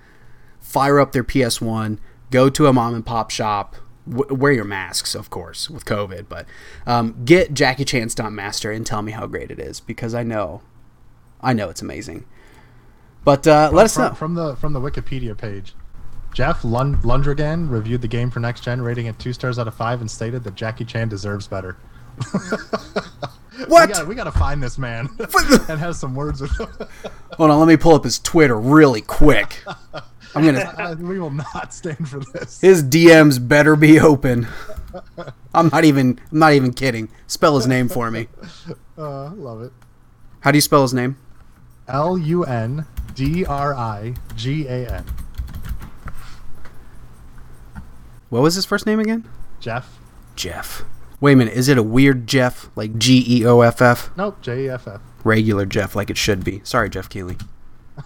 fire 0.60 1.00
up 1.00 1.12
their 1.12 1.24
PS 1.24 1.62
One, 1.62 2.00
go 2.32 2.50
to 2.50 2.68
a 2.68 2.74
mom 2.74 2.94
and 2.94 3.06
pop 3.06 3.32
shop. 3.32 3.76
W- 4.10 4.34
wear 4.34 4.52
your 4.52 4.66
masks, 4.66 5.14
of 5.14 5.30
course, 5.30 5.70
with 5.70 5.86
COVID, 5.86 6.26
but 6.30 6.46
um, 6.88 7.22
get 7.26 7.54
Jackie 7.54 7.86
Chan 7.86 8.10
Stunt 8.10 8.34
Master 8.34 8.72
and 8.72 8.86
tell 8.86 9.02
me 9.02 9.12
how 9.12 9.28
great 9.28 9.52
it 9.52 9.60
is 9.60 9.80
because 9.80 10.16
I 10.16 10.24
know, 10.24 10.62
I 11.42 11.54
know 11.54 11.70
it's 11.70 11.82
amazing. 11.82 12.26
But 13.24 13.46
uh, 13.46 13.70
let 13.72 13.86
us 13.86 13.96
from, 13.96 14.04
know 14.04 14.14
from 14.16 14.34
the 14.36 14.56
from 14.56 14.74
the 14.74 14.80
Wikipedia 14.80 15.38
page. 15.38 15.76
Jeff 16.34 16.64
Lund- 16.64 17.04
reviewed 17.04 18.02
the 18.02 18.08
game 18.08 18.30
for 18.30 18.40
Next 18.40 18.62
Gen, 18.62 18.82
rating 18.82 19.08
it 19.08 19.18
two 19.20 19.34
stars 19.34 19.60
out 19.60 19.68
of 19.68 19.76
five, 19.76 20.02
and 20.02 20.10
stated 20.10 20.44
that 20.44 20.56
Jackie 20.56 20.86
Chan 20.86 21.10
deserves 21.10 21.48
better. 21.48 21.78
what? 23.68 24.08
We 24.08 24.16
gotta, 24.16 24.32
find 24.32 24.62
this 24.62 24.78
man 24.78 25.10
and 25.70 25.80
have 25.80 25.96
some 25.96 26.16
words 26.16 26.42
with 26.42 26.58
him. 26.60 26.68
Hold 27.34 27.52
on, 27.52 27.60
let 27.60 27.68
me 27.68 27.78
pull 27.78 27.96
up 27.96 28.04
his 28.04 28.20
Twitter 28.20 28.60
really 28.60 29.02
quick. 29.02 29.64
I'm 30.36 30.46
gonna. 30.46 30.96
we 31.00 31.20
will 31.20 31.32
not 31.32 31.74
stand 31.74 32.08
for 32.08 32.20
this. 32.20 32.62
His 32.62 32.84
DMs 32.84 33.46
better 33.46 33.76
be 33.76 34.00
open. 34.00 34.48
I'm 35.54 35.70
not 35.70 35.86
even. 35.86 36.20
I'm 36.32 36.40
not 36.40 36.54
even 36.54 36.74
kidding. 36.74 37.10
Spell 37.28 37.56
his 37.56 37.68
name 37.68 37.90
for 37.90 38.12
me. 38.12 38.28
Uh, 38.98 39.34
love 39.34 39.62
it. 39.62 39.72
How 40.42 40.52
do 40.52 40.58
you 40.58 40.62
spell 40.62 40.84
his 40.84 40.94
name? 40.94 41.18
L 41.88 42.18
U 42.18 42.44
N 42.44 42.86
D 43.16 43.46
R 43.46 43.74
I 43.74 44.14
G 44.36 44.68
A 44.68 44.88
N. 44.92 45.06
What 48.30 48.42
was 48.42 48.56
his 48.56 48.66
first 48.66 48.86
name 48.86 49.00
again? 49.00 49.28
Jeff. 49.60 50.00
Jeff. 50.36 50.84
Wait 51.20 51.34
a 51.34 51.36
minute, 51.36 51.54
is 51.54 51.68
it 51.68 51.78
a 51.78 51.84
weird 51.84 52.28
Jeff 52.28 52.70
like 52.76 52.98
G 52.98 53.24
E 53.28 53.46
O 53.46 53.62
F 53.62 53.82
F? 53.82 54.10
Nope, 54.16 54.42
J 54.42 54.66
E 54.66 54.70
F 54.70 54.88
F. 54.88 55.02
Regular 55.24 55.66
Jeff, 55.66 55.96
like 55.96 56.10
it 56.10 56.18
should 56.18 56.44
be. 56.44 56.62
Sorry, 56.64 56.90
Geoff 56.90 57.10
Keighley. 57.10 57.38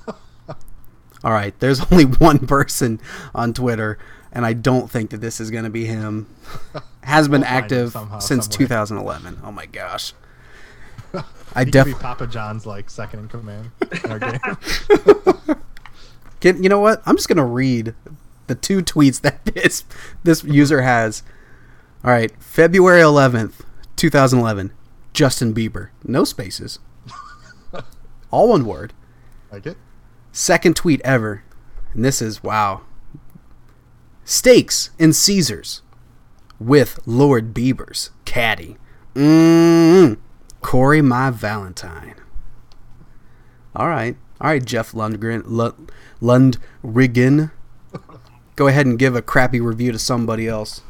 All 1.23 1.31
right, 1.31 1.57
there's 1.59 1.79
only 1.91 2.05
one 2.05 2.39
person 2.47 2.99
on 3.35 3.53
Twitter, 3.53 3.99
and 4.31 4.45
I 4.45 4.53
don't 4.53 4.89
think 4.89 5.11
that 5.11 5.21
this 5.21 5.39
is 5.39 5.51
going 5.51 5.63
to 5.63 5.69
be 5.69 5.85
him. 5.85 6.27
Has 7.03 7.27
been 7.27 7.43
active 7.43 7.91
somehow, 7.91 8.19
since 8.19 8.47
2011. 8.47 9.41
Oh 9.43 9.51
my 9.51 9.65
gosh. 9.65 10.13
I 11.53 11.65
definitely 11.65 12.01
Papa 12.01 12.25
John's 12.25 12.65
like 12.65 12.89
second 12.89 13.19
in 13.19 13.27
command 13.27 13.69
in 14.03 14.11
our 14.11 14.17
game. 14.19 14.39
Can, 16.39 16.63
you 16.63 16.69
know 16.69 16.79
what? 16.79 17.03
I'm 17.05 17.15
just 17.15 17.27
gonna 17.27 17.45
read 17.45 17.93
the 18.47 18.55
two 18.55 18.81
tweets 18.81 19.21
that 19.21 19.45
this 19.53 19.83
this 20.23 20.43
user 20.43 20.81
has. 20.81 21.23
All 22.03 22.11
right, 22.11 22.31
February 22.41 23.01
11th, 23.01 23.61
2011. 23.95 24.73
Justin 25.13 25.53
Bieber, 25.53 25.89
no 26.03 26.23
spaces. 26.23 26.79
All 28.31 28.49
one 28.49 28.65
word. 28.65 28.93
Like 29.51 29.67
it. 29.67 29.77
Second 30.31 30.75
tweet 30.75 30.99
ever. 31.05 31.43
And 31.93 32.03
this 32.03 32.21
is 32.21 32.43
wow. 32.43 32.81
Steaks 34.25 34.89
and 34.97 35.15
Caesars 35.15 35.83
with 36.59 36.99
Lord 37.05 37.53
Bieber's 37.53 38.09
caddy. 38.25 38.77
Mmm. 39.13 40.17
Corey, 40.61 41.01
my 41.01 41.29
Valentine. 41.29 42.15
All 43.75 43.87
right. 43.87 44.17
All 44.41 44.49
right, 44.49 44.63
Jeff 44.63 44.93
Lundgren. 44.93 45.43
Lund, 45.45 45.91
Lundrigan 46.21 47.51
go 48.55 48.67
ahead 48.67 48.85
and 48.85 48.97
give 48.97 49.15
a 49.15 49.21
crappy 49.21 49.59
review 49.59 49.91
to 49.91 49.99
somebody 49.99 50.47
else. 50.47 50.81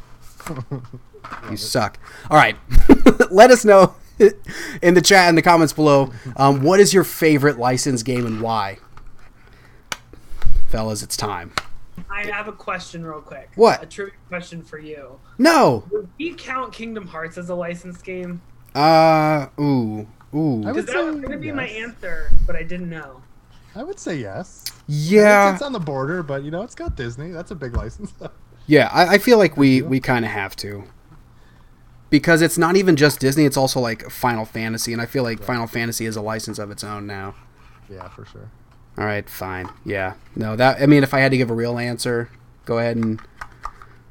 you 1.50 1.56
suck. 1.56 1.98
All 2.30 2.36
right, 2.36 2.56
let 3.30 3.50
us 3.50 3.64
know 3.64 3.94
in 4.82 4.94
the 4.94 5.02
chat 5.02 5.28
in 5.28 5.34
the 5.34 5.42
comments 5.42 5.72
below. 5.72 6.12
Um, 6.36 6.62
what 6.62 6.80
is 6.80 6.94
your 6.94 7.04
favorite 7.04 7.58
licensed 7.58 8.04
game 8.04 8.26
and 8.26 8.40
why? 8.40 8.78
Fellas, 10.68 11.02
it's 11.02 11.16
time. 11.16 11.52
I 12.10 12.26
have 12.26 12.48
a 12.48 12.52
question 12.52 13.04
real 13.04 13.20
quick. 13.20 13.50
What? 13.54 13.82
A 13.82 13.86
trivia 13.86 14.14
question 14.28 14.62
for 14.62 14.78
you. 14.78 15.18
No. 15.38 15.84
Do 15.90 16.08
you 16.18 16.34
count 16.34 16.72
Kingdom 16.72 17.06
Hearts 17.06 17.38
as 17.38 17.48
a 17.50 17.54
licensed 17.54 18.04
game? 18.04 18.42
Uh, 18.74 19.46
ooh, 19.60 20.06
ooh. 20.34 20.62
Because 20.64 20.86
that 20.86 21.04
was 21.04 21.16
going 21.16 21.30
to 21.30 21.38
be 21.38 21.48
yes. 21.48 21.56
my 21.56 21.66
answer, 21.66 22.30
but 22.46 22.56
I 22.56 22.64
didn't 22.64 22.90
know. 22.90 23.22
I 23.76 23.82
would 23.82 23.98
say 23.98 24.16
yes. 24.16 24.64
Yeah, 24.86 25.50
it's, 25.50 25.56
it's, 25.56 25.62
on 25.62 25.72
the 25.72 25.80
border, 25.80 26.22
but 26.22 26.44
you 26.44 26.50
know, 26.50 26.62
it's 26.62 26.74
got 26.74 26.96
Disney. 26.96 27.30
That's 27.30 27.50
a 27.50 27.54
big 27.54 27.76
license. 27.76 28.12
yeah, 28.66 28.88
I, 28.92 29.14
I, 29.14 29.18
feel 29.18 29.38
like 29.38 29.56
we 29.56 29.82
we 29.82 30.00
kind 30.00 30.24
of 30.24 30.30
have 30.30 30.54
to 30.56 30.84
because 32.10 32.42
it's 32.42 32.56
not 32.56 32.76
even 32.76 32.96
just 32.96 33.18
Disney; 33.18 33.44
it's 33.44 33.56
also 33.56 33.80
like 33.80 34.08
Final 34.10 34.44
Fantasy, 34.44 34.92
and 34.92 35.02
I 35.02 35.06
feel 35.06 35.22
like 35.22 35.40
right. 35.40 35.46
Final 35.46 35.66
Fantasy 35.66 36.06
is 36.06 36.16
a 36.16 36.22
license 36.22 36.58
of 36.58 36.70
its 36.70 36.84
own 36.84 37.06
now. 37.06 37.34
Yeah, 37.90 38.08
for 38.08 38.24
sure. 38.24 38.50
All 38.96 39.04
right, 39.04 39.28
fine. 39.28 39.68
Yeah, 39.84 40.14
no, 40.36 40.54
that 40.54 40.80
I 40.80 40.86
mean, 40.86 41.02
if 41.02 41.12
I 41.12 41.20
had 41.20 41.32
to 41.32 41.36
give 41.36 41.50
a 41.50 41.54
real 41.54 41.78
answer, 41.78 42.30
go 42.66 42.78
ahead 42.78 42.96
and 42.96 43.20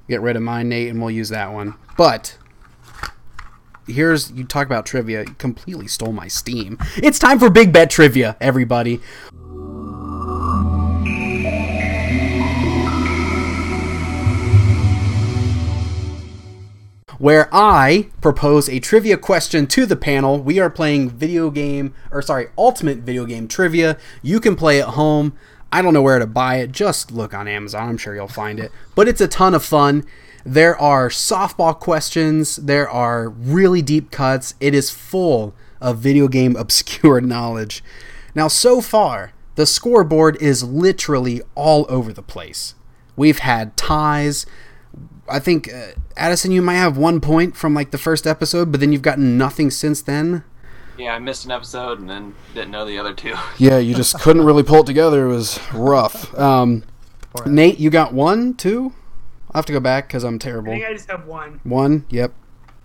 get 0.10 0.22
rid 0.22 0.35
of 0.35 0.41
mine, 0.41 0.69
Nate, 0.69 0.90
and 0.90 0.99
we'll 0.99 1.11
use 1.11 1.30
that 1.30 1.53
one. 1.53 1.76
But 1.98 2.38
here's 3.88 4.31
you 4.31 4.44
talk 4.44 4.65
about 4.65 4.85
trivia. 4.85 5.22
You 5.22 5.35
completely 5.35 5.88
stole 5.88 6.11
my 6.11 6.27
steam. 6.27 6.77
It's 6.98 7.19
time 7.19 7.40
for 7.40 7.49
big 7.49 7.72
bet 7.72 7.90
trivia, 7.90 8.35
everybody. 8.41 8.99
Where 17.23 17.47
I 17.53 18.09
propose 18.19 18.67
a 18.67 18.81
trivia 18.81 19.15
question 19.15 19.65
to 19.67 19.85
the 19.85 19.95
panel. 19.95 20.43
We 20.43 20.59
are 20.59 20.69
playing 20.69 21.11
video 21.11 21.49
game, 21.51 21.93
or 22.11 22.21
sorry, 22.21 22.47
ultimate 22.57 22.97
video 22.97 23.25
game 23.25 23.47
trivia. 23.47 23.97
You 24.21 24.41
can 24.41 24.57
play 24.57 24.81
at 24.81 24.89
home. 24.89 25.33
I 25.71 25.81
don't 25.81 25.93
know 25.93 26.01
where 26.01 26.19
to 26.19 26.27
buy 26.27 26.57
it. 26.57 26.73
Just 26.73 27.13
look 27.13 27.33
on 27.33 27.47
Amazon. 27.47 27.87
I'm 27.87 27.97
sure 27.97 28.13
you'll 28.13 28.27
find 28.27 28.59
it. 28.59 28.73
But 28.93 29.07
it's 29.07 29.21
a 29.21 29.29
ton 29.29 29.55
of 29.55 29.63
fun. 29.63 30.03
There 30.45 30.77
are 30.77 31.07
softball 31.07 31.79
questions. 31.79 32.57
There 32.57 32.89
are 32.89 33.29
really 33.29 33.81
deep 33.81 34.11
cuts. 34.11 34.55
It 34.59 34.75
is 34.75 34.91
full 34.91 35.55
of 35.79 35.99
video 35.99 36.27
game 36.27 36.55
obscure 36.57 37.21
knowledge. 37.21 37.85
Now, 38.35 38.49
so 38.49 38.81
far, 38.81 39.31
the 39.55 39.65
scoreboard 39.65 40.35
is 40.41 40.65
literally 40.65 41.41
all 41.55 41.85
over 41.87 42.11
the 42.11 42.21
place. 42.21 42.75
We've 43.15 43.39
had 43.39 43.77
ties. 43.77 44.45
I 45.34 45.39
think 45.39 45.73
uh, 45.73 45.93
Addison, 46.15 46.51
you 46.51 46.61
might 46.61 46.76
have 46.76 46.95
one 46.95 47.19
point 47.19 47.57
from 47.57 47.73
like 47.73 47.89
the 47.89 47.97
first 47.97 48.27
episode, 48.27 48.72
but 48.72 48.80
then 48.80 48.93
you've 48.93 49.01
gotten 49.01 49.35
nothing 49.35 49.72
since 49.72 49.99
then. 49.99 50.43
Yeah, 50.95 51.15
I 51.15 51.19
missed 51.19 51.45
an 51.45 51.49
episode 51.51 51.99
and 51.99 52.07
then 52.07 52.35
didn't 52.53 52.69
know 52.69 52.85
the 52.85 52.99
other 52.99 53.15
two. 53.15 53.34
yeah, 53.57 53.80
you 53.80 53.95
just 53.95 54.19
couldn't 54.19 54.45
really 54.45 54.61
pull 54.61 54.81
it 54.81 54.85
together. 54.85 55.26
It 55.26 55.30
was 55.30 55.60
rough. 55.73 56.38
Um, 56.38 56.84
Nate, 57.47 57.80
you 57.80 57.89
got 57.89 58.14
one, 58.14 58.53
two. 58.53 58.93
I 59.51 59.57
have 59.57 59.65
to 59.65 59.73
go 59.73 59.80
back 59.80 60.07
because 60.07 60.23
I'm 60.23 60.38
terrible. 60.38 60.72
I 60.72 60.76
think 60.76 60.85
I 60.85 60.93
just 60.93 61.10
have 61.10 61.26
one. 61.26 61.60
One, 61.64 62.05
yep. 62.10 62.31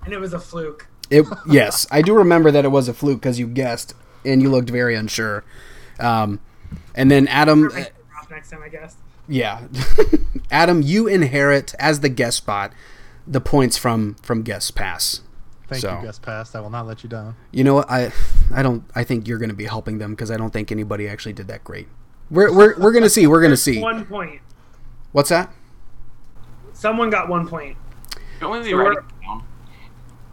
And 0.07 0.15
it 0.15 0.19
was 0.19 0.33
a 0.33 0.41
fluke. 0.41 0.89
It 1.11 1.27
yes, 1.51 1.87
I 1.91 2.01
do 2.01 2.15
remember 2.15 2.51
that 2.51 2.65
it 2.65 2.69
was 2.69 2.89
a 2.89 2.95
fluke 2.95 3.21
because 3.21 3.39
you 3.39 3.47
guessed 3.47 3.95
and 4.25 4.41
you 4.41 4.51
looked 4.51 4.71
very 4.71 4.95
unsure. 4.95 5.45
Um, 6.01 6.41
and 6.95 7.11
then 7.11 7.29
Adam. 7.29 7.71
Next 8.31 8.51
time, 8.51 8.63
I 8.63 8.69
guess. 8.69 8.97
Yeah, 9.29 9.67
Adam, 10.51 10.83
you 10.83 11.07
inherit 11.07 11.75
as 11.79 12.01
the 12.01 12.09
guest 12.09 12.39
spot 12.39 12.73
the 13.29 13.41
points 13.41 13.77
from 13.77 14.15
from 14.23 14.43
guest 14.43 14.75
pass. 14.75 15.21
Thank 15.69 15.83
so, 15.83 15.99
you, 15.99 16.07
guest 16.07 16.23
pass. 16.23 16.55
I 16.55 16.61
will 16.61 16.71
not 16.71 16.87
let 16.87 17.03
you 17.03 17.11
down. 17.11 17.37
You 17.53 17.63
know 17.63 17.75
what? 17.75 17.91
I 17.91 18.11
I 18.53 18.63
don't. 18.63 18.85
I 18.95 19.05
think 19.05 19.29
you're 19.29 19.39
going 19.39 19.51
to 19.51 19.55
be 19.55 19.67
helping 19.67 19.99
them 19.99 20.13
because 20.13 20.31
I 20.31 20.37
don't 20.37 20.51
think 20.51 20.73
anybody 20.73 21.07
actually 21.07 21.35
did 21.35 21.47
that 21.49 21.63
great. 21.63 21.89
We're 22.31 22.53
we're 22.53 22.79
we're 22.79 22.93
gonna 22.93 23.11
see. 23.11 23.27
We're 23.27 23.43
gonna 23.43 23.57
see. 23.57 23.81
One 23.81 24.05
point. 24.07 24.41
What's 25.13 25.29
that? 25.29 25.53
Someone 26.73 27.11
got 27.11 27.29
one 27.29 27.47
point. 27.47 27.77
Don't 28.41 28.65
so 28.65 28.77
writing 28.77 29.05
down. 29.23 29.45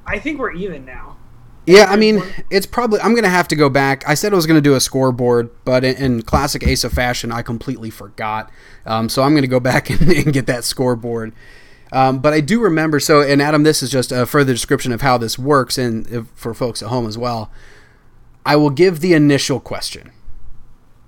I 0.06 0.20
think 0.20 0.40
we're 0.40 0.52
even 0.54 0.86
now. 0.86 1.15
Yeah, 1.66 1.86
I 1.86 1.96
mean, 1.96 2.22
it's 2.52 2.66
probably. 2.66 3.00
I'm 3.00 3.16
gonna 3.16 3.30
have 3.30 3.48
to 3.48 3.56
go 3.56 3.70
back. 3.70 4.08
I 4.08 4.14
said 4.14 4.34
I 4.34 4.36
was 4.36 4.46
gonna 4.46 4.62
do 4.62 4.76
a 4.76 4.80
scoreboard, 4.80 5.50
but 5.66 5.84
in, 5.84 5.96
in 5.96 6.22
classic 6.22 6.68
Asa 6.68 6.90
fashion, 6.90 7.32
I 7.32 7.42
completely 7.42 7.90
forgot. 7.90 8.52
Um, 8.86 9.10
so 9.10 9.24
I'm 9.24 9.34
gonna 9.34 9.48
go 9.48 9.60
back 9.72 9.90
and, 9.90 10.02
and 10.02 10.32
get 10.34 10.46
that 10.48 10.64
scoreboard. 10.64 11.34
Um, 11.92 12.20
but 12.20 12.34
I 12.34 12.42
do 12.42 12.60
remember. 12.60 13.00
So, 13.00 13.22
and 13.22 13.42
Adam, 13.42 13.64
this 13.64 13.82
is 13.82 13.90
just 13.90 14.12
a 14.12 14.26
further 14.26 14.54
description 14.54 14.92
of 14.92 15.02
how 15.02 15.18
this 15.18 15.40
works, 15.40 15.78
and 15.78 16.08
if, 16.08 16.28
for 16.36 16.54
folks 16.54 16.84
at 16.84 16.90
home 16.90 17.08
as 17.08 17.18
well. 17.18 17.52
I 18.46 18.56
will 18.58 18.70
give 18.70 19.00
the 19.00 19.16
initial 19.16 19.60
question. 19.60 20.12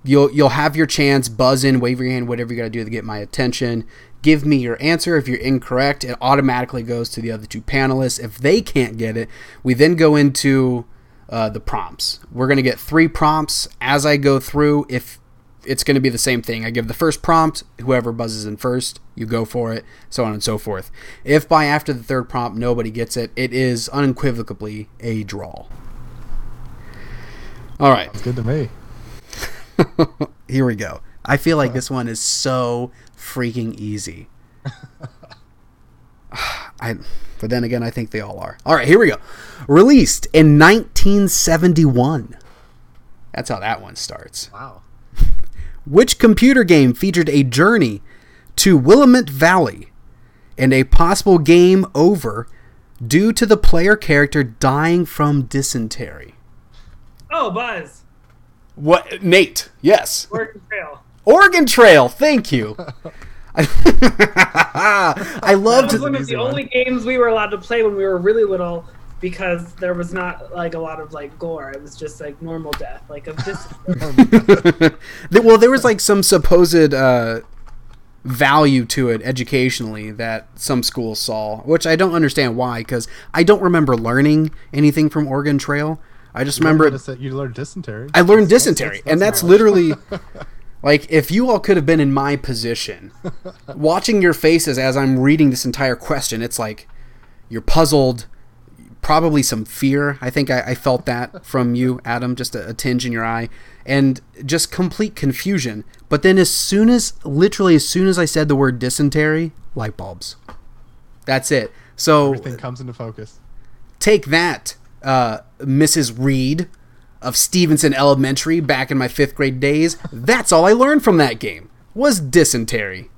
You'll 0.02 0.30
you'll 0.32 0.48
have 0.50 0.74
your 0.74 0.86
chance, 0.86 1.28
buzz 1.28 1.62
in, 1.62 1.78
wave 1.78 2.00
your 2.00 2.10
hand, 2.10 2.26
whatever 2.26 2.52
you 2.52 2.56
got 2.56 2.64
to 2.64 2.70
do 2.70 2.82
to 2.82 2.90
get 2.90 3.04
my 3.04 3.18
attention 3.18 3.84
give 4.22 4.44
me 4.44 4.56
your 4.56 4.76
answer. 4.80 5.16
If 5.16 5.28
you're 5.28 5.38
incorrect, 5.38 6.04
it 6.04 6.16
automatically 6.20 6.82
goes 6.82 7.08
to 7.10 7.20
the 7.20 7.30
other 7.30 7.46
two 7.46 7.62
panelists. 7.62 8.22
If 8.22 8.38
they 8.38 8.60
can't 8.60 8.96
get 8.96 9.16
it, 9.16 9.28
we 9.62 9.74
then 9.74 9.94
go 9.94 10.16
into 10.16 10.86
uh, 11.28 11.48
the 11.48 11.60
prompts. 11.60 12.20
We're 12.32 12.46
going 12.46 12.56
to 12.56 12.62
get 12.62 12.78
three 12.78 13.08
prompts 13.08 13.68
as 13.80 14.06
I 14.06 14.16
go 14.16 14.40
through. 14.40 14.86
If 14.88 15.18
it's 15.64 15.84
going 15.84 15.96
to 15.96 16.00
be 16.00 16.08
the 16.08 16.18
same 16.18 16.40
thing, 16.42 16.64
I 16.64 16.70
give 16.70 16.88
the 16.88 16.94
first 16.94 17.22
prompt, 17.22 17.64
whoever 17.80 18.12
buzzes 18.12 18.46
in 18.46 18.56
first, 18.56 19.00
you 19.14 19.26
go 19.26 19.44
for 19.44 19.72
it, 19.72 19.84
so 20.08 20.24
on 20.24 20.32
and 20.32 20.42
so 20.42 20.56
forth. 20.56 20.90
If 21.24 21.48
by 21.48 21.66
after 21.66 21.92
the 21.92 22.02
third 22.02 22.28
prompt 22.28 22.56
nobody 22.56 22.90
gets 22.90 23.16
it, 23.16 23.30
it 23.36 23.52
is 23.52 23.88
unequivocally 23.90 24.88
a 25.00 25.24
draw. 25.24 25.66
All 27.80 27.90
right. 27.92 28.12
That's 28.12 28.24
good 28.24 28.36
to 28.36 28.42
me. 28.42 28.70
Here 30.48 30.64
we 30.64 30.74
go. 30.74 31.00
I 31.28 31.36
feel 31.36 31.58
like 31.58 31.74
this 31.74 31.90
one 31.90 32.08
is 32.08 32.20
so 32.20 32.90
freaking 33.16 33.74
easy. 33.74 34.28
I, 36.80 36.94
but 37.38 37.50
then 37.50 37.64
again, 37.64 37.82
I 37.82 37.90
think 37.90 38.10
they 38.10 38.20
all 38.20 38.38
are. 38.38 38.56
All 38.64 38.74
right, 38.74 38.88
here 38.88 38.98
we 38.98 39.08
go. 39.08 39.18
Released 39.68 40.26
in 40.32 40.58
1971. 40.58 42.36
That's 43.34 43.50
how 43.50 43.60
that 43.60 43.82
one 43.82 43.94
starts. 43.94 44.50
Wow. 44.52 44.82
Which 45.86 46.18
computer 46.18 46.64
game 46.64 46.94
featured 46.94 47.28
a 47.28 47.42
journey 47.42 48.00
to 48.56 48.78
Willamette 48.78 49.28
Valley 49.30 49.90
and 50.56 50.72
a 50.72 50.84
possible 50.84 51.38
game 51.38 51.84
over 51.94 52.48
due 53.06 53.32
to 53.34 53.44
the 53.44 53.56
player 53.56 53.96
character 53.96 54.42
dying 54.42 55.04
from 55.04 55.42
dysentery? 55.42 56.34
Oh, 57.30 57.50
Buzz. 57.50 58.02
What, 58.74 59.22
Nate? 59.22 59.68
Yes. 59.82 60.26
Oregon 60.30 60.62
Trail. 60.68 61.02
Oregon 61.28 61.66
Trail. 61.66 62.08
Thank 62.08 62.50
you. 62.52 62.74
I 63.54 65.54
loved. 65.58 65.90
That 65.90 65.92
was 65.92 66.00
one 66.00 66.14
of 66.14 66.26
the 66.26 66.36
one. 66.36 66.46
only 66.46 66.64
games 66.64 67.04
we 67.04 67.18
were 67.18 67.28
allowed 67.28 67.50
to 67.50 67.58
play 67.58 67.82
when 67.82 67.96
we 67.96 68.04
were 68.04 68.16
really 68.16 68.44
little 68.44 68.86
because 69.20 69.74
there 69.74 69.92
was 69.92 70.14
not 70.14 70.54
like 70.54 70.72
a 70.72 70.78
lot 70.78 71.00
of 71.00 71.12
like 71.12 71.38
gore. 71.38 71.70
It 71.70 71.82
was 71.82 71.96
just 71.96 72.18
like 72.18 72.40
normal 72.40 72.72
death, 72.72 73.02
like 73.10 73.26
of 73.26 73.36
just. 73.44 73.68
well, 75.44 75.58
there 75.58 75.70
was 75.70 75.84
like 75.84 76.00
some 76.00 76.22
supposed 76.22 76.94
uh, 76.94 77.40
value 78.24 78.86
to 78.86 79.10
it 79.10 79.20
educationally 79.22 80.10
that 80.12 80.48
some 80.54 80.82
schools 80.82 81.18
saw, 81.18 81.58
which 81.58 81.86
I 81.86 81.94
don't 81.94 82.14
understand 82.14 82.56
why, 82.56 82.78
because 82.78 83.06
I 83.34 83.42
don't 83.42 83.60
remember 83.60 83.98
learning 83.98 84.50
anything 84.72 85.10
from 85.10 85.28
Oregon 85.28 85.58
Trail. 85.58 86.00
I 86.32 86.44
just 86.44 86.58
you 86.58 86.64
remember 86.64 86.90
learned 86.90 87.20
you 87.20 87.32
learned 87.32 87.54
dysentery. 87.54 88.08
I 88.14 88.22
learned 88.22 88.44
that's, 88.44 88.64
dysentery, 88.64 88.88
that's, 88.88 89.02
that's, 89.02 89.12
and 89.12 89.20
that's 89.20 89.42
literally 89.42 89.92
Like, 90.82 91.10
if 91.10 91.30
you 91.30 91.50
all 91.50 91.58
could 91.58 91.76
have 91.76 91.86
been 91.86 92.00
in 92.00 92.12
my 92.12 92.36
position, 92.36 93.12
watching 93.74 94.22
your 94.22 94.34
faces 94.34 94.78
as 94.78 94.96
I'm 94.96 95.18
reading 95.18 95.50
this 95.50 95.64
entire 95.64 95.96
question, 95.96 96.40
it's 96.40 96.58
like 96.58 96.88
you're 97.48 97.60
puzzled, 97.60 98.26
probably 99.00 99.42
some 99.42 99.64
fear. 99.64 100.18
I 100.20 100.30
think 100.30 100.50
I, 100.50 100.60
I 100.60 100.74
felt 100.74 101.04
that 101.06 101.44
from 101.44 101.74
you, 101.74 102.00
Adam, 102.04 102.36
just 102.36 102.54
a, 102.54 102.68
a, 102.68 102.74
tinge 102.74 103.04
in 103.04 103.12
your 103.12 103.24
eye, 103.24 103.48
and 103.84 104.20
just 104.44 104.70
complete 104.70 105.16
confusion. 105.16 105.84
But 106.08 106.22
then, 106.22 106.38
as 106.38 106.50
soon 106.50 106.88
as, 106.88 107.12
literally, 107.24 107.74
as 107.74 107.88
soon 107.88 108.06
as 108.06 108.18
I 108.18 108.24
said 108.24 108.48
the 108.48 108.56
word 108.56 108.78
dysentery, 108.78 109.52
light 109.74 109.96
bulbs. 109.96 110.36
That's 111.26 111.50
it. 111.50 111.72
So 111.96 112.32
everything 112.32 112.56
comes 112.56 112.80
into 112.80 112.92
focus. 112.92 113.40
Take 113.98 114.26
that, 114.26 114.76
uh, 115.02 115.38
Mrs. 115.58 116.14
Reed 116.16 116.68
of 117.20 117.36
Stevenson 117.36 117.94
Elementary 117.94 118.60
back 118.60 118.90
in 118.90 118.98
my 118.98 119.08
fifth 119.08 119.34
grade 119.34 119.60
days. 119.60 119.96
That's 120.12 120.52
all 120.52 120.64
I 120.64 120.72
learned 120.72 121.04
from 121.04 121.16
that 121.18 121.38
game 121.38 121.70
was 121.94 122.20
dysentery, 122.20 123.10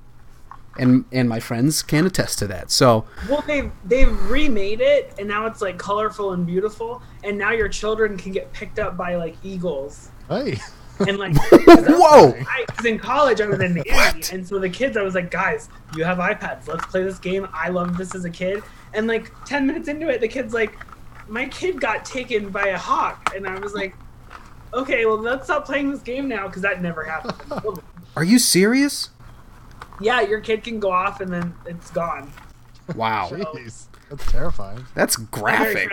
and 0.77 1.05
and 1.11 1.29
my 1.29 1.39
friends 1.39 1.83
can 1.83 2.05
attest 2.05 2.39
to 2.39 2.47
that. 2.47 2.71
So 2.71 3.05
well, 3.29 3.43
they've 3.45 3.71
they've 3.85 4.29
remade 4.29 4.81
it, 4.81 5.13
and 5.19 5.27
now 5.27 5.45
it's 5.45 5.61
like 5.61 5.77
colorful 5.77 6.33
and 6.33 6.45
beautiful, 6.45 7.01
and 7.23 7.37
now 7.37 7.51
your 7.51 7.69
children 7.69 8.17
can 8.17 8.31
get 8.31 8.51
picked 8.53 8.79
up 8.79 8.97
by 8.97 9.15
like 9.15 9.35
eagles. 9.43 10.09
Hey. 10.27 10.57
And 11.07 11.17
like, 11.17 11.35
whoa! 11.51 12.33
Because 12.67 12.85
in 12.85 12.99
college 12.99 13.41
I 13.41 13.47
was 13.47 13.59
in 13.59 13.73
the 13.73 13.83
Navy, 13.83 14.23
and 14.31 14.47
so 14.47 14.59
the 14.59 14.69
kids, 14.69 14.97
I 14.97 15.01
was 15.01 15.15
like, 15.15 15.31
guys, 15.31 15.67
you 15.95 16.03
have 16.03 16.19
iPads. 16.19 16.67
Let's 16.67 16.85
play 16.85 17.03
this 17.03 17.17
game. 17.17 17.47
I 17.53 17.69
loved 17.69 17.97
this 17.97 18.13
as 18.13 18.25
a 18.25 18.29
kid. 18.29 18.61
And 18.93 19.07
like 19.07 19.31
ten 19.45 19.65
minutes 19.65 19.87
into 19.87 20.09
it, 20.09 20.21
the 20.21 20.27
kid's 20.27 20.53
like, 20.53 20.75
my 21.31 21.45
kid 21.47 21.79
got 21.79 22.03
taken 22.03 22.49
by 22.49 22.67
a 22.67 22.77
hawk, 22.77 23.33
and 23.35 23.47
I 23.47 23.57
was 23.59 23.73
like, 23.73 23.95
okay, 24.73 25.05
well, 25.05 25.17
let's 25.17 25.45
stop 25.45 25.65
playing 25.65 25.89
this 25.89 26.01
game 26.01 26.27
now 26.27 26.47
because 26.47 26.61
that 26.61 26.81
never 26.81 27.05
happened. 27.05 27.79
Are 28.17 28.23
you 28.23 28.37
serious? 28.37 29.09
Yeah, 30.01 30.21
your 30.21 30.41
kid 30.41 30.63
can 30.63 30.79
go 30.79 30.91
off 30.91 31.21
and 31.21 31.31
then 31.31 31.53
it's 31.65 31.89
gone. 31.91 32.31
Wow. 32.95 33.29
Jeez, 33.31 33.85
that's 34.09 34.29
terrifying. 34.29 34.85
That's 34.93 35.15
graphic. 35.15 35.89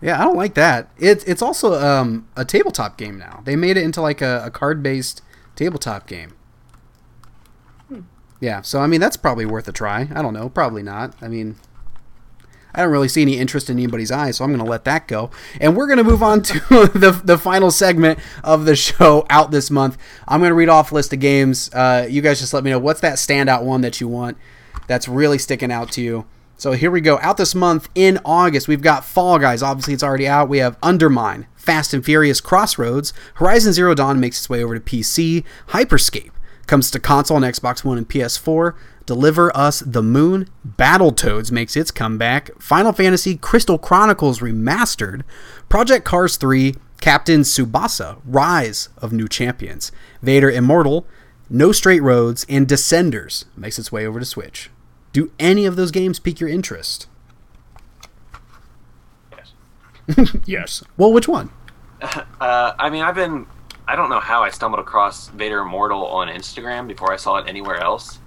Yeah, 0.00 0.20
I 0.20 0.24
don't 0.24 0.36
like 0.36 0.54
that. 0.54 0.90
It's 0.98 1.22
it's 1.24 1.40
also 1.40 1.74
um, 1.74 2.26
a 2.36 2.44
tabletop 2.44 2.98
game 2.98 3.16
now. 3.16 3.42
They 3.44 3.54
made 3.54 3.76
it 3.76 3.84
into 3.84 4.02
like 4.02 4.20
a, 4.20 4.42
a 4.46 4.50
card 4.50 4.82
based 4.82 5.22
tabletop 5.54 6.08
game. 6.08 6.34
Hmm. 7.88 8.00
Yeah, 8.40 8.62
so 8.62 8.80
I 8.80 8.88
mean 8.88 9.00
that's 9.00 9.16
probably 9.16 9.46
worth 9.46 9.68
a 9.68 9.72
try. 9.72 10.08
I 10.12 10.22
don't 10.22 10.34
know, 10.34 10.48
probably 10.48 10.82
not. 10.82 11.14
I 11.22 11.28
mean, 11.28 11.56
I 12.74 12.82
don't 12.82 12.90
really 12.90 13.08
see 13.08 13.22
any 13.22 13.38
interest 13.38 13.70
in 13.70 13.78
anybody's 13.78 14.10
eyes, 14.10 14.36
so 14.36 14.44
I'm 14.44 14.50
going 14.50 14.64
to 14.64 14.70
let 14.70 14.84
that 14.84 15.06
go. 15.06 15.30
And 15.60 15.76
we're 15.76 15.86
going 15.86 15.98
to 15.98 16.04
move 16.04 16.22
on 16.22 16.42
to 16.42 16.58
the, 16.94 17.20
the 17.24 17.38
final 17.38 17.70
segment 17.70 18.18
of 18.42 18.64
the 18.64 18.74
show 18.76 19.26
out 19.30 19.50
this 19.50 19.70
month. 19.70 19.96
I'm 20.26 20.40
going 20.40 20.50
to 20.50 20.54
read 20.54 20.68
off 20.68 20.92
a 20.92 20.94
list 20.94 21.12
of 21.12 21.20
games. 21.20 21.72
Uh, 21.72 22.06
you 22.08 22.20
guys 22.20 22.40
just 22.40 22.52
let 22.52 22.64
me 22.64 22.70
know 22.70 22.78
what's 22.78 23.00
that 23.00 23.14
standout 23.14 23.62
one 23.62 23.82
that 23.82 24.00
you 24.00 24.08
want 24.08 24.36
that's 24.86 25.08
really 25.08 25.38
sticking 25.38 25.72
out 25.72 25.90
to 25.92 26.02
you. 26.02 26.26
So 26.56 26.72
here 26.72 26.90
we 26.90 27.00
go. 27.00 27.18
Out 27.20 27.36
this 27.36 27.54
month 27.54 27.88
in 27.94 28.18
August, 28.24 28.68
we've 28.68 28.82
got 28.82 29.04
Fall 29.04 29.38
Guys. 29.38 29.62
Obviously, 29.62 29.94
it's 29.94 30.02
already 30.02 30.26
out. 30.26 30.48
We 30.48 30.58
have 30.58 30.76
Undermine, 30.82 31.46
Fast 31.56 31.92
and 31.92 32.04
Furious 32.04 32.40
Crossroads, 32.40 33.12
Horizon 33.34 33.72
Zero 33.72 33.94
Dawn 33.94 34.20
makes 34.20 34.38
its 34.38 34.48
way 34.48 34.62
over 34.62 34.78
to 34.78 34.80
PC, 34.80 35.44
Hyper 35.68 35.98
Scape 35.98 36.32
comes 36.66 36.90
to 36.90 37.00
console 37.00 37.36
on 37.36 37.42
Xbox 37.42 37.84
One 37.84 37.98
and 37.98 38.08
PS4, 38.08 38.74
Deliver 39.06 39.54
Us 39.56 39.80
the 39.80 40.02
Moon, 40.02 40.48
Battletoads 40.66 41.52
makes 41.52 41.76
its 41.76 41.90
comeback, 41.90 42.50
Final 42.60 42.92
Fantasy 42.92 43.36
Crystal 43.36 43.78
Chronicles 43.78 44.40
Remastered, 44.40 45.22
Project 45.68 46.04
Cars 46.04 46.36
3, 46.36 46.74
Captain 47.00 47.42
Tsubasa, 47.42 48.18
Rise 48.24 48.88
of 48.96 49.12
New 49.12 49.28
Champions, 49.28 49.92
Vader 50.22 50.50
Immortal, 50.50 51.06
No 51.50 51.70
Straight 51.70 52.02
Roads, 52.02 52.46
and 52.48 52.66
Descenders 52.66 53.44
makes 53.56 53.78
its 53.78 53.92
way 53.92 54.06
over 54.06 54.18
to 54.18 54.24
Switch. 54.24 54.70
Do 55.12 55.30
any 55.38 55.66
of 55.66 55.76
those 55.76 55.90
games 55.90 56.18
pique 56.18 56.40
your 56.40 56.48
interest? 56.48 57.06
Yes. 59.30 59.52
yes. 60.46 60.82
Well, 60.96 61.12
which 61.12 61.28
one? 61.28 61.50
Uh, 62.00 62.72
I 62.78 62.90
mean, 62.90 63.02
I've 63.02 63.14
been. 63.14 63.46
I 63.86 63.96
don't 63.96 64.08
know 64.08 64.20
how 64.20 64.42
I 64.42 64.48
stumbled 64.48 64.80
across 64.80 65.28
Vader 65.28 65.60
Immortal 65.60 66.06
on 66.06 66.28
Instagram 66.28 66.88
before 66.88 67.12
I 67.12 67.16
saw 67.16 67.36
it 67.36 67.46
anywhere 67.46 67.76
else. 67.76 68.18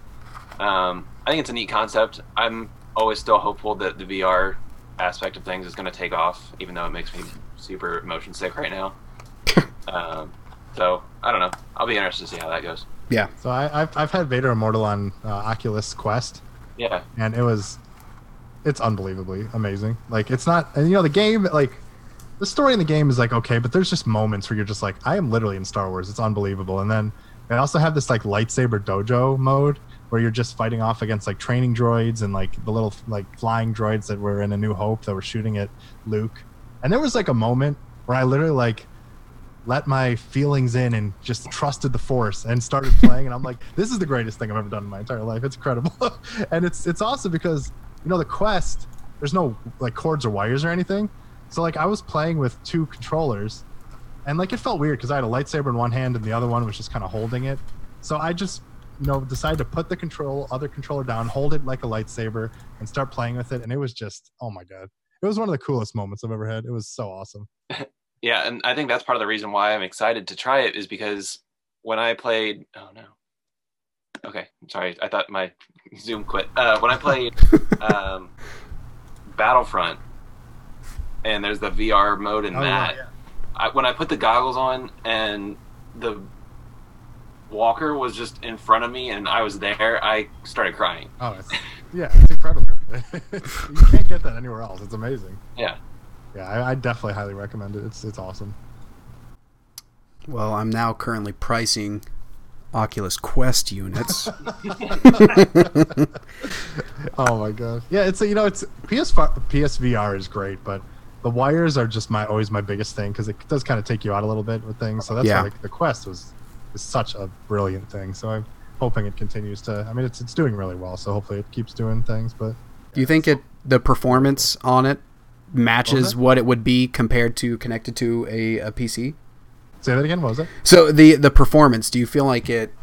Um, 0.59 1.07
I 1.25 1.31
think 1.31 1.41
it's 1.41 1.49
a 1.49 1.53
neat 1.53 1.69
concept. 1.69 2.21
I'm 2.35 2.69
always 2.95 3.19
still 3.19 3.37
hopeful 3.37 3.75
that 3.75 3.97
the 3.97 4.05
VR 4.05 4.55
aspect 4.99 5.37
of 5.37 5.43
things 5.43 5.65
is 5.65 5.75
going 5.75 5.85
to 5.85 5.91
take 5.91 6.13
off, 6.13 6.51
even 6.59 6.75
though 6.75 6.85
it 6.85 6.91
makes 6.91 7.15
me 7.15 7.23
super 7.57 8.01
motion 8.03 8.33
sick 8.33 8.57
right 8.57 8.71
now. 8.71 8.93
um, 9.87 10.31
so 10.75 11.03
I 11.23 11.31
don't 11.31 11.39
know. 11.39 11.51
I'll 11.75 11.87
be 11.87 11.95
interested 11.95 12.27
to 12.27 12.35
see 12.35 12.39
how 12.39 12.49
that 12.49 12.63
goes. 12.63 12.85
Yeah. 13.09 13.27
So 13.39 13.49
I, 13.49 13.67
have 13.67 13.95
I've 13.95 14.11
had 14.11 14.27
Vader 14.27 14.49
Immortal 14.49 14.83
on 14.83 15.13
uh, 15.23 15.29
Oculus 15.29 15.93
Quest. 15.93 16.41
Yeah. 16.77 17.03
And 17.17 17.35
it 17.35 17.41
was, 17.41 17.79
it's 18.65 18.81
unbelievably 18.81 19.47
amazing. 19.53 19.97
Like 20.09 20.29
it's 20.29 20.45
not, 20.45 20.75
and 20.75 20.87
you 20.87 20.93
know 20.93 21.01
the 21.01 21.09
game 21.09 21.43
like 21.53 21.71
the 22.39 22.45
story 22.45 22.73
in 22.73 22.79
the 22.79 22.85
game 22.85 23.09
is 23.09 23.17
like 23.17 23.33
okay, 23.33 23.59
but 23.59 23.71
there's 23.71 23.89
just 23.89 24.05
moments 24.05 24.49
where 24.49 24.57
you're 24.57 24.65
just 24.65 24.83
like, 24.83 24.95
I 25.05 25.17
am 25.17 25.31
literally 25.31 25.57
in 25.57 25.65
Star 25.65 25.89
Wars. 25.89 26.09
It's 26.09 26.19
unbelievable. 26.19 26.79
And 26.81 26.91
then 26.91 27.11
they 27.47 27.55
also 27.55 27.79
have 27.79 27.95
this 27.95 28.09
like 28.09 28.23
lightsaber 28.23 28.83
dojo 28.83 29.37
mode 29.37 29.79
where 30.09 30.21
you're 30.21 30.31
just 30.31 30.55
fighting 30.55 30.81
off 30.81 31.01
against 31.01 31.27
like 31.27 31.37
training 31.37 31.75
droids 31.75 32.21
and 32.21 32.33
like 32.33 32.63
the 32.65 32.71
little 32.71 32.93
like 33.07 33.37
flying 33.37 33.73
droids 33.73 34.07
that 34.07 34.19
were 34.19 34.41
in 34.41 34.53
A 34.53 34.57
New 34.57 34.73
Hope 34.73 35.03
that 35.05 35.13
were 35.13 35.21
shooting 35.21 35.57
at 35.57 35.69
Luke. 36.05 36.43
And 36.83 36.91
there 36.91 36.99
was 36.99 37.15
like 37.15 37.27
a 37.27 37.33
moment 37.33 37.77
where 38.05 38.17
I 38.17 38.23
literally 38.23 38.51
like 38.51 38.87
let 39.65 39.85
my 39.85 40.15
feelings 40.15 40.75
in 40.75 40.93
and 40.93 41.11
just 41.21 41.51
trusted 41.51 41.91
the 41.91 41.99
force 41.99 42.45
and 42.45 42.63
started 42.63 42.93
playing 43.01 43.25
and 43.25 43.35
I'm 43.35 43.43
like 43.43 43.57
this 43.75 43.91
is 43.91 43.99
the 43.99 44.05
greatest 44.05 44.39
thing 44.39 44.49
I've 44.49 44.57
ever 44.57 44.69
done 44.69 44.83
in 44.83 44.89
my 44.89 44.99
entire 44.99 45.23
life. 45.23 45.43
It's 45.43 45.55
incredible. 45.55 46.19
and 46.51 46.63
it's 46.63 46.87
it's 46.87 47.01
awesome 47.01 47.31
because 47.31 47.71
you 48.03 48.09
know 48.09 48.17
the 48.17 48.25
quest 48.25 48.87
there's 49.19 49.33
no 49.33 49.57
like 49.79 49.95
cords 49.95 50.25
or 50.25 50.29
wires 50.29 50.63
or 50.63 50.69
anything. 50.69 51.09
So 51.49 51.61
like 51.61 51.77
I 51.77 51.85
was 51.85 52.01
playing 52.01 52.37
with 52.37 52.61
two 52.63 52.85
controllers, 52.87 53.63
and 54.25 54.37
like 54.37 54.53
it 54.53 54.57
felt 54.57 54.79
weird 54.79 54.97
because 54.97 55.11
I 55.11 55.15
had 55.15 55.23
a 55.23 55.27
lightsaber 55.27 55.69
in 55.69 55.75
one 55.75 55.91
hand 55.91 56.15
and 56.15 56.23
the 56.23 56.33
other 56.33 56.47
one 56.47 56.65
was 56.65 56.77
just 56.77 56.91
kind 56.91 57.03
of 57.03 57.11
holding 57.11 57.45
it. 57.45 57.59
So 58.01 58.17
I 58.17 58.33
just 58.33 58.61
you 58.99 59.07
know 59.07 59.21
decided 59.21 59.57
to 59.57 59.65
put 59.65 59.89
the 59.89 59.95
control 59.95 60.47
other 60.51 60.67
controller 60.67 61.03
down, 61.03 61.27
hold 61.27 61.53
it 61.53 61.65
like 61.65 61.83
a 61.83 61.87
lightsaber, 61.87 62.51
and 62.79 62.87
start 62.87 63.11
playing 63.11 63.37
with 63.37 63.51
it. 63.51 63.61
And 63.61 63.71
it 63.71 63.77
was 63.77 63.93
just 63.93 64.31
oh 64.41 64.49
my 64.49 64.63
god, 64.63 64.89
it 65.21 65.25
was 65.25 65.39
one 65.39 65.47
of 65.47 65.51
the 65.51 65.59
coolest 65.59 65.95
moments 65.95 66.23
I've 66.23 66.31
ever 66.31 66.47
had. 66.47 66.65
It 66.65 66.71
was 66.71 66.87
so 66.87 67.09
awesome. 67.09 67.47
yeah, 68.21 68.47
and 68.47 68.61
I 68.63 68.75
think 68.75 68.89
that's 68.89 69.03
part 69.03 69.15
of 69.15 69.19
the 69.19 69.27
reason 69.27 69.51
why 69.51 69.73
I'm 69.73 69.81
excited 69.81 70.27
to 70.27 70.35
try 70.35 70.61
it 70.61 70.75
is 70.75 70.87
because 70.87 71.39
when 71.81 71.99
I 71.99 72.13
played, 72.13 72.65
oh 72.75 72.89
no. 72.95 73.03
Okay, 74.25 74.47
sorry. 74.69 74.97
I 75.01 75.07
thought 75.07 75.29
my 75.29 75.51
Zoom 75.97 76.23
quit. 76.23 76.47
Uh, 76.55 76.79
when 76.79 76.91
I 76.91 76.97
played 76.97 77.35
um, 77.81 78.31
Battlefront, 79.37 79.99
and 81.23 81.43
there's 81.43 81.59
the 81.59 81.69
VR 81.69 82.19
mode 82.19 82.45
in 82.45 82.55
oh, 82.55 82.61
that. 82.61 82.95
Yeah. 82.95 83.05
I, 83.55 83.69
when 83.69 83.85
I 83.85 83.93
put 83.93 84.09
the 84.09 84.17
goggles 84.17 84.57
on 84.57 84.91
and 85.05 85.57
the 85.95 86.21
walker 87.51 87.93
was 87.93 88.15
just 88.15 88.43
in 88.43 88.57
front 88.57 88.83
of 88.83 88.91
me 88.91 89.11
and 89.11 89.27
I 89.27 89.41
was 89.41 89.59
there, 89.59 90.03
I 90.03 90.27
started 90.43 90.75
crying. 90.75 91.09
Oh, 91.21 91.33
it's, 91.33 91.49
yeah, 91.93 92.11
it's 92.21 92.31
incredible. 92.31 92.67
you 93.11 93.21
can't 93.91 94.07
get 94.07 94.23
that 94.23 94.35
anywhere 94.37 94.61
else. 94.61 94.81
It's 94.81 94.93
amazing. 94.93 95.37
Yeah. 95.57 95.77
Yeah, 96.35 96.47
I, 96.47 96.71
I 96.71 96.75
definitely 96.75 97.13
highly 97.13 97.33
recommend 97.33 97.75
it. 97.75 97.83
It's 97.85 98.03
it's 98.03 98.19
awesome. 98.19 98.53
Well, 100.27 100.53
I'm 100.53 100.69
now 100.69 100.93
currently 100.93 101.31
pricing 101.31 102.03
Oculus 102.73 103.17
Quest 103.17 103.71
units. 103.71 104.27
oh 107.17 107.39
my 107.39 107.51
god! 107.51 107.83
Yeah, 107.89 108.05
it's 108.05 108.21
you 108.21 108.35
know 108.35 108.45
it's 108.45 108.63
PS 108.83 109.11
PSVR 109.13 110.17
is 110.17 110.27
great, 110.27 110.63
but 110.63 110.81
the 111.23 111.29
wires 111.29 111.77
are 111.77 111.87
just 111.87 112.11
my 112.11 112.25
always 112.25 112.51
my 112.51 112.61
biggest 112.61 112.95
thing 112.95 113.11
because 113.11 113.29
it 113.29 113.35
does 113.47 113.63
kind 113.63 113.79
of 113.79 113.85
take 113.85 114.05
you 114.05 114.13
out 114.13 114.23
a 114.23 114.27
little 114.27 114.43
bit 114.43 114.63
with 114.63 114.79
things. 114.79 115.05
So 115.05 115.15
that's 115.15 115.27
yeah. 115.27 115.41
why 115.41 115.49
the, 115.49 115.59
the 115.63 115.69
Quest 115.69 116.07
was 116.07 116.33
is 116.77 116.87
such 116.87 117.15
a 117.15 117.29
brilliant 117.47 117.91
thing. 117.91 118.13
So 118.13 118.29
I'm 118.29 118.45
hoping 118.79 119.05
it 119.05 119.17
continues 119.17 119.61
to. 119.63 119.85
I 119.89 119.93
mean, 119.93 120.05
it's 120.05 120.21
it's 120.21 120.33
doing 120.33 120.55
really 120.55 120.75
well. 120.75 120.97
So 120.97 121.13
hopefully 121.13 121.39
it 121.39 121.51
keeps 121.51 121.73
doing 121.73 122.03
things. 122.03 122.33
But 122.33 122.53
do 122.93 123.01
you 123.01 123.07
think 123.07 123.27
it 123.27 123.39
the 123.65 123.79
performance 123.79 124.55
on 124.63 124.85
it 124.85 124.99
matches 125.53 126.15
what, 126.15 126.23
what 126.23 126.37
it 126.37 126.45
would 126.45 126.63
be 126.63 126.87
compared 126.87 127.35
to 127.37 127.57
connected 127.57 127.95
to 127.97 128.27
a, 128.29 128.59
a 128.59 128.71
PC? 128.71 129.15
Say 129.81 129.95
that 129.95 130.03
again. 130.03 130.21
What 130.21 130.29
was 130.29 130.39
it? 130.39 130.47
So 130.63 130.91
the 130.91 131.15
the 131.15 131.31
performance. 131.31 131.89
Do 131.89 131.99
you 131.99 132.05
feel 132.05 132.25
like 132.25 132.49
it? 132.49 132.73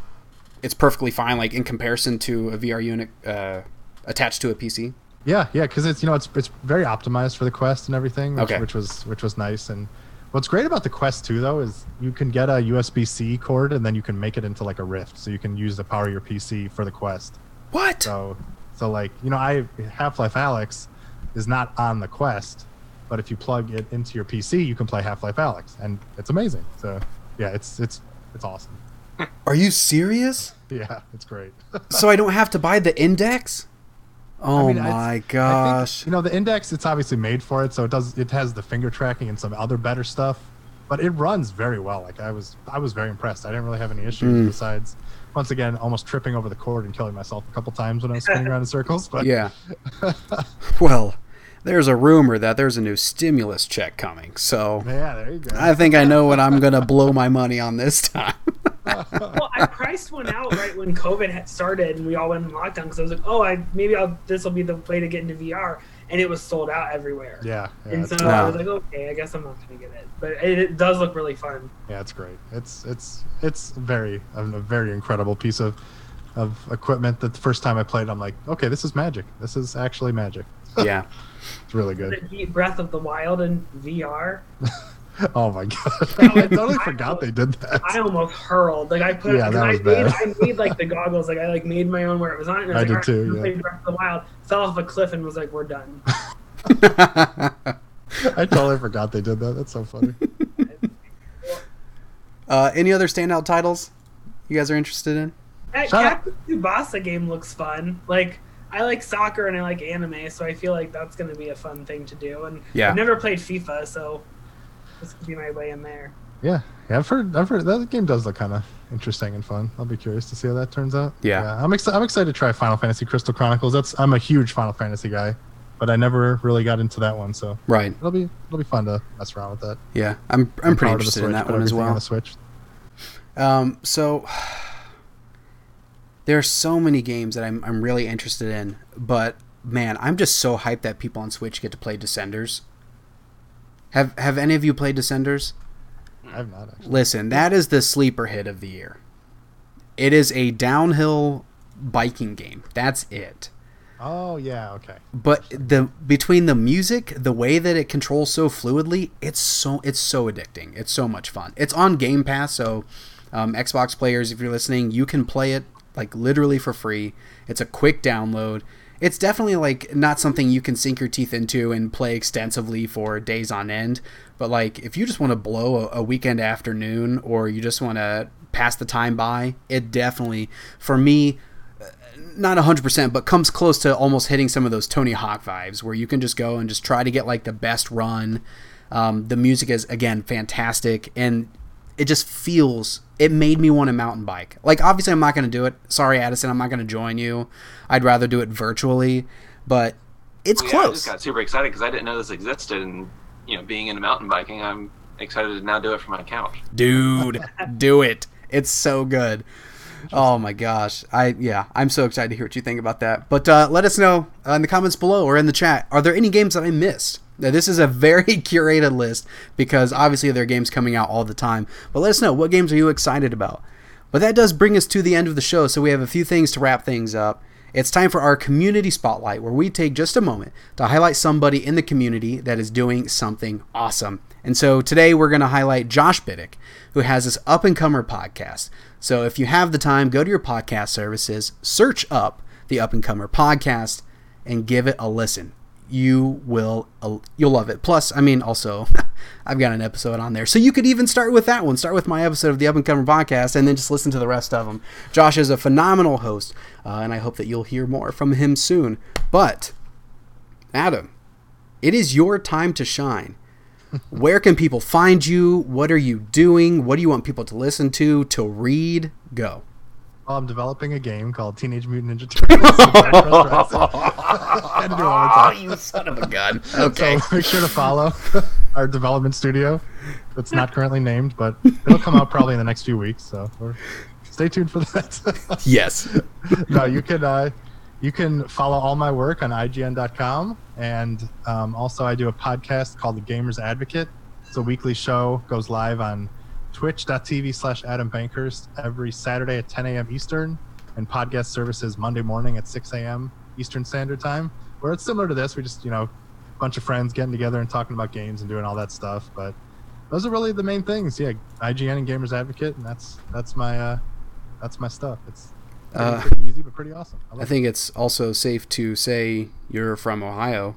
It's 0.62 0.74
perfectly 0.74 1.10
fine, 1.10 1.36
like 1.36 1.52
in 1.52 1.62
comparison 1.62 2.18
to 2.20 2.48
a 2.48 2.58
VR 2.58 2.82
unit 2.82 3.10
uh, 3.26 3.62
attached 4.06 4.40
to 4.42 4.50
a 4.50 4.54
PC. 4.54 4.94
Yeah, 5.26 5.48
yeah, 5.52 5.62
because 5.62 5.86
it's 5.86 6.02
you 6.02 6.06
know 6.06 6.14
it's 6.14 6.28
it's 6.34 6.50
very 6.62 6.84
optimized 6.84 7.36
for 7.36 7.44
the 7.44 7.50
Quest 7.50 7.88
and 7.88 7.94
everything, 7.94 8.34
which, 8.36 8.44
okay. 8.44 8.60
which 8.60 8.74
was 8.74 9.06
which 9.06 9.22
was 9.22 9.36
nice. 9.38 9.68
And 9.68 9.88
what's 10.35 10.48
great 10.48 10.66
about 10.66 10.82
the 10.82 10.90
Quest 10.90 11.24
2 11.27 11.40
though 11.40 11.61
is 11.61 11.86
you 12.01 12.11
can 12.11 12.28
get 12.28 12.48
a 12.48 12.55
USB 12.55 13.06
C 13.06 13.39
cord 13.39 13.73
and 13.73 13.86
then 13.86 13.94
you 13.94 14.02
can 14.02 14.19
make 14.19 14.36
it 14.36 14.44
into 14.44 14.65
like 14.65 14.81
a 14.81 14.82
Rift, 14.82 15.16
so 15.16 15.31
you 15.31 15.39
can 15.39 15.56
use 15.56 15.77
the 15.77 15.85
power 15.85 16.06
of 16.06 16.12
your 16.12 16.20
PC 16.20 16.70
for 16.73 16.85
the 16.85 16.90
Quest. 16.90 17.39
What? 17.70 18.02
So 18.02 18.36
so 18.74 18.90
like 18.90 19.12
you 19.23 19.31
know 19.31 19.36
I 19.36 19.65
Half 19.93 20.19
Life 20.19 20.35
Alyx 20.35 20.89
is 21.36 21.47
not 21.47 21.73
on 21.78 22.01
the 22.01 22.09
Quest, 22.09 22.66
but 23.09 23.20
if 23.20 23.31
you 23.31 23.36
plug 23.36 23.73
it 23.73 23.86
into 23.93 24.16
your 24.16 24.24
PC, 24.24 24.66
you 24.66 24.74
can 24.74 24.89
play 24.89 25.02
Half 25.02 25.23
Life 25.23 25.36
Alyx, 25.36 25.78
and 25.81 26.01
it's 26.19 26.31
amazing. 26.31 26.65
So 26.78 26.98
yeah, 27.39 27.51
it's 27.51 27.78
it's 27.78 28.01
it's 28.35 28.44
awesome. 28.44 28.77
Are 29.47 29.55
you 29.55 29.70
serious? 29.70 30.52
Yeah, 30.70 31.02
it's 31.12 31.24
great. 31.24 31.52
so 31.90 32.09
I 32.09 32.16
don't 32.16 32.32
have 32.32 32.51
to 32.51 32.59
buy 32.59 32.81
the 32.81 33.01
index. 33.01 33.69
Oh 34.46 34.68
I 34.68 34.72
mean, 34.74 34.82
my 34.82 35.22
gosh! 35.26 36.00
Think, 36.00 36.06
you 36.06 36.12
know 36.12 36.20
the 36.20 36.34
index, 36.36 36.70
it's 36.72 36.84
obviously 36.84 37.16
made 37.16 37.42
for 37.42 37.64
it, 37.64 37.72
so 37.72 37.84
it 37.84 37.90
does. 37.90 38.18
It 38.18 38.30
has 38.30 38.52
the 38.52 38.62
finger 38.62 38.90
tracking 38.90 39.30
and 39.30 39.40
some 39.40 39.54
other 39.54 39.78
better 39.78 40.04
stuff, 40.04 40.38
but 40.86 41.00
it 41.00 41.10
runs 41.10 41.50
very 41.50 41.80
well. 41.80 42.02
Like 42.02 42.20
I 42.20 42.30
was, 42.30 42.56
I 42.70 42.78
was 42.78 42.92
very 42.92 43.08
impressed. 43.08 43.46
I 43.46 43.48
didn't 43.48 43.64
really 43.64 43.78
have 43.78 43.90
any 43.90 44.02
issues 44.02 44.34
mm. 44.34 44.46
besides, 44.46 44.96
once 45.34 45.50
again, 45.50 45.78
almost 45.78 46.06
tripping 46.06 46.36
over 46.36 46.50
the 46.50 46.54
cord 46.54 46.84
and 46.84 46.94
killing 46.94 47.14
myself 47.14 47.42
a 47.50 47.54
couple 47.54 47.72
times 47.72 48.02
when 48.02 48.12
I 48.12 48.16
was 48.16 48.24
spinning 48.24 48.46
around 48.48 48.60
in 48.60 48.66
circles. 48.66 49.08
But 49.08 49.24
yeah, 49.24 49.48
well, 50.80 51.14
there's 51.64 51.88
a 51.88 51.96
rumor 51.96 52.38
that 52.38 52.58
there's 52.58 52.76
a 52.76 52.82
new 52.82 52.96
stimulus 52.96 53.66
check 53.66 53.96
coming. 53.96 54.36
So 54.36 54.82
yeah, 54.86 55.14
there 55.14 55.32
you 55.32 55.38
go. 55.38 55.56
I 55.58 55.74
think 55.74 55.94
I 55.94 56.04
know 56.04 56.26
what 56.26 56.38
I'm 56.38 56.60
gonna 56.60 56.84
blow 56.84 57.14
my 57.14 57.30
money 57.30 57.58
on 57.58 57.78
this 57.78 58.02
time. 58.08 58.34
Well, 58.85 59.51
I 59.52 59.66
priced 59.66 60.12
one 60.12 60.28
out 60.28 60.52
right 60.56 60.77
when 60.77 60.94
COVID 60.94 61.31
had 61.31 61.48
started 61.48 61.97
and 61.97 62.06
we 62.06 62.16
all 62.16 62.31
went 62.31 62.44
in 62.44 62.51
lockdown 62.51 62.85
because 62.85 62.98
I 62.98 63.02
was 63.02 63.11
like, 63.12 63.23
oh, 63.24 63.43
I 63.43 63.65
maybe 63.73 63.97
I'll 63.97 64.19
this 64.27 64.44
will 64.44 64.51
be 64.51 64.62
the 64.62 64.77
way 64.77 65.01
to 65.01 65.09
get 65.09 65.23
into 65.23 65.35
VR, 65.35 65.81
and 66.11 66.20
it 66.20 66.28
was 66.28 66.43
sold 66.43 66.70
out 66.70 66.93
everywhere. 66.93 67.40
Yeah, 67.43 67.69
yeah 67.86 67.93
and 67.93 68.09
so 68.09 68.16
I 68.27 68.44
was 68.44 68.56
like, 68.56 68.66
okay, 68.66 69.09
I 69.09 69.15
guess 69.15 69.35
I'm 69.35 69.44
not 69.44 69.56
gonna 69.66 69.81
get 69.81 69.93
it, 69.93 70.06
but 70.20 70.32
it, 70.32 70.59
it, 70.59 70.77
does 70.77 70.98
look 70.98 71.15
really 71.15 71.35
fun. 71.35 71.70
Yeah, 71.89 72.01
it's 72.01 72.12
great. 72.12 72.39
It's 72.52 72.85
it's 72.85 73.24
it's 73.43 73.70
very 73.70 74.20
a 74.35 74.44
very 74.44 74.93
incredible 74.93 75.36
piece 75.36 75.61
of 75.61 75.81
of 76.36 76.59
equipment 76.73 77.20
that 77.20 77.32
the 77.32 77.40
first 77.40 77.62
time 77.62 77.78
I 77.78 77.85
played, 77.85 78.09
I'm 78.09 78.19
like, 78.19 78.35
okay, 78.48 78.69
this 78.69 78.85
is 78.85 78.94
magic. 78.94 79.24
This 79.40 79.56
is 79.56 79.77
actually 79.77 80.12
magic. 80.12 80.47
yeah. 80.78 81.05
It's 81.66 81.74
really 81.74 81.94
good. 81.94 82.27
Breath 82.55 82.78
of 82.78 82.90
the 82.90 82.97
Wild 82.97 83.43
in 83.43 83.66
VR. 83.77 84.40
oh 85.35 85.53
my 85.53 85.65
god! 85.65 85.78
I 86.19 86.47
totally 86.49 86.77
I 86.81 86.85
forgot 86.85 87.20
they 87.20 87.31
did 87.31 87.53
that. 87.55 87.81
I 87.85 87.99
almost 87.99 88.35
hurled. 88.35 88.91
Like 88.91 89.03
I 89.03 89.12
put. 89.12 89.36
Yeah, 89.36 89.51
that 89.51 89.69
was 89.69 89.81
I 89.81 89.82
bad. 89.82 90.07
Made, 90.07 90.15
I 90.15 90.35
made 90.41 90.57
like 90.57 90.77
the 90.77 90.85
goggles. 90.86 91.28
Like 91.28 91.39
I 91.39 91.47
like 91.47 91.65
made 91.65 91.89
my 91.89 92.05
own 92.05 92.19
where 92.19 92.32
it 92.32 92.39
was 92.39 92.49
on. 92.49 92.62
And 92.62 92.73
I, 92.73 92.82
was, 92.82 92.91
I 92.91 92.95
like, 92.95 93.05
did 93.05 93.12
too. 93.12 93.43
Yeah. 93.45 93.61
Breath 93.61 93.78
of 93.81 93.85
the 93.86 93.93
Wild. 93.93 94.23
Fell 94.43 94.62
off 94.62 94.77
a 94.77 94.82
cliff 94.82 95.12
and 95.12 95.24
was 95.24 95.36
like, 95.36 95.53
"We're 95.53 95.65
done." 95.65 96.03
I 96.66 98.47
totally 98.47 98.78
forgot 98.78 99.12
they 99.12 99.20
did 99.20 99.39
that. 99.41 99.53
That's 99.53 99.73
so 99.73 99.85
funny. 99.85 100.15
Uh, 102.49 102.70
any 102.74 102.93
other 102.93 103.07
standout 103.07 103.45
titles 103.45 103.91
you 104.49 104.57
guys 104.57 104.70
are 104.70 104.77
interested 104.77 105.16
in? 105.16 105.32
That 105.73 105.91
Captain 105.91 106.36
Tsubasa 106.49 107.03
game 107.03 107.28
looks 107.28 107.55
fun. 107.55 108.01
Like 108.07 108.39
I 108.70 108.82
like 108.82 109.03
soccer 109.03 109.47
and 109.47 109.57
I 109.57 109.62
like 109.62 109.82
anime, 109.82 110.31
so 110.31 110.45
I 110.45 110.55
feel 110.55 110.73
like 110.73 110.93
that's 110.93 111.16
going 111.16 111.31
to 111.31 111.36
be 111.39 111.49
a 111.51 111.55
fun 111.55 111.85
thing 111.86 112.05
to 112.07 112.15
do. 112.15 112.45
And 112.45 112.62
yeah. 112.73 112.91
I've 112.91 112.97
never 112.97 113.16
played 113.16 113.39
FIFA, 113.39 113.86
so 113.86 114.23
this 115.05 115.14
could 115.14 115.26
be 115.26 115.35
my 115.35 115.51
way 115.51 115.70
in 115.70 115.82
there. 115.82 116.12
Yeah, 116.43 116.60
yeah, 116.90 116.98
I've 116.98 117.09
heard, 117.09 117.36
I've 117.36 117.48
heard 117.48 117.64
that 117.64 117.90
game 117.90 118.05
does 118.05 118.26
look 118.26 118.36
kind 118.36 118.52
of 118.52 118.64
interesting 118.93 119.35
and 119.35 119.44
fun. 119.44 119.70
I'll 119.78 119.85
be 119.85 119.97
curious 119.97 120.28
to 120.31 120.36
see 120.36 120.48
how 120.48 120.55
that 120.55 120.70
turns 120.70 120.94
out. 120.94 121.14
Yeah, 121.22 121.43
yeah 121.43 121.64
I'm 121.64 121.72
excited. 121.72 121.97
I'm 121.97 122.02
excited 122.02 122.26
to 122.26 122.32
try 122.32 122.52
Final 122.52 122.76
Fantasy 122.76 123.05
Crystal 123.05 123.32
Chronicles. 123.32 123.72
That's 123.72 123.98
I'm 123.98 124.12
a 124.12 124.18
huge 124.18 124.52
Final 124.52 124.72
Fantasy 124.72 125.09
guy, 125.09 125.35
but 125.78 125.90
I 125.90 125.97
never 125.97 126.40
really 126.43 126.64
got 126.64 126.81
into 126.81 127.01
that 127.01 127.16
one. 127.16 127.32
So 127.32 127.59
right, 127.66 127.93
it'll 127.93 128.10
be 128.10 128.28
it'll 128.48 128.59
be 128.59 128.64
fun 128.64 128.85
to 128.86 129.02
mess 129.18 129.36
around 129.36 129.52
with 129.52 129.60
that. 129.60 129.78
Yeah, 129.94 130.16
I'm 130.31 130.52
I'm 130.62 130.76
pretty 130.76 130.93
interested 130.93 131.20
Switch, 131.20 131.26
in 131.26 131.32
that 131.32 131.48
one 131.48 131.62
as 131.62 131.72
well. 131.72 131.89
On 131.89 131.94
the 131.94 132.01
Switch. 132.01 132.35
Um, 133.36 133.78
so 133.82 134.26
there 136.26 136.39
are 136.39 136.43
so 136.43 136.78
many 136.78 137.02
games 137.02 137.35
that 137.35 137.44
I'm 137.44 137.64
I'm 137.64 137.82
really 137.82 138.06
interested 138.06 138.48
in, 138.48 138.76
but 138.97 139.36
man, 139.62 139.97
I'm 139.98 140.16
just 140.16 140.36
so 140.36 140.59
hyped 140.59 140.82
that 140.82 140.98
people 140.98 141.22
on 141.22 141.31
Switch 141.31 141.62
get 141.62 141.72
to 141.72 141.78
play 141.78 141.97
Descenders. 141.97 142.60
Have 143.94 144.18
Have 144.18 144.38
any 144.38 144.54
of 144.54 144.64
you 144.64 144.74
played 144.74 144.96
Descenders? 144.96 145.52
I've 146.26 146.50
not 146.50 146.68
actually. 146.68 146.92
Listen, 146.92 147.28
that 147.28 147.52
is 147.52 147.68
the 147.68 147.80
sleeper 147.80 148.26
hit 148.26 148.46
of 148.46 148.60
the 148.60 148.68
year. 148.68 148.98
It 149.96 150.12
is 150.12 150.32
a 150.32 150.50
downhill 150.50 151.44
biking 151.76 152.34
game. 152.34 152.64
That's 152.74 153.06
it. 153.10 153.50
Oh 154.00 154.36
yeah, 154.36 154.72
okay. 154.72 154.96
But 155.12 155.48
the 155.50 155.90
between 156.04 156.46
the 156.46 156.56
music, 156.56 157.14
the 157.16 157.32
way 157.32 157.60
that 157.60 157.76
it 157.76 157.88
controls 157.88 158.32
so 158.32 158.48
fluidly, 158.48 159.10
it's 159.22 159.38
so 159.38 159.80
it's 159.84 160.00
so 160.00 160.30
addicting. 160.30 160.76
It's 160.76 160.92
so 160.92 161.06
much 161.06 161.30
fun. 161.30 161.52
It's 161.56 161.72
on 161.72 161.94
Game 161.94 162.24
Pass, 162.24 162.52
so 162.52 162.84
um, 163.32 163.54
Xbox 163.54 163.96
players, 163.96 164.32
if 164.32 164.40
you're 164.40 164.50
listening, 164.50 164.90
you 164.90 165.06
can 165.06 165.24
play 165.24 165.52
it 165.52 165.62
like 165.96 166.16
literally 166.16 166.58
for 166.58 166.72
free. 166.72 167.14
It's 167.46 167.60
a 167.60 167.66
quick 167.66 168.02
download. 168.02 168.62
It's 169.05 169.18
definitely 169.18 169.56
like 169.56 169.94
not 169.94 170.18
something 170.18 170.48
you 170.48 170.62
can 170.62 170.76
sink 170.76 170.98
your 170.98 171.10
teeth 171.10 171.35
into 171.35 171.72
and 171.72 171.93
play 171.93 172.16
extensively 172.16 172.86
for 172.86 173.20
days 173.20 173.52
on 173.52 173.70
end. 173.70 174.01
But 174.39 174.48
like 174.48 174.78
if 174.78 174.97
you 174.97 175.05
just 175.05 175.20
want 175.20 175.31
to 175.31 175.36
blow 175.36 175.89
a, 175.89 175.98
a 175.98 176.02
weekend 176.02 176.40
afternoon 176.40 177.18
or 177.18 177.47
you 177.47 177.60
just 177.60 177.82
want 177.82 177.98
to 177.98 178.31
pass 178.52 178.76
the 178.76 178.86
time 178.86 179.14
by, 179.14 179.56
it 179.68 179.90
definitely 179.90 180.48
for 180.78 180.97
me 180.97 181.39
not 182.35 182.56
100% 182.56 183.12
but 183.12 183.26
comes 183.26 183.51
close 183.51 183.78
to 183.81 183.94
almost 183.94 184.28
hitting 184.28 184.48
some 184.48 184.64
of 184.64 184.70
those 184.70 184.86
tony 184.86 185.12
hawk 185.12 185.44
vibes 185.44 185.82
where 185.82 185.93
you 185.93 186.06
can 186.06 186.18
just 186.18 186.36
go 186.36 186.56
and 186.56 186.70
just 186.70 186.82
try 186.82 187.05
to 187.05 187.10
get 187.10 187.26
like 187.26 187.44
the 187.44 187.52
best 187.52 187.90
run 187.90 188.40
um, 188.90 189.28
the 189.28 189.36
music 189.36 189.68
is 189.68 189.85
again 189.85 190.22
fantastic 190.22 191.12
and 191.14 191.48
it 191.96 192.06
just 192.06 192.26
feels 192.26 193.00
it 193.18 193.30
made 193.30 193.60
me 193.60 193.70
want 193.70 193.90
a 193.90 193.92
mountain 193.92 194.24
bike. 194.24 194.56
Like 194.62 194.82
obviously 194.82 195.12
i'm 195.12 195.20
not 195.20 195.34
going 195.34 195.44
to 195.44 195.50
do 195.50 195.64
it. 195.64 195.74
Sorry 195.88 196.18
addison 196.18 196.50
i'm 196.50 196.58
not 196.58 196.68
going 196.70 196.80
to 196.80 196.84
join 196.84 197.18
you. 197.18 197.48
I'd 197.88 198.04
rather 198.04 198.26
do 198.26 198.40
it 198.40 198.48
virtually 198.48 199.26
but 199.66 199.94
it's 200.44 200.62
Well, 200.62 200.72
yeah, 200.72 200.80
close 200.82 200.90
I 200.90 200.94
just 200.94 201.06
got 201.06 201.20
super 201.22 201.40
excited 201.40 201.68
because 201.68 201.82
I 201.82 201.90
didn't 201.90 202.04
know 202.04 202.18
this 202.18 202.30
existed, 202.30 202.82
and 202.82 203.08
you 203.46 203.56
know, 203.56 203.62
being 203.62 203.86
into 203.86 204.00
mountain 204.00 204.28
biking, 204.28 204.60
I'm 204.60 204.90
excited 205.18 205.48
to 205.48 205.60
now 205.64 205.78
do 205.78 205.94
it 205.94 206.00
from 206.00 206.12
my 206.12 206.22
couch. 206.22 206.58
dude 206.74 207.42
do 207.78 208.02
it. 208.02 208.26
It's 208.48 208.70
so 208.70 209.04
good. 209.04 209.44
Oh 210.12 210.38
my 210.38 210.52
gosh. 210.52 211.04
I 211.12 211.34
yeah 211.38 211.64
i'm 211.74 211.88
so 211.88 212.04
excited 212.04 212.28
to 212.28 212.36
hear 212.36 212.44
what 212.44 212.56
you 212.56 212.62
think 212.62 212.78
about 212.78 213.00
that. 213.00 213.28
But 213.28 213.48
uh, 213.48 213.68
let 213.70 213.84
us 213.84 213.98
know 213.98 214.26
uh, 214.46 214.52
in 214.52 214.62
the 214.62 214.68
comments 214.68 214.96
below 214.96 215.24
or 215.24 215.36
in 215.36 215.46
the 215.46 215.52
chat. 215.52 215.86
Are 215.90 216.02
there 216.02 216.14
any 216.14 216.28
games 216.30 216.54
that 216.54 216.62
i 216.62 216.70
missed 216.70 217.20
now, 217.39 217.51
this 217.51 217.69
is 217.69 217.78
a 217.78 217.86
very 217.86 218.23
curated 218.24 218.97
list 218.97 219.27
because 219.56 219.93
obviously 219.93 220.31
there 220.31 220.44
are 220.44 220.47
games 220.47 220.70
coming 220.70 220.94
out 220.94 221.09
all 221.09 221.24
the 221.24 221.35
time 221.35 221.66
but 221.93 222.01
let 222.01 222.11
us 222.11 222.23
know 222.23 222.32
what 222.32 222.51
games 222.51 222.73
are 222.73 222.77
you 222.77 222.89
excited 222.89 223.32
about 223.32 223.62
but 224.11 224.20
that 224.20 224.36
does 224.36 224.52
bring 224.52 224.77
us 224.77 224.86
to 224.86 225.02
the 225.02 225.15
end 225.15 225.28
of 225.28 225.35
the 225.35 225.40
show 225.40 225.66
so 225.66 225.82
we 225.82 225.90
have 225.90 226.01
a 226.01 226.06
few 226.06 226.24
things 226.24 226.52
to 226.52 226.61
wrap 226.61 226.85
things 226.85 227.15
up 227.15 227.43
it's 227.74 227.90
time 227.90 228.09
for 228.09 228.20
our 228.20 228.36
community 228.36 228.89
spotlight, 228.89 229.43
where 229.43 229.52
we 229.52 229.69
take 229.69 229.94
just 229.94 230.16
a 230.16 230.20
moment 230.20 230.52
to 230.77 230.86
highlight 230.86 231.16
somebody 231.16 231.66
in 231.66 231.74
the 231.74 231.82
community 231.82 232.39
that 232.39 232.61
is 232.61 232.70
doing 232.70 233.09
something 233.09 233.65
awesome. 233.74 234.20
And 234.44 234.56
so 234.56 234.81
today 234.81 235.12
we're 235.12 235.28
going 235.28 235.40
to 235.40 235.48
highlight 235.48 235.89
Josh 235.89 236.20
Biddick, 236.20 236.56
who 236.93 237.01
has 237.01 237.24
this 237.24 237.36
up 237.48 237.65
and 237.65 237.77
comer 237.77 238.05
podcast. 238.05 238.70
So 239.01 239.24
if 239.24 239.40
you 239.40 239.47
have 239.47 239.73
the 239.73 239.78
time, 239.78 240.09
go 240.09 240.23
to 240.23 240.31
your 240.31 240.39
podcast 240.39 240.90
services, 240.90 241.51
search 241.62 242.06
up 242.12 242.43
the 242.69 242.78
Up 242.78 242.93
and 242.93 243.02
Comer 243.02 243.27
podcast, 243.27 244.02
and 244.47 244.69
give 244.69 244.86
it 244.86 244.97
a 245.01 245.09
listen. 245.09 245.52
You 245.94 246.42
will 246.44 246.88
uh, 247.02 247.18
you'll 247.36 247.52
love 247.52 247.68
it. 247.68 247.82
Plus, 247.82 248.14
I 248.16 248.20
mean, 248.20 248.42
also 248.42 248.88
I've 249.46 249.60
got 249.60 249.70
an 249.70 249.80
episode 249.80 250.18
on 250.18 250.32
there, 250.32 250.44
so 250.44 250.58
you 250.58 250.72
could 250.72 250.86
even 250.86 251.06
start 251.06 251.32
with 251.32 251.46
that 251.46 251.64
one. 251.64 251.76
Start 251.76 251.94
with 251.94 252.08
my 252.08 252.24
episode 252.24 252.48
of 252.48 252.58
the 252.58 252.66
Up 252.66 252.74
and 252.74 252.84
Coming 252.84 253.06
podcast, 253.06 253.54
and 253.54 253.68
then 253.68 253.76
just 253.76 253.92
listen 253.92 254.10
to 254.10 254.18
the 254.18 254.26
rest 254.26 254.52
of 254.52 254.66
them. 254.66 254.82
Josh 255.12 255.38
is 255.38 255.50
a 255.50 255.56
phenomenal 255.56 256.18
host, 256.18 256.52
uh, 256.84 256.98
and 256.98 257.14
I 257.14 257.18
hope 257.18 257.36
that 257.36 257.46
you'll 257.46 257.62
hear 257.62 257.86
more 257.86 258.10
from 258.10 258.32
him 258.32 258.56
soon. 258.56 258.98
But 259.30 259.72
Adam, 260.72 261.14
it 261.80 261.94
is 261.94 262.16
your 262.16 262.40
time 262.40 262.74
to 262.74 262.84
shine. 262.84 263.36
Where 264.10 264.40
can 264.40 264.56
people 264.56 264.80
find 264.80 265.24
you? 265.24 265.58
What 265.58 265.92
are 265.92 265.96
you 265.96 266.18
doing? 266.18 266.84
What 266.84 266.96
do 266.96 267.02
you 267.02 267.08
want 267.08 267.22
people 267.22 267.44
to 267.44 267.56
listen 267.56 267.90
to, 267.90 268.24
to 268.24 268.48
read? 268.48 269.12
Go. 269.32 269.62
Well, 270.26 270.38
I'm 270.38 270.46
developing 270.46 270.94
a 270.94 270.98
game 270.98 271.34
called 271.34 271.59
Teenage 271.59 271.86
Mutant 271.86 272.18
Ninja 272.18 272.30
Turtles. 272.30 272.76
Had 274.74 274.88
to 274.88 274.96
do 274.96 275.02
it 275.02 275.06
one 275.06 275.20
more 275.20 275.28
time. 275.28 275.62
you 275.62 275.76
son 275.76 276.09
of 276.09 276.16
a 276.16 276.26
gun. 276.26 276.62
Okay. 276.74 277.18
So 277.18 277.36
make 277.36 277.44
sure 277.44 277.60
to 277.60 277.68
follow 277.68 278.10
our 278.74 278.88
development 278.88 279.34
studio. 279.34 279.80
It's 280.38 280.52
not 280.52 280.72
currently 280.72 281.01
named, 281.01 281.36
but 281.36 281.56
it'll 281.64 281.98
come 281.98 282.14
out 282.14 282.30
probably 282.30 282.55
in 282.55 282.59
the 282.59 282.64
next 282.64 282.84
few 282.84 282.96
weeks. 282.96 283.22
So 283.22 283.51
we're, 283.60 283.74
stay 284.22 284.48
tuned 284.48 284.70
for 284.70 284.80
that. 284.80 285.60
yes. 285.66 286.18
no, 286.70 286.86
you 286.86 287.02
can 287.02 287.22
uh, 287.22 287.51
you 288.01 288.10
can 288.10 288.48
follow 288.48 288.78
all 288.78 288.96
my 288.96 289.10
work 289.10 289.42
on 289.42 289.51
IGN.com, 289.51 290.56
and 290.78 291.28
um, 291.46 291.74
also 291.74 292.06
I 292.06 292.14
do 292.14 292.28
a 292.28 292.32
podcast 292.32 292.96
called 292.96 293.16
The 293.16 293.20
Gamers 293.20 293.59
Advocate. 293.59 294.09
It's 294.46 294.56
a 294.56 294.62
weekly 294.62 294.94
show, 294.94 295.42
goes 295.48 295.68
live 295.68 296.01
on 296.01 296.30
Twitch.tv 296.74 297.55
slash 297.55 297.84
Adam 297.84 298.10
Bankhurst 298.10 298.68
every 298.84 299.10
Saturday 299.12 299.56
at 299.59 299.68
10 299.68 299.86
a.m. 299.86 300.09
Eastern, 300.10 300.59
and 300.96 301.09
podcast 301.09 301.46
services 301.46 301.96
Monday 301.96 302.20
morning 302.20 302.59
at 302.59 302.68
6 302.68 302.92
a.m. 302.92 303.32
Eastern 303.56 303.84
Standard 303.84 304.20
Time. 304.20 304.51
Where 304.80 304.92
it's 304.92 305.05
similar 305.05 305.26
to 305.28 305.34
this, 305.34 305.56
we 305.56 305.62
just 305.62 305.84
you 305.84 305.90
know, 305.90 306.02
a 306.02 306.59
bunch 306.60 306.76
of 306.76 306.82
friends 306.82 307.12
getting 307.12 307.32
together 307.32 307.60
and 307.60 307.70
talking 307.70 307.94
about 307.94 308.12
games 308.12 308.40
and 308.42 308.51
doing 308.51 308.64
all 308.64 308.74
that 308.74 308.90
stuff. 308.92 309.30
But 309.34 309.55
those 310.10 310.26
are 310.26 310.30
really 310.30 310.52
the 310.52 310.62
main 310.64 310.82
things. 310.82 311.18
Yeah, 311.18 311.32
IGN 311.62 311.98
and 311.98 312.09
Gamers 312.09 312.36
Advocate, 312.38 312.76
and 312.76 312.84
that's 312.84 313.18
that's 313.32 313.56
my 313.56 313.78
uh, 313.78 313.98
that's 314.60 314.78
my 314.80 314.88
stuff. 314.88 315.18
It's 315.28 315.52
pretty, 315.92 316.05
Uh, 316.06 316.20
pretty 316.20 316.44
easy, 316.44 316.62
but 316.62 316.74
pretty 316.74 316.92
awesome. 316.92 317.20
I, 317.32 317.42
I 317.42 317.44
think 317.44 317.66
it's 317.66 317.90
also 317.90 318.32
safe 318.32 318.68
to 318.70 318.96
say 318.96 319.48
you're 319.70 319.96
from 319.96 320.22
Ohio. 320.24 320.76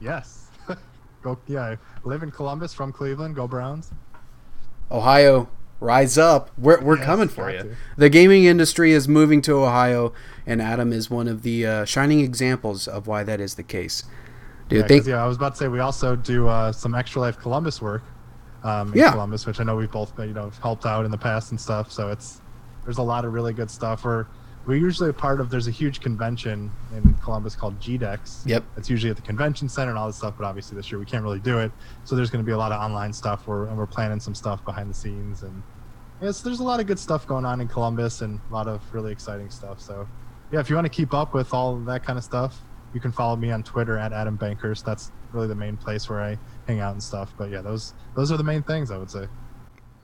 yes. 0.00 0.48
go 1.22 1.38
yeah, 1.46 1.62
I 1.62 1.78
live 2.04 2.22
in 2.22 2.30
Columbus 2.30 2.72
from 2.74 2.92
Cleveland. 2.92 3.34
Go 3.34 3.48
Browns. 3.48 3.90
Ohio, 4.90 5.48
rise 5.80 6.18
up. 6.18 6.50
We're, 6.58 6.80
we're 6.80 6.96
Yes, 6.96 7.06
coming 7.06 7.28
for 7.28 7.50
you. 7.50 7.58
to. 7.58 7.76
The 7.96 8.08
gaming 8.10 8.44
industry 8.44 8.92
is 8.92 9.08
moving 9.08 9.40
to 9.42 9.54
Ohio, 9.62 10.12
and 10.46 10.60
Adam 10.60 10.92
is 10.92 11.10
one 11.10 11.28
of 11.28 11.42
the 11.42 11.66
uh, 11.66 11.84
shining 11.84 12.20
examples 12.20 12.88
of 12.88 13.06
why 13.06 13.22
that 13.24 13.40
is 13.40 13.54
the 13.54 13.62
case. 13.62 14.04
Do 14.68 14.76
you 14.76 14.82
Yeah, 14.82 14.88
think? 14.88 15.06
yeah, 15.06 15.22
I 15.22 15.26
was 15.26 15.36
about 15.36 15.52
to 15.54 15.58
say 15.58 15.68
we 15.68 15.80
also 15.80 16.16
do 16.16 16.48
uh, 16.48 16.72
some 16.72 16.94
Extra 16.94 17.20
Life 17.20 17.38
Columbus 17.38 17.80
work 17.82 18.02
um, 18.62 18.92
in 18.92 18.98
Yeah. 18.98 19.12
Columbus, 19.12 19.46
which 19.46 19.60
I 19.60 19.64
know 19.64 19.76
we've 19.76 19.90
both 19.90 20.12
you 20.18 20.32
know 20.34 20.50
helped 20.62 20.86
out 20.86 21.04
in 21.04 21.10
the 21.10 21.18
past 21.18 21.50
and 21.50 21.60
stuff. 21.60 21.90
So 21.90 22.10
it's 22.10 22.40
there's 22.84 22.98
a 22.98 23.02
lot 23.02 23.24
of 23.24 23.32
really 23.32 23.52
good 23.52 23.70
stuff. 23.70 24.04
We're 24.04 24.26
we're 24.66 24.76
usually 24.76 25.10
a 25.10 25.12
part 25.12 25.40
of. 25.40 25.50
There's 25.50 25.66
a 25.66 25.72
huge 25.72 26.00
convention 26.00 26.70
in 26.94 27.14
Columbus 27.14 27.56
called 27.56 27.80
GDEX. 27.80 28.46
Yep. 28.46 28.64
It's 28.76 28.90
usually 28.90 29.10
at 29.10 29.16
the 29.16 29.22
convention 29.22 29.68
center 29.68 29.90
and 29.90 29.98
all 29.98 30.06
this 30.06 30.16
stuff, 30.16 30.34
but 30.38 30.44
obviously 30.44 30.76
this 30.76 30.90
year 30.90 30.98
we 30.98 31.06
can't 31.06 31.22
really 31.22 31.40
do 31.40 31.58
it. 31.58 31.72
So 32.04 32.14
there's 32.14 32.30
going 32.30 32.44
to 32.44 32.46
be 32.46 32.52
a 32.52 32.58
lot 32.58 32.72
of 32.72 32.80
online 32.80 33.12
stuff. 33.12 33.46
Where 33.46 33.64
and 33.64 33.76
we're 33.76 33.86
planning 33.86 34.20
some 34.20 34.34
stuff 34.34 34.64
behind 34.64 34.90
the 34.90 34.94
scenes 34.94 35.42
and. 35.42 35.62
Yes, 36.22 36.42
there's 36.42 36.60
a 36.60 36.64
lot 36.64 36.80
of 36.80 36.86
good 36.86 36.98
stuff 36.98 37.26
going 37.26 37.46
on 37.46 37.62
in 37.62 37.68
Columbus 37.68 38.20
and 38.20 38.38
a 38.50 38.52
lot 38.52 38.68
of 38.68 38.82
really 38.92 39.10
exciting 39.10 39.48
stuff. 39.48 39.80
So, 39.80 40.06
yeah, 40.52 40.60
if 40.60 40.68
you 40.68 40.76
want 40.76 40.84
to 40.84 40.90
keep 40.90 41.14
up 41.14 41.32
with 41.32 41.54
all 41.54 41.76
that 41.76 42.04
kind 42.04 42.18
of 42.18 42.24
stuff, 42.24 42.60
you 42.92 43.00
can 43.00 43.10
follow 43.10 43.36
me 43.36 43.50
on 43.50 43.62
Twitter 43.62 43.96
at 43.96 44.12
Adam 44.12 44.36
Bankhurst. 44.36 44.84
That's 44.84 45.12
really 45.32 45.46
the 45.46 45.54
main 45.54 45.78
place 45.78 46.10
where 46.10 46.20
I 46.20 46.38
hang 46.66 46.80
out 46.80 46.92
and 46.92 47.02
stuff. 47.02 47.32
But 47.38 47.50
yeah, 47.50 47.62
those 47.62 47.94
those 48.14 48.30
are 48.30 48.36
the 48.36 48.44
main 48.44 48.62
things 48.62 48.90
I 48.90 48.98
would 48.98 49.10
say. 49.10 49.28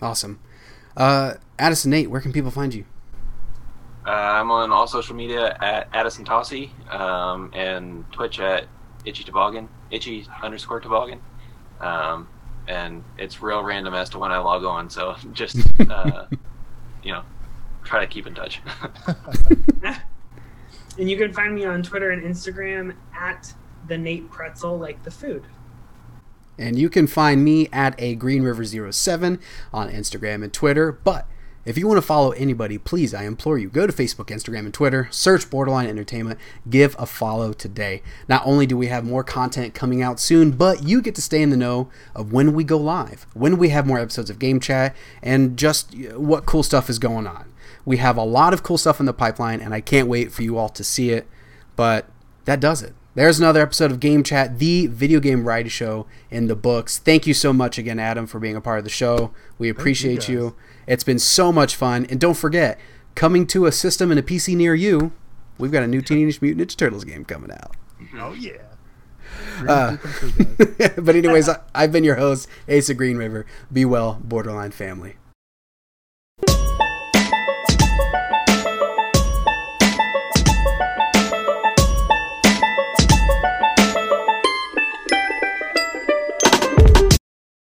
Awesome. 0.00 0.40
Uh, 0.96 1.34
Addison 1.58 1.90
Nate, 1.90 2.10
where 2.10 2.22
can 2.22 2.32
people 2.32 2.50
find 2.50 2.72
you? 2.72 2.86
Uh, 4.06 4.10
I'm 4.10 4.50
on 4.50 4.70
all 4.70 4.86
social 4.86 5.16
media 5.16 5.56
at 5.60 5.88
Addison 5.92 6.24
Tossi 6.24 6.70
um, 6.94 7.50
and 7.54 8.04
Twitch 8.12 8.38
at 8.38 8.66
Itchy 9.04 9.24
Toboggan, 9.24 9.68
Itchy 9.90 10.26
underscore 10.42 10.80
Toboggan. 10.80 11.20
Um, 11.80 12.28
and 12.68 13.04
it's 13.18 13.42
real 13.42 13.62
random 13.62 13.94
as 13.94 14.08
to 14.10 14.18
when 14.18 14.32
I 14.32 14.38
log 14.38 14.64
on, 14.64 14.90
so 14.90 15.16
just 15.32 15.58
uh, 15.90 16.26
you 17.02 17.12
know, 17.12 17.22
try 17.84 18.00
to 18.00 18.06
keep 18.06 18.26
in 18.26 18.34
touch. 18.34 18.60
And 20.98 21.10
you 21.10 21.16
can 21.16 21.32
find 21.32 21.54
me 21.54 21.64
on 21.64 21.82
Twitter 21.82 22.10
and 22.10 22.22
Instagram 22.22 22.94
at 23.14 23.52
the 23.86 23.98
Nate 23.98 24.30
Pretzel, 24.30 24.78
like 24.78 25.02
the 25.02 25.10
food. 25.10 25.44
And 26.58 26.78
you 26.78 26.88
can 26.88 27.06
find 27.06 27.44
me 27.44 27.68
at 27.70 27.94
a 27.98 28.14
Green 28.14 28.42
River 28.42 28.64
07 28.64 29.38
on 29.74 29.90
Instagram 29.90 30.42
and 30.42 30.52
Twitter. 30.52 30.90
But 30.90 31.26
if 31.66 31.76
you 31.76 31.88
want 31.88 31.98
to 31.98 32.06
follow 32.06 32.30
anybody, 32.30 32.78
please, 32.78 33.12
I 33.12 33.24
implore 33.24 33.58
you, 33.58 33.68
go 33.68 33.88
to 33.88 33.92
Facebook, 33.92 34.26
Instagram, 34.26 34.60
and 34.60 34.72
Twitter, 34.72 35.08
search 35.10 35.50
Borderline 35.50 35.88
Entertainment, 35.88 36.38
give 36.70 36.94
a 36.96 37.06
follow 37.06 37.52
today. 37.52 38.02
Not 38.28 38.46
only 38.46 38.66
do 38.66 38.76
we 38.76 38.86
have 38.86 39.04
more 39.04 39.24
content 39.24 39.74
coming 39.74 40.00
out 40.00 40.20
soon, 40.20 40.52
but 40.52 40.84
you 40.84 41.02
get 41.02 41.16
to 41.16 41.22
stay 41.22 41.42
in 41.42 41.50
the 41.50 41.56
know 41.56 41.90
of 42.14 42.32
when 42.32 42.54
we 42.54 42.62
go 42.62 42.76
live, 42.76 43.26
when 43.34 43.58
we 43.58 43.70
have 43.70 43.84
more 43.84 43.98
episodes 43.98 44.30
of 44.30 44.38
Game 44.38 44.60
Chat, 44.60 44.94
and 45.22 45.58
just 45.58 45.92
uh, 45.94 46.20
what 46.20 46.46
cool 46.46 46.62
stuff 46.62 46.88
is 46.88 47.00
going 47.00 47.26
on. 47.26 47.52
We 47.84 47.96
have 47.96 48.16
a 48.16 48.24
lot 48.24 48.54
of 48.54 48.62
cool 48.62 48.78
stuff 48.78 49.00
in 49.00 49.06
the 49.06 49.12
pipeline, 49.12 49.60
and 49.60 49.74
I 49.74 49.80
can't 49.80 50.08
wait 50.08 50.30
for 50.30 50.42
you 50.42 50.56
all 50.56 50.68
to 50.68 50.84
see 50.84 51.10
it. 51.10 51.26
But 51.74 52.08
that 52.44 52.60
does 52.60 52.82
it. 52.82 52.94
There's 53.16 53.38
another 53.38 53.62
episode 53.62 53.90
of 53.90 53.98
Game 53.98 54.22
Chat, 54.22 54.58
the 54.58 54.86
video 54.88 55.20
game 55.20 55.42
variety 55.42 55.70
show 55.70 56.06
in 56.30 56.48
the 56.48 56.54
books. 56.54 56.98
Thank 56.98 57.26
you 57.26 57.32
so 57.32 57.52
much 57.52 57.78
again, 57.78 57.98
Adam, 57.98 58.26
for 58.26 58.38
being 58.38 58.56
a 58.56 58.60
part 58.60 58.78
of 58.78 58.84
the 58.84 58.90
show. 58.90 59.32
We 59.58 59.68
appreciate 59.68 60.20
guys. 60.20 60.28
you. 60.28 60.54
It's 60.86 61.04
been 61.04 61.18
so 61.18 61.52
much 61.52 61.76
fun. 61.76 62.06
And 62.08 62.20
don't 62.20 62.36
forget, 62.36 62.78
coming 63.14 63.46
to 63.48 63.66
a 63.66 63.72
system 63.72 64.10
and 64.10 64.20
a 64.20 64.22
PC 64.22 64.56
near 64.56 64.74
you, 64.74 65.12
we've 65.58 65.72
got 65.72 65.82
a 65.82 65.86
new 65.86 66.00
Teenage 66.00 66.40
Mutant 66.42 66.68
Ninja 66.68 66.76
Turtles 66.76 67.04
game 67.04 67.24
coming 67.24 67.50
out. 67.50 67.76
Oh 68.18 68.32
yeah. 68.32 68.62
Uh, 69.68 69.96
but 70.96 71.16
anyways, 71.16 71.48
I, 71.48 71.60
I've 71.74 71.92
been 71.92 72.04
your 72.04 72.16
host, 72.16 72.48
Asa 72.70 72.94
Green 72.94 73.16
River. 73.16 73.46
Be 73.72 73.84
well, 73.84 74.20
Borderline 74.22 74.70
family. 74.70 75.16